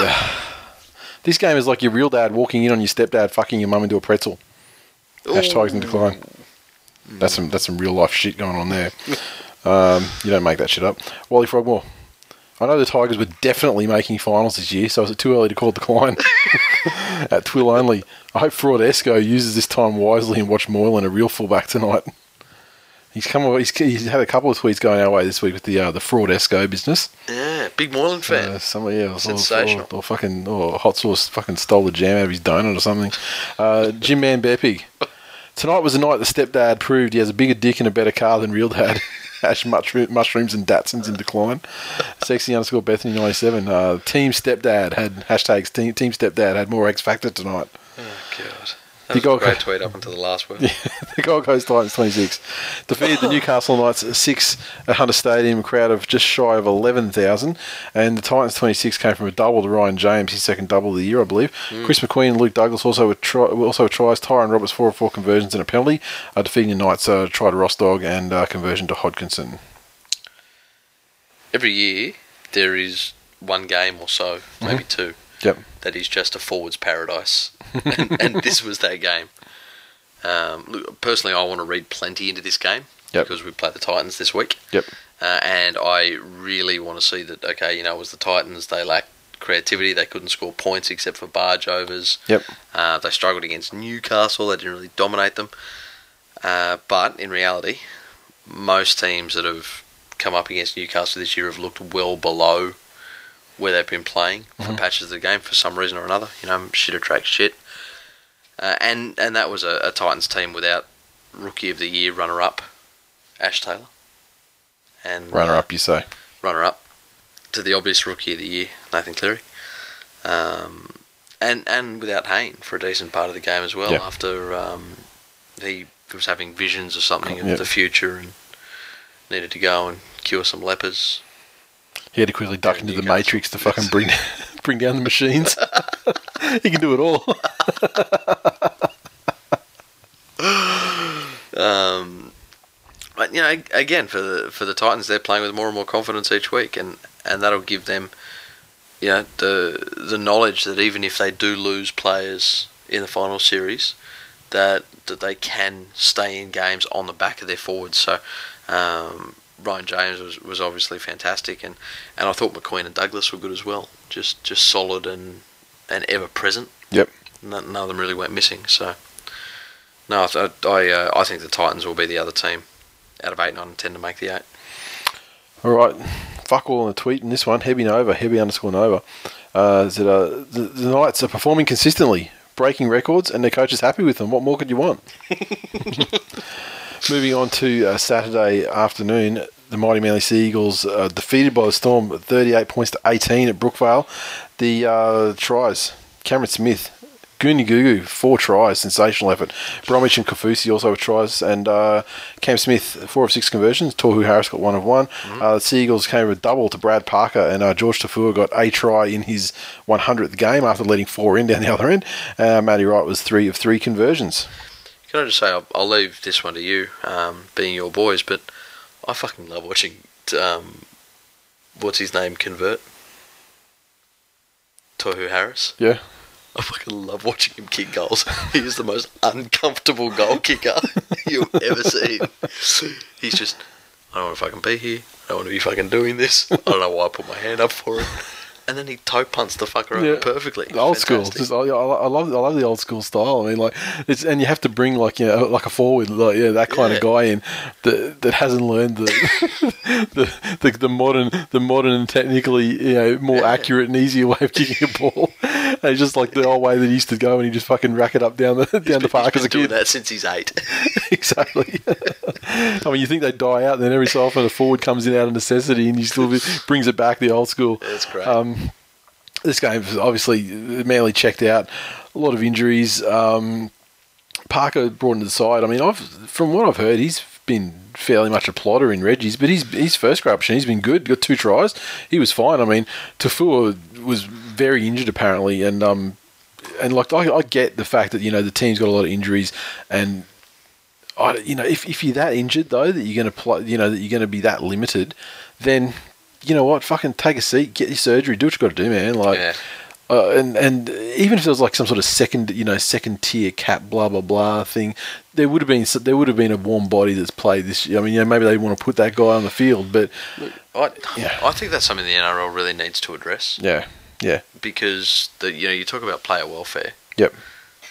this 1.23 1.39
game 1.39 1.57
is 1.57 1.67
like 1.67 1.83
your 1.83 1.93
real 1.93 2.11
dad 2.11 2.33
walking 2.33 2.65
in 2.65 2.73
on 2.73 2.81
your 2.81 2.89
stepdad 2.89 3.31
fucking 3.31 3.61
your 3.61 3.69
mum 3.69 3.85
into 3.85 3.97
a 3.97 4.01
pretzel. 4.01 4.39
Hashtags 5.25 5.73
in 5.73 5.81
decline. 5.81 6.19
That's 7.07 7.35
some 7.35 7.49
that's 7.51 7.65
some 7.67 7.79
real 7.79 7.93
life 7.93 8.13
shit 8.13 8.37
going 8.37 8.57
on 8.57 8.69
there. 8.69 8.91
Um, 9.65 10.05
you 10.25 10.31
don't 10.31 10.43
make 10.43 10.59
that 10.59 10.71
shit 10.71 10.85
up. 10.85 10.99
Wally 11.31 11.47
Frogmore. 11.47 11.85
I 12.61 12.67
know 12.67 12.79
the 12.79 12.87
Tigers 12.87 13.19
were 13.19 13.27
definitely 13.41 13.89
making 13.89 14.19
finals 14.19 14.57
this 14.57 14.71
year, 14.71 14.89
so 14.89 15.03
is 15.03 15.11
it 15.11 15.19
too 15.19 15.35
early 15.35 15.49
to 15.49 15.55
call 15.55 15.73
decline? 15.73 16.17
At 17.31 17.45
Twill 17.45 17.71
only. 17.71 18.05
I 18.35 18.39
hope 18.39 18.53
Fraud 18.53 18.81
Esco 18.81 19.25
uses 19.25 19.57
this 19.57 19.67
time 19.67 19.97
wisely 19.97 20.39
and 20.39 20.49
watch 20.49 20.69
Moylan 20.69 21.05
a 21.05 21.09
real 21.09 21.29
fullback 21.29 21.67
tonight. 21.67 22.05
He's 23.13 23.27
come. 23.27 23.43
He's, 23.59 23.77
he's 23.77 24.07
had 24.07 24.21
a 24.21 24.27
couple 24.27 24.51
of 24.51 24.59
tweets 24.59 24.81
going 24.81 25.01
our 25.01 25.11
way 25.11 25.25
this 25.25 25.43
week 25.43 25.53
with 25.53 25.65
the 25.65 25.79
uh, 25.79 25.91
the 25.91 26.01
Fraud 26.01 26.31
Esco 26.31 26.69
business. 26.71 27.11
Yeah, 27.29 27.69
big 27.77 27.93
Moreland 27.93 28.25
fan. 28.25 28.53
Uh, 28.53 28.59
somebody 28.59 29.03
else, 29.03 29.27
or, 29.27 29.37
Sensational. 29.37 29.87
or, 29.91 29.97
or 29.97 30.03
fucking, 30.03 30.49
or 30.49 30.79
hot 30.79 30.97
sauce 30.97 31.29
fucking 31.29 31.57
stole 31.57 31.85
the 31.85 31.91
jam 31.93 32.17
out 32.17 32.25
of 32.25 32.31
his 32.31 32.41
donut 32.41 32.77
or 32.77 32.81
something. 32.81 33.13
Uh, 33.59 33.91
Jim 33.93 34.21
Man. 34.21 34.41
Tonight 35.55 35.81
was 35.81 35.93
the 35.93 35.99
night 35.99 36.17
the 36.17 36.25
stepdad 36.25 36.81
proved 36.81 37.13
he 37.13 37.19
has 37.19 37.29
a 37.29 37.35
bigger 37.35 37.53
dick 37.53 37.81
and 37.81 37.87
a 37.87 37.91
better 37.91 38.13
car 38.13 38.41
than 38.41 38.51
real 38.51 38.71
dad. 38.71 39.03
Ash 39.43 39.65
mushroom, 39.65 40.13
mushrooms 40.13 40.55
and 40.55 40.67
Datsuns 40.67 41.09
in 41.09 41.15
decline. 41.15 41.61
Sexy 42.25 42.55
underscore 42.55 42.83
Bethany 42.83 43.15
ninety 43.15 43.35
seven. 43.35 43.69
Uh, 43.69 43.99
team 43.99 44.33
stepdad 44.33 44.95
had 44.95 45.27
hashtags. 45.27 45.73
Team, 45.73 45.93
team 45.95 46.13
stepdad 46.13 46.57
had 46.57 46.71
more 46.71 46.89
X 46.89 47.01
factor 47.01 47.31
tonight. 47.31 47.69
Oh 47.99 48.03
god, 48.39 48.75
that 49.15 49.19
a 49.19 49.23
Gold 49.23 49.41
great 49.41 49.53
Coast- 49.55 49.61
tweet 49.63 49.83
up 49.83 49.95
until 49.95 50.13
the 50.13 50.19
last 50.21 50.49
word. 50.51 50.61
the 51.17 51.23
Gold 51.23 51.45
Coast 51.45 51.67
Titans 51.69 51.95
26 51.95 52.41
defeated 52.87 53.21
the 53.21 53.29
Newcastle 53.29 53.77
Knights 53.77 54.03
at 54.03 54.17
6 54.17 54.57
at 54.89 54.97
Hunter 54.97 55.13
Stadium, 55.13 55.61
a 55.61 55.63
crowd 55.63 55.91
of 55.91 56.07
just 56.07 56.25
shy 56.25 56.57
of 56.57 56.67
11,000. 56.67 57.57
And 57.95 58.19
the 58.19 58.23
Titans 58.23 58.55
26 58.55 58.99
came 58.99 59.15
from 59.15 59.27
a 59.27 59.31
double 59.31 59.63
to 59.63 59.69
Ryan 59.69 59.97
James, 59.97 60.33
his 60.33 60.43
second 60.43 60.69
double 60.69 60.91
of 60.91 60.97
the 60.97 61.05
year, 61.05 61.21
I 61.21 61.25
believe. 61.25 61.53
Chris 61.85 62.01
McQueen 62.01 62.31
and 62.33 62.41
Luke 62.41 62.55
Douglas 62.55 62.85
also 62.85 63.09
with 63.09 63.21
try, 63.21 63.45
also 63.47 63.85
with 63.85 63.93
tries. 63.93 64.21
Tyrone 64.21 64.51
Roberts 64.51 64.73
4 64.73 64.93
4 64.93 65.11
conversions 65.11 65.55
and 65.55 65.61
a 65.63 65.65
penalty, 65.65 66.01
uh, 66.37 66.43
defeating 66.43 66.71
the 66.77 66.85
Knights, 66.85 67.09
uh, 67.09 67.29
try 67.31 67.51
to 67.51 67.57
Rostog 67.57 68.03
and 68.05 68.33
uh, 68.33 68.47
conversion 68.47 68.87
to 68.89 68.95
Hodkinson. 68.95 69.59
Every 71.55 71.73
year 71.73 72.15
there 72.53 72.77
is 72.77 73.13
one 73.41 73.67
game 73.67 73.97
or 74.01 74.09
so, 74.09 74.41
maybe 74.61 74.85
two, 74.85 75.15
Yep. 75.43 75.59
That 75.83 75.95
is 75.97 76.09
just 76.09 76.35
a 76.35 76.39
forwards 76.39 76.77
paradise, 76.77 77.51
and, 77.85 78.21
and 78.21 78.43
this 78.43 78.63
was 78.65 78.79
that 78.79 78.97
game. 79.01 79.29
Um, 80.25 80.65
look, 80.69 81.01
personally, 81.01 81.35
I 81.35 81.43
want 81.45 81.59
to 81.59 81.65
read 81.65 81.91
plenty 81.91 82.29
into 82.29 82.41
this 82.41 82.57
game 82.57 82.85
Yep. 83.13 83.27
because 83.27 83.45
we 83.45 83.51
play 83.51 83.71
the 83.71 83.79
Titans 83.79 84.19
this 84.19 84.33
week. 84.33 84.59
Yep. 84.73 84.85
Uh, 85.21 85.41
and 85.43 85.77
I 85.77 86.13
really 86.21 86.79
want 86.79 86.99
to 87.01 87.05
see 87.07 87.23
that. 87.25 87.45
Okay, 87.45 87.77
you 87.77 87.83
know, 87.83 87.97
it 87.97 87.99
was 87.99 88.11
the 88.13 88.17
Titans. 88.17 88.69
They 88.69 88.85
lacked 88.85 89.09
creativity. 89.41 89.93
They 89.93 90.07
couldn't 90.07 90.29
score 90.29 90.53
points 90.53 90.91
except 90.91 91.17
for 91.17 91.27
barge 91.27 91.67
overs. 91.69 92.19
Yep. 92.29 92.43
Uh, 92.73 92.99
they 92.99 93.11
struggled 93.11 93.45
against 93.45 93.73
Newcastle. 93.73 94.49
They 94.49 94.57
didn't 94.57 94.73
really 94.73 94.91
dominate 94.97 95.35
them. 95.35 95.51
Uh, 96.43 96.79
but 96.89 97.19
in 97.21 97.31
reality, 97.31 97.79
most 98.47 98.99
teams 98.99 99.35
that 99.35 99.45
have 99.45 99.83
come 100.19 100.35
up 100.35 100.51
against 100.51 100.77
Newcastle 100.77 101.21
this 101.21 101.37
year 101.37 101.47
have 101.47 101.59
looked 101.59 101.81
well 101.81 102.17
below 102.17 102.73
where 103.63 103.73
they've 103.73 103.87
been 103.87 104.05
playing 104.05 104.45
for 104.61 104.75
patches 104.77 105.05
of 105.05 105.11
the 105.11 105.21
game 105.21 105.41
for 105.41 105.55
some 105.55 105.79
reason 105.79 105.97
or 105.97 106.05
another. 106.05 106.29
You 106.43 106.49
know, 106.49 106.69
shit 106.73 106.95
attracts 106.95 107.29
shit. 107.29 107.55
Uh, 108.59 108.77
and 108.81 109.19
and 109.19 109.35
that 109.37 109.49
was 109.49 109.63
a, 109.65 109.81
a 109.83 109.91
Titans 109.93 110.27
team 110.27 110.53
without 110.53 110.87
rookie 111.33 111.71
of 111.71 111.79
the 111.79 111.89
year 111.89 112.13
runner 112.13 112.43
up 112.43 112.61
Ash 113.41 113.61
Taylor. 113.61 113.87
And 115.05 115.33
Runner 115.33 115.55
uh, 115.55 115.59
up, 115.61 115.73
you 115.73 115.79
say? 115.79 116.05
runner 116.43 116.63
up 116.65 116.81
to 117.53 117.63
the 117.63 117.73
obvious 117.73 118.07
rookie 118.07 118.33
of 118.33 118.39
the 118.39 118.47
year, 118.47 118.69
Nathan 118.93 119.15
Cleary. 119.15 119.41
Um, 120.25 120.91
and 121.41 121.65
and 121.67 122.01
without 122.01 122.27
Hayne 122.27 122.55
for 122.55 122.77
a 122.77 122.81
decent 122.81 123.13
part 123.13 123.29
of 123.29 123.35
the 123.35 123.41
game 123.41 123.63
as 123.63 123.75
well. 123.75 123.91
Yeah. 123.93 124.03
After 124.03 124.55
um, 124.55 124.97
he 125.61 125.87
was 126.15 126.27
having 126.27 126.55
visions 126.55 126.97
or 126.97 127.01
something 127.01 127.41
of 127.41 127.47
Yeah. 127.47 127.57
the 127.57 127.65
future 127.65 128.17
and 128.19 128.33
needed 129.31 129.51
to 129.53 129.59
go 129.59 129.89
and 129.89 130.01
cure 130.23 130.45
some 130.45 130.63
lepers. 130.63 131.23
He 132.13 132.21
had 132.21 132.29
to 132.29 132.33
quickly 132.33 132.59
duck 132.59 132.81
into 132.81 132.93
the 132.93 133.03
matrix 133.03 133.51
to 133.51 133.59
fucking 133.59 133.89
bring 133.91 134.09
bring 134.63 134.79
down 134.79 134.97
the 134.97 135.03
machines. 135.03 135.57
he 136.63 136.71
can 136.71 136.81
do 136.81 136.95
it 136.95 137.01
all. 137.01 137.25
Um, 141.55 142.33
but 143.17 143.35
you 143.35 143.41
know, 143.41 143.63
again 143.73 144.07
for 144.07 144.21
the 144.21 144.51
for 144.51 144.65
the 144.65 144.75
Titans, 144.75 145.07
they're 145.07 145.19
playing 145.19 145.43
with 145.43 145.55
more 145.55 145.67
and 145.67 145.75
more 145.75 145.85
confidence 145.85 146.33
each 146.33 146.51
week, 146.51 146.77
and, 146.77 146.97
and 147.25 147.43
that'll 147.43 147.61
give 147.61 147.85
them, 147.85 148.11
you 149.01 149.09
know, 149.09 149.27
the 149.37 149.93
the 149.97 150.19
knowledge 150.19 150.65
that 150.65 150.79
even 150.79 151.05
if 151.05 151.19
they 151.19 151.31
do 151.31 151.55
lose 151.55 151.91
players 151.91 152.69
in 152.89 153.03
the 153.03 153.09
final 153.09 153.39
series, 153.39 153.95
that 154.51 154.85
that 155.07 155.21
they 155.21 155.35
can 155.35 155.87
stay 155.95 156.41
in 156.41 156.51
games 156.51 156.87
on 156.87 157.07
the 157.07 157.13
back 157.13 157.43
of 157.43 157.49
their 157.49 157.57
forwards. 157.57 157.99
So. 157.99 158.19
Um, 158.69 159.35
Ryan 159.63 159.85
James 159.85 160.21
was, 160.21 160.41
was 160.41 160.61
obviously 160.61 160.99
fantastic, 160.99 161.63
and, 161.63 161.77
and 162.17 162.29
I 162.29 162.33
thought 162.33 162.55
McQueen 162.55 162.87
and 162.87 162.95
Douglas 162.95 163.33
were 163.33 163.39
good 163.39 163.53
as 163.53 163.65
well. 163.65 163.89
Just 164.09 164.43
just 164.45 164.67
solid 164.67 165.07
and 165.07 165.43
and 165.89 166.05
ever 166.09 166.29
present. 166.29 166.69
Yep. 166.91 167.09
None, 167.43 167.73
none 167.73 167.83
of 167.83 167.89
them 167.89 167.99
really 167.99 168.15
went 168.15 168.33
missing. 168.33 168.67
So 168.67 168.95
no, 170.09 170.27
I 170.35 170.51
I, 170.67 170.89
uh, 170.91 171.11
I 171.15 171.25
think 171.25 171.43
the 171.43 171.49
Titans 171.49 171.87
will 171.87 171.95
be 171.95 172.07
the 172.07 172.19
other 172.19 172.33
team 172.33 172.65
out 173.23 173.33
of 173.33 173.41
eight, 173.41 173.55
nine, 173.55 173.69
and 173.69 173.79
ten 173.79 173.93
to 173.93 173.99
make 173.99 174.19
the 174.19 174.37
eight. 174.37 174.43
All 175.65 175.73
right, 175.73 175.95
fuck 176.45 176.69
all 176.69 176.81
on 176.81 176.89
the 176.89 176.95
tweet 176.95 177.23
in 177.23 177.31
this 177.31 177.47
one. 177.47 177.61
Heavy 177.61 177.85
Nova, 177.85 178.15
heavy 178.15 178.41
underscore 178.41 178.73
Nova. 178.73 179.03
Uh, 179.55 179.85
is 179.87 179.99
it, 179.99 180.07
uh, 180.07 180.45
the, 180.51 180.71
the 180.75 180.91
Knights 180.91 181.23
are 181.23 181.29
performing 181.29 181.67
consistently, 181.67 182.33
breaking 182.57 182.89
records, 182.89 183.31
and 183.31 183.45
their 183.45 183.51
coach 183.51 183.73
is 183.73 183.81
happy 183.81 184.03
with 184.03 184.19
them. 184.19 184.31
What 184.31 184.43
more 184.43 184.57
could 184.57 184.71
you 184.71 184.77
want? 184.77 185.01
Moving 187.11 187.35
on 187.35 187.51
to 187.51 187.87
uh, 187.87 187.99
Saturday 187.99 188.65
afternoon, 188.65 189.41
the 189.71 189.77
Mighty 189.77 189.99
Manly 189.99 190.21
Sea 190.21 190.47
Eagles 190.47 190.87
uh, 190.87 191.09
defeated 191.09 191.53
by 191.53 191.67
the 191.67 191.73
Storm, 191.73 192.17
38 192.17 192.69
points 192.69 192.93
to 192.93 193.01
18 193.05 193.49
at 193.49 193.59
Brookvale. 193.59 194.07
The 194.59 194.87
uh, 194.87 195.35
tries, 195.37 195.95
Cameron 196.23 196.47
Smith, 196.47 196.91
Gooney 197.41 197.67
Gugu, 197.67 198.05
four 198.05 198.39
tries, 198.39 198.79
sensational 198.79 199.33
effort. 199.33 199.53
Bromwich 199.85 200.17
and 200.17 200.25
Kaufusi 200.25 200.73
also 200.73 200.93
with 200.93 201.01
tries, 201.01 201.43
and 201.43 201.67
uh, 201.67 202.05
Cam 202.41 202.57
Smith, 202.57 202.85
four 203.09 203.25
of 203.25 203.33
six 203.33 203.51
conversions. 203.51 203.97
Tohu 203.97 204.25
Harris 204.25 204.49
got 204.49 204.61
one 204.61 204.77
of 204.77 204.85
one. 204.85 205.09
Uh, 205.25 205.55
the 205.55 205.61
Sea 205.61 205.83
Eagles 205.83 206.07
came 206.07 206.29
with 206.29 206.39
a 206.39 206.41
double 206.41 206.69
to 206.69 206.79
Brad 206.79 207.05
Parker, 207.05 207.41
and 207.41 207.65
uh, 207.65 207.75
George 207.75 207.99
Taufua 207.99 208.33
got 208.33 208.51
a 208.57 208.71
try 208.71 209.07
in 209.07 209.23
his 209.23 209.53
100th 209.89 210.37
game 210.37 210.63
after 210.63 210.85
letting 210.85 211.07
four 211.07 211.37
in 211.37 211.49
down 211.49 211.63
the 211.63 211.69
other 211.75 211.91
end. 211.91 212.05
Uh, 212.39 212.63
Matty 212.63 212.85
Wright 212.85 213.05
was 213.05 213.23
three 213.23 213.49
of 213.49 213.57
three 213.57 213.81
conversions. 213.81 214.47
Can 215.13 215.21
I 215.21 215.25
just 215.27 215.41
say 215.41 215.51
I'll, 215.51 215.67
I'll 215.75 215.87
leave 215.87 216.23
this 216.23 216.43
one 216.43 216.55
to 216.55 216.63
you, 216.63 216.89
um, 217.05 217.45
being 217.55 217.75
your 217.75 217.91
boys, 217.91 218.23
but 218.23 218.41
I 219.07 219.13
fucking 219.13 219.47
love 219.47 219.63
watching 219.63 219.99
um, 220.41 220.87
what's 221.79 221.99
his 221.99 222.15
name 222.15 222.35
convert. 222.35 222.81
Tohu 224.99 225.29
Harris. 225.29 225.75
Yeah. 225.79 225.99
I 226.57 226.63
fucking 226.63 227.07
love 227.07 227.27
watching 227.27 227.63
him 227.63 227.69
kick 227.69 227.93
goals. 227.93 228.25
he 228.55 228.61
is 228.61 228.77
the 228.77 228.85
most 228.85 229.11
uncomfortable 229.23 230.11
goal 230.11 230.39
kicker 230.39 230.81
you've 231.27 231.55
ever 231.57 231.83
seen. 231.83 232.21
He's 233.21 233.35
just, 233.35 233.59
I 234.15 234.17
don't 234.17 234.25
want 234.25 234.39
to 234.39 234.45
fucking 234.47 234.61
be 234.63 234.79
here. 234.79 235.01
I 235.27 235.29
don't 235.29 235.37
want 235.41 235.49
to 235.49 235.51
be 235.51 235.59
fucking 235.59 235.91
doing 235.91 236.17
this. 236.17 236.51
I 236.51 236.57
don't 236.57 236.81
know 236.81 236.89
why 236.89 237.05
I 237.05 237.09
put 237.11 237.29
my 237.29 237.37
hand 237.37 237.61
up 237.61 237.73
for 237.73 238.01
it. 238.01 238.07
And 238.73 238.79
then 238.79 238.87
he 238.87 238.97
toe 239.05 239.27
punts 239.27 239.57
the 239.57 239.67
fucker 239.67 239.97
over 239.97 240.15
Yeah. 240.15 240.19
perfectly. 240.19 240.65
The 240.71 240.79
old 240.79 240.97
school. 240.97 241.25
Just, 241.25 241.53
I, 241.53 241.57
I 241.57 242.07
love 242.07 242.33
I 242.33 242.39
love 242.39 242.55
the 242.55 242.63
old 242.63 242.81
school 242.81 243.03
style. 243.03 243.43
I 243.43 243.51
mean, 243.51 243.59
like 243.59 243.75
it's 244.09 244.25
and 244.25 244.41
you 244.41 244.47
have 244.47 244.63
to 244.63 244.71
bring 244.71 244.95
like 244.97 245.21
you 245.21 245.27
know 245.27 245.45
like 245.47 245.67
a 245.67 245.71
forward 245.71 246.09
like 246.09 246.39
yeah 246.39 246.53
that 246.53 246.71
kind 246.71 246.89
Yeah. 246.91 246.97
of 246.97 247.03
guy 247.03 247.23
in 247.25 247.43
that 247.83 248.23
that 248.23 248.33
hasn't 248.33 248.63
learned 248.63 248.97
the 248.97 249.05
the, 250.15 250.33
the 250.63 250.71
the 250.79 250.89
modern 250.89 251.31
the 251.51 251.61
modern 251.61 251.93
and 251.93 252.09
technically 252.09 252.65
you 252.89 252.95
know 252.95 253.19
more 253.19 253.37
Yeah. 253.43 253.51
accurate 253.53 253.89
and 253.89 253.97
easier 253.97 254.27
way 254.27 254.39
of 254.41 254.53
kicking 254.55 254.89
a 254.89 254.99
ball. 254.99 255.31
it's 255.91 255.99
just 255.99 256.17
like 256.17 256.31
the 256.33 256.45
old 256.45 256.63
way 256.63 256.79
that 256.79 256.87
he 256.87 256.93
used 256.93 257.09
to 257.11 257.17
go 257.17 257.37
and 257.39 257.45
he 257.45 257.51
just 257.51 257.67
fucking 257.67 257.95
rack 257.95 258.15
it 258.15 258.23
up 258.23 258.37
down 258.37 258.57
the 258.59 258.67
down 258.85 259.01
the 259.01 259.09
park 259.09 259.35
He's 259.35 259.43
as 259.43 259.47
a 259.47 259.49
been 259.49 259.59
doing 259.59 259.65
kid. 259.69 259.71
that 259.79 259.87
since 259.89 260.09
he's 260.09 260.25
eight. 260.25 260.53
exactly. 261.11 261.81
I 261.87 262.81
mean, 262.91 263.01
you 263.01 263.07
think 263.07 263.23
they 263.23 263.33
die 263.33 263.65
out, 263.65 263.75
and 263.75 263.83
then 263.83 263.93
every 263.93 264.07
so 264.07 264.25
often 264.25 264.45
a 264.45 264.49
forward 264.49 264.81
comes 264.81 265.07
in 265.07 265.15
out 265.15 265.29
of 265.29 265.35
necessity, 265.35 265.89
and 265.89 265.99
he 265.99 266.05
still 266.05 266.33
brings 266.67 266.87
it 266.87 266.97
back 266.97 267.19
the 267.19 267.31
old 267.31 267.49
school. 267.49 267.77
That's 267.77 268.07
great. 268.07 268.27
Um, 268.27 268.71
this 269.43 269.59
game 269.61 269.81
was 269.81 269.97
obviously 269.97 270.43
Manly 270.43 271.13
checked 271.13 271.43
out. 271.43 271.69
A 272.15 272.19
lot 272.19 272.35
of 272.35 272.43
injuries. 272.43 273.03
Um, 273.03 273.71
Parker 274.49 274.91
brought 274.91 275.13
into 275.15 275.25
the 275.25 275.31
side. 275.31 275.65
I 275.65 275.67
mean, 275.67 275.81
I've 275.81 275.99
from 275.99 276.53
what 276.53 276.67
I've 276.69 276.77
heard, 276.77 276.99
he's 276.99 277.23
been 277.47 277.73
fairly 277.95 278.31
much 278.31 278.49
a 278.49 278.53
plotter 278.53 278.93
in 278.93 279.03
Reggie's, 279.03 279.37
but 279.37 279.49
his 279.49 279.63
his 279.71 279.97
first 279.97 280.23
grab 280.23 280.35
option, 280.35 280.55
he's 280.55 280.67
been 280.67 280.81
good. 280.81 281.09
Got 281.09 281.21
two 281.23 281.37
tries. 281.37 281.75
He 282.11 282.19
was 282.19 282.33
fine. 282.33 282.61
I 282.61 282.65
mean, 282.65 282.87
Taufua 283.19 283.77
was 284.03 284.29
very 284.53 284.87
injured 284.87 285.09
apparently, 285.09 285.63
and 285.63 285.83
um, 285.83 286.17
and 286.81 286.93
like 286.93 287.13
I, 287.13 287.33
I 287.35 287.43
get 287.43 287.77
the 287.77 287.85
fact 287.85 288.13
that 288.13 288.21
you 288.21 288.31
know 288.31 288.43
the 288.43 288.51
team's 288.51 288.79
got 288.79 288.89
a 288.89 288.91
lot 288.93 289.05
of 289.05 289.11
injuries, 289.11 289.53
and 289.91 290.25
I 291.19 291.37
you 291.39 291.55
know 291.55 291.65
if 291.65 291.89
if 291.89 292.03
you're 292.05 292.15
that 292.15 292.35
injured 292.35 292.71
though 292.71 292.93
that 292.93 293.03
you're 293.03 293.23
going 293.23 293.33
to 293.33 293.43
play, 293.43 293.63
you 293.65 293.79
know 293.79 293.91
that 293.91 293.99
you're 293.99 294.11
going 294.11 294.21
to 294.21 294.27
be 294.27 294.41
that 294.41 294.63
limited, 294.63 295.15
then 295.61 295.95
you 296.45 296.55
know 296.55 296.65
what, 296.65 296.83
fucking 296.83 297.15
take 297.15 297.37
a 297.37 297.41
seat, 297.43 297.75
get 297.75 297.89
your 297.89 297.97
surgery, 297.97 298.37
do 298.37 298.47
what 298.47 298.55
you 298.55 298.59
got 298.59 298.77
to 298.77 298.83
do, 298.83 298.91
man. 298.91 299.15
Like. 299.15 299.39
Yeah. 299.39 299.55
Uh, 300.11 300.29
and 300.31 300.59
and 300.59 300.91
even 300.91 301.39
if 301.39 301.45
there 301.45 301.51
was 301.53 301.61
like 301.61 301.75
some 301.75 301.87
sort 301.87 301.97
of 301.97 302.05
second 302.05 302.51
you 302.51 302.65
know 302.65 302.77
second 302.77 303.23
tier 303.23 303.51
cap 303.51 303.85
blah 303.89 304.11
blah 304.11 304.21
blah 304.21 304.63
thing, 304.63 304.95
there 305.33 305.49
would 305.49 305.63
have 305.63 305.69
been 305.69 305.87
there 306.03 306.19
would 306.19 306.29
have 306.29 306.37
been 306.37 306.53
a 306.53 306.57
warm 306.57 306.87
body 306.87 307.15
that's 307.15 307.31
played 307.31 307.65
this. 307.65 307.87
I 307.87 308.01
mean, 308.01 308.13
you 308.13 308.19
know, 308.21 308.27
maybe 308.27 308.45
they 308.45 308.59
want 308.59 308.77
to 308.77 308.85
put 308.85 308.97
that 308.97 309.15
guy 309.15 309.37
on 309.37 309.45
the 309.45 309.49
field, 309.51 309.91
but 309.91 310.11
I, 310.75 310.91
Yeah. 311.17 311.39
I 311.43 311.53
think 311.53 311.71
that's 311.73 311.87
something 311.87 312.05
the 312.05 312.13
NRL 312.13 312.55
really 312.55 312.75
needs 312.75 313.01
to 313.03 313.15
address 313.15 313.59
yeah, 313.63 313.87
yeah, 314.23 314.41
because 314.61 315.29
the 315.41 315.53
you 315.53 315.67
know 315.69 315.75
you 315.75 315.85
talk 315.85 316.03
about 316.03 316.23
player 316.23 316.47
welfare. 316.47 316.93
yep, 317.17 317.33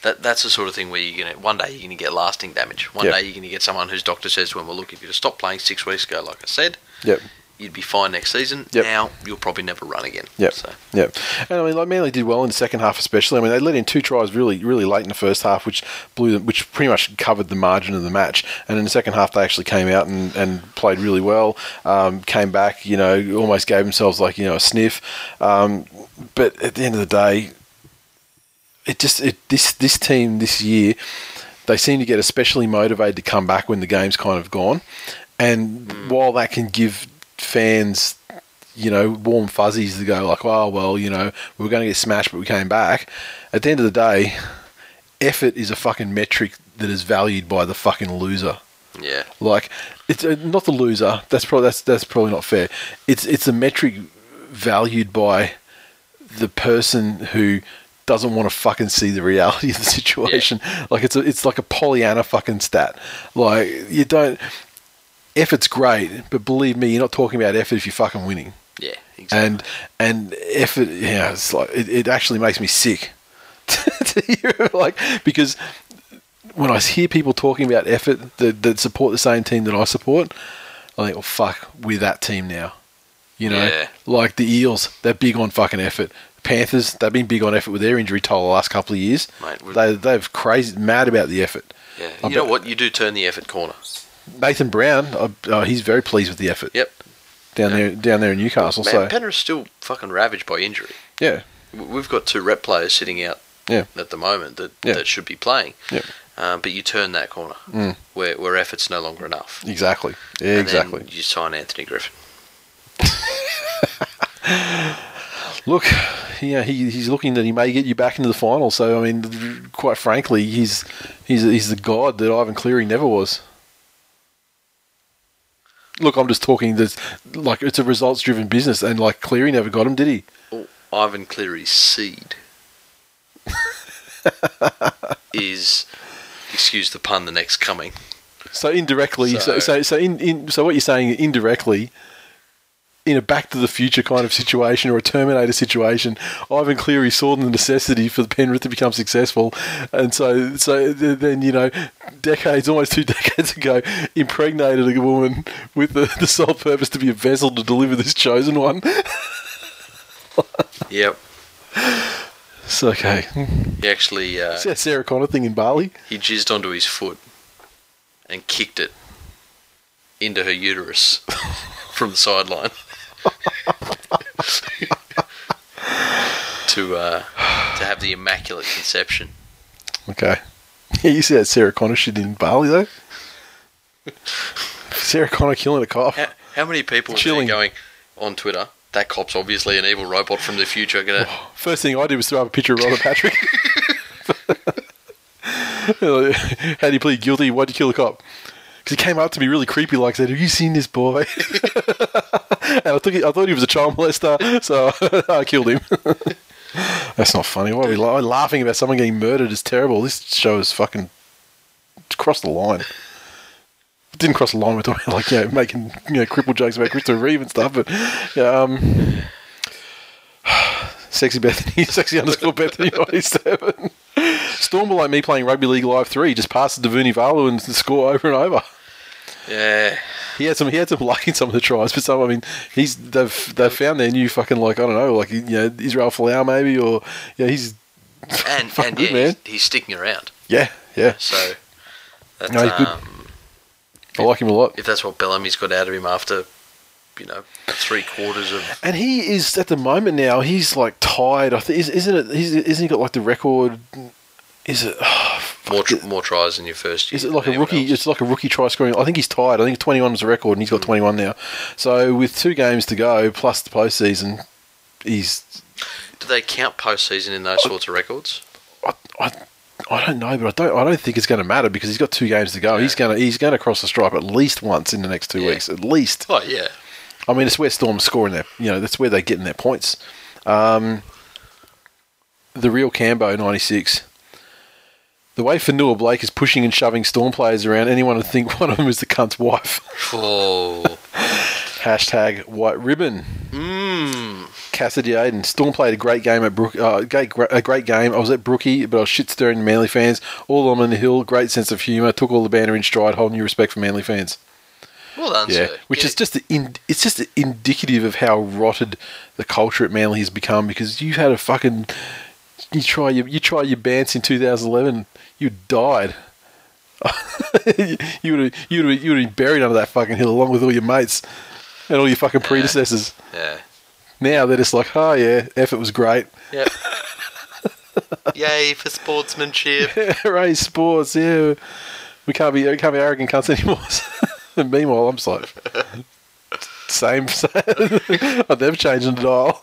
That 0.03 0.23
that's 0.23 0.41
the 0.43 0.49
sort 0.49 0.67
of 0.69 0.73
thing 0.75 0.89
where 0.89 1.01
you're 1.01 1.17
gonna 1.25 1.37
one 1.39 1.57
day 1.57 1.69
you're 1.71 1.81
gonna 1.83 1.95
get 1.95 2.13
lasting 2.13 2.53
damage. 2.53 2.83
One 2.95 3.05
Yeah. 3.05 3.11
day 3.13 3.21
you're 3.23 3.35
gonna 3.35 3.49
get 3.49 3.61
someone 3.61 3.89
whose 3.89 4.01
doctor 4.11 4.29
says 4.29 4.49
to 4.51 4.59
him, 4.59 4.65
"Well, 4.67 4.75
look, 4.75 4.93
if 4.93 5.01
you'd 5.03 5.13
stop 5.13 5.37
playing 5.37 5.59
six 5.59 5.85
weeks 5.85 6.05
ago, 6.05 6.21
like 6.21 6.41
I 6.43 6.47
said, 6.47 6.77
yep. 7.03 7.21
You'd 7.61 7.73
be 7.73 7.81
fine 7.81 8.11
next 8.11 8.31
season. 8.31 8.67
Yep. 8.71 8.83
Now 8.83 9.09
you'll 9.25 9.37
probably 9.37 9.63
never 9.63 9.85
run 9.85 10.05
again." 10.05 10.25
Yep. 10.37 10.53
So 10.53 10.73
Yep. 10.93 11.15
And 11.49 11.59
I 11.59 11.65
mean, 11.65 11.75
like 11.75 11.87
Manly 11.87 12.11
did 12.11 12.23
well 12.23 12.43
in 12.43 12.49
the 12.49 12.53
second 12.53 12.79
half, 12.81 12.99
especially. 12.99 13.39
I 13.39 13.41
mean, 13.41 13.51
they 13.51 13.59
let 13.59 13.75
in 13.75 13.85
two 13.85 14.01
tries 14.01 14.33
really, 14.33 14.63
really 14.63 14.85
late 14.85 15.03
in 15.03 15.09
the 15.09 15.15
first 15.15 15.43
half, 15.43 15.65
which 15.65 15.83
blew 16.15 16.33
them, 16.33 16.45
which 16.45 16.71
pretty 16.71 16.89
much 16.89 17.15
covered 17.17 17.49
the 17.49 17.55
margin 17.55 17.95
of 17.95 18.03
the 18.03 18.09
match. 18.09 18.43
And 18.67 18.77
in 18.77 18.83
the 18.83 18.89
second 18.89 19.13
half, 19.13 19.33
they 19.33 19.43
actually 19.43 19.65
came 19.65 19.87
out 19.87 20.07
and, 20.07 20.35
and 20.35 20.75
played 20.75 20.99
really 20.99 21.21
well. 21.21 21.57
Um, 21.85 22.21
came 22.21 22.51
back, 22.51 22.85
you 22.85 22.97
know, 22.97 23.35
almost 23.37 23.67
gave 23.67 23.85
themselves 23.85 24.19
like 24.19 24.37
you 24.37 24.45
know 24.45 24.55
a 24.55 24.59
sniff. 24.59 25.01
Um, 25.41 25.85
but 26.35 26.61
at 26.61 26.75
the 26.75 26.83
end 26.83 26.95
of 26.95 26.99
the 26.99 27.05
day, 27.05 27.51
it 28.85 28.99
just 28.99 29.21
it 29.21 29.37
this 29.49 29.73
this 29.73 29.97
team 29.97 30.39
this 30.39 30.61
year 30.61 30.95
they 31.67 31.77
seem 31.77 31.99
to 31.99 32.05
get 32.05 32.19
especially 32.19 32.67
motivated 32.67 33.15
to 33.15 33.21
come 33.21 33.47
back 33.47 33.69
when 33.69 33.79
the 33.79 33.87
game's 33.87 34.17
kind 34.17 34.39
of 34.39 34.51
gone. 34.51 34.81
And 35.39 36.11
while 36.11 36.33
that 36.33 36.51
can 36.51 36.67
give 36.67 37.07
fans, 37.41 38.15
you 38.75 38.89
know, 38.91 39.09
warm 39.09 39.47
fuzzies 39.47 39.97
to 39.97 40.05
go 40.05 40.25
like, 40.27 40.45
oh 40.45 40.69
well, 40.69 40.97
you 40.97 41.09
know, 41.09 41.31
we 41.57 41.63
were 41.63 41.69
going 41.69 41.81
to 41.81 41.87
get 41.87 41.97
smashed, 41.97 42.31
but 42.31 42.39
we 42.39 42.45
came 42.45 42.67
back. 42.67 43.09
At 43.51 43.63
the 43.63 43.71
end 43.71 43.79
of 43.79 43.83
the 43.83 43.91
day, 43.91 44.33
effort 45.19 45.55
is 45.55 45.71
a 45.71 45.75
fucking 45.75 46.13
metric 46.13 46.53
that 46.77 46.89
is 46.89 47.03
valued 47.03 47.47
by 47.47 47.65
the 47.65 47.73
fucking 47.73 48.13
loser. 48.13 48.59
yeah, 48.99 49.23
Like, 49.39 49.69
it's 50.07 50.23
uh, 50.23 50.35
not 50.41 50.65
the 50.65 50.71
loser. 50.71 51.21
That's 51.29 51.45
probably 51.45 51.67
that's 51.67 51.81
that's 51.81 52.03
probably 52.03 52.31
not 52.31 52.43
fair. 52.43 52.69
It's 53.07 53.25
it's 53.25 53.47
a 53.47 53.53
metric 53.53 53.95
valued 54.49 55.13
by 55.13 55.53
the 56.37 56.47
person 56.47 57.19
who 57.19 57.61
doesn't 58.05 58.35
want 58.35 58.49
to 58.49 58.55
fucking 58.55 58.89
see 58.89 59.09
the 59.09 59.21
reality 59.21 59.69
of 59.69 59.77
the 59.77 59.83
situation. 59.99 60.59
Like 60.89 61.03
it's 61.03 61.15
a, 61.15 61.19
it's 61.19 61.45
like 61.45 61.57
a 61.57 61.63
Pollyanna 61.63 62.23
fucking 62.23 62.59
stat. 62.61 62.97
Like 63.35 63.67
you 63.89 64.05
don't. 64.05 64.39
Effort's 65.35 65.67
great, 65.67 66.23
but 66.29 66.43
believe 66.45 66.75
me, 66.77 66.91
you're 66.91 67.01
not 67.01 67.11
talking 67.11 67.41
about 67.41 67.55
effort 67.55 67.75
if 67.75 67.85
you're 67.85 67.93
fucking 67.93 68.25
winning. 68.25 68.53
yeah, 68.79 68.95
exactly. 69.17 69.37
And 69.47 69.63
and 69.99 70.35
effort, 70.51 70.89
yeah, 70.89 71.31
it's 71.31 71.53
like 71.53 71.69
it, 71.73 71.87
it 71.89 72.07
actually 72.07 72.39
makes 72.39 72.59
me 72.59 72.67
sick 72.67 73.11
to 73.67 74.21
hear 74.27 74.69
like 74.73 74.97
because 75.23 75.55
when 76.55 76.69
I 76.69 76.79
hear 76.79 77.07
people 77.07 77.31
talking 77.33 77.65
about 77.65 77.87
effort 77.87 78.37
that, 78.37 78.61
that 78.63 78.79
support 78.79 79.11
the 79.13 79.17
same 79.17 79.43
team 79.45 79.63
that 79.65 79.75
I 79.75 79.85
support, 79.85 80.33
I 80.97 81.05
think, 81.05 81.15
well, 81.15 81.21
fuck, 81.21 81.69
we're 81.81 81.99
that 81.99 82.21
team 82.21 82.47
now. 82.49 82.73
You 83.37 83.49
know, 83.51 83.63
Yeah. 83.65 83.87
like 84.05 84.35
the 84.35 84.45
Eels, 84.51 84.89
they're 85.01 85.13
big 85.13 85.37
on 85.37 85.49
fucking 85.49 85.79
effort. 85.79 86.11
Panthers, 86.43 86.93
they've 86.95 87.13
been 87.13 87.25
big 87.27 87.41
on 87.43 87.55
effort 87.55 87.71
with 87.71 87.81
their 87.81 87.97
injury 87.97 88.19
toll 88.19 88.47
the 88.47 88.53
last 88.53 88.67
couple 88.69 88.93
of 88.93 88.99
years. 88.99 89.27
Mate, 89.41 89.59
they 89.73 89.95
they've 89.95 90.33
crazy 90.33 90.77
mad 90.77 91.07
about 91.07 91.29
the 91.29 91.41
effort. 91.41 91.73
yeah. 91.99 92.09
I 92.23 92.27
You 92.27 92.35
know 92.35 92.41
bet- 92.43 92.49
what? 92.51 92.65
You 92.65 92.75
do 92.75 92.89
turn 92.89 93.13
the 93.13 93.25
effort 93.25 93.47
corner. 93.47 93.73
Nathan 94.39 94.69
Brown, 94.69 95.07
uh, 95.07 95.29
uh, 95.49 95.63
he's 95.65 95.81
very 95.81 96.01
pleased 96.03 96.29
with 96.29 96.37
the 96.37 96.49
effort 96.49 96.71
Yep. 96.73 96.91
down 97.55 97.71
there 97.71 97.91
down 97.91 98.21
there 98.21 98.31
in 98.33 98.37
Newcastle. 98.39 98.83
Man, 98.83 98.91
so 98.93 99.07
Penrith's 99.07 99.37
still 99.37 99.65
fucking 99.81 100.09
ravaged 100.09 100.45
by 100.45 100.57
injury. 100.59 100.91
yeah, 101.19 101.41
We've 101.73 102.09
got 102.09 102.25
two 102.25 102.41
rep 102.41 102.63
players 102.63 102.93
sitting 102.93 103.23
out 103.23 103.39
Yeah. 103.67 103.85
at 103.97 104.09
the 104.09 104.17
moment 104.17 104.57
that, 104.57 104.71
Yeah. 104.83 104.93
that 104.93 105.07
should 105.07 105.25
be 105.25 105.35
playing. 105.37 105.73
Yeah. 105.91 106.01
Um, 106.37 106.59
but 106.61 106.71
you 106.71 106.81
turn 106.81 107.11
that 107.13 107.29
corner 107.29 107.55
Mm. 107.71 107.95
where, 108.13 108.35
where 108.37 108.55
effort's 108.57 108.89
no 108.89 108.99
longer 108.99 109.25
enough. 109.25 109.63
exactly, 109.67 110.15
yeah, 110.41 110.57
exactly. 110.59 111.05
You 111.09 111.21
sign 111.23 111.53
Anthony 111.53 111.85
Griffin. 111.85 112.11
Look, 115.67 115.85
yeah, 116.41 116.63
he, 116.63 116.89
he's 116.89 117.07
looking 117.07 117.35
that 117.35 117.45
he 117.45 117.51
may 117.51 117.71
get 117.71 117.85
you 117.85 117.93
back 117.93 118.17
into 118.17 118.27
the 118.27 118.33
final. 118.33 118.71
So 118.71 118.99
I 118.99 119.11
mean, 119.11 119.69
quite 119.73 119.97
frankly, 119.97 120.45
he's 120.45 120.83
he's 121.25 121.43
he's 121.43 121.69
the 121.69 121.75
god 121.75 122.17
that 122.17 122.31
Ivan 122.33 122.55
Cleary 122.55 122.85
never 122.85 123.05
was. 123.05 123.41
Look, 126.01 126.15
I'm 126.17 126.27
just 126.27 126.43
talking 126.43 126.75
this 126.75 126.97
like 127.33 127.61
it's 127.61 127.79
a 127.79 127.83
results 127.83 128.21
driven 128.21 128.47
business, 128.47 128.81
and 128.83 128.99
like 128.99 129.21
Cleary 129.21 129.51
never 129.51 129.69
got 129.69 129.87
him, 129.87 129.95
did 129.95 130.07
he? 130.07 130.23
Oh, 130.51 130.67
Ivan 130.91 131.25
Cleary's 131.25 131.69
seed 131.69 132.35
is, 135.33 135.85
excuse 136.53 136.89
the 136.91 136.99
pun, 136.99 137.25
the 137.25 137.31
next 137.31 137.57
coming. 137.57 137.93
So 138.51 138.69
indirectly, 138.69 139.31
so 139.33 139.39
So- 139.39 139.59
so, 139.59 139.81
so 139.81 139.97
in, 139.97 140.19
in 140.19 140.47
so 140.49 140.65
what 140.65 140.75
you're 140.75 140.81
saying 140.81 141.15
indirectly, 141.19 141.91
in 143.05 143.17
a 143.17 143.21
Back 143.21 143.49
to 143.49 143.57
the 143.57 143.67
Future 143.67 144.03
kind 144.03 144.25
of 144.25 144.33
situation 144.33 144.91
or 144.91 144.97
a 144.97 145.01
Terminator 145.01 145.53
situation, 145.53 146.17
Ivan 146.51 146.77
Cleary 146.77 147.09
saw 147.09 147.35
the 147.35 147.49
necessity 147.49 148.07
for 148.07 148.21
the 148.21 148.27
Penrith 148.27 148.61
to 148.61 148.69
become 148.69 148.91
successful, 148.91 149.53
and 149.91 150.13
so 150.13 150.55
so 150.55 150.93
then 150.93 151.41
you 151.41 151.51
know, 151.51 151.69
decades, 152.21 152.69
almost 152.69 152.91
two 152.91 153.03
decades 153.05 153.57
ago, 153.57 153.81
impregnated 154.15 154.95
a 154.95 155.01
woman 155.01 155.45
with 155.73 155.93
the, 155.93 156.13
the 156.19 156.27
sole 156.27 156.53
purpose 156.53 156.89
to 156.89 156.99
be 156.99 157.09
a 157.09 157.13
vessel 157.13 157.49
to 157.51 157.63
deliver 157.63 157.95
this 157.95 158.13
chosen 158.13 158.59
one. 158.59 158.81
Yep. 160.89 161.17
It's 162.63 162.83
okay. 162.83 163.25
He 163.81 163.87
actually 163.87 164.41
uh, 164.41 164.59
that 164.63 164.77
Sarah 164.77 165.03
Connor 165.03 165.27
thing 165.27 165.45
in 165.45 165.53
Bali? 165.53 165.91
he 166.09 166.17
jizzed 166.17 166.53
onto 166.53 166.69
his 166.69 166.85
foot 166.85 167.17
and 168.29 168.45
kicked 168.47 168.79
it 168.79 168.91
into 170.19 170.43
her 170.43 170.51
uterus 170.51 171.17
from 171.93 172.11
the 172.11 172.17
sideline 172.17 172.69
to 176.67 176.95
uh, 176.95 177.19
to 177.77 177.85
have 177.85 177.99
the 177.99 178.11
immaculate 178.11 178.65
conception. 178.65 179.29
Okay. 180.09 180.37
Yeah, 181.03 181.11
you 181.11 181.21
see 181.21 181.35
that 181.35 181.45
Sarah 181.45 181.71
Connor 181.71 181.95
shit 181.95 182.17
in 182.17 182.33
Bali 182.33 182.69
though. 182.69 182.87
Sarah 184.91 185.29
Connor 185.29 185.55
killing 185.55 185.83
a 185.83 185.87
cop. 185.87 186.15
How, 186.15 186.27
how 186.55 186.65
many 186.65 186.83
people 186.83 187.15
are 187.15 187.17
Chilling. 187.17 187.47
going 187.47 187.71
on 188.17 188.35
Twitter? 188.35 188.69
That 188.93 189.07
cop's 189.07 189.35
obviously 189.35 189.77
an 189.77 189.85
evil 189.85 190.05
robot 190.05 190.39
from 190.39 190.57
the 190.57 190.65
future. 190.65 191.03
Gonna 191.03 191.25
First 191.53 191.81
thing 191.81 191.97
I 191.97 192.07
did 192.07 192.17
was 192.17 192.29
throw 192.29 192.41
up 192.41 192.47
a 192.47 192.49
picture 192.49 192.73
of 192.73 192.79
Robert 192.79 192.99
Patrick. 192.99 193.35
How 196.79 196.87
do 196.87 196.93
you 196.93 196.99
plead 196.99 197.21
guilty? 197.21 197.51
Why'd 197.51 197.69
you 197.69 197.73
kill 197.73 197.87
the 197.87 197.93
cop? 197.93 198.21
Because 198.83 198.97
he 198.97 199.03
came 199.03 199.19
up 199.19 199.31
to 199.31 199.39
me 199.39 199.47
really 199.47 199.65
creepy, 199.65 199.97
like 199.97 200.15
said, 200.15 200.29
"Have 200.29 200.39
you 200.39 200.47
seen 200.47 200.73
this 200.73 200.87
boy?" 200.87 201.25
and 202.63 202.87
I, 202.87 202.99
took 202.99 203.13
it, 203.13 203.23
I 203.23 203.31
thought 203.31 203.47
he 203.47 203.53
was 203.53 203.63
a 203.63 203.67
child 203.67 203.95
molester, 203.95 204.63
so 204.63 204.91
I 205.29 205.45
killed 205.45 205.69
him. 205.69 205.81
That's 207.15 207.33
not 207.33 207.45
funny. 207.45 207.73
Why 207.73 207.85
are 207.85 207.89
we 207.89 207.95
la- 207.95 208.19
laughing 208.19 208.61
about 208.61 208.75
someone 208.75 208.97
getting 208.97 209.19
murdered? 209.19 209.51
Is 209.51 209.61
terrible. 209.61 210.01
This 210.01 210.21
show 210.23 210.57
is 210.57 210.71
fucking 210.71 211.09
crossed 212.17 212.43
the 212.43 212.49
line. 212.49 212.81
It 214.13 214.19
didn't 214.19 214.35
cross 214.35 214.51
the 214.51 214.57
line. 214.57 214.75
We're 214.75 214.81
talking 214.81 215.13
like 215.13 215.31
know 215.31 215.49
making 215.51 215.91
you 216.09 216.15
know 216.15 216.25
cripple 216.25 216.55
jokes 216.55 216.77
about 216.77 216.89
Christopher 216.89 217.19
Reeve 217.19 217.41
and 217.41 217.49
stuff, 217.49 217.73
but 217.73 217.89
yeah, 218.35 218.61
um, 218.61 219.23
Sexy 221.11 221.39
Bethany, 221.39 221.85
sexy 221.89 222.19
underscore 222.19 222.53
Bethany 222.53 222.89
ninety 222.97 223.21
seven. 223.21 223.91
Storm 224.55 224.89
like 224.89 225.09
me 225.11 225.21
playing 225.21 225.45
rugby 225.45 225.67
league 225.67 225.83
live 225.83 226.07
three, 226.07 226.33
just 226.33 226.49
passes 226.49 226.81
to 226.81 226.89
Vunivalu 226.89 227.47
and 227.49 227.61
score 227.61 228.13
over 228.13 228.27
and 228.27 228.35
over. 228.37 228.61
yeah, 229.47 229.97
He 230.37 230.45
had 230.45 230.55
some, 230.57 230.69
he 230.69 230.77
had 230.77 230.87
some 230.89 230.99
luck 230.99 231.27
in 231.27 231.33
some 231.33 231.49
of 231.49 231.53
the 231.53 231.59
tries, 231.61 231.91
but 231.93 232.03
some, 232.03 232.21
I 232.21 232.27
mean, 232.27 232.43
he's 232.73 232.95
they've 232.95 233.53
they've 233.55 233.73
found 233.73 233.99
their 233.99 234.09
new 234.11 234.29
fucking 234.29 234.57
like 234.57 234.79
I 234.79 234.83
don't 234.83 234.93
know, 234.95 235.13
like 235.15 235.31
you 235.31 235.41
know 235.41 235.73
Israel 235.79 236.09
Folau 236.11 236.45
maybe, 236.45 236.77
or 236.77 237.01
yeah, 237.37 237.47
he's 237.47 237.73
and 238.47 238.71
and 238.77 238.95
good, 238.95 239.09
yeah, 239.09 239.13
man. 239.13 239.35
he's, 239.43 239.53
he's 239.53 239.63
sticking 239.63 239.95
around. 239.95 240.31
yeah, 240.47 240.69
yeah, 240.95 241.15
So 241.17 241.53
that's, 242.39 242.51
No, 242.53 242.63
he's 242.63 242.71
good. 242.73 242.87
um, 242.87 243.27
I 244.19 244.23
like 244.23 244.39
him 244.39 244.49
a 244.49 244.53
lot. 244.53 244.77
if 244.77 244.85
that's 244.85 245.03
what 245.03 245.17
Bellamy's 245.17 245.55
got 245.55 245.71
out 245.71 245.87
of 245.87 245.93
him 245.93 246.05
after, 246.05 246.45
you 247.21 247.27
know, 247.27 247.43
three 247.67 248.01
quarters 248.01 248.51
of 248.51 248.79
And 248.81 248.95
he 248.95 249.31
is 249.31 249.55
at 249.57 249.67
the 249.67 249.77
moment 249.77 250.17
now. 250.17 250.41
He's 250.41 250.75
like 250.75 250.95
tied. 250.99 251.53
I 251.53 251.59
think 251.59 251.77
is, 251.77 251.87
isn't 251.87 252.15
it? 252.15 252.35
He's, 252.35 252.55
isn't 252.55 252.83
he 252.83 252.87
got 252.87 252.99
like 252.99 253.11
the 253.11 253.21
record? 253.21 253.79
Is 254.65 254.83
it? 254.83 254.97
more 255.71 255.83
tr- 255.83 256.05
more 256.05 256.23
tries 256.23 256.57
in 256.57 256.65
your 256.65 256.75
first 256.75 257.11
year. 257.11 257.17
Is 257.17 257.23
it 257.23 257.31
like 257.31 257.45
a 257.45 257.57
rookie? 257.57 257.83
else. 257.83 257.91
It's 257.91 258.07
like 258.07 258.21
a 258.21 258.25
rookie 258.25 258.49
try 258.49 258.67
scoring. 258.69 258.95
I 258.95 259.05
think 259.05 259.17
he's 259.17 259.27
tied. 259.27 259.61
I 259.61 259.65
think 259.65 259.77
21 259.77 260.11
was 260.11 260.21
the 260.21 260.27
record, 260.27 260.53
and 260.53 260.61
he's 260.61 260.71
got 260.71 260.77
hmm. 260.77 260.85
21 260.85 261.15
now. 261.15 261.35
So 261.75 262.15
with 262.15 262.35
two 262.35 262.55
games 262.55 262.87
to 262.87 262.95
go 262.95 263.29
plus 263.29 263.61
the 263.61 263.69
postseason, 263.69 264.45
he's. 265.03 265.61
Do 266.19 266.27
they 266.27 266.41
count 266.41 266.77
postseason 266.77 267.29
in 267.29 267.43
those 267.43 267.61
sorts 267.63 267.87
of 267.87 267.93
records? 267.93 268.41
I, 268.83 268.93
I, 269.19 269.31
I 269.89 270.05
don't 270.05 270.19
know, 270.19 270.37
but 270.37 270.59
I 270.59 270.65
don't. 270.65 270.77
I 270.77 270.83
don't 270.83 270.99
think 270.99 271.17
it's 271.17 271.25
going 271.27 271.39
to 271.39 271.43
matter 271.43 271.69
because 271.69 271.89
he's 271.89 271.97
got 271.97 272.11
two 272.11 272.27
games 272.27 272.53
to 272.53 272.59
go. 272.59 272.77
He's 272.77 272.95
going 272.95 273.15
to. 273.15 273.23
He's 273.23 273.37
going 273.37 273.51
to 273.51 273.57
cross 273.57 273.81
the 273.81 273.87
stripe 273.87 274.13
at 274.13 274.23
least 274.23 274.61
once 274.61 274.93
in 274.93 275.01
the 275.01 275.07
next 275.07 275.29
two 275.29 275.41
Yeah. 275.41 275.49
weeks. 275.49 275.69
At 275.69 275.83
least. 275.83 276.25
Oh 276.29 276.41
yeah, 276.43 276.67
I 277.27 277.33
mean, 277.33 277.47
it's 277.47 277.59
where 277.59 277.69
Storm's 277.69 278.03
scoring 278.03 278.33
their. 278.33 278.45
You 278.59 278.71
know, 278.71 278.79
that's 278.79 278.99
where 278.99 279.09
they're 279.09 279.21
getting 279.21 279.45
their 279.45 279.53
points. 279.53 279.97
Um, 280.45 281.03
the 282.53 282.71
real 282.71 282.91
Cambo 282.91 283.37
96. 283.37 284.03
The 285.35 285.43
way 285.43 285.57
Fonua 285.57 285.97
Blake 285.97 286.23
is 286.23 286.29
pushing 286.29 286.65
and 286.65 286.73
shoving 286.73 287.03
Storm 287.05 287.31
players 287.31 287.65
around, 287.65 287.87
anyone 287.87 288.17
would 288.17 288.25
think 288.25 288.59
one 288.59 288.69
of 288.69 288.77
them 288.77 288.87
is 288.87 288.99
the 288.99 289.05
cunt's 289.05 289.39
wife. 289.39 289.79
oh, 290.13 290.83
Hashtag 291.81 292.47
white 292.47 292.79
ribbon. 292.79 293.23
mm. 293.51 294.47
Cassidy 294.71 295.11
Aiden. 295.11 295.45
Storm 295.45 295.73
played 295.73 295.93
a 295.93 295.97
great 295.97 296.23
game 296.23 296.43
at 296.43 296.55
Brook. 296.55 296.75
Uh, 296.75 297.01
great, 297.01 297.31
a 297.49 297.61
great 297.61 297.85
game. 297.85 298.13
I 298.13 298.17
was 298.17 298.29
at 298.29 298.43
Brookie, 298.43 298.85
but 298.85 298.97
I 298.97 298.99
was 299.01 299.09
shit 299.09 299.29
stirring 299.29 299.63
Manly 299.63 299.87
fans. 299.87 300.21
All 300.47 300.67
on 300.69 300.89
the 300.89 300.95
hill. 300.95 301.23
Great 301.23 301.51
sense 301.51 301.71
of 301.71 301.81
humour. 301.81 302.11
Took 302.11 302.31
all 302.31 302.43
the 302.43 302.49
banner 302.49 302.75
in 302.75 302.83
stride. 302.83 303.15
Whole 303.15 303.29
new 303.29 303.43
respect 303.43 303.73
for 303.73 303.79
Manly 303.79 304.01
fans. 304.01 304.37
Well 305.17 305.31
done, 305.33 305.49
Yeah, 305.49 305.67
sir. 305.67 305.77
which 305.87 306.01
Yeah. 306.01 306.07
is 306.07 306.15
just 306.15 306.37
in, 306.49 306.75
it's 306.87 307.01
just 307.03 307.21
indicative 307.35 308.03
of 308.03 308.15
how 308.15 308.39
rotted 308.39 308.97
the 309.37 309.43
culture 309.45 309.85
at 309.85 309.91
Manly 309.91 310.19
has 310.19 310.29
become. 310.29 310.67
Because 310.67 311.01
you 311.01 311.13
had 311.13 311.31
a 311.31 311.37
fucking 311.37 311.87
you 312.71 312.81
try 312.81 313.09
your 313.09 313.27
you 313.27 313.39
try 313.39 313.61
your 313.63 313.77
bants 313.77 314.15
in 314.15 314.21
2011, 314.21 315.05
you 315.37 315.51
died. 315.67 316.15
you 317.77 317.97
would 318.37 318.53
have 318.53 318.53
you 318.69 318.85
would 318.85 319.01
you 319.01 319.11
would 319.13 319.23
been 319.25 319.29
buried 319.33 319.61
under 319.63 319.73
that 319.73 319.87
fucking 319.87 320.17
hill 320.17 320.29
along 320.29 320.51
with 320.51 320.61
all 320.63 320.71
your 320.71 320.83
mates 320.83 321.21
and 321.89 321.97
all 321.97 322.07
your 322.07 322.15
fucking 322.15 322.41
predecessors. 322.41 323.13
yeah, 323.33 323.57
Now 324.19 324.45
they're 324.45 324.57
just 324.57 324.73
like, 324.73 324.95
oh 324.95 325.13
yeah, 325.13 325.47
effort 325.55 325.77
was 325.77 325.91
great. 325.91 326.27
yep. 326.51 326.69
Yay 328.35 328.73
for 328.75 328.89
sportsmanship. 328.89 329.89
Hooray, 330.23 330.53
sports, 330.53 331.15
yeah. 331.15 331.55
We 332.25 332.33
can't 332.33 332.53
be 332.53 332.65
we 332.67 332.77
can't 332.77 332.93
be 332.93 332.99
arrogant 332.99 333.29
cunts 333.31 333.49
anymore. 333.49 333.79
meanwhile, 334.71 335.07
I'm 335.09 335.15
just 335.15 335.27
like, 335.27 335.53
same. 336.87 337.27
same. 337.27 337.51
I've 338.49 338.59
never 338.59 338.75
changed 338.75 339.07
the 339.07 339.11
dial. 339.21 339.59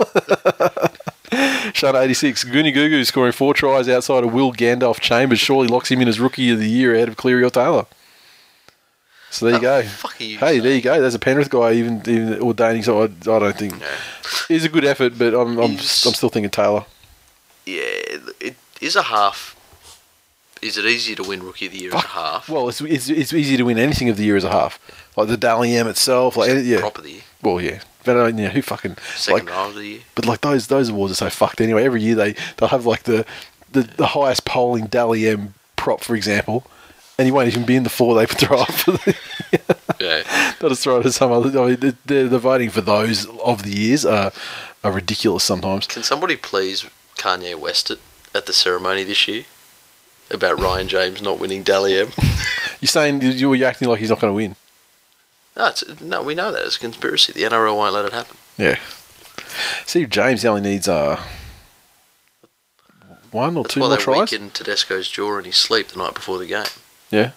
Shut 1.75 1.95
86. 1.95 2.45
Gooney 2.45 2.73
Gugu 2.75 3.05
scoring 3.05 3.33
four 3.33 3.53
tries 3.55 3.89
outside 3.89 4.25
of 4.25 4.33
Will 4.33 4.53
Gandalf 4.53 4.99
Chambers 5.01 5.39
surely 5.39 5.69
locks 5.69 5.91
him 5.91 6.01
in 6.01 6.09
as 6.09 6.19
rookie 6.19 6.51
of 6.51 6.59
the 6.59 6.69
year 6.69 6.95
ahead 6.95 7.09
of 7.09 7.17
Cleary 7.17 7.43
or 7.45 7.51
Taylor. 7.51 7.85
So 9.31 9.45
there 9.45 9.57
you 9.57 9.61
go. 9.61 9.83
Fuck 9.83 10.19
you 10.21 10.39
Hey, 10.39 10.59
there 10.59 10.75
you 10.75 10.81
go. 10.81 10.99
There's 11.03 11.15
a 11.15 11.19
Penrith 11.19 11.51
guy 11.51 11.73
even, 11.75 11.99
even 12.07 12.41
ordaining. 12.41 12.83
So 12.83 13.03
I, 13.03 13.05
I 13.05 13.09
don't 13.39 13.57
think 13.59 13.79
Yeah. 13.79 13.87
it's 14.49 14.65
a 14.65 14.71
good 14.71 14.87
effort, 14.87 15.19
but 15.19 15.35
I'm 15.35 15.59
I'm, 15.59 15.73
I'm 15.73 15.79
still 15.79 16.31
thinking 16.31 16.49
Taylor. 16.51 16.87
Yeah, 17.67 17.83
it 18.41 18.57
is 18.81 18.97
a 18.97 19.03
half. 19.03 19.55
Is 20.63 20.77
it 20.77 20.85
easier 20.85 21.17
to 21.17 21.23
win 21.23 21.43
Rookie 21.43 21.67
of 21.67 21.73
the 21.73 21.79
Year 21.79 21.95
as 21.95 22.05
a 22.05 22.09
half? 22.09 22.49
Well, 22.49 22.69
it's, 22.69 22.81
it's 22.81 23.09
it's 23.09 23.33
easy 23.33 23.57
to 23.57 23.65
win 23.65 23.79
anything 23.79 24.09
of 24.09 24.17
the 24.17 24.25
year 24.25 24.37
as 24.37 24.45
a 24.45 24.51
half, 24.51 24.81
like 25.17 25.29
the 25.29 25.37
Dally 25.37 25.75
M 25.77 25.87
itself. 25.87 26.37
Like 26.37 26.51
yeah, 26.65 26.81
Prop 26.81 26.99
of 26.99 27.05
the 27.05 27.13
Year, 27.13 27.23
well 27.43 27.61
yeah, 27.61 27.81
but 28.05 28.17
uh, 28.17 28.27
yeah, 28.27 28.49
who 28.49 28.63
fucking 28.63 28.97
second 29.15 29.47
like, 29.47 29.55
row 29.55 29.69
of 29.69 29.75
the 29.75 29.87
Year. 29.87 30.01
but 30.15 30.27
like 30.27 30.41
those 30.41 30.67
those 30.67 30.89
awards 30.89 31.13
are 31.13 31.17
so 31.17 31.31
fucked 31.31 31.61
anyway. 31.61 31.85
Every 31.85 32.03
year 32.03 32.15
they 32.15 32.35
they'll 32.57 32.69
have 32.69 32.87
like 32.87 33.05
the 33.05 33.25
the, 33.73 33.83
the 33.83 34.07
highest 34.09 34.45
polling 34.45 34.87
Dally 34.87 35.29
M 35.29 35.55
prop, 35.77 36.01
for 36.01 36.17
example, 36.17 36.65
and 37.19 37.27
you 37.27 37.35
won't 37.35 37.49
even 37.49 37.65
be 37.65 37.77
in 37.77 37.83
the 37.83 37.91
four 37.91 38.15
they 38.15 38.27
throw 38.27 38.59
up. 38.59 38.73
For 38.73 38.93
the, 38.93 39.17
Yeah, 40.01 40.55
they'll 40.61 40.71
just 40.71 40.83
throw 40.83 41.01
it 41.01 41.03
to 41.05 41.13
some 41.13 41.33
other. 41.33 41.49
I 41.61 41.67
mean, 41.67 41.81
the, 41.81 41.97
the, 42.07 42.29
the 42.29 42.39
voting 42.39 42.71
for 42.71 42.81
those 42.81 43.27
of 43.27 43.63
the 43.63 43.71
years 43.71 44.05
are 44.05 44.33
are 44.85 44.93
ridiculous 44.93 45.45
sometimes. 45.45 45.87
can 45.87 46.03
somebody 46.03 46.37
please 46.37 46.87
Kanye 47.17 47.59
West 47.59 47.91
it 47.91 47.99
at 48.35 48.47
the 48.47 48.53
ceremony 48.53 49.03
this 49.05 49.27
year 49.27 49.45
about 50.31 50.61
Ryan 50.61 50.89
James 50.89 51.23
not 51.23 51.39
winning 51.39 51.63
Dally 51.63 51.99
M? 51.99 52.09
You're 52.81 52.89
saying 52.89 53.23
you 53.23 53.53
you're 53.55 53.69
acting 53.69 53.89
like 53.89 53.99
he's 53.99 54.11
not 54.11 54.21
going 54.21 54.31
to 54.31 54.37
win. 54.37 54.57
No, 55.57 55.67
it's, 55.67 56.01
no, 56.01 56.23
we 56.23 56.37
know 56.37 56.53
that 56.53 56.65
it's 56.65 56.77
a 56.77 56.81
conspiracy. 56.81 57.33
The 57.33 57.43
NRL 57.43 57.77
won't 57.77 57.93
let 57.93 58.05
it 58.05 58.13
happen. 58.13 58.37
Yeah. 58.57 58.79
See, 59.85 60.07
James 60.07 60.45
only 60.45 60.61
needs 60.61 60.87
uh 60.89 61.21
one 63.33 63.57
or 63.57 63.65
That's 63.65 63.75
two 63.75 63.81
why 63.81 63.89
more 63.89 63.97
they 63.97 64.03
tries. 64.03 64.31
Tedesco's 64.31 65.09
jaw 65.09 65.39
in 65.39 65.45
his 65.45 65.57
sleep 65.57 65.89
the 65.89 65.99
night 65.99 66.15
before 66.15 66.39
the 66.39 66.47
game. 66.47 66.65
Yeah. 67.11 67.33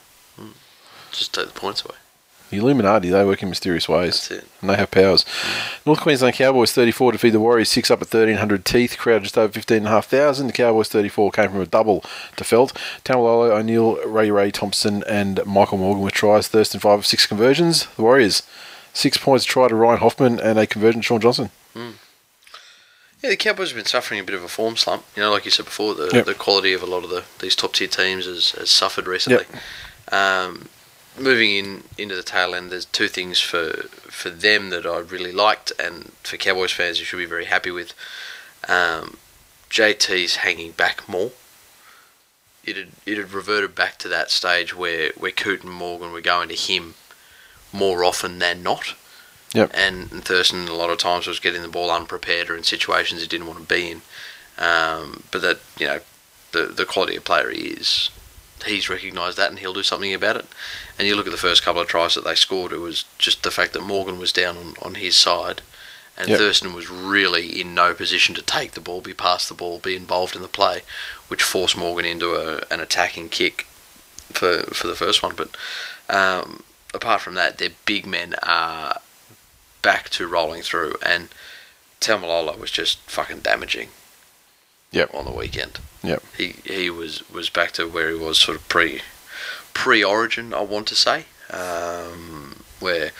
Just 1.11 1.33
take 1.33 1.47
the 1.47 1.59
points 1.59 1.83
away. 1.83 1.95
The 2.51 2.57
Illuminati, 2.57 3.09
they 3.09 3.25
work 3.25 3.41
in 3.41 3.49
mysterious 3.49 3.87
ways. 3.89 4.27
That's 4.27 4.43
it. 4.43 4.47
And 4.61 4.69
they 4.69 4.75
have 4.75 4.91
powers. 4.91 5.25
North 5.85 6.01
Queensland 6.01 6.35
Cowboys 6.35 6.71
34 6.73 7.13
defeat 7.13 7.29
the 7.31 7.39
Warriors 7.39 7.69
6 7.69 7.89
up 7.89 8.01
at 8.01 8.13
1300 8.13 8.63
teeth. 8.65 8.97
Crowd 8.97 9.23
just 9.23 9.37
over 9.37 9.51
15,500. 9.53 10.47
The 10.47 10.53
Cowboys 10.53 10.89
34 10.89 11.31
came 11.31 11.49
from 11.51 11.61
a 11.61 11.65
double 11.65 12.01
to 12.35 12.43
Feldt. 12.43 12.73
Taumalolo, 13.03 13.51
O'Neill, 13.51 13.95
Ray 14.05 14.29
Ray 14.29 14.51
Thompson, 14.51 15.03
and 15.07 15.39
Michael 15.45 15.77
Morgan 15.79 16.03
with 16.03 16.13
tries. 16.13 16.47
Thurston 16.49 16.79
5 16.79 16.99
of 16.99 17.05
6 17.05 17.25
conversions. 17.25 17.87
The 17.95 18.01
Warriors 18.03 18.43
6 18.93 19.17
points 19.17 19.45
try 19.45 19.67
to 19.69 19.75
Ryan 19.75 19.99
Hoffman 19.99 20.39
and 20.39 20.59
a 20.59 20.67
conversion 20.67 21.01
to 21.01 21.05
Shaun 21.05 21.21
Johnson. 21.21 21.49
Yeah, 21.75 23.29
the 23.29 23.37
Cowboys 23.37 23.69
have 23.69 23.77
been 23.77 23.85
suffering 23.85 24.19
a 24.19 24.23
bit 24.23 24.35
of 24.35 24.43
a 24.43 24.47
form 24.47 24.75
slump. 24.75 25.05
You 25.15 25.21
know, 25.21 25.31
like 25.31 25.45
you 25.45 25.51
said 25.51 25.65
before, 25.65 25.93
the, 25.93 26.09
Yep. 26.11 26.25
the 26.25 26.33
quality 26.33 26.73
of 26.73 26.81
a 26.81 26.87
lot 26.87 27.03
of 27.03 27.09
the 27.11 27.23
these 27.39 27.55
top 27.55 27.73
tier 27.73 27.87
teams 27.87 28.25
has, 28.25 28.51
has 28.51 28.69
suffered 28.71 29.07
recently. 29.07 29.45
Um, 30.11 30.67
moving 31.17 31.51
in 31.51 31.83
into 31.97 32.15
the 32.15 32.23
tail 32.23 32.55
end, 32.55 32.71
there's 32.71 32.85
two 32.85 33.07
things 33.07 33.39
for 33.39 33.73
for 34.09 34.29
them 34.29 34.69
that 34.69 34.85
I 34.85 34.99
really 34.99 35.31
liked, 35.31 35.71
and 35.79 36.11
for 36.23 36.37
Cowboys 36.37 36.71
fans, 36.71 36.99
you 36.99 37.05
should 37.05 37.17
be 37.17 37.25
very 37.25 37.45
happy 37.45 37.71
with. 37.71 37.93
Um, 38.67 39.17
JT's 39.71 40.37
hanging 40.37 40.71
back 40.71 41.07
more. 41.07 41.31
It 42.63 42.75
had, 42.75 42.89
it 43.05 43.17
had 43.17 43.31
reverted 43.31 43.73
back 43.73 43.97
to 43.99 44.07
that 44.09 44.29
stage 44.29 44.75
where 44.75 45.11
where 45.17 45.31
Coote 45.31 45.63
and 45.63 45.73
Morgan 45.73 46.11
were 46.11 46.21
going 46.21 46.49
to 46.49 46.55
him 46.55 46.95
more 47.73 48.03
often 48.03 48.39
than 48.39 48.61
not. 48.61 48.95
Yep. 49.53 49.71
And 49.73 50.09
Thurston 50.23 50.67
a 50.67 50.73
lot 50.73 50.89
of 50.89 50.97
times 50.97 51.27
was 51.27 51.39
getting 51.39 51.61
the 51.61 51.67
ball 51.67 51.91
unprepared 51.91 52.49
or 52.49 52.55
in 52.55 52.63
situations 52.63 53.21
he 53.21 53.27
didn't 53.27 53.47
want 53.47 53.59
to 53.59 53.65
be 53.65 53.91
in. 53.91 54.01
Um, 54.57 55.23
but 55.31 55.41
that 55.41 55.59
you 55.79 55.87
know, 55.87 55.99
the 56.51 56.65
the 56.65 56.85
quality 56.85 57.15
of 57.15 57.23
player 57.23 57.49
he 57.49 57.67
is, 57.67 58.09
he's 58.65 58.89
recognised 58.89 59.37
that 59.37 59.49
and 59.49 59.59
he'll 59.59 59.73
do 59.73 59.83
something 59.83 60.13
about 60.13 60.35
it. 60.35 60.45
And 61.01 61.07
you 61.07 61.15
look 61.15 61.25
at 61.25 61.31
the 61.31 61.37
first 61.37 61.63
couple 61.63 61.81
of 61.81 61.87
tries 61.87 62.13
that 62.13 62.25
they 62.25 62.35
scored, 62.35 62.71
it 62.71 62.77
was 62.77 63.05
just 63.17 63.41
the 63.41 63.49
fact 63.49 63.73
that 63.73 63.81
Morgan 63.81 64.19
was 64.19 64.31
down 64.31 64.55
on, 64.55 64.75
on 64.83 64.93
his 64.93 65.15
side, 65.15 65.63
and 66.15 66.29
Yep. 66.29 66.37
Thurston 66.37 66.75
was 66.75 66.91
really 66.91 67.59
in 67.59 67.73
no 67.73 67.95
position 67.95 68.35
to 68.35 68.41
take 68.43 68.73
the 68.73 68.81
ball, 68.81 69.01
be 69.01 69.15
past 69.15 69.49
the 69.49 69.55
ball, 69.55 69.79
be 69.79 69.95
involved 69.95 70.35
in 70.35 70.43
the 70.43 70.47
play, 70.47 70.83
which 71.27 71.41
forced 71.41 71.75
Morgan 71.75 72.05
into 72.05 72.35
a, 72.35 72.63
an 72.71 72.81
attacking 72.81 73.29
kick 73.29 73.65
for 74.31 74.61
for 74.75 74.85
the 74.85 74.93
first 74.95 75.23
one. 75.23 75.33
But 75.35 75.49
um, 76.07 76.61
apart 76.93 77.21
from 77.21 77.33
that, 77.33 77.57
their 77.57 77.71
big 77.85 78.05
men 78.05 78.35
are 78.43 79.01
back 79.81 80.11
to 80.11 80.27
rolling 80.27 80.61
through, 80.61 80.97
and 81.03 81.29
Taumalolo 81.99 82.59
was 82.59 82.69
just 82.69 82.99
fucking 83.09 83.39
damaging. 83.39 83.89
Yep. 84.91 85.15
On 85.15 85.25
the 85.25 85.31
weekend. 85.31 85.79
Yep. 86.03 86.21
He 86.37 86.55
he 86.63 86.91
was 86.91 87.27
was 87.27 87.49
back 87.49 87.71
to 87.71 87.87
where 87.87 88.11
he 88.11 88.15
was 88.15 88.37
sort 88.37 88.57
of 88.57 88.69
pre 88.69 89.01
pre 89.73 90.03
Origin, 90.03 90.53
I 90.53 90.61
want 90.61 90.87
to 90.87 90.95
say, 90.95 91.25
um, 91.49 92.63
where 92.79 93.11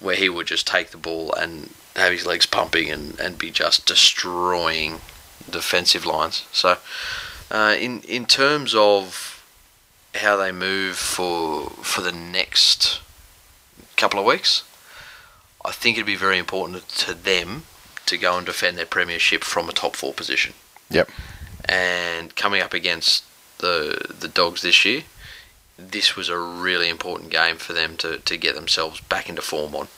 where 0.00 0.16
he 0.16 0.28
would 0.28 0.48
just 0.48 0.66
take 0.66 0.90
the 0.90 0.96
ball 0.96 1.32
and 1.34 1.70
have 1.94 2.12
his 2.12 2.26
legs 2.26 2.46
pumping 2.46 2.90
and, 2.90 3.18
and 3.20 3.38
be 3.38 3.50
just 3.50 3.86
destroying 3.86 5.00
defensive 5.48 6.04
lines. 6.04 6.44
So, 6.52 6.78
uh, 7.50 7.76
in 7.78 8.00
in 8.02 8.26
terms 8.26 8.74
of 8.74 9.44
how 10.14 10.36
they 10.36 10.52
move 10.52 10.96
for 10.96 11.70
for 11.82 12.00
the 12.00 12.12
next 12.12 13.00
couple 13.96 14.18
of 14.18 14.26
weeks, 14.26 14.64
I 15.64 15.72
think 15.72 15.96
it'd 15.96 16.06
be 16.06 16.16
very 16.16 16.38
important 16.38 16.88
to 16.88 17.14
them 17.14 17.64
to 18.06 18.18
go 18.18 18.36
and 18.36 18.44
defend 18.44 18.76
their 18.76 18.86
premiership 18.86 19.44
from 19.44 19.68
a 19.68 19.72
top 19.72 19.96
four 19.96 20.12
position. 20.12 20.54
Yep. 20.90 21.08
And 21.64 22.34
coming 22.34 22.60
up 22.60 22.74
against 22.74 23.24
the 23.58 24.14
the 24.18 24.28
Dogs 24.28 24.62
this 24.62 24.84
year, 24.84 25.02
this 25.78 26.16
was 26.16 26.28
a 26.28 26.38
really 26.38 26.88
important 26.88 27.30
game 27.30 27.56
for 27.56 27.72
them 27.72 27.96
to, 27.98 28.18
to 28.18 28.36
get 28.36 28.54
themselves 28.54 29.00
back 29.00 29.28
into 29.28 29.42
form 29.42 29.74
on. 29.74 29.88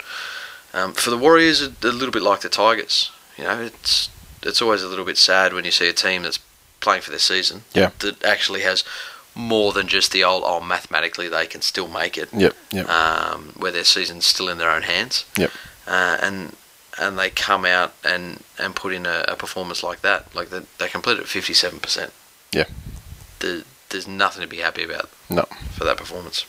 Um, 0.73 0.93
for 0.93 1.09
the 1.09 1.17
Warriors, 1.17 1.61
a, 1.61 1.67
a 1.83 1.89
little 1.91 2.11
bit 2.11 2.21
like 2.21 2.41
the 2.41 2.49
Tigers. 2.49 3.11
You 3.37 3.43
know, 3.45 3.61
it's 3.61 4.09
it's 4.43 4.61
always 4.61 4.83
a 4.83 4.87
little 4.87 5.05
bit 5.05 5.17
sad 5.17 5.53
when 5.53 5.65
you 5.65 5.71
see 5.71 5.87
a 5.89 5.93
team 5.93 6.23
that's 6.23 6.39
playing 6.79 7.01
for 7.01 7.09
their 7.09 7.19
season 7.19 7.63
Yeah. 7.73 7.89
that 7.99 8.23
actually 8.23 8.61
has 8.61 8.83
more 9.33 9.73
than 9.73 9.87
just 9.87 10.11
the 10.11 10.23
old 10.23 10.43
oh 10.45 10.61
mathematically 10.61 11.27
they 11.27 11.45
can 11.47 11.61
still 11.61 11.87
make 11.87 12.17
it 12.17 12.29
Yep. 12.31 12.55
Yep. 12.71 12.87
um, 12.89 13.53
where 13.57 13.71
their 13.71 13.83
season's 13.83 14.25
still 14.25 14.47
in 14.49 14.57
their 14.59 14.69
own 14.69 14.83
hands. 14.83 15.25
Yep. 15.37 15.51
Uh, 15.87 16.17
and 16.21 16.55
and 16.97 17.17
they 17.19 17.29
come 17.29 17.65
out 17.65 17.93
and, 18.05 18.41
and 18.57 18.73
put 18.75 18.93
in 18.93 19.05
a, 19.05 19.25
a 19.27 19.35
performance 19.35 19.83
like 19.83 20.01
that. 20.01 20.33
Like 20.35 20.49
they, 20.49 20.61
they 20.77 20.87
completed 20.87 21.23
at 21.23 21.27
fifty 21.27 21.53
seven 21.53 21.79
percent. 21.79 22.13
Yeah. 22.53 22.65
There, 23.39 23.63
there's 23.89 24.07
nothing 24.07 24.41
to 24.41 24.47
be 24.47 24.57
happy 24.57 24.83
about 24.83 25.09
No. 25.29 25.43
for 25.73 25.83
that 25.83 25.97
performance. 25.97 26.45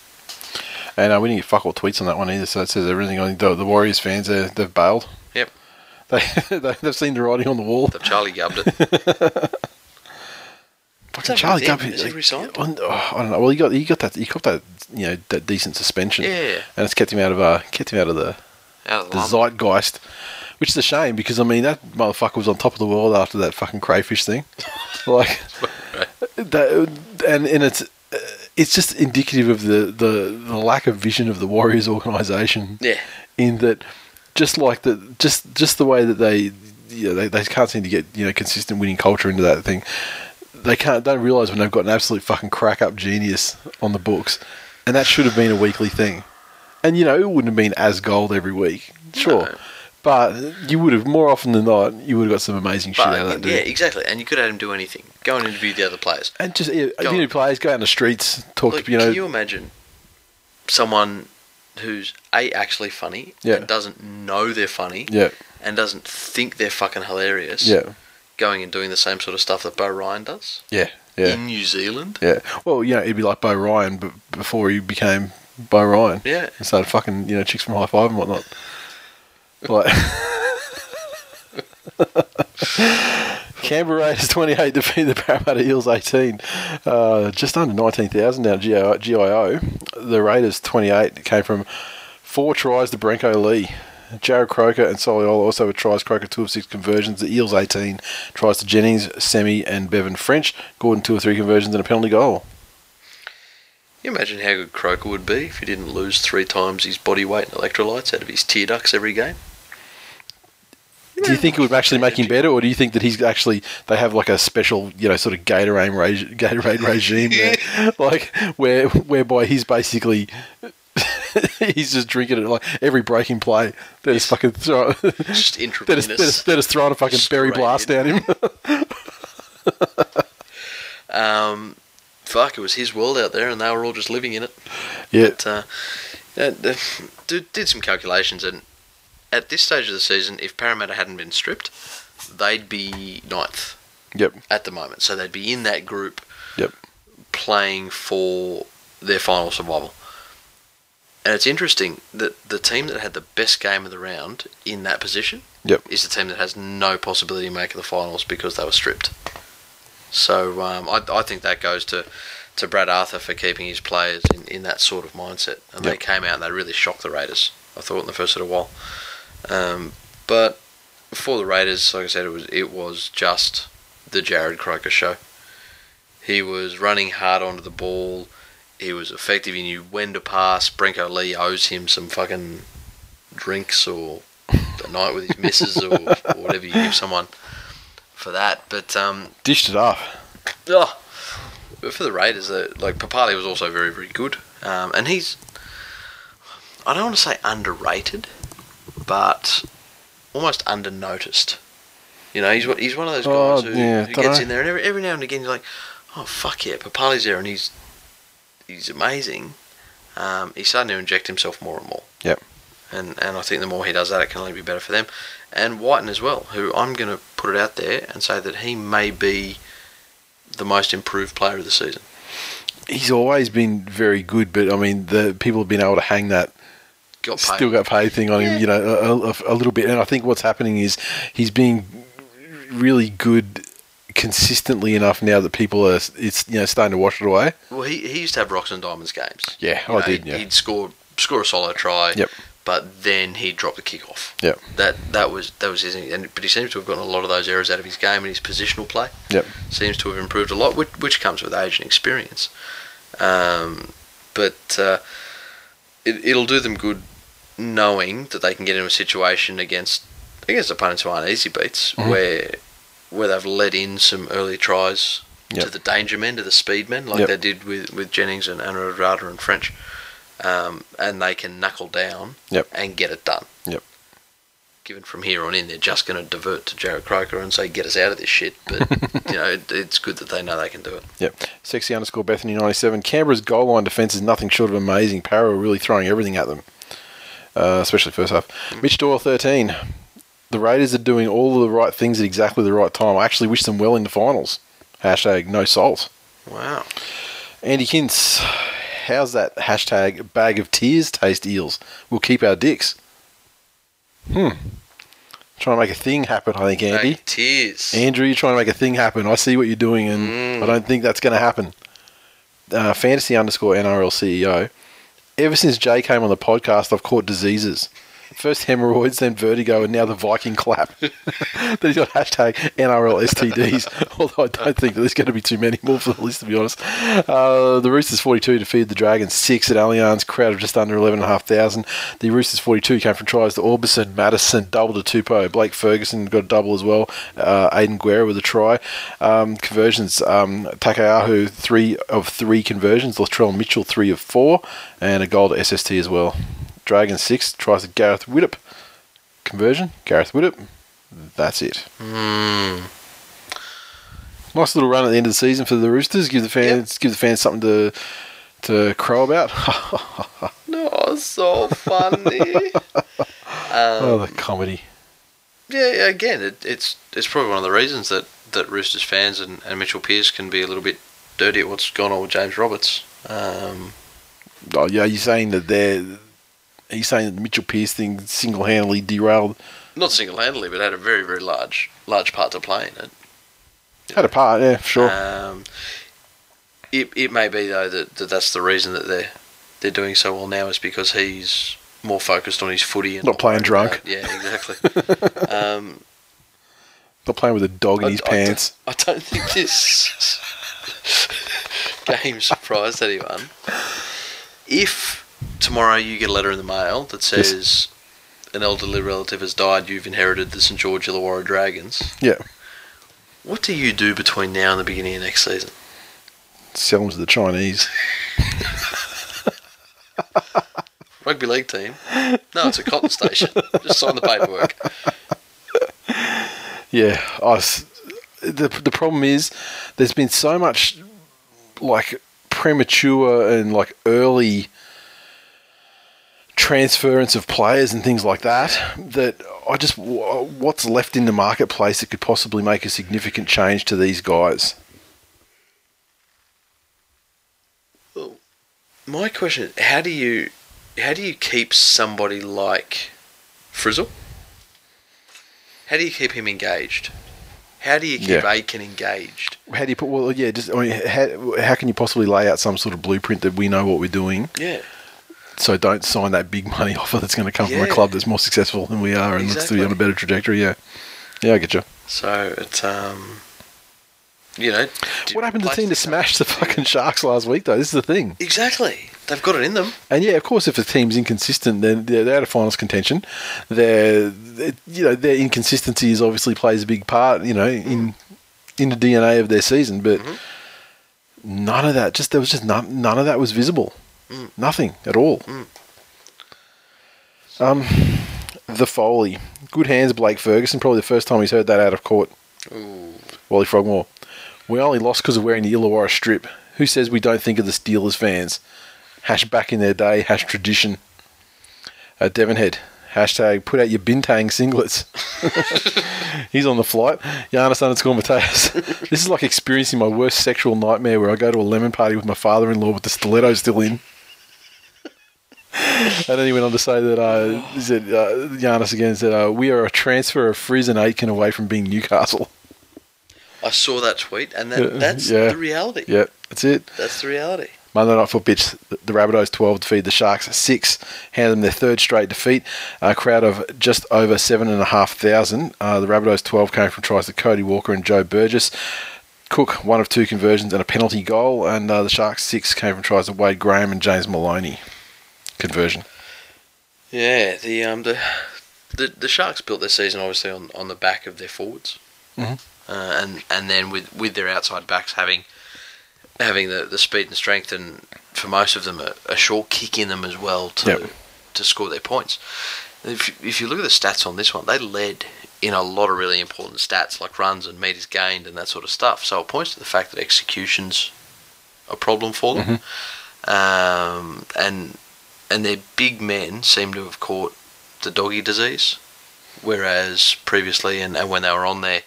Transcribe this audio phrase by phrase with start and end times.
[0.97, 2.89] And uh, we didn't get fuck all tweets on that one either, so that says
[2.89, 3.19] everything.
[3.21, 5.09] I think the, the Warriors fans, uh, they've bailed.
[5.35, 5.51] Yep.
[6.09, 6.21] They,
[6.61, 7.89] they, they've seen the writing on the wall.
[7.89, 8.65] They've Charlie gubbed it.
[11.13, 11.91] Fucking What's Charlie up with him?
[11.91, 11.95] Guppy.
[11.95, 12.53] Is he resigned?
[12.57, 13.41] Oh, I don't know.
[13.41, 14.63] Well, he got he got that he got that
[14.95, 16.61] you know that decent suspension, Yeah.
[16.77, 18.37] and it's kept him out of uh kept him out of the
[18.87, 19.59] Out of the the lump.
[19.59, 19.99] zeitgeist,
[20.59, 23.17] which is a shame because I mean that motherfucker was on top of the world
[23.17, 24.45] after that fucking crayfish thing,
[25.07, 25.41] like
[26.37, 26.89] that,
[27.27, 28.19] and and it's uh,
[28.57, 32.79] it's just indicative of the, the the lack of vision of the Warriors organisation.
[32.81, 33.01] Yeah.
[33.37, 33.85] in that
[34.35, 36.53] just like the just just the way that they
[36.89, 39.63] you know, they, they can't seem to get you know consistent winning culture into that
[39.65, 39.83] thing.
[40.55, 43.99] They can't don't realise when they've got an absolute fucking crack up genius on the
[43.99, 44.39] books,
[44.87, 46.25] and that should have been a weekly thing.
[46.83, 49.59] And you know it wouldn't have been as gold every week, sure, No.
[50.07, 53.05] But you would have more often than not you would have got some amazing shit
[53.05, 53.51] out of that dude.
[53.53, 54.05] yeah, exactly.
[54.07, 55.03] And you could have him do anything.
[55.25, 56.31] Go and interview the other players.
[56.39, 57.29] And just yeah, Go you know, on.
[57.29, 59.73] players go out in the streets, talk Look, to you know, can you imagine
[60.69, 61.27] someone
[61.81, 63.57] who's a actually funny Yeah.
[63.57, 65.31] and doesn't know they're funny yeah,
[65.61, 67.67] and doesn't think they're fucking hilarious?
[67.67, 67.95] yeah,
[68.37, 71.47] Going and doing the same sort of stuff that Bo Ryan does yeah, yeah, in
[71.47, 72.19] New Zealand.
[72.23, 72.39] yeah.
[72.65, 76.21] Well, you know, it'd be like Bo Ryan, but before he became Bo Ryan.
[76.25, 76.51] Yeah.
[76.59, 78.47] and started fucking you know chicks from high five and whatnot.
[79.69, 79.87] Like
[83.63, 86.41] Canberra Raiders twenty eight defeat the Parramatta Eels eighteen,
[86.85, 89.59] uh, just under nineteen thousand down GIO, GIO.
[89.97, 91.65] The Raiders twenty eight came from
[92.23, 93.69] four tries to Brenko Lee.
[94.21, 96.05] Jarrod Croker and Soliola also with tries.
[96.05, 97.21] Croker two of six conversions.
[97.21, 97.99] The Eels eighteen
[98.35, 100.55] tries to Jennings, Semi, and Bevan French.
[100.79, 102.45] Gordon two or three conversions and a penalty goal.
[104.05, 107.25] You imagine how good Croker would be if he didn't lose three times his body
[107.25, 109.35] weight and electrolytes out of his tear ducts every game?
[111.23, 113.21] Do you think it would actually make him better, or do you think that he's
[113.23, 117.93] actually they have like a special, you know, sort of Gatorade, reg- Gatorade regime there,
[117.99, 120.29] like where whereby he's basically
[121.59, 123.73] he's just drinking it like every breaking play.
[124.03, 126.07] They're just fucking throw, they're Just just, intravenous.
[126.07, 128.07] they're just, they're just throwing a fucking berry blast in.
[128.07, 128.85] down him.
[131.09, 131.77] Um,
[132.25, 134.55] fuck, it was his world out there, and they were all just living in it.
[135.11, 135.31] Yeah.
[135.31, 135.63] But, uh,
[137.27, 138.61] did some calculations, and
[139.33, 141.71] at this stage of the season, if Parramatta hadn't been stripped,
[142.37, 143.77] they'd be ninth
[144.15, 144.35] Yep.
[144.51, 145.03] at the moment.
[145.03, 146.21] So they'd be in that group
[146.57, 146.73] Yep.
[147.33, 148.67] playing for
[149.01, 149.93] their final survival.
[151.25, 154.85] And it's interesting that the team that had the best game of the round in
[154.85, 155.83] that position Yep.
[155.91, 159.11] is the team that has no possibility of making the finals because they were stripped.
[160.13, 162.07] So um, I, I think that goes to,
[162.55, 165.59] to Brad Arthur for keeping his players in, in that sort of mindset.
[165.75, 168.37] And they came out and they really shocked the Raiders, I thought, in the first
[168.37, 168.71] little while.
[169.49, 169.93] Um,
[170.27, 170.59] but
[171.13, 173.69] for the Raiders, like I said, it was it was just
[174.11, 175.17] the Jarrod Croker show.
[176.25, 178.29] He was running hard onto the ball.
[178.79, 179.55] He was effective.
[179.55, 180.69] He knew when to pass.
[180.69, 182.63] Brenko Lee owes him some fucking
[183.35, 187.27] drinks or a night with his missus or, or whatever you give someone
[188.15, 188.65] for that.
[188.69, 189.99] But um, Dished it up.
[190.69, 190.99] oh,
[191.81, 195.37] but for the Raiders, uh, like Papalii was also very very good, um, and he's
[196.87, 198.27] I don't want to say underrated,
[199.07, 199.65] but
[200.33, 201.57] almost undernoticed.
[202.35, 204.49] You know, he's one- he's one of those Oh, guys who, yeah, who gets in
[204.49, 205.65] there, and every, every now and again you're like,
[206.17, 207.71] oh fuck yeah, Papalii's there, and he's
[208.67, 209.55] he's amazing.
[210.17, 212.03] Um, he's starting to inject himself more and more.
[212.23, 212.43] Yep.
[212.93, 214.93] And and I think the more he does that, it can only be better for
[214.93, 215.07] them.
[215.53, 218.57] And Whiten as well, who I'm going to put it out there and say that
[218.57, 219.57] he may be
[220.57, 222.03] the most improved player of the season.
[222.89, 226.29] He's always been very good, but I mean, the people have been able to hang
[226.29, 226.53] that
[227.27, 227.57] Got paid.
[227.57, 229.91] still got paid thing on him, you know, a, a, a little bit.
[229.91, 230.97] And I think what's happening is
[231.33, 231.85] he's being
[232.71, 233.67] really good
[234.15, 237.53] consistently enough now that people are it's you know starting to wash it away.
[237.71, 239.57] Well, he, he used to have rocks and diamonds games.
[239.61, 240.37] Yeah, You I know, did, He'd, yeah.
[240.39, 242.13] he'd score score a solo try.
[242.17, 242.31] Yep.
[242.65, 244.35] But then he'd drop the kick off.
[244.43, 244.59] Yep.
[244.77, 245.95] That that was that was his.
[245.95, 247.97] And but he seems to have gotten a lot of those errors out of his
[247.97, 249.09] game and his positional play.
[249.31, 249.47] Yep.
[249.71, 252.49] Seems to have improved a lot, which, which comes with age and experience.
[253.21, 253.93] Um,
[254.35, 254.99] but uh,
[256.05, 257.03] it, it'll do them good
[257.59, 260.03] knowing that they can get into a situation against
[260.49, 262.09] against opponents who aren't easy beats, Mhm.
[262.11, 262.51] where
[263.11, 267.07] where they've let in some early tries to the danger men, to the speed men,
[267.07, 267.29] like Yep.
[267.29, 269.73] they did with, with Jennings and Radradra and French,
[270.43, 272.67] um, and they can knuckle down Yep.
[272.73, 273.45] and get it done.
[273.65, 273.83] Yep.
[274.85, 277.67] Given from here on in, they're just going to divert to Jarrod Croker and say,
[277.69, 278.89] "Get us out of this shit." But
[279.31, 281.05] you know, it, it's good that they know they can do it.
[281.19, 281.37] Yep.
[281.65, 283.03] Sexy underscore Bethany ninety seven.
[283.03, 285.23] Canberra's goal line defence is nothing short of amazing.
[285.23, 286.63] Para really throwing everything at them,
[287.57, 288.47] uh, especially first half.
[288.83, 289.75] Mitch Doyle thirteen.
[290.51, 293.17] The Raiders are doing all the right things at exactly the right time.
[293.17, 294.61] I actually wish them well in the finals.
[295.03, 296.09] Hashtag no salt.
[296.49, 296.85] Wow.
[297.63, 298.39] Andy Kintz,
[299.07, 301.81] how's that hashtag bag of tears taste eels?
[302.11, 302.95] We'll keep our dicks.
[304.33, 304.51] Hmm.
[305.59, 307.11] Trying to make a thing happen, I think, Andy.
[307.13, 307.95] Like tears.
[307.95, 309.27] Andrew, you're trying to make a thing happen.
[309.27, 310.63] I see what you're doing, and Mm.
[310.63, 311.73] I don't think that's going to happen.
[312.71, 314.69] Uh, fantasy underscore NRL CEO.
[315.39, 317.91] Ever since Jay came on the podcast, I've caught diseases.
[318.37, 320.95] First hemorrhoids, then vertigo, and now the Viking clap.
[320.99, 321.11] then
[321.81, 324.19] he's got hashtag NRL STDs.
[324.21, 326.47] Although I don't think there's going to be too many more for the list, to
[326.47, 326.79] be honest.
[327.27, 331.87] Uh, the Roosters 42 defeated the Dragons 6 at Allianz, crowd of just under 11,500.
[332.21, 335.51] The Roosters 42 came from tries to Aubusson, Madison, double to Tupou.
[335.51, 337.09] Blake Ferguson got a double as well.
[337.39, 338.79] Uh, Aidan Guerra with a try.
[339.19, 343.17] Um, conversions, um, Taukeiaho, three of three conversions.
[343.17, 344.61] Latrell Mitchell, three of four.
[345.01, 346.37] And a goal to SST as well.
[346.87, 348.55] Dragons 6 tries to Gareth Widdop.
[349.45, 350.59] Conversion, Gareth Widdop.
[351.37, 351.87] That's it.
[351.99, 352.85] Mm.
[354.55, 356.29] Nice little run at the end of the season for the Roosters.
[356.29, 357.93] Give the fans give the fans something to
[358.63, 359.51] to crow about.
[360.69, 362.41] No, so funny.
[363.71, 364.83] oh, um, the comedy.
[365.69, 369.39] yeah, yeah, again, it, it's it's probably one of the reasons that, that Roosters fans
[369.39, 370.99] and, and Mitchell Pearce can be a little bit
[371.39, 373.05] dirty at what's gone on with James Roberts.
[373.29, 373.93] Um,
[374.75, 376.05] Oh, yeah, you're saying that they're.
[376.91, 379.57] Are you saying that the Mitchell Pearce thing single handedly derailed?
[379.99, 383.11] not single handedly, but had a very very large large part to play in it.
[384.15, 385.11] Had a part, yeah, sure.
[385.11, 385.65] Um,
[386.93, 389.31] it it may be though that, that that's the reason that they're
[389.81, 393.39] they're doing so well now is because he's more focused on his footy and Not
[393.39, 394.03] playing drunk.
[394.03, 395.49] about- yeah, exactly.
[395.49, 396.01] um,
[397.27, 398.71] Not playing with a dog in I- his I pants.
[398.87, 400.41] don't- I don't think this
[402.23, 403.49] game surprised anyone.
[404.69, 405.26] If
[405.61, 407.89] tomorrow you get a letter in the mail that says
[408.55, 412.15] an elderly relative has died, you've inherited the St George Illawarra Dragons.
[412.21, 412.39] Yeah.
[413.43, 415.71] What do you do between now and the beginning of next season?
[416.75, 417.89] Sell them to the Chinese.
[421.25, 421.95] Rugby league team?
[422.55, 423.51] No, it's a cotton station.
[423.83, 424.75] Just sign the paperwork.
[426.91, 427.61] Yeah, I
[428.41, 429.51] the the problem is
[429.97, 430.99] there's been so much
[431.81, 432.21] like
[432.51, 434.69] premature and like early
[436.57, 438.79] transference of players and things like that.
[438.99, 439.37] That
[439.69, 443.97] I just what's left in the marketplace that could possibly make a significant change to
[443.97, 444.75] these guys.
[448.15, 448.37] Well,
[449.07, 450.51] my question is, how do you
[450.99, 453.11] how do you keep somebody like
[453.73, 454.09] Frizell?
[455.89, 457.13] How do you keep him engaged?
[457.81, 458.51] How do you keep Yeah.
[458.51, 459.59] Aitken engaged?
[459.73, 460.09] How do you put?
[460.09, 463.03] Well, yeah, just I mean, how, how can you possibly lay out some sort of
[463.03, 464.49] blueprint that we know what we're doing?
[464.59, 464.81] Yeah.
[465.59, 468.27] So don't sign that big money offer that's going to come from a club that's
[468.27, 470.61] more successful than we are and looks to be on a better trajectory.
[470.61, 470.75] Yeah,
[471.43, 471.83] yeah, I get you.
[472.07, 473.41] So it's um,
[474.59, 474.87] you know,
[475.33, 477.77] What happened to the team that smashed the fucking Sharks last week, though?
[477.77, 478.37] This is the thing.
[478.41, 479.11] Exactly.
[479.27, 479.93] They've got it in them.
[480.09, 483.25] And yeah, of course, if the team's inconsistent, then they're, they're out of finals contention.
[483.69, 484.33] Their,
[484.87, 488.15] you know, their inconsistency is obviously plays a big part, you know, in
[488.79, 490.01] in the DNA of their season.
[490.01, 490.21] But
[491.43, 493.93] none of that, just there was just none, none of that was visible.
[494.57, 495.41] Nothing at all.
[497.59, 497.85] Um,
[498.67, 499.39] the Foley,
[499.71, 500.81] good hands, Blake Ferguson.
[500.81, 502.31] Probably the first time he's heard that out of court.
[503.49, 504.07] Wally Frogmore.
[504.69, 506.47] We only lost because of wearing the Illawarra strip.
[506.77, 508.61] Who says we don't think of the Steelers fans?
[509.23, 510.99] Hash back in their day, hash tradition.
[512.21, 512.79] Uh, Devonhead.
[513.13, 515.07] Hashtag put out your Bintang singlets.
[516.53, 517.19] He's on the flight.
[517.51, 518.69] Giannis underscore Mateus.
[518.69, 522.15] this is like experiencing my worst sexual nightmare where I go to a lemon party
[522.15, 524.01] with my father in law with the stiletto still in.
[526.29, 529.33] And then he went on to say that, uh, he said, uh, Giannis again said,
[529.33, 532.49] uh, We are a transfer of Frizz and Aitken away from being Newcastle.
[533.63, 535.49] I saw that tweet, and Yeah, that, that's yeah.
[535.49, 536.05] the reality.
[536.07, 536.87] Yeah, that's it.
[536.97, 537.69] That's the reality.
[537.95, 540.99] Monday Night Foot pitch, the Rabbitohs 12 defeated the Sharks 6,
[541.33, 542.63] handed them their third straight defeat.
[543.01, 545.75] A crowd of just over 7,500.
[545.81, 548.71] Uh, the Rabbitohs 12 came from tries to Cody Walker and Joe Burgess.
[549.49, 551.67] Cook, one of two conversions and a penalty goal.
[551.67, 554.79] And uh, the Sharks 6 came from tries to Wade Graham and James Maloney.
[555.59, 556.05] Conversion.
[557.11, 558.19] Yeah, the um the
[558.97, 561.99] the, the Sharks built their season obviously on, on the back of their forwards,
[562.37, 562.59] Mhm.
[562.89, 562.93] uh,
[563.23, 565.45] and and then with, with their outside backs having
[566.41, 568.01] having the, the speed and strength, and
[568.33, 571.11] for most of them a, a short kick in them as well to Yep.
[571.55, 572.39] to score their points.
[573.05, 575.27] If if you look at the stats on this one, they led
[575.63, 578.85] in a lot of really important stats like runs and meters gained and that sort
[578.85, 579.25] of stuff.
[579.25, 581.11] So it points to the fact that execution's
[581.89, 582.81] a problem for them,
[583.49, 584.99] um, and
[585.51, 587.57] and their big men seem to have caught
[588.03, 588.97] the doggy disease,
[589.63, 592.03] whereas previously and, and when they were on their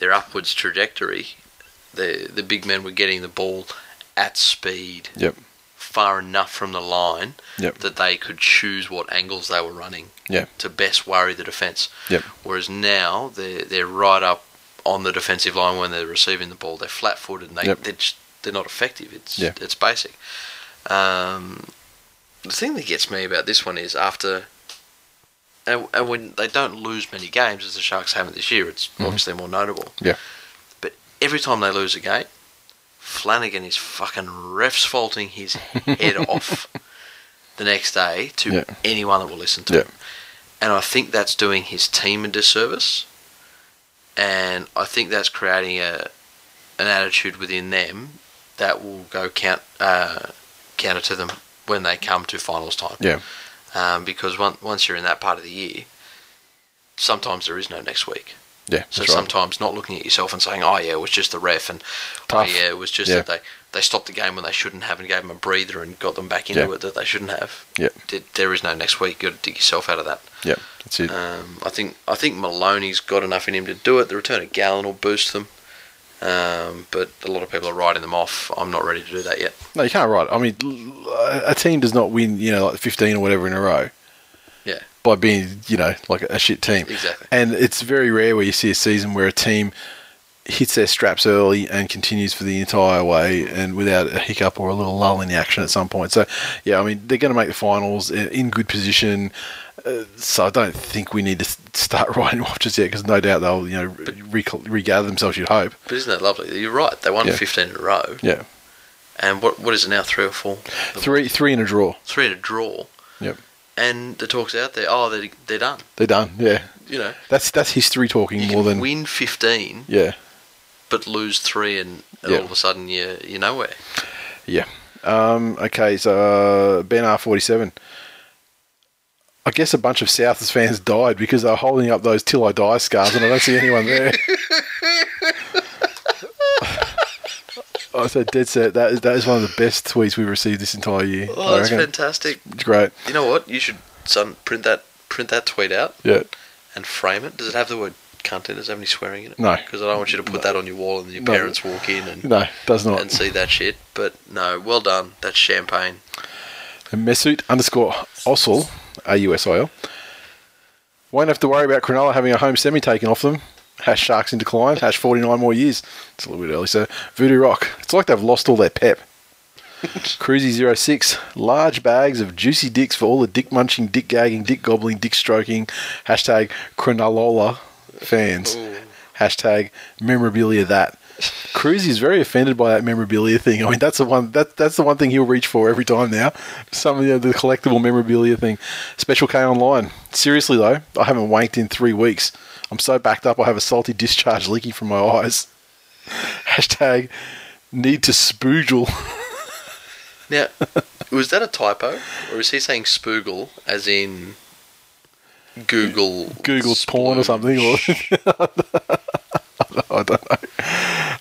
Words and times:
their 0.00 0.12
upwards 0.12 0.54
trajectory, 0.54 1.28
the 1.92 2.28
the 2.32 2.42
big 2.42 2.66
men 2.66 2.82
were 2.82 2.90
getting 2.90 3.22
the 3.22 3.28
ball 3.28 3.66
at 4.16 4.36
speed, 4.36 5.08
Yep. 5.16 5.36
far 5.76 6.18
enough 6.20 6.50
from 6.52 6.72
the 6.72 6.80
line 6.80 7.34
Yep. 7.58 7.78
that 7.78 7.96
they 7.96 8.16
could 8.16 8.38
choose 8.38 8.90
what 8.90 9.12
angles 9.12 9.48
they 9.48 9.60
were 9.60 9.72
running 9.72 10.10
Yeah. 10.28 10.46
to 10.58 10.68
best 10.68 11.06
worry 11.06 11.34
the 11.34 11.44
defence. 11.44 11.88
Yep. 12.10 12.22
Whereas 12.42 12.68
now 12.68 13.30
they're 13.34 13.64
they're 13.64 13.86
right 13.86 14.22
up 14.22 14.44
on 14.84 15.02
the 15.02 15.12
defensive 15.12 15.56
line 15.56 15.78
when 15.78 15.90
they're 15.90 16.06
receiving 16.06 16.48
the 16.50 16.54
ball. 16.54 16.76
They're 16.76 16.88
flat 16.88 17.18
footed 17.18 17.48
and 17.48 17.56
they 17.58 17.64
Yep. 17.66 17.82
they're, 17.84 17.92
just, 17.94 18.16
they're 18.42 18.52
not 18.52 18.66
effective. 18.66 19.12
It's 19.14 19.38
it's 19.38 19.74
basic. 19.74 20.14
Um, 20.90 21.64
the 22.44 22.50
thing 22.50 22.74
that 22.74 22.86
gets 22.86 23.10
me 23.10 23.24
about 23.24 23.46
this 23.46 23.64
one 23.66 23.78
is 23.78 23.94
after. 23.94 24.44
And, 25.66 25.88
and 25.94 26.08
when 26.08 26.34
they 26.36 26.46
don't 26.46 26.76
lose 26.76 27.10
many 27.10 27.28
games, 27.28 27.64
as 27.64 27.74
the 27.74 27.80
Sharks 27.80 28.12
haven't 28.12 28.34
this 28.36 28.50
year, 28.50 28.68
it's 28.68 28.90
obviously 29.00 29.32
more 29.32 29.48
notable. 29.48 29.84
Mm-hmm. 29.84 30.06
Yeah. 30.08 30.16
But 30.82 30.92
every 31.22 31.38
time 31.40 31.60
they 31.60 31.70
lose 31.70 31.94
a 31.94 32.00
game, 32.00 32.24
Flanagan 32.98 33.64
is 33.64 33.76
fucking 33.76 34.26
refs 34.26 34.86
faulting 34.86 35.28
his 35.30 35.54
head 35.54 36.16
off 36.28 36.66
the 37.56 37.64
next 37.64 37.94
day 37.94 38.30
to 38.36 38.50
Yeah. 38.50 38.64
anyone 38.84 39.20
that 39.20 39.26
will 39.26 39.38
listen 39.38 39.64
to 39.64 39.74
Yeah. 39.74 39.80
him. 39.84 39.92
And 40.60 40.72
I 40.72 40.80
think 40.80 41.10
that's 41.10 41.34
doing 41.34 41.62
his 41.64 41.88
team 41.88 42.24
a 42.24 42.28
disservice. 42.28 43.06
And 44.16 44.66
I 44.76 44.84
think 44.84 45.10
that's 45.10 45.28
creating 45.28 45.78
a 45.78 46.08
an 46.78 46.86
attitude 46.88 47.36
within 47.36 47.70
them 47.70 48.18
that 48.56 48.82
will 48.82 49.04
go 49.10 49.28
count 49.28 49.62
uh, 49.80 50.18
counter 50.76 51.00
to 51.02 51.14
them 51.16 51.30
when 51.66 51.82
they 51.82 51.96
come 51.96 52.24
to 52.26 52.38
finals 52.38 52.76
time. 52.76 52.96
Yeah. 53.00 53.20
Um, 53.74 54.04
because 54.04 54.38
once 54.38 54.60
once 54.62 54.86
you're 54.88 54.96
in 54.96 55.04
that 55.04 55.20
part 55.20 55.38
of 55.38 55.44
the 55.44 55.50
year, 55.50 55.84
sometimes 56.96 57.46
there 57.46 57.58
is 57.58 57.70
no 57.70 57.80
next 57.80 58.06
week. 58.06 58.34
Yeah. 58.68 58.84
So 58.88 59.02
that's 59.02 59.10
right. 59.10 59.16
sometimes 59.18 59.60
not 59.60 59.74
looking 59.74 59.96
at 59.98 60.04
yourself 60.04 60.32
and 60.32 60.40
saying, 60.40 60.62
"Oh 60.62 60.78
yeah, 60.78 60.92
it 60.92 61.00
was 61.00 61.10
just 61.10 61.32
the 61.32 61.38
ref," 61.38 61.68
and 61.68 61.82
Tough. 62.28 62.48
"Oh 62.48 62.50
yeah, 62.50 62.68
it 62.68 62.78
was 62.78 62.90
just 62.90 63.10
Yeah. 63.10 63.16
that 63.16 63.26
they 63.26 63.40
they 63.72 63.80
stopped 63.82 64.06
the 64.06 64.12
game 64.12 64.36
when 64.36 64.44
they 64.44 64.52
shouldn't 64.52 64.84
have 64.84 65.00
and 65.00 65.08
gave 65.08 65.20
them 65.20 65.30
a 65.30 65.34
breather 65.34 65.82
and 65.82 65.98
got 65.98 66.14
them 66.14 66.28
back 66.28 66.48
into 66.48 66.62
Yeah. 66.62 66.72
it 66.72 66.80
that 66.80 66.94
they 66.94 67.04
shouldn't 67.04 67.30
have." 67.38 67.64
Yeah. 67.78 67.88
Did- 68.06 68.24
There 68.34 68.54
is 68.54 68.62
no 68.62 68.72
next 68.74 69.00
week. 69.00 69.22
You've 69.22 69.32
got 69.32 69.42
to 69.42 69.50
dig 69.50 69.56
yourself 69.58 69.88
out 69.90 69.98
of 69.98 70.06
that. 70.06 70.22
Yeah. 70.44 70.54
That's 70.84 70.98
it. 71.00 71.10
Um, 71.10 71.58
I 71.62 71.68
think 71.68 71.96
I 72.08 72.14
think 72.14 72.36
Maloney's 72.36 73.00
got 73.00 73.22
enough 73.22 73.48
in 73.48 73.54
him 73.54 73.66
to 73.66 73.74
do 73.74 73.98
it. 73.98 74.08
The 74.08 74.16
return 74.16 74.42
of 74.42 74.52
Gallen 74.52 74.86
will 74.86 74.92
boost 74.94 75.32
them, 75.34 75.48
um, 76.24 76.86
but 76.90 77.10
a 77.22 77.30
lot 77.30 77.42
of 77.42 77.50
people 77.50 77.68
are 77.68 77.74
writing 77.74 78.00
them 78.00 78.14
off. 78.14 78.50
I'm 78.56 78.70
not 78.70 78.82
ready 78.82 79.02
to 79.02 79.10
do 79.10 79.22
that 79.22 79.38
yet. 79.38 79.54
No, 79.74 79.82
you 79.82 79.90
can't 79.90 80.10
write. 80.10 80.26
I 80.30 80.38
mean, 80.38 80.56
a 81.44 81.54
team 81.54 81.80
does 81.80 81.92
not 81.92 82.10
win, 82.10 82.38
you 82.38 82.50
know, 82.50 82.66
like 82.66 82.78
15 82.78 83.16
or 83.16 83.20
whatever 83.20 83.46
in 83.46 83.52
a 83.52 83.60
row. 83.60 83.90
Yeah. 84.64 84.78
By 85.02 85.16
being, 85.16 85.60
you 85.66 85.76
know, 85.76 85.94
like 86.08 86.22
a 86.22 86.38
shit 86.38 86.62
team. 86.62 86.86
Exactly. 86.88 87.26
And 87.30 87.52
it's 87.52 87.82
very 87.82 88.10
rare 88.10 88.36
where 88.36 88.44
you 88.44 88.52
see 88.52 88.70
a 88.70 88.74
season 88.74 89.12
where 89.12 89.26
a 89.26 89.32
team 89.32 89.72
hits 90.46 90.74
their 90.74 90.86
straps 90.86 91.26
early 91.26 91.68
and 91.68 91.90
continues 91.90 92.32
for 92.32 92.44
the 92.44 92.58
entire 92.58 93.04
way 93.04 93.46
and 93.46 93.76
without 93.76 94.06
a 94.06 94.18
hiccup 94.18 94.58
or 94.58 94.70
a 94.70 94.74
little 94.74 94.96
lull 94.96 95.20
in 95.20 95.28
the 95.28 95.34
action 95.34 95.62
at 95.62 95.68
some 95.68 95.90
point. 95.90 96.10
So, 96.10 96.24
yeah, 96.64 96.80
I 96.80 96.84
mean, 96.84 97.02
they're 97.06 97.18
going 97.18 97.34
to 97.34 97.38
make 97.38 97.48
the 97.48 97.54
finals 97.54 98.10
in 98.10 98.48
good 98.48 98.68
position. 98.68 99.30
Uh, 99.84 100.04
so 100.16 100.46
I 100.46 100.50
don't 100.50 100.74
think 100.74 101.12
we 101.12 101.22
need 101.22 101.40
to 101.40 101.56
start 101.72 102.16
writing 102.16 102.40
watches 102.40 102.78
yet 102.78 102.84
because 102.86 103.04
no 103.06 103.20
doubt 103.20 103.40
they'll, 103.40 103.68
you 103.68 103.76
know, 103.76 103.84
re- 104.30 104.44
regather 104.64 105.06
themselves, 105.06 105.36
you'd 105.36 105.48
hope. 105.48 105.74
But 105.84 105.92
isn't 105.94 106.10
that 106.10 106.22
lovely? 106.22 106.60
You're 106.60 106.70
right. 106.72 107.00
They 107.02 107.10
won 107.10 107.26
Yeah. 107.26 107.36
15 107.36 107.70
in 107.70 107.76
a 107.76 107.78
row, 107.80 108.16
Yeah. 108.22 108.44
and 109.18 109.42
what 109.42 109.58
what 109.58 109.74
is 109.74 109.84
it 109.84 109.88
now? 109.90 110.02
Three 110.02 110.24
or 110.26 110.30
four? 110.30 110.56
Three, 110.94 111.28
three 111.28 111.52
in 111.52 111.60
a 111.60 111.64
draw. 111.64 111.94
Three 112.04 112.26
in 112.26 112.32
a 112.32 112.36
draw. 112.36 112.86
Yep. 113.20 113.38
And 113.76 114.16
the 114.18 114.26
talk's 114.28 114.54
out 114.54 114.74
there. 114.74 114.86
Oh, 114.88 115.10
they're 115.10 115.28
they're 115.46 115.58
done. 115.58 115.80
They're 115.96 116.06
done. 116.06 116.30
Yeah. 116.38 116.62
You 116.88 116.98
know, 116.98 117.14
That's 117.28 117.50
that's 117.50 117.72
history 117.72 118.08
talking 118.08 118.40
you 118.40 118.48
more 118.52 118.62
can 118.62 118.72
than. 118.74 118.80
win 118.80 119.06
15, 119.06 119.86
Yeah. 119.88 120.12
but 120.90 121.06
lose 121.06 121.40
three, 121.40 121.80
and, 121.80 122.02
and 122.22 122.30
Yeah. 122.32 122.38
all 122.38 122.44
of 122.44 122.52
a 122.52 122.56
sudden 122.56 122.88
you 122.88 123.16
you're 123.26 123.40
nowhere. 123.40 123.72
Yeah. 124.46 124.66
Um, 125.02 125.56
okay, 125.60 125.96
so 125.96 126.78
uh, 126.80 126.82
Ben 126.82 127.04
R47. 127.04 127.72
I 129.46 129.50
guess 129.50 129.74
a 129.74 129.78
bunch 129.78 130.00
of 130.00 130.08
Southers 130.08 130.50
fans 130.50 130.80
died 130.80 131.16
because 131.18 131.42
they 131.42 131.50
were 131.50 131.56
holding 131.56 131.90
up 131.90 132.02
those 132.02 132.22
Till 132.22 132.44
I 132.44 132.52
Die 132.52 132.78
scars, 132.78 133.14
and 133.14 133.24
I 133.24 133.28
don't 133.28 133.42
see 133.42 133.58
anyone 133.58 133.84
there. 133.86 134.12
I 137.96 138.06
said 138.08 138.26
dead 138.28 138.48
set. 138.48 138.74
That 138.74 138.90
is 138.92 139.00
that 139.02 139.14
is 139.16 139.26
one 139.26 139.36
of 139.36 139.42
the 139.42 139.54
best 139.56 139.86
tweets 139.86 140.16
we've 140.16 140.28
received 140.28 140.60
this 140.60 140.74
entire 140.74 141.04
year. 141.04 141.28
Oh, 141.36 141.54
I 141.54 141.58
that's 141.58 141.70
reckon. 141.70 141.86
fantastic. 141.86 142.40
It's 142.52 142.64
great. 142.64 142.90
You 143.06 143.14
know 143.14 143.26
what? 143.26 143.48
You 143.48 143.60
should 143.60 143.76
son 144.04 144.36
print 144.44 144.64
that 144.64 144.84
print 145.08 145.30
that 145.30 145.46
tweet 145.46 145.70
out 145.70 145.94
Yeah. 146.02 146.24
and 146.74 146.86
frame 146.86 147.24
it. 147.24 147.36
Does 147.36 147.48
it 147.48 147.54
have 147.54 147.68
the 147.68 147.76
word 147.78 147.94
cunt 148.24 148.48
in 148.48 148.52
it? 148.56 148.56
Does 148.56 148.68
it 148.68 148.72
have 148.72 148.78
any 148.78 148.86
swearing 148.86 149.24
in 149.24 149.32
it? 149.32 149.38
No. 149.38 149.54
Because 149.56 149.80
I 149.80 149.86
don't 149.86 149.98
want 149.98 150.10
you 150.12 150.16
to 150.16 150.24
put 150.24 150.42
that 150.42 150.56
on 150.56 150.66
your 150.66 150.74
wall 150.76 151.00
and 151.00 151.12
your 151.12 151.22
No. 151.22 151.32
parents 151.32 151.62
walk 151.62 151.88
in 151.88 152.08
and, 152.08 152.24
No, 152.24 152.46
does 152.66 152.84
not. 152.84 153.00
and 153.00 153.12
see 153.12 153.28
that 153.28 153.48
shit. 153.50 153.76
But 153.94 154.14
no, 154.28 154.58
well 154.58 154.80
done. 154.80 155.12
That's 155.20 155.36
champagne. 155.36 156.00
And 156.90 157.06
Mesut 157.06 157.42
underscore 157.48 157.92
Ossel, 158.26 158.68
A-U-S-I-L. 159.06 159.70
Won't 161.12 161.28
have 161.28 161.38
to 161.40 161.48
worry 161.48 161.64
about 161.64 161.82
Cronulla 161.82 162.14
having 162.14 162.32
a 162.32 162.38
home 162.38 162.56
semi 162.56 162.80
taken 162.80 163.08
off 163.08 163.22
them. 163.22 163.40
Hash 163.80 164.02
Sharks 164.02 164.32
in 164.32 164.38
decline. 164.38 164.76
Hash 164.76 164.96
49 164.96 165.38
more 165.38 165.52
years. 165.52 165.82
It's 166.14 166.26
a 166.26 166.30
little 166.30 166.44
bit 166.46 166.52
early, 166.52 166.66
so 166.66 166.86
Voodoo 167.14 167.38
Rock. 167.38 167.68
It's 167.80 167.92
like 167.92 168.06
they've 168.06 168.20
lost 168.20 168.48
all 168.48 168.56
their 168.56 168.70
pep. 168.70 168.98
Cruzy06. 169.82 171.36
Large 171.36 171.82
bags 171.82 172.20
of 172.20 172.34
juicy 172.34 172.70
dicks 172.70 172.96
for 172.96 173.04
all 173.06 173.20
the 173.20 173.26
dick 173.26 173.52
munching, 173.52 173.88
dick 173.88 174.08
gagging, 174.08 174.42
dick 174.42 174.62
gobbling, 174.62 174.98
dick 174.98 175.14
stroking. 175.14 175.66
Hashtag 176.06 176.50
Cronulla 176.78 177.58
fans. 177.98 178.56
Hashtag 179.18 179.70
memorabilia 180.00 180.64
that. 180.64 180.98
Cruzy 181.18 181.88
is 181.88 181.98
very 181.98 182.20
offended 182.20 182.56
by 182.56 182.70
that 182.70 182.84
memorabilia 182.84 183.38
thing. 183.38 183.64
I 183.64 183.70
mean, 183.70 183.78
that's 183.78 183.98
the 183.98 184.04
one 184.04 184.32
that 184.32 184.56
that's 184.56 184.76
the 184.76 184.82
one 184.82 184.96
thing 184.96 185.10
he'll 185.10 185.24
reach 185.24 185.46
for 185.46 185.68
every 185.70 185.84
time 185.84 186.10
now. 186.10 186.32
Some 186.72 186.98
of 186.98 187.06
the, 187.06 187.18
the 187.18 187.34
collectible 187.34 187.80
memorabilia 187.80 188.36
thing. 188.36 188.58
Special 188.96 189.28
K 189.28 189.44
online. 189.44 189.90
Seriously 190.10 190.56
though, 190.56 190.80
I 190.98 191.04
haven't 191.04 191.28
wanked 191.28 191.56
in 191.56 191.68
three 191.68 191.92
weeks. 191.92 192.32
I'm 192.70 192.78
so 192.78 192.98
backed 192.98 193.26
up. 193.26 193.38
I 193.38 193.44
have 193.44 193.56
a 193.56 193.60
salty 193.60 193.92
discharge 193.92 194.48
leaking 194.48 194.72
from 194.72 194.88
my 194.88 195.00
eyes. 195.00 195.46
Hashtag 196.06 197.08
need 197.70 198.02
to 198.04 198.12
spoogle. 198.12 198.88
Now, 200.30 200.46
was 201.10 201.28
that 201.30 201.42
a 201.42 201.46
typo, 201.46 202.00
or 202.32 202.40
is 202.40 202.50
he 202.50 202.58
saying 202.58 202.84
spoogle 202.84 203.50
as 203.66 203.86
in 203.86 204.34
Google 205.66 206.30
Google 206.42 206.74
porn 206.86 207.18
or 207.18 207.24
something. 207.24 207.58
Or 207.58 207.76
I 209.90 210.02
don't 210.02 210.10
know. 210.10 210.36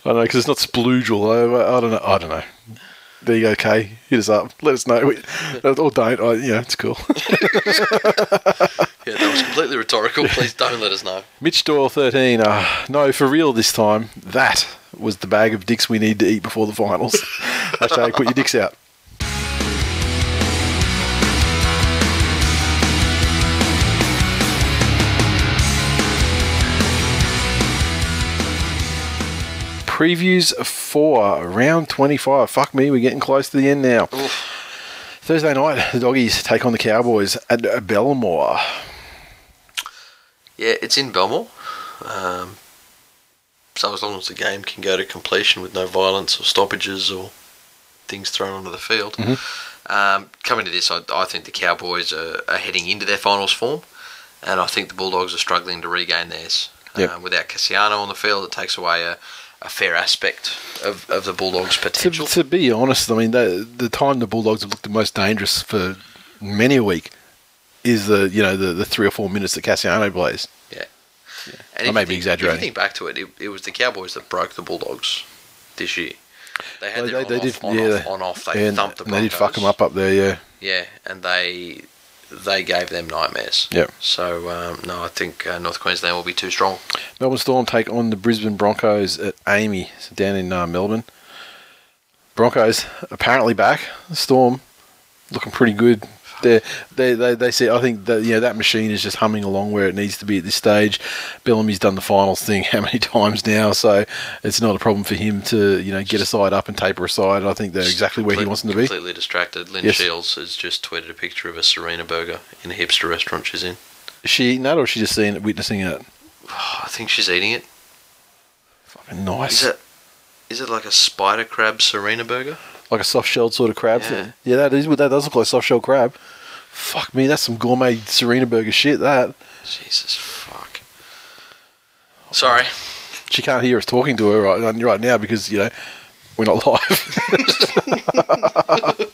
I 0.05 0.09
don't 0.09 0.17
know 0.17 0.23
because 0.23 0.39
it's 0.39 0.47
not 0.47 0.57
sploogle. 0.57 1.31
I, 1.31 1.77
I 1.77 1.79
don't 1.79 1.91
know. 1.91 2.01
I 2.03 2.17
don't 2.17 2.29
know. 2.29 2.43
There 3.21 3.37
you 3.37 3.41
go, 3.43 3.55
Kay. 3.55 3.83
Hit 4.09 4.19
us 4.19 4.27
up. 4.27 4.51
Let 4.61 4.73
us 4.73 4.85
know. 4.85 5.05
We- 5.05 5.17
Or 5.63 5.91
don't. 5.91 6.19
I, 6.19 6.33
yeah, 6.33 6.59
it's 6.59 6.75
cool. 6.75 6.97
Yeah, 7.07 7.15
that 9.17 9.29
was 9.31 9.41
completely 9.43 9.77
rhetorical. 9.77 10.27
Please 10.27 10.53
don't 10.53 10.79
let 10.81 10.91
us 10.91 11.03
know. 11.03 11.23
Mitch 11.41 11.63
Doyle, 11.63 11.87
13. 11.89 12.41
Uh, 12.41 12.65
no, 12.89 13.11
for 13.13 13.27
real 13.27 13.53
this 13.53 13.71
time. 13.71 14.09
That 14.17 14.67
was 14.97 15.17
the 15.17 15.27
bag 15.27 15.53
of 15.53 15.65
dicks 15.65 15.87
we 15.89 15.99
need 15.99 16.19
to 16.19 16.27
eat 16.27 16.43
before 16.43 16.67
the 16.67 16.73
finals. 16.73 17.13
Hashtag 17.79 18.13
put 18.13 18.25
your 18.25 18.33
dicks 18.33 18.55
out. 18.55 18.75
Previews 30.03 30.53
for 30.65 31.47
round 31.47 31.87
25. 31.87 32.49
Fuck 32.49 32.73
me, 32.73 32.91
we're 32.91 32.99
getting 32.99 33.21
close 33.21 33.47
to 33.47 33.55
the 33.55 33.69
end 33.69 33.83
now. 33.83 34.07
Thursday 35.21 35.53
night, 35.53 35.93
the 35.93 36.01
doggies 36.01 36.43
take 36.43 36.65
on 36.65 36.73
the 36.73 36.77
Cowboys 36.77 37.37
at 37.49 37.87
Belmore. 37.87 38.57
Yeah, 40.57 40.73
it's 40.81 40.97
in 40.97 41.13
Belmore. 41.13 41.47
Um, 42.03 42.57
so 43.75 43.93
as 43.93 44.03
long 44.03 44.17
as 44.17 44.27
the 44.27 44.33
game 44.33 44.63
can 44.63 44.81
go 44.81 44.97
to 44.97 45.05
completion 45.05 45.61
with 45.61 45.73
no 45.73 45.87
violence 45.87 46.37
or 46.37 46.43
stoppages 46.43 47.09
or 47.09 47.31
things 48.09 48.29
thrown 48.29 48.51
onto 48.51 48.71
the 48.71 48.77
field. 48.77 49.15
Um, 49.85 50.31
coming 50.43 50.65
to 50.65 50.71
this, 50.71 50.91
I, 50.91 50.99
I 51.13 51.23
think 51.23 51.45
the 51.45 51.51
Cowboys 51.51 52.11
are, 52.11 52.41
are 52.49 52.57
heading 52.57 52.89
into 52.89 53.05
their 53.05 53.15
finals 53.15 53.53
form, 53.53 53.83
and 54.45 54.59
I 54.59 54.65
think 54.65 54.89
the 54.89 54.95
Bulldogs 54.95 55.33
are 55.33 55.37
struggling 55.37 55.81
to 55.81 55.87
regain 55.87 56.27
theirs. 56.27 56.71
Yep. 56.97 57.09
Um, 57.09 57.23
without 57.23 57.47
Kasiano 57.47 57.97
on 57.99 58.09
the 58.09 58.15
field, 58.15 58.43
it 58.43 58.51
takes 58.51 58.77
away 58.77 59.03
a, 59.03 59.17
a 59.63 59.69
fair 59.69 59.95
aspect 59.95 60.57
of, 60.83 61.09
of 61.09 61.25
the 61.25 61.33
Bulldogs' 61.33 61.77
potential. 61.77 62.25
to 62.27 62.43
be 62.43 62.71
honest, 62.71 63.09
I 63.09 63.15
mean, 63.15 63.31
the, 63.31 63.67
the 63.77 63.89
time 63.89 64.19
the 64.19 64.27
Bulldogs 64.27 64.61
have 64.61 64.71
looked 64.71 64.83
the 64.83 64.89
most 64.89 65.15
dangerous 65.15 65.61
for 65.61 65.95
many 66.41 66.75
a 66.75 66.83
week 66.83 67.09
is 67.83 68.07
the 68.07 68.29
you 68.29 68.41
know 68.41 68.55
the, 68.55 68.73
the 68.73 68.85
three 68.85 69.07
or 69.07 69.11
four 69.11 69.29
minutes 69.29 69.55
that 69.55 69.63
Kasiano 69.63 70.11
plays. 70.11 70.47
And 71.75 71.87
I 71.87 71.91
may 71.91 72.01
you 72.01 72.05
be 72.05 72.09
think- 72.11 72.17
exaggerating. 72.19 72.55
If 72.57 72.61
you 72.61 72.65
think 72.67 72.75
back 72.75 72.93
to 72.93 73.07
it, 73.07 73.17
it, 73.17 73.27
it 73.39 73.49
was 73.49 73.63
the 73.63 73.71
Cowboys 73.71 74.13
that 74.13 74.29
broke 74.29 74.53
the 74.53 74.61
Bulldogs 74.61 75.25
this 75.75 75.97
year. 75.97 76.13
They 76.79 76.91
had 76.91 77.03
oh, 77.03 77.07
They, 77.07 77.11
them 77.11 77.11
they, 77.11 77.17
on, 77.23 77.27
they 77.27 77.35
off, 77.35 77.41
did, 77.43 77.63
on, 77.65 77.77
yeah, 77.77 77.95
off, 77.95 78.07
on 78.07 78.21
off. 78.21 78.45
They 78.45 78.67
and, 78.67 78.77
thumped 78.77 78.97
the 78.99 79.03
Broncos. 79.03 79.21
they 79.21 79.27
did 79.29 79.33
fuck 79.37 79.53
them 79.55 79.65
up 79.65 79.81
up 79.81 79.93
there. 79.93 80.13
Yeah, 80.13 80.37
Yeah, 80.61 80.85
and 81.05 81.21
they 81.23 81.81
they 82.33 82.63
gave 82.63 82.89
them 82.89 83.07
nightmares. 83.07 83.67
Yeah. 83.71 83.87
So 83.99 84.49
um, 84.49 84.79
no, 84.85 85.03
I 85.03 85.07
think 85.07 85.45
uh, 85.47 85.59
North 85.59 85.79
Queensland 85.79 86.15
will 86.15 86.23
be 86.23 86.33
too 86.33 86.49
strong. 86.49 86.79
Melbourne 87.19 87.37
Storm 87.37 87.65
take 87.65 87.89
on 87.89 88.09
the 88.09 88.15
Brisbane 88.15 88.57
Broncos 88.57 89.19
at 89.19 89.35
AAMI 89.45 89.89
so 89.99 90.15
down 90.15 90.35
in 90.35 90.51
uh, 90.51 90.67
Melbourne. 90.67 91.03
Broncos 92.35 92.85
apparently 93.11 93.53
back. 93.53 93.81
Storm 94.11 94.61
looking 95.31 95.51
pretty 95.51 95.73
good. 95.73 96.07
They 96.43 97.13
they 97.13 97.33
they 97.35 97.51
say 97.51 97.69
I 97.69 97.81
think 97.81 98.05
that 98.05 98.23
you 98.23 98.33
know 98.33 98.39
that 98.41 98.55
machine 98.55 98.91
is 98.91 99.01
just 99.01 99.17
humming 99.17 99.43
along 99.43 99.71
where 99.71 99.87
it 99.87 99.95
needs 99.95 100.17
to 100.19 100.25
be 100.25 100.37
at 100.37 100.43
this 100.43 100.55
stage. 100.55 100.99
Bellamy's 101.43 101.79
done 101.79 101.95
the 101.95 102.01
finals 102.01 102.41
thing 102.41 102.63
how 102.71 102.81
many 102.81 102.99
times 102.99 103.45
now, 103.47 103.71
so 103.71 104.05
it's 104.43 104.61
not 104.61 104.75
a 104.75 104.79
problem 104.79 105.03
for 105.03 105.15
him 105.15 105.41
to 105.43 105.79
you 105.81 105.91
know 105.91 106.03
get 106.03 106.21
a 106.21 106.25
side 106.25 106.53
up 106.53 106.67
and 106.67 106.77
taper 106.77 107.05
a 107.05 107.09
side. 107.09 107.43
I 107.43 107.53
think 107.53 107.73
they're 107.73 107.81
exactly 107.83 108.23
where 108.23 108.37
he 108.37 108.45
wants 108.45 108.61
them 108.61 108.71
to 108.71 108.77
be. 108.77 108.83
Completely 108.87 109.13
distracted. 109.13 109.69
Lynn 109.69 109.85
Yes. 109.85 109.95
Shields 109.95 110.35
has 110.35 110.55
just 110.55 110.83
tweeted 110.87 111.09
a 111.09 111.13
picture 111.13 111.49
of 111.49 111.57
a 111.57 111.63
Serena 111.63 112.03
burger 112.03 112.39
in 112.63 112.71
a 112.71 112.75
hipster 112.75 113.09
restaurant 113.09 113.45
she's 113.47 113.63
in. 113.63 113.77
Is 114.23 114.29
she 114.29 114.51
eating 114.51 114.63
that 114.63 114.77
or 114.77 114.83
is 114.83 114.89
she 114.91 114.99
just 114.99 115.15
seeing 115.15 115.35
it, 115.35 115.41
witnessing 115.43 115.79
it? 115.81 116.01
Oh, 116.49 116.79
I 116.83 116.87
think 116.87 117.09
she's 117.09 117.29
eating 117.29 117.51
it. 117.51 117.65
Fucking 118.85 119.25
nice. 119.25 119.63
Is 119.63 119.69
it? 119.69 119.79
Is 120.49 120.61
it 120.61 120.69
like 120.69 120.85
a 120.85 120.91
spider 120.91 121.43
crab 121.45 121.81
Serena 121.81 122.23
burger? 122.23 122.57
like 122.91 123.01
a 123.01 123.03
soft 123.03 123.27
shelled 123.27 123.55
sort 123.55 123.71
of 123.71 123.75
crab 123.75 124.01
Yeah. 124.01 124.07
thing. 124.09 124.33
Yeah, 124.43 124.55
that 124.57 124.73
is. 124.73 124.85
That 124.85 125.07
does 125.09 125.23
look 125.25 125.33
like 125.35 125.43
a 125.43 125.45
soft 125.47 125.65
shell 125.65 125.79
crab. 125.79 126.15
Fuck 126.73 127.13
me, 127.15 127.27
that's 127.27 127.43
some 127.43 127.57
gourmet 127.57 127.95
Serena 127.97 128.45
burger 128.45 128.71
shit. 128.71 128.99
That 128.99 129.35
Jesus 129.63 130.15
fuck. 130.15 130.81
Sorry. 132.31 132.65
she 133.29 133.41
can't 133.41 133.63
hear 133.63 133.77
us 133.77 133.85
talking 133.85 134.17
to 134.17 134.29
her 134.31 134.41
right 134.41 134.75
right 134.81 134.99
now 134.99 135.17
because 135.17 135.51
you 135.51 135.59
know 135.59 135.69
we're 136.37 136.45
not 136.45 136.65
live. 136.67 137.09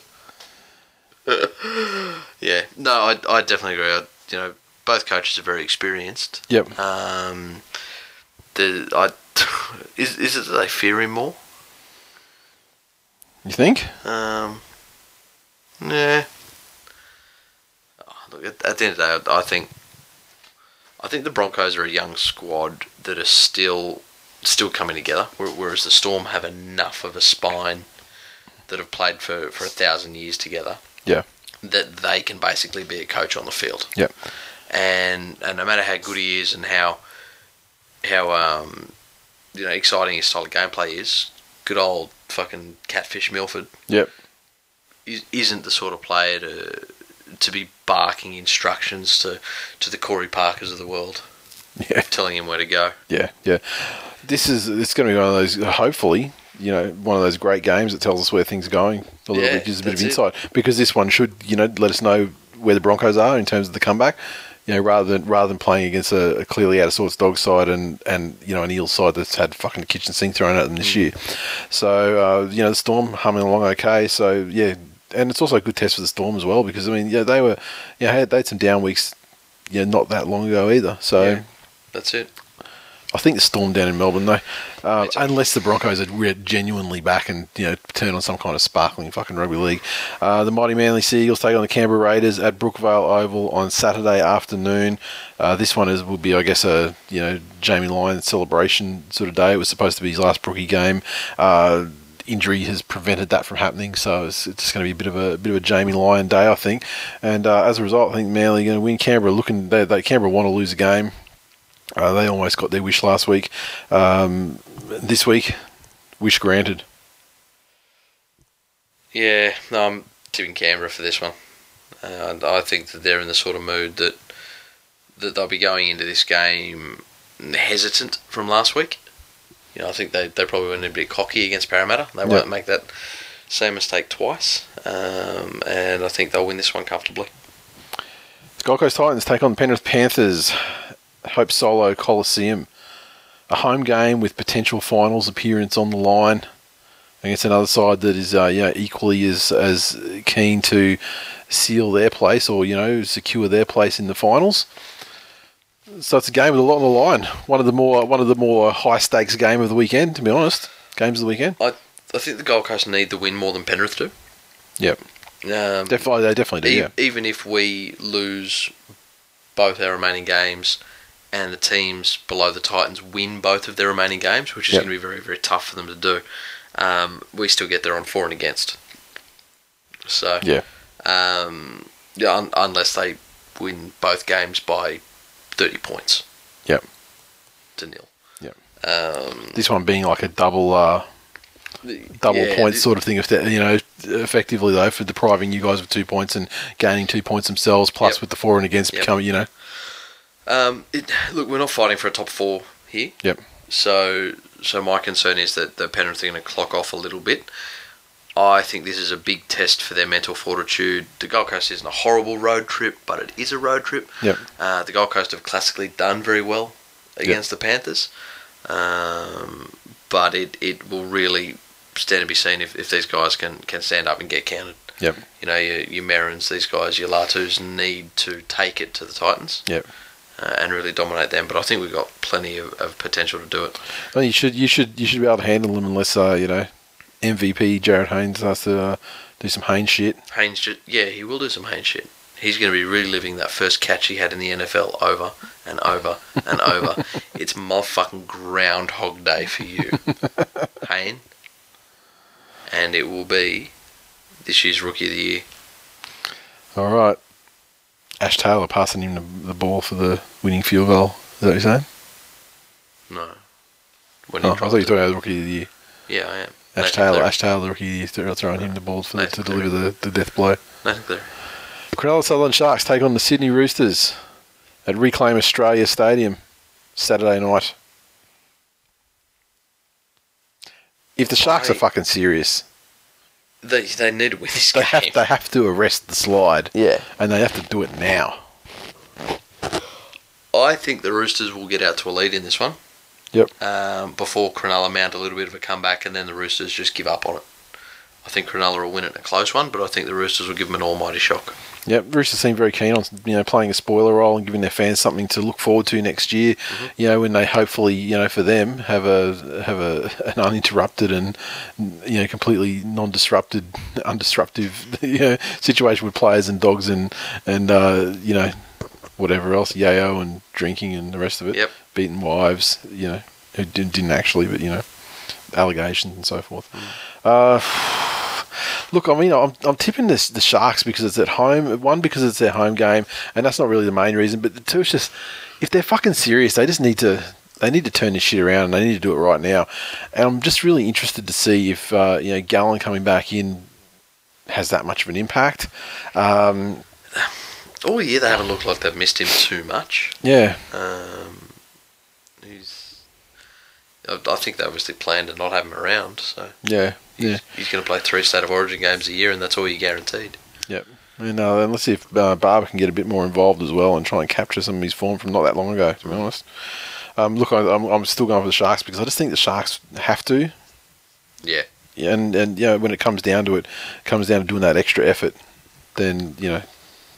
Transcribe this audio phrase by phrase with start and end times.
[2.40, 2.62] Yeah.
[2.76, 3.92] No, I, I definitely agree.
[3.92, 4.54] I, you know,
[4.86, 6.44] both coaches are very experienced.
[6.48, 6.66] yep.
[6.78, 7.62] Um,
[8.54, 9.10] the I
[9.96, 11.34] is is it that they fear him more?
[13.44, 13.86] You think?
[14.06, 14.60] Um,
[15.80, 16.24] yeah.
[18.44, 19.68] At, at the end of the day, I, I think
[21.02, 24.02] I think the Broncos are a young squad that are still
[24.42, 27.84] still coming together, whereas the Storm have enough of a spine
[28.68, 31.24] that have played for, for a thousand years together Yeah.
[31.62, 33.86] that they can basically be a coach on the field.
[33.96, 34.12] Yep.
[34.70, 36.98] And and no matter how good he is and how
[38.04, 38.92] how um
[39.52, 41.30] you know exciting his style of gameplay is,
[41.64, 44.08] good old fucking catfish Milford Yep.
[45.06, 46.86] is, isn't the sort of player to
[47.38, 49.40] to be barking instructions to
[49.80, 51.22] to the Corey Parkers of the world,
[51.88, 52.00] Yeah.
[52.02, 52.92] telling him where to go.
[53.08, 53.30] Yeah.
[53.44, 53.58] Yeah.
[54.26, 55.54] This is it's going to be one of those.
[55.56, 59.00] Hopefully, you know, one of those great games that tells us where things are going.
[59.28, 60.20] A little Yeah, bit gives a bit of that's it.
[60.20, 62.28] insight because this one should you know let us know
[62.58, 64.16] where the Broncos are in terms of the comeback.
[64.66, 67.38] You know, rather than rather than playing against a, a clearly out of sorts dog
[67.38, 70.64] side and, and you know an eel side that's had fucking kitchen sink thrown at
[70.64, 70.78] them Mm.
[70.78, 71.12] this year.
[71.70, 74.06] So uh, you know the Storm humming along okay.
[74.06, 74.74] So yeah,
[75.14, 77.22] and it's also a good test for the Storm as well because I mean yeah
[77.22, 77.56] they were
[77.98, 79.14] yeah had they had some down weeks
[79.70, 80.98] yeah not that long ago either.
[81.00, 81.42] So Yeah.
[81.92, 82.30] That's it.
[83.12, 84.38] I think the Storm down in Melbourne though,
[84.84, 88.62] uh, unless the Broncos are genuinely back and you know turn on some kind of
[88.62, 89.82] sparkling fucking rugby league.
[90.20, 93.70] Uh, the mighty Manly Sea Eagles take on the Canberra Raiders at Brookvale Oval on
[93.70, 95.00] Saturday afternoon.
[95.40, 99.28] Uh, this one is will be, I guess, a you know Jamie Lyon celebration sort
[99.28, 99.54] of day.
[99.54, 101.02] It was supposed to be his last Brookie game.
[102.26, 105.06] Injury has prevented that from happening, so it's, it's just going to be a bit
[105.06, 106.84] of a, bit of a Jamie Lyon day, I think.
[107.22, 108.98] And uh, as a result, I think Manly are going to win.
[108.98, 111.12] Canberra looking they, they Canberra want to lose a game.
[111.96, 113.50] Uh, they almost got their wish last week.
[113.90, 115.54] Um, this week,
[116.20, 116.84] wish granted.
[119.12, 121.32] Yeah, no, I'm tipping Canberra for this one.
[122.02, 124.16] Uh, I think that they're in the sort of mood that
[125.18, 127.02] that they'll be going into this game
[127.38, 128.98] hesitant from last week.
[129.74, 132.08] You know, I think they, they probably went a bit cocky against Parramatta.
[132.14, 132.84] They won't make that
[133.48, 134.66] same mistake twice.
[134.84, 137.28] Um, and I think they'll win this one comfortably.
[138.58, 140.52] The Gold Coast Titans take on the Penrith Panthers.
[141.32, 142.66] Hope Solo Coliseum.
[143.48, 146.42] A home game with potential finals appearance on the line
[147.22, 150.96] against another side that is uh, you know, equally as, as keen to
[151.48, 154.66] seal their place or you know secure their place in the finals.
[156.00, 157.24] So it's a game with a lot on the line.
[157.46, 160.22] One of the more one of the more high stakes game of the weekend, to
[160.22, 160.70] be honest.
[160.96, 161.56] Games of the weekend.
[161.60, 161.72] I,
[162.14, 164.10] I think the Gold Coast need the win more than Penrith do.
[164.78, 165.00] Yep,
[165.44, 166.76] Um, definitely they definitely do.
[166.76, 168.70] E- Yeah, Even if we lose
[169.56, 170.78] both our remaining games
[171.32, 174.82] and the teams below the Titans win both of their remaining games, which is Yep.
[174.84, 176.20] going to be very, very tough for them to do,
[176.76, 178.76] um, we still get there on for and against.
[180.06, 180.62] So, yeah.
[181.04, 181.86] um,
[182.16, 183.16] yeah, un- unless they
[183.60, 185.00] win both games by
[185.60, 186.24] 30 points.
[186.66, 186.84] Yep.
[187.76, 188.08] To nil.
[188.40, 188.56] Yep.
[188.84, 190.72] Um, This one being like a double.
[190.72, 191.04] Uh,
[192.20, 193.16] double yeah, point sort of thing.
[193.16, 197.06] If that, you know, effectively though, for depriving you guys of two points and gaining
[197.06, 198.20] two points themselves, plus Yep.
[198.22, 199.02] with the for and against Yep.
[199.02, 199.46] becoming, you know,
[200.46, 203.12] Um, it, look, we're not fighting for a top four here.
[203.22, 203.40] Yep.
[203.68, 204.32] So,
[204.62, 207.44] so my concern is that the Penrith are going to clock off a little bit.
[208.40, 211.06] I think this is a big test for their mental fortitude.
[211.18, 214.08] The Gold Coast isn't a horrible road trip, but it is a road trip.
[214.22, 214.38] Yep.
[214.58, 216.72] Uh, the Gold Coast have classically done very well
[217.16, 218.08] against the Panthers,
[218.68, 219.72] um,
[220.08, 221.56] but it, it will really
[221.96, 224.74] stand to be seen if, if these guys can, can stand up and get counted.
[225.00, 225.16] Yep.
[225.40, 229.12] You know, your, your Merrins, these guys, your Latus need to take it to the
[229.12, 229.86] Titans Yep.
[230.38, 231.46] uh, and really dominate them.
[231.46, 233.78] But I think we've got plenty of, of potential to do it.
[234.14, 236.48] Well, you should you should you should be able to handle them unless uh, you
[236.48, 236.66] know
[237.22, 238.96] MVP Jarryd Haynes has to uh,
[239.38, 240.16] do some Haynes shit.
[240.34, 242.08] Haynes, yeah, he will do some Haynes shit.
[242.40, 245.32] He's going to be reliving that first catch he had in the NFL over
[245.66, 246.16] and over
[246.46, 247.04] and over.
[247.34, 249.90] It's motherfucking Groundhog Day for you,
[250.88, 251.20] Hayne.
[252.72, 253.70] And it will be
[254.44, 255.40] this year's Rookie of the Year.
[256.76, 257.18] All right.
[258.20, 261.16] Ash Taylor passing him the, the ball for the winning field goal.
[261.34, 261.84] Is that what you're saying?
[263.10, 263.30] No.
[264.30, 265.66] When Oh, I thought you were talking about rookie of the year.
[266.08, 266.50] Yeah, I am.
[266.76, 267.22] Ash Nathan Taylor.
[267.24, 269.68] Ash Taylor, the rookie of the throw- throwing him the ball for the, to deliver
[269.68, 270.56] the, the death blow.
[270.84, 271.22] Nathan Cleary.
[271.96, 274.14] Cronulla Sutherland Sharks take on the Sydney Roosters
[274.86, 276.36] at Reclaim Australia Stadium
[276.94, 277.74] Saturday night.
[281.16, 282.64] If the Sharks are fucking serious,
[283.62, 284.86] They, they need to win this they game.
[284.86, 287.02] have they have to arrest the slide, yeah.
[287.18, 288.38] and they have to do it now.
[290.54, 292.74] I think the Roosters will get out to a lead in this one.
[293.32, 293.62] Yep.
[293.62, 296.94] Um, before Cronulla mount a little bit of a comeback, and then the Roosters just
[296.94, 297.42] give up on it.
[298.26, 300.48] I think Cronulla will win it in a close one, but I think the Roosters
[300.48, 301.54] will give them an almighty shock.
[301.86, 304.70] Yep, Roosters seem very keen on you know playing a spoiler role and giving their
[304.70, 306.54] fans something to look forward to next year.
[306.96, 311.10] You know when they hopefully you know for them have a have a an uninterrupted
[311.10, 311.38] and
[311.78, 317.14] you know completely non-disrupted, undisruptive you know situation with players and dogs and
[317.46, 318.50] and uh, you know
[319.16, 321.56] whatever else yayo and drinking and the rest of it.
[321.56, 321.70] Yep.
[321.94, 323.22] Beating wives, you know
[323.54, 324.82] who didn't, didn't actually, but you know
[325.56, 326.68] allegations and so forth.
[327.24, 327.60] Uh,
[328.92, 331.80] Look, I mean, I'm, I'm tipping this the Sharks because it's at home.
[331.80, 334.40] One, because it's their home game, and that's not really the main reason.
[334.40, 335.12] But the two, is just
[335.60, 337.22] if they're fucking serious, they just need to
[337.60, 339.66] they need to turn this shit around, and they need to do it right now.
[340.12, 343.62] And I'm just really interested to see if uh, you know Gallen coming back in
[344.48, 345.68] has that much of an impact.
[346.16, 346.82] Um,
[347.84, 350.12] All year they haven't looked like they've missed him too much.
[350.22, 351.29] yeah, Um,
[354.10, 357.38] I, think they obviously planned to not have him around, so yeah, he's, yeah.
[357.56, 359.78] he's going to play three State of Origin games a year, and that's all you're
[359.78, 360.36] guaranteed.
[361.20, 363.70] And, uh, and let's see if uh, Barba can get a bit more involved as
[363.70, 365.92] well and try and capture some of his form from not that long ago.
[365.92, 366.44] To be honest,
[367.16, 369.36] um, look, I, I'm, I'm still going for the Sharks because I just think the
[369.36, 370.50] Sharks have to.
[371.42, 371.62] Yeah.
[371.94, 374.46] Yeah, and and you know when it comes down to it, it comes down to
[374.46, 375.34] doing that extra effort.
[375.96, 376.62] Then you know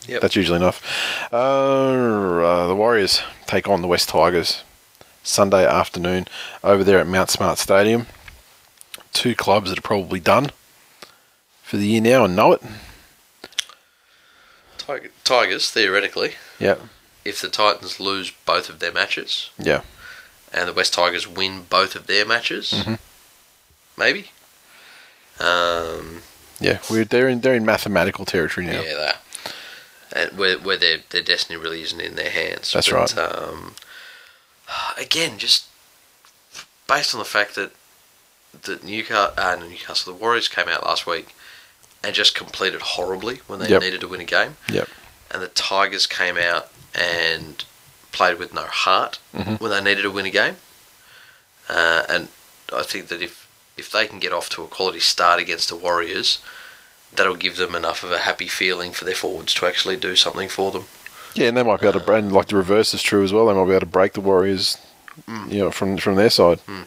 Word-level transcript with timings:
Yep. 0.09 0.20
that's 0.20 0.35
usually 0.35 0.56
enough. 0.56 0.82
Uh, 1.32 1.36
uh, 1.36 2.66
the 2.66 2.74
Warriors 2.74 3.23
take 3.47 3.69
on 3.69 3.82
the 3.82 3.86
West 3.86 4.09
Tigers 4.09 4.64
Sunday 5.23 5.66
afternoon 5.66 6.27
over 6.65 6.82
there 6.85 6.99
at 6.99 7.07
Mount 7.07 7.31
Smart 7.31 7.59
Stadium. 7.59 8.07
Two 9.12 9.35
clubs 9.35 9.69
that 9.70 9.78
are 9.78 9.82
probably 9.82 10.20
done 10.20 10.51
for 11.62 11.77
the 11.77 11.86
year 11.86 12.01
now 12.01 12.24
and 12.24 12.35
know 12.36 12.53
it. 12.53 12.62
Tigers, 15.24 15.70
theoretically, 15.70 16.35
Yeah, 16.59 16.77
if 17.24 17.40
the 17.40 17.49
Titans 17.49 18.01
lose 18.01 18.31
both 18.44 18.69
of 18.69 18.81
their 18.81 18.93
matches 18.93 19.51
yeah. 19.57 19.82
and 20.53 20.69
the 20.69 20.73
West 20.73 20.93
Tigers 20.94 21.27
win 21.27 21.62
both 21.70 21.94
of 21.94 22.07
their 22.09 22.27
matches, 22.27 22.73
Mhm. 22.73 22.99
maybe. 23.97 24.32
Um, 25.39 26.23
Yeah, 26.59 26.78
we're 26.90 27.05
they're 27.05 27.28
in 27.28 27.40
they're 27.40 27.55
in 27.55 27.65
mathematical 27.65 28.24
territory 28.24 28.66
now. 28.66 28.82
Yeah, 28.82 28.94
that. 28.97 29.23
And 30.12 30.39
where, 30.39 30.59
where 30.59 30.77
their 30.77 30.99
their 31.11 31.23
destiny 31.23 31.57
really 31.57 31.82
isn't 31.82 32.01
in 32.01 32.16
their 32.16 32.31
hands. 32.31 32.73
That's 32.73 32.90
right. 32.93 33.16
Um, 33.16 33.74
again, 34.98 35.39
just 35.39 35.66
based 36.89 37.14
on 37.14 37.18
the 37.18 37.24
fact 37.24 37.55
that 37.55 37.72
that 38.64 38.84
Newcastle, 38.84 39.32
uh, 39.39 39.56
Newcastle, 39.56 40.12
the 40.12 40.18
Warriors 40.18 40.47
came 40.48 40.68
out 40.68 40.84
last 40.84 41.06
week 41.06 41.34
and 42.05 42.14
just 42.14 42.34
completed 42.34 42.82
horribly 42.82 43.36
when 43.47 43.60
they 43.60 43.68
Yep. 43.68 43.80
needed 43.80 44.01
to 44.02 44.09
win 44.09 44.20
a 44.20 44.24
game. 44.24 44.56
Yep. 44.68 44.89
And 45.30 45.43
the 45.43 45.48
Tigers 45.48 46.06
came 46.06 46.36
out 46.36 46.68
and 46.94 47.64
played 48.12 48.39
with 48.39 48.52
no 48.52 48.66
heart 48.66 49.18
Mhm. 49.34 49.59
when 49.59 49.70
they 49.70 49.80
needed 49.80 50.02
to 50.02 50.10
win 50.10 50.26
a 50.26 50.30
game. 50.30 50.59
Uh, 51.68 52.02
and 52.09 52.28
I 52.72 52.82
think 52.82 53.09
that 53.09 53.22
if 53.22 53.47
if 53.78 53.90
they 53.90 54.06
can 54.06 54.18
get 54.18 54.34
off 54.34 54.51
to 54.51 54.62
a 54.62 54.68
quality 54.68 55.01
start 55.01 55.40
against 55.40 55.70
the 55.70 55.74
Warriors, 55.76 56.39
that'll 57.10 57.36
give 57.36 57.56
them 57.56 57.74
enough 57.74 58.02
of 58.02 58.12
a 58.12 58.18
happy 58.18 58.47
feeling 58.47 58.93
for 58.93 59.06
their 59.06 59.14
forwards 59.14 59.55
to 59.55 59.66
actually 59.66 59.97
do 59.97 60.14
something 60.14 60.51
for 60.51 60.70
them. 60.70 60.86
Yeah, 61.34 61.48
and 61.48 61.56
they 61.56 61.62
might 61.62 61.80
be 61.80 61.86
able 61.86 62.00
to, 62.00 62.12
and 62.12 62.32
like 62.32 62.48
the 62.48 62.56
reverse 62.56 62.92
is 62.94 63.02
true 63.02 63.24
as 63.24 63.32
well. 63.32 63.46
They 63.46 63.54
might 63.54 63.64
be 63.64 63.70
able 63.72 63.80
to 63.80 63.86
break 63.86 64.12
the 64.12 64.20
Warriors, 64.20 64.78
you 65.48 65.59
know, 65.59 65.70
from 65.70 65.96
from 65.96 66.16
their 66.16 66.30
side. 66.30 66.60
Mm. 66.66 66.86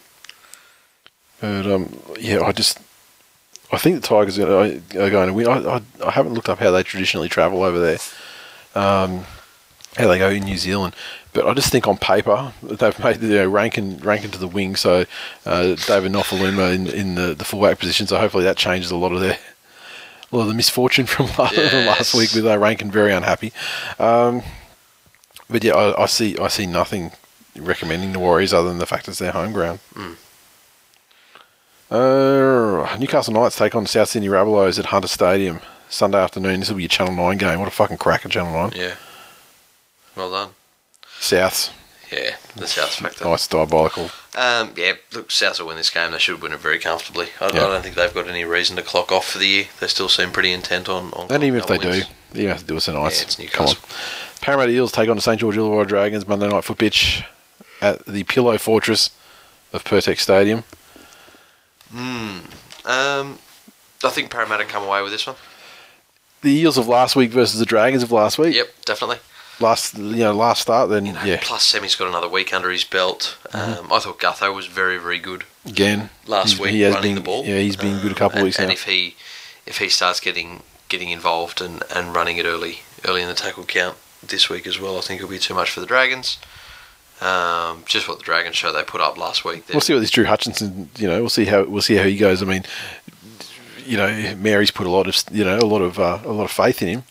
But 1.41 1.65
um, 1.67 1.99
yeah, 2.19 2.41
I 2.41 2.51
just 2.51 2.80
I 3.72 3.77
think 3.77 4.01
the 4.01 4.07
Tigers 4.07 4.38
are 4.39 4.45
going 4.45 4.84
to, 4.89 5.05
are 5.05 5.09
going 5.09 5.27
to 5.27 5.34
win. 5.34 5.47
I, 5.47 5.76
I 5.76 5.81
I 6.05 6.11
haven't 6.11 6.34
looked 6.34 6.49
up 6.49 6.59
how 6.59 6.72
they 6.72 6.84
traditionally 6.84 7.30
travel 7.30 7.63
over 7.63 7.80
there, 7.80 7.97
um, 8.76 9.26
how 9.97 10.07
they 10.07 10.17
go 10.17 10.30
in 10.30 10.43
New 10.43 10.57
Zealand. 10.57 10.95
But 11.34 11.47
I 11.47 11.53
just 11.53 11.72
think 11.72 11.88
on 11.88 11.97
paper 11.97 12.53
they've 12.63 12.99
made 12.99 13.22
you 13.22 13.30
know, 13.30 13.49
Rankin 13.49 13.97
Rankin 13.97 14.31
to 14.31 14.38
the 14.38 14.47
wing, 14.47 14.76
so 14.76 15.05
uh, 15.45 15.76
David 15.88 16.13
Nofoaluma 16.13 16.73
in 16.73 16.88
in 16.88 17.15
the, 17.15 17.34
the 17.34 17.43
fullback 17.43 17.80
position. 17.80 18.07
So 18.07 18.17
hopefully 18.17 18.45
that 18.45 18.57
changes 18.57 18.91
a 18.91 18.95
lot 18.95 19.11
of 19.11 19.19
their 19.19 19.38
a 20.36 20.41
of 20.44 20.48
the 20.48 20.53
misfortune 20.53 21.06
from 21.14 21.26
last, 21.38 21.56
from 21.56 21.86
last 21.86 22.14
week 22.14 22.34
with 22.34 22.45
uh, 22.45 22.57
Rankin 22.57 22.91
very 22.91 23.14
unhappy. 23.14 23.52
Um, 23.99 24.44
but 25.49 25.64
yeah, 25.64 25.74
I, 25.74 26.03
I 26.03 26.06
see 26.07 26.38
I 26.38 26.48
see 26.48 26.66
nothing 26.66 27.12
recommending 27.56 28.12
the 28.14 28.20
Warriors 28.20 28.53
other 28.53 28.68
than 28.70 28.80
the 28.80 28.86
fact 28.86 29.07
it's 29.07 29.20
their 29.20 29.32
home 29.32 29.53
ground. 29.53 29.80
Mm. 29.94 30.16
Uh, 31.91 32.98
Newcastle 32.98 33.34
Knights 33.34 33.56
take 33.57 33.76
on 33.76 33.86
South 33.86 34.10
Sydney 34.10 34.28
Rabbitohs 34.28 34.80
at 34.80 34.86
Hunter 34.88 35.07
Stadium 35.07 35.60
Sunday 35.88 36.18
afternoon. 36.18 36.60
This 36.60 36.70
will 36.70 36.78
be 36.78 36.84
your 36.84 36.90
Channel 36.90 37.14
Nine 37.14 37.38
game. 37.38 37.60
What 37.60 37.68
a 37.68 37.72
fucking 37.72 37.98
cracker, 37.98 38.28
Channel 38.28 38.52
Nine. 38.52 38.72
Yeah. 38.76 38.95
Well 40.16 40.32
done. 40.32 40.49
Souths, 41.20 41.72
Yeah, 42.12 42.36
the 42.56 42.68
South 42.68 42.95
factor. 42.95 43.24
nice 43.26 43.48
diabolical. 43.48 44.10
Um, 44.36 44.74
yeah, 44.76 44.94
look, 45.14 45.32
South 45.32 45.60
will 45.60 45.68
win 45.68 45.78
this 45.78 45.90
game. 45.90 46.12
They 46.12 46.18
should 46.20 46.41
win 46.41 46.52
it 46.52 46.60
very 46.60 46.78
comfortably. 46.80 47.28
I, 47.40 47.45
Yeah. 47.45 47.66
I 47.66 47.68
don't 47.68 47.82
think 47.82 47.95
they've 47.95 48.14
got 48.14 48.28
any 48.28 48.44
reason 48.44 48.76
to 48.76 48.82
clock 48.82 49.12
off 49.12 49.30
for 49.30 49.38
the 49.38 49.48
year. 49.48 49.66
They 49.80 49.88
still 49.88 50.10
seem 50.10 50.32
pretty 50.32 50.52
intent 50.52 50.90
on. 50.90 51.14
on 51.14 51.32
And 51.32 51.44
even 51.44 51.60
if 51.62 51.68
they 51.68 51.78
clocking 51.78 51.82
do, 51.82 51.90
wins. 51.90 52.06
you 52.34 52.48
have 52.49 52.60
to 52.60 52.66
do 52.66 52.76
us 52.78 52.88
a 52.90 52.94
nice. 52.94 53.22
Yeah, 53.40 53.45
it's 53.45 53.53
Come 53.56 53.68
on. 53.68 53.76
Parramatta 54.41 54.72
Eels 54.72 54.91
take 54.91 55.10
on 55.10 55.16
the 55.16 55.22
St 55.22 55.40
George 55.40 55.56
Illawarra 55.56 55.88
Dragons 55.88 56.28
Monday 56.28 56.48
night 56.49 56.64
foot 56.66 56.78
pitch 56.78 57.24
at 57.82 58.06
the 58.06 58.24
Pillow 58.26 58.57
Fortress 58.57 59.10
of 59.74 59.84
Pertex 59.84 60.20
Stadium. 60.20 60.64
Hmm. 61.91 62.40
Um, 62.86 63.40
I 64.03 64.10
think 64.10 64.30
Parramatta 64.30 64.66
come 64.66 64.84
away 64.84 65.02
with 65.02 65.12
this 65.12 65.26
one. 65.26 65.36
The 66.41 66.52
Eels 66.52 66.78
of 66.78 66.88
last 66.88 67.16
week 67.16 67.32
versus 67.32 67.60
the 67.60 67.66
Dragons 67.66 68.03
of 68.03 68.12
last 68.12 68.38
week. 68.38 68.53
Yep, 68.56 68.68
definitely. 68.86 69.18
Last, 69.60 69.98
you 69.98 70.18
know, 70.18 70.34
last 70.34 70.61
start. 70.64 70.90
Then 70.90 71.06
You 71.06 71.14
know, 71.14 71.23
yeah, 71.23 71.36
Mm-hmm. 71.38 71.45
Plus, 71.45 71.64
Semi's 71.64 71.95
got 71.95 72.07
another 72.07 72.27
week 72.27 72.53
under 72.53 72.69
his 72.69 72.84
belt. 72.84 73.38
Um, 73.53 73.91
I 73.91 73.99
thought 73.99 74.19
Gutho 74.19 74.53
was 74.53 74.65
very, 74.68 74.98
very 74.98 75.19
good 75.19 75.45
again 75.65 76.10
last 76.27 76.49
he's- 76.52 76.60
week 76.60 76.72
he 76.72 76.86
running 76.86 77.02
been, 77.02 77.15
the 77.15 77.22
ball. 77.22 77.45
Yeah, 77.45 77.57
he's 77.60 77.76
been 77.77 77.99
good 78.02 78.11
a 78.11 78.15
couple 78.15 78.40
of 78.40 78.44
weeks 78.44 78.57
and 78.60 78.68
now. 78.68 78.72
And 78.72 78.77
if 78.77 78.84
he 78.86 79.15
if 79.65 79.77
he 79.80 79.90
starts 79.90 80.19
getting 80.19 80.61
getting 80.90 81.10
involved 81.10 81.61
and, 81.61 81.84
and 81.95 82.14
running 82.14 82.38
it 82.38 82.45
early 82.45 82.80
early 83.07 83.22
in 83.22 83.27
the 83.27 83.34
tackle 83.34 83.64
count 83.64 83.95
this 84.22 84.49
week 84.49 84.68
as 84.68 84.80
well, 84.80 84.98
I 84.98 85.02
think 85.02 85.19
it'll 85.22 85.30
be 85.32 85.40
too 85.40 85.53
much 85.53 85.72
for 85.72 85.80
the 85.80 85.86
Dragons. 85.88 86.38
Um, 87.22 87.84
just 87.88 88.10
what 88.10 88.18
the 88.18 88.26
Dragons 88.26 88.56
show 88.57 88.73
they 88.73 88.84
put 88.84 88.99
up 88.99 89.18
last 89.18 89.45
week. 89.45 89.64
We'll 89.72 89.80
see 89.80 89.94
what 89.94 90.02
this 90.02 90.11
Drew 90.11 90.26
Hutchison. 90.26 90.90
You 90.98 91.07
know, 91.07 91.22
we'll 91.22 91.30
see 91.30 91.45
how 91.45 91.64
we'll 91.64 91.82
see 91.82 91.95
how 91.95 92.03
he 92.03 92.18
goes. 92.18 92.41
I 92.44 92.45
mean, 92.45 92.65
you 93.86 93.95
know, 93.95 94.36
Mary's 94.36 94.69
put 94.72 94.86
a 94.86 94.90
lot 94.91 95.07
of 95.07 95.15
you 95.32 95.45
know 95.45 95.57
a 95.57 95.65
lot 95.65 95.82
of 95.82 95.98
uh, 95.98 96.19
a 96.26 96.32
lot 96.32 96.44
of 96.44 96.52
faith 96.52 96.82
in 96.82 96.90
him 96.90 97.03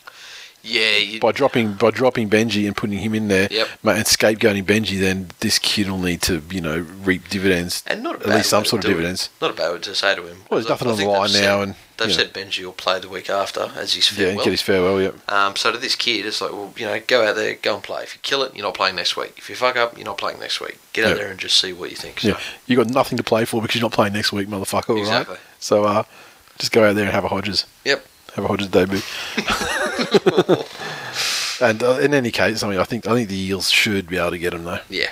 Yeah, 0.67 0.97
you, 0.97 1.19
by 1.19 1.31
dropping 1.31 1.73
by 1.73 1.91
dropping 1.91 2.29
Benji 2.29 2.65
and 2.65 2.75
putting 2.75 2.97
him 2.97 3.13
in 3.13 3.27
there. 3.27 3.47
Yep. 3.51 3.67
ma- 3.83 3.91
And 3.91 4.05
scapegoating 4.05 4.63
Benji, 4.63 4.99
then 4.99 5.29
this 5.41 5.59
kid 5.59 5.87
will 5.89 5.99
need 5.99 6.21
to 6.23 6.41
you 6.49 6.59
know 6.61 6.79
reap 7.03 7.29
dividends. 7.29 7.83
and 7.85 8.01
not 8.01 8.21
at 8.21 8.27
least 8.29 8.49
some 8.49 8.65
sort 8.65 8.79
of 8.83 8.85
do 8.85 8.91
it. 8.91 8.93
dividends. 8.95 9.29
Not 9.41 9.51
a 9.51 9.53
bad 9.53 9.69
word 9.71 9.83
to 9.83 9.93
say 9.93 10.15
to 10.15 10.23
him. 10.25 10.37
Well, 10.49 10.59
there's 10.59 10.67
nothing 10.69 10.87
I 10.87 10.91
on 10.91 10.97
the 10.97 11.05
line 11.05 11.31
now, 11.33 11.59
said- 11.59 11.61
and, 11.61 11.75
they've 11.97 12.07
know. 12.09 12.13
said 12.15 12.33
Benji 12.33 12.65
will 12.65 12.71
play 12.73 12.99
the 12.99 13.07
week 13.09 13.29
after 13.29 13.71
as 13.75 13.93
he's 13.93 14.07
fit 14.07 14.35
Yeah, 14.35 14.43
get 14.43 14.47
his 14.51 14.61
farewell. 14.63 14.99
Yep. 15.01 15.31
Um, 15.31 15.55
so 15.55 15.71
to 15.71 15.77
this 15.77 15.95
kid, 15.95 16.25
it's 16.25 16.41
like, 16.41 16.51
well, 16.51 16.73
you 16.75 16.85
know, 16.87 16.99
go 17.07 17.23
out 17.25 17.35
there, 17.35 17.53
go 17.61 17.75
and 17.75 17.83
play. 17.83 18.01
If 18.03 18.15
you 18.15 18.19
kill 18.23 18.41
it, 18.43 18.55
you're 18.55 18.65
not 18.65 18.73
playing 18.73 18.95
next 18.95 19.15
week. 19.15 19.33
If 19.37 19.49
you 19.49 19.55
fuck 19.55 19.75
up, 19.77 19.95
you're 19.97 20.05
not 20.05 20.17
playing 20.17 20.39
next 20.39 20.59
week. 20.59 20.77
Get 20.93 21.05
out 21.05 21.09
Yeah. 21.11 21.13
there 21.15 21.27
and 21.31 21.39
just 21.39 21.59
see 21.61 21.73
what 21.73 21.91
you 21.91 21.95
think. 21.95 22.19
So, 22.21 22.29
Yeah, 22.29 22.39
you 22.65 22.75
got 22.75 22.89
nothing 22.89 23.17
to 23.17 23.23
play 23.23 23.45
for 23.45 23.61
because 23.61 23.75
you're 23.75 23.83
not 23.83 23.93
playing 23.93 24.13
next 24.13 24.33
week, 24.33 24.47
motherfucker. 24.47 24.89
all 24.89 24.95
right? 24.95 25.01
Exactly. 25.01 25.37
So 25.59 25.83
uh, 25.85 26.03
just 26.57 26.71
go 26.71 26.83
out 26.89 26.95
there 26.95 27.05
and 27.05 27.13
have 27.13 27.23
a 27.23 27.27
Hodges. 27.29 27.65
Yep. 27.85 28.05
Have 28.35 28.45
a 28.45 28.47
Hodges 28.47 28.67
debut. 28.67 29.01
and 31.65 31.81
uh, 31.83 31.99
in 31.99 32.13
any 32.13 32.31
case, 32.31 32.63
I 32.63 32.69
mean, 32.69 32.79
I 32.79 32.83
think 32.83 33.07
I 33.07 33.13
think 33.13 33.29
the 33.29 33.37
Eels 33.37 33.69
should 33.69 34.07
be 34.07 34.17
able 34.17 34.31
to 34.31 34.37
get 34.37 34.53
him 34.53 34.65
though. 34.65 34.79
Yeah. 34.89 35.11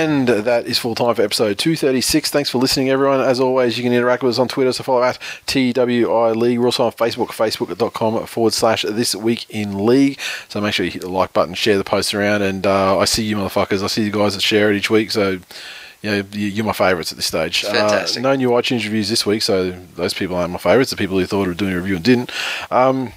And 0.00 0.28
that 0.28 0.66
is 0.66 0.78
full 0.78 0.94
time 0.94 1.14
for 1.14 1.22
episode 1.22 1.58
236. 1.58 2.30
Thanks 2.30 2.48
for 2.48 2.58
listening, 2.58 2.88
everyone. 2.90 3.20
As 3.20 3.38
always, 3.40 3.76
you 3.76 3.84
can 3.84 3.92
interact 3.92 4.22
with 4.22 4.30
us 4.34 4.38
on 4.38 4.48
Twitter, 4.48 4.72
so 4.72 4.82
follow 4.82 5.02
at 5.02 5.18
TWI 5.46 6.32
League. 6.32 6.58
We're 6.58 6.66
also 6.66 6.86
on 6.86 6.92
Facebook, 6.92 7.28
facebook.com 7.28 8.26
forward 8.26 8.52
slash 8.52 8.82
This 8.82 9.14
Week 9.14 9.44
in 9.50 9.84
League. 9.84 10.18
So 10.48 10.60
make 10.60 10.74
sure 10.74 10.84
you 10.86 10.92
hit 10.92 11.02
the 11.02 11.08
like 11.10 11.32
button, 11.32 11.54
share 11.54 11.76
the 11.76 11.84
post 11.84 12.14
around, 12.14 12.42
and 12.42 12.66
uh, 12.66 12.98
I 12.98 13.04
see 13.04 13.24
you 13.24 13.36
motherfuckers. 13.36 13.82
I 13.82 13.88
see 13.88 14.04
you 14.04 14.10
guys 14.10 14.34
that 14.34 14.40
share 14.42 14.70
it 14.70 14.76
each 14.76 14.90
week, 14.90 15.10
so 15.10 15.38
you 16.02 16.10
know, 16.10 16.24
you- 16.32 16.46
you're 16.48 16.64
my 16.64 16.72
favourites 16.72 17.12
at 17.12 17.16
this 17.18 17.26
stage. 17.26 17.62
Uh, 17.64 17.88
no 18.22 18.34
new 18.34 18.50
iTunes 18.50 18.84
reviews 18.84 19.10
this 19.10 19.26
week, 19.26 19.42
so 19.42 19.72
those 19.96 20.14
people 20.14 20.34
aren't 20.36 20.50
my 20.52 20.58
favourites. 20.58 20.90
The 20.90 20.96
people 20.96 21.18
who 21.18 21.26
thought 21.26 21.46
of 21.48 21.56
doing 21.58 21.72
a 21.74 21.76
review 21.76 21.96
and 21.96 22.04
didn't. 22.04 22.32
Um, 22.70 23.12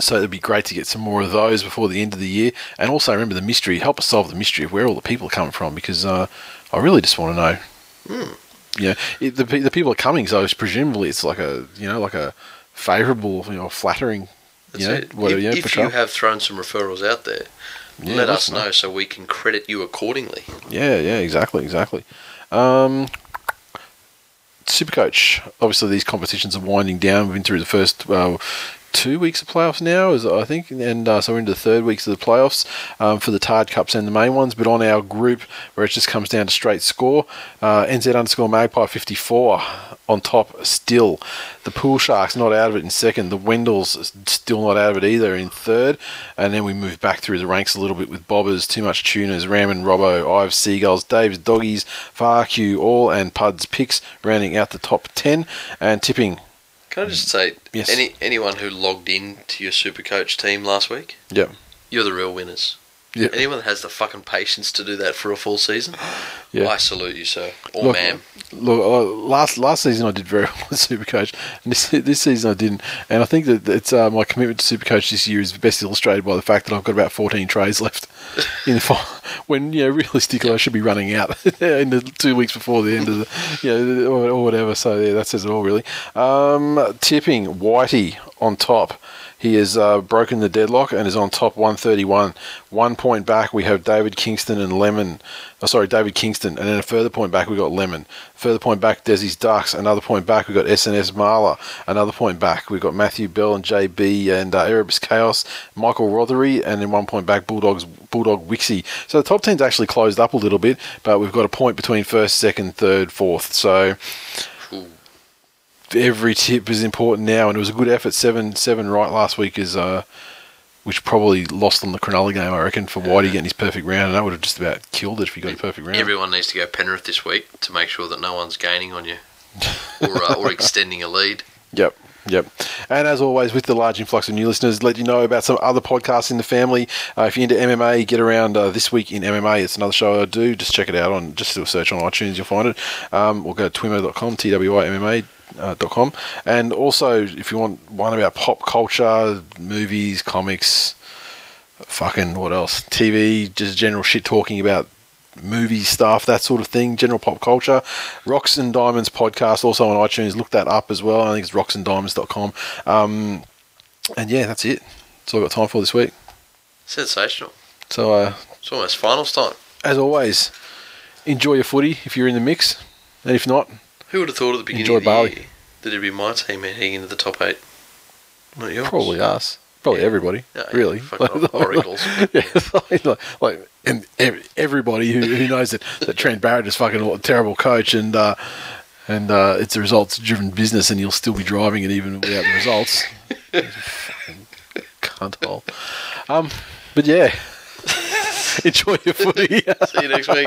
so 0.00 0.16
it'd 0.16 0.30
be 0.30 0.38
great 0.38 0.64
to 0.66 0.74
get 0.74 0.86
some 0.86 1.00
more 1.00 1.22
of 1.22 1.32
those 1.32 1.62
before 1.62 1.88
the 1.88 2.02
end 2.02 2.14
of 2.14 2.20
the 2.20 2.28
year. 2.28 2.52
And 2.78 2.90
also 2.90 3.12
remember 3.12 3.34
the 3.34 3.42
mystery. 3.42 3.78
Help 3.78 3.98
us 3.98 4.06
solve 4.06 4.30
the 4.30 4.36
mystery 4.36 4.64
of 4.64 4.72
where 4.72 4.86
all 4.86 4.94
the 4.94 5.02
people 5.02 5.26
are 5.26 5.30
coming 5.30 5.52
from 5.52 5.74
because 5.74 6.04
uh, 6.04 6.26
I 6.72 6.78
really 6.78 7.00
just 7.00 7.18
want 7.18 7.36
to 7.36 7.40
know. 7.40 7.58
Hmm. 8.06 8.32
Yeah, 8.78 8.94
it, 9.20 9.36
the 9.36 9.44
the 9.44 9.70
people 9.70 9.92
are 9.92 9.96
coming, 9.96 10.26
so 10.26 10.42
it's 10.42 10.54
presumably 10.54 11.10
it's 11.10 11.22
like 11.22 11.38
a 11.38 11.66
you 11.76 11.86
know 11.86 12.00
like 12.00 12.14
a 12.14 12.32
favourable, 12.72 13.44
you 13.46 13.54
know, 13.54 13.68
flattering. 13.68 14.28
That's 14.72 14.84
you 14.84 14.88
know, 14.88 14.94
it. 14.94 15.14
whatever, 15.14 15.38
if 15.38 15.44
yeah, 15.44 15.50
if 15.50 15.76
you 15.76 15.88
have 15.90 16.10
thrown 16.10 16.40
some 16.40 16.56
referrals 16.56 17.06
out 17.06 17.24
there, 17.24 17.44
Yeah, 18.02 18.14
let 18.14 18.30
us 18.30 18.50
know 18.50 18.70
so 18.70 18.90
we 18.90 19.04
can 19.04 19.26
credit 19.26 19.66
you 19.68 19.82
accordingly. 19.82 20.44
Yeah, 20.70 20.98
yeah, 20.98 21.18
exactly, 21.18 21.62
exactly. 21.62 22.04
Um, 22.50 23.08
Supercoach. 24.64 25.46
Obviously, 25.60 25.90
these 25.90 26.04
competitions 26.04 26.56
are 26.56 26.60
winding 26.60 26.98
down. 26.98 27.26
We've 27.26 27.34
been 27.34 27.42
through 27.42 27.60
the 27.60 27.66
first 27.66 28.08
uh, 28.08 28.38
two 28.92 29.18
weeks 29.18 29.42
of 29.42 29.48
playoffs 29.48 29.80
now, 29.80 30.12
is 30.12 30.24
I 30.24 30.44
think, 30.44 30.70
and 30.70 31.08
uh, 31.08 31.20
so 31.20 31.32
we're 31.32 31.40
into 31.40 31.52
the 31.52 31.58
third 31.58 31.84
weeks 31.84 32.06
of 32.06 32.18
the 32.18 32.24
playoffs 32.24 32.66
um, 33.00 33.18
for 33.18 33.30
the 33.30 33.38
Tard 33.38 33.70
Cups 33.70 33.94
and 33.94 34.06
the 34.06 34.12
main 34.12 34.34
ones. 34.34 34.54
But 34.54 34.66
on 34.66 34.82
our 34.82 35.02
group, 35.02 35.42
where 35.74 35.84
it 35.84 35.90
just 35.90 36.08
comes 36.08 36.28
down 36.28 36.46
to 36.46 36.52
straight 36.52 36.82
score, 36.82 37.26
uh, 37.60 37.86
NZ 37.86 38.14
underscore 38.14 38.48
Magpie 38.48 38.86
fifty 38.86 39.14
four 39.14 39.60
on 40.08 40.20
top 40.20 40.64
still. 40.64 41.18
The 41.64 41.70
Pool 41.70 41.98
Sharks 41.98 42.36
not 42.36 42.52
out 42.52 42.70
of 42.70 42.76
it 42.76 42.84
in 42.84 42.90
second. 42.90 43.30
The 43.30 43.38
Wendells 43.38 44.28
still 44.28 44.62
not 44.62 44.76
out 44.76 44.96
of 44.96 45.02
it 45.02 45.06
either 45.06 45.34
in 45.34 45.48
third. 45.48 45.98
And 46.36 46.52
then 46.52 46.64
we 46.64 46.74
move 46.74 47.00
back 47.00 47.20
through 47.20 47.38
the 47.38 47.46
ranks 47.46 47.74
a 47.74 47.80
little 47.80 47.96
bit 47.96 48.08
with 48.08 48.26
Bobbers, 48.28 48.68
Too 48.68 48.82
Much 48.82 49.04
Tuners, 49.04 49.46
Ram 49.46 49.70
and 49.70 49.84
Robbo, 49.84 50.40
Ives 50.42 50.56
Seagulls, 50.56 51.04
Dave's 51.04 51.38
Doggies, 51.38 51.84
Far 51.84 52.44
Q, 52.44 52.80
All, 52.80 53.10
and 53.10 53.34
Puds 53.34 53.66
Picks 53.66 54.00
rounding 54.22 54.56
out 54.56 54.70
the 54.70 54.78
top 54.78 55.08
10. 55.14 55.46
And 55.80 56.02
tipping, 56.02 56.38
Can 56.92 57.04
I 57.04 57.06
just 57.08 57.28
say, 57.28 57.54
Yes. 57.72 57.88
any 57.88 58.14
anyone 58.20 58.56
who 58.56 58.68
logged 58.68 59.08
in 59.08 59.38
to 59.48 59.64
your 59.64 59.72
Supercoach 59.72 60.36
team 60.36 60.62
last 60.62 60.90
week, 60.90 61.16
yep, 61.30 61.50
you're 61.90 62.04
the 62.04 62.12
real 62.12 62.32
winners. 62.34 62.76
Yeah. 63.14 63.28
Anyone 63.34 63.58
that 63.58 63.64
has 63.64 63.82
the 63.82 63.90
fucking 63.90 64.22
patience 64.22 64.72
to 64.72 64.82
do 64.84 64.96
that 64.96 65.14
for 65.14 65.32
a 65.32 65.36
full 65.36 65.58
season, 65.58 65.94
Yeah. 66.52 66.68
I 66.68 66.76
salute 66.76 67.16
you, 67.16 67.24
sir. 67.24 67.52
Or 67.74 67.84
Look, 67.84 67.92
ma'am. 67.94 68.22
Look, 68.52 68.80
uh, 68.80 69.02
last 69.10 69.56
last 69.56 69.82
season 69.84 70.06
I 70.06 70.10
did 70.10 70.26
very 70.28 70.44
well 70.54 70.66
with 70.68 70.80
Supercoach, 70.80 71.32
and 71.64 71.72
this 71.72 71.88
this 71.88 72.20
season 72.20 72.50
I 72.50 72.54
didn't. 72.54 72.82
And 73.08 73.22
I 73.22 73.26
think 73.26 73.46
that 73.46 73.66
it's 73.68 73.92
uh, 73.94 74.10
my 74.10 74.24
commitment 74.24 74.60
to 74.60 74.78
Supercoach 74.78 75.10
this 75.10 75.26
year 75.26 75.40
is 75.40 75.56
best 75.56 75.82
illustrated 75.82 76.24
by 76.26 76.36
the 76.36 76.42
fact 76.42 76.66
that 76.66 76.74
I've 76.74 76.84
got 76.84 76.92
about 76.92 77.10
14 77.12 77.48
trays 77.48 77.80
left 77.80 78.06
in 78.66 78.74
the 78.74 78.80
final. 78.80 79.11
When 79.46 79.72
you 79.72 79.84
know 79.84 79.90
realistically 79.90 80.50
I 80.50 80.56
should 80.56 80.72
be 80.72 80.80
running 80.80 81.14
out 81.14 81.44
in 81.60 81.90
the 81.90 82.00
two 82.00 82.36
weeks 82.36 82.52
before 82.52 82.82
the 82.82 82.96
end 82.96 83.08
of 83.08 83.18
the 83.18 83.58
you 83.62 83.84
know 84.04 84.30
or, 84.30 84.42
whatever. 84.44 84.74
So 84.74 84.98
yeah, 84.98 85.12
that 85.14 85.26
says 85.26 85.44
it 85.44 85.50
all 85.50 85.62
really. 85.62 85.84
Um, 86.14 86.96
tipping 87.00 87.46
Whitey 87.54 88.16
on 88.40 88.56
top. 88.56 89.00
He 89.42 89.56
has 89.56 89.76
uh, 89.76 90.00
broken 90.00 90.38
the 90.38 90.48
deadlock 90.48 90.92
and 90.92 91.08
is 91.08 91.16
on 91.16 91.28
top 91.28 91.56
131. 91.56 92.32
One 92.70 92.94
point 92.94 93.26
back, 93.26 93.52
we 93.52 93.64
have 93.64 93.82
David 93.82 94.14
Kingston 94.14 94.60
and 94.60 94.78
Lemon. 94.78 95.20
Oh, 95.60 95.66
sorry, 95.66 95.88
David 95.88 96.14
Kingston. 96.14 96.56
And 96.56 96.68
then 96.68 96.78
a 96.78 96.82
further 96.82 97.10
point 97.10 97.32
back, 97.32 97.50
we 97.50 97.56
got 97.56 97.72
Lemon. 97.72 98.06
Further 98.36 98.60
point 98.60 98.80
back, 98.80 99.04
Desi's 99.04 99.34
Ducks. 99.34 99.74
Another 99.74 100.00
point 100.00 100.26
back, 100.26 100.46
we 100.46 100.54
got 100.54 100.66
SNS 100.66 101.10
Marla. 101.10 101.58
Another 101.88 102.12
point 102.12 102.38
back, 102.38 102.70
we've 102.70 102.80
got 102.80 102.94
Matthew 102.94 103.26
Bell 103.26 103.56
and 103.56 103.64
JB 103.64 104.28
and 104.28 104.54
uh, 104.54 104.62
Erebus 104.62 105.00
Chaos, 105.00 105.44
Michael 105.74 106.10
Rothery. 106.10 106.62
And 106.64 106.80
then 106.80 106.92
one 106.92 107.06
point 107.06 107.26
back, 107.26 107.48
Bulldogs 107.48 107.84
Bulldog 107.84 108.46
Wixie. 108.46 108.84
So 109.08 109.18
the 109.20 109.28
top 109.28 109.42
10's 109.42 109.60
actually 109.60 109.88
closed 109.88 110.20
up 110.20 110.34
a 110.34 110.36
little 110.36 110.60
bit, 110.60 110.78
but 111.02 111.18
we've 111.18 111.32
got 111.32 111.44
a 111.44 111.48
point 111.48 111.76
between 111.76 112.04
first, 112.04 112.36
second, 112.36 112.76
third, 112.76 113.10
fourth. 113.10 113.52
So. 113.52 113.96
Every 115.94 116.34
tip 116.34 116.68
is 116.70 116.82
important 116.82 117.26
now, 117.26 117.48
and 117.48 117.56
it 117.56 117.58
was 117.58 117.68
a 117.68 117.74
good 117.74 117.88
effort. 117.88 118.14
Seven 118.14 118.54
seven 118.56 118.88
right 118.88 119.10
last 119.10 119.38
week 119.38 119.58
is 119.58 119.76
uh, 119.76 120.02
which 120.84 121.04
probably 121.04 121.46
lost 121.46 121.84
on 121.84 121.92
the 121.92 121.98
Cronulla 121.98 122.34
game, 122.34 122.52
I 122.52 122.60
reckon, 122.60 122.86
for 122.86 123.00
Whitey 123.00 123.26
getting 123.26 123.44
his 123.44 123.52
perfect 123.52 123.86
round, 123.86 124.06
and 124.06 124.14
that 124.14 124.24
would 124.24 124.32
have 124.32 124.42
just 124.42 124.58
about 124.58 124.90
killed 124.90 125.20
it 125.20 125.28
if 125.28 125.34
he 125.34 125.40
got 125.40 125.52
a 125.52 125.56
perfect 125.56 125.86
round. 125.86 125.98
Everyone 125.98 126.30
needs 126.30 126.48
to 126.48 126.58
go 126.58 126.66
Penrith 126.66 127.04
this 127.04 127.24
week 127.24 127.48
to 127.60 127.72
make 127.72 127.88
sure 127.88 128.08
that 128.08 128.20
no 128.20 128.34
one's 128.34 128.56
gaining 128.56 128.92
on 128.92 129.04
you 129.04 129.16
or, 130.00 130.22
uh, 130.22 130.34
or 130.34 130.50
extending 130.50 131.02
a 131.02 131.08
lead. 131.08 131.42
Yep. 131.74 131.96
Yep. 132.26 132.46
And 132.90 133.08
as 133.08 133.22
always, 133.22 133.54
with 133.54 133.64
the 133.64 133.74
large 133.74 133.98
influx 133.98 134.28
of 134.28 134.34
new 134.34 134.46
listeners, 134.46 134.82
let 134.82 134.98
you 134.98 135.04
know 135.04 135.22
about 135.22 135.42
some 135.42 135.56
other 135.62 135.80
podcasts 135.80 136.30
in 136.30 136.36
the 136.36 136.42
family. 136.42 136.86
Uh, 137.16 137.22
if 137.22 137.36
you're 137.36 137.44
into 137.44 137.54
MMA, 137.54 138.06
get 138.06 138.20
around 138.20 138.58
uh, 138.58 138.68
this 138.68 138.92
week 138.92 139.10
in 139.10 139.22
MMA. 139.22 139.64
It's 139.64 139.76
another 139.76 139.94
show 139.94 140.20
I 140.20 140.26
do. 140.26 140.54
Just 140.54 140.74
check 140.74 140.90
it 140.90 140.94
out 140.94 141.12
on, 141.12 141.34
just 141.34 141.54
do 141.54 141.62
a 141.62 141.66
search 141.66 141.92
on 141.92 142.00
iTunes, 142.02 142.36
you'll 142.36 142.44
find 142.44 142.68
it. 142.68 142.76
Um, 143.10 143.46
or 143.46 143.54
go 143.54 143.70
to 143.70 143.80
twimo.com, 143.80 144.36
T-W-I-M-M-A. 144.36 145.24
Uh, 145.58 145.74
dot 145.74 145.90
com. 145.90 146.12
And 146.46 146.72
also, 146.72 147.22
if 147.24 147.52
you 147.52 147.58
want 147.58 147.90
one 147.90 148.14
about 148.14 148.34
pop 148.34 148.64
culture, 148.64 149.42
movies, 149.58 150.22
comics, 150.22 150.94
fucking 151.78 152.34
what 152.34 152.52
else? 152.52 152.80
TV, 152.82 153.52
just 153.54 153.76
general 153.76 154.02
shit 154.02 154.24
talking 154.24 154.60
about 154.60 154.88
movie 155.42 155.80
stuff, 155.80 156.26
that 156.26 156.42
sort 156.42 156.60
of 156.60 156.66
thing, 156.68 156.96
general 156.96 157.18
pop 157.18 157.40
culture. 157.40 157.82
Rocks 158.26 158.56
and 158.58 158.72
Diamonds 158.72 159.08
podcast, 159.08 159.64
also 159.64 159.88
on 159.88 160.08
iTunes. 160.08 160.36
Look 160.36 160.50
that 160.50 160.68
up 160.68 160.90
as 160.90 161.02
well. 161.02 161.20
I 161.22 161.32
think 161.34 161.44
it's 161.46 161.54
rocksanddiamonds.com. 161.54 162.52
Um, 162.86 163.44
and 164.16 164.30
yeah, 164.30 164.46
that's 164.46 164.64
it. 164.64 164.82
That's 165.20 165.34
all 165.34 165.40
I've 165.40 165.50
got 165.50 165.52
time 165.54 165.68
for 165.68 165.80
this 165.80 165.94
week. 165.94 166.10
Sensational. 166.86 167.52
So, 167.90 168.12
uh, 168.14 168.34
It's 168.58 168.72
almost 168.72 168.96
finals 168.96 169.32
time. 169.32 169.52
as 169.84 169.98
always, 169.98 170.50
enjoy 171.26 171.54
your 171.54 171.64
footy 171.64 171.98
if 172.04 172.16
you're 172.16 172.28
in 172.28 172.34
the 172.34 172.40
mix. 172.40 172.82
And 173.24 173.34
if 173.36 173.46
not, 173.46 173.70
Who 174.12 174.20
would 174.20 174.28
have 174.28 174.36
thought 174.38 174.54
at 174.54 174.58
the 174.58 174.64
beginning 174.64 174.82
Enjoy 174.86 174.96
of 174.96 175.02
the 175.02 175.10
Bali. 175.10 175.30
year 175.34 175.44
that 175.82 175.88
it'd 175.88 176.00
be 176.00 176.10
my 176.10 176.32
team 176.34 176.62
heading 176.62 176.94
into 176.94 177.08
the 177.08 177.16
top 177.16 177.40
eight? 177.42 177.58
Not 178.58 178.72
yours. 178.72 178.88
probably 178.88 179.20
us. 179.20 179.58
Probably 179.82 180.00
Yeah. 180.02 180.06
everybody, 180.06 180.44
Yeah, 180.54 180.62
yeah, 180.70 180.76
really. 180.76 180.98
fucking 181.00 181.46
oracles. 181.52 182.06
yeah, 182.32 182.42
like, 182.90 183.04
like, 183.04 183.42
like, 183.42 183.68
and 183.84 184.06
ev- 184.18 184.48
everybody 184.56 185.12
who, 185.12 185.20
who 185.22 185.48
knows 185.48 185.70
that, 185.72 185.82
that 186.00 186.16
Trent 186.16 186.40
Barrett 186.40 186.66
is 186.68 186.76
fucking 186.76 187.00
a 187.00 187.18
terrible 187.18 187.56
coach 187.56 187.94
and 187.94 188.14
uh, 188.14 188.36
and 189.08 189.32
uh, 189.32 189.56
it's 189.58 189.74
a 189.74 189.80
results-driven 189.80 190.50
business, 190.50 190.88
and 190.88 191.00
you'll 191.00 191.10
still 191.10 191.32
be 191.34 191.42
driving 191.42 191.82
it 191.82 191.90
even 191.90 192.20
without 192.20 192.44
the 192.44 192.52
results. 192.54 193.02
fucking 193.52 194.46
cunt 195.00 195.44
hole. 195.44 195.64
Um, 196.28 196.50
but 196.94 197.06
yeah, 197.06 197.34
enjoy 198.64 198.98
your 199.04 199.14
footy. 199.14 199.62
See 199.88 200.02
you 200.02 200.08
next 200.08 200.28
week. 200.28 200.46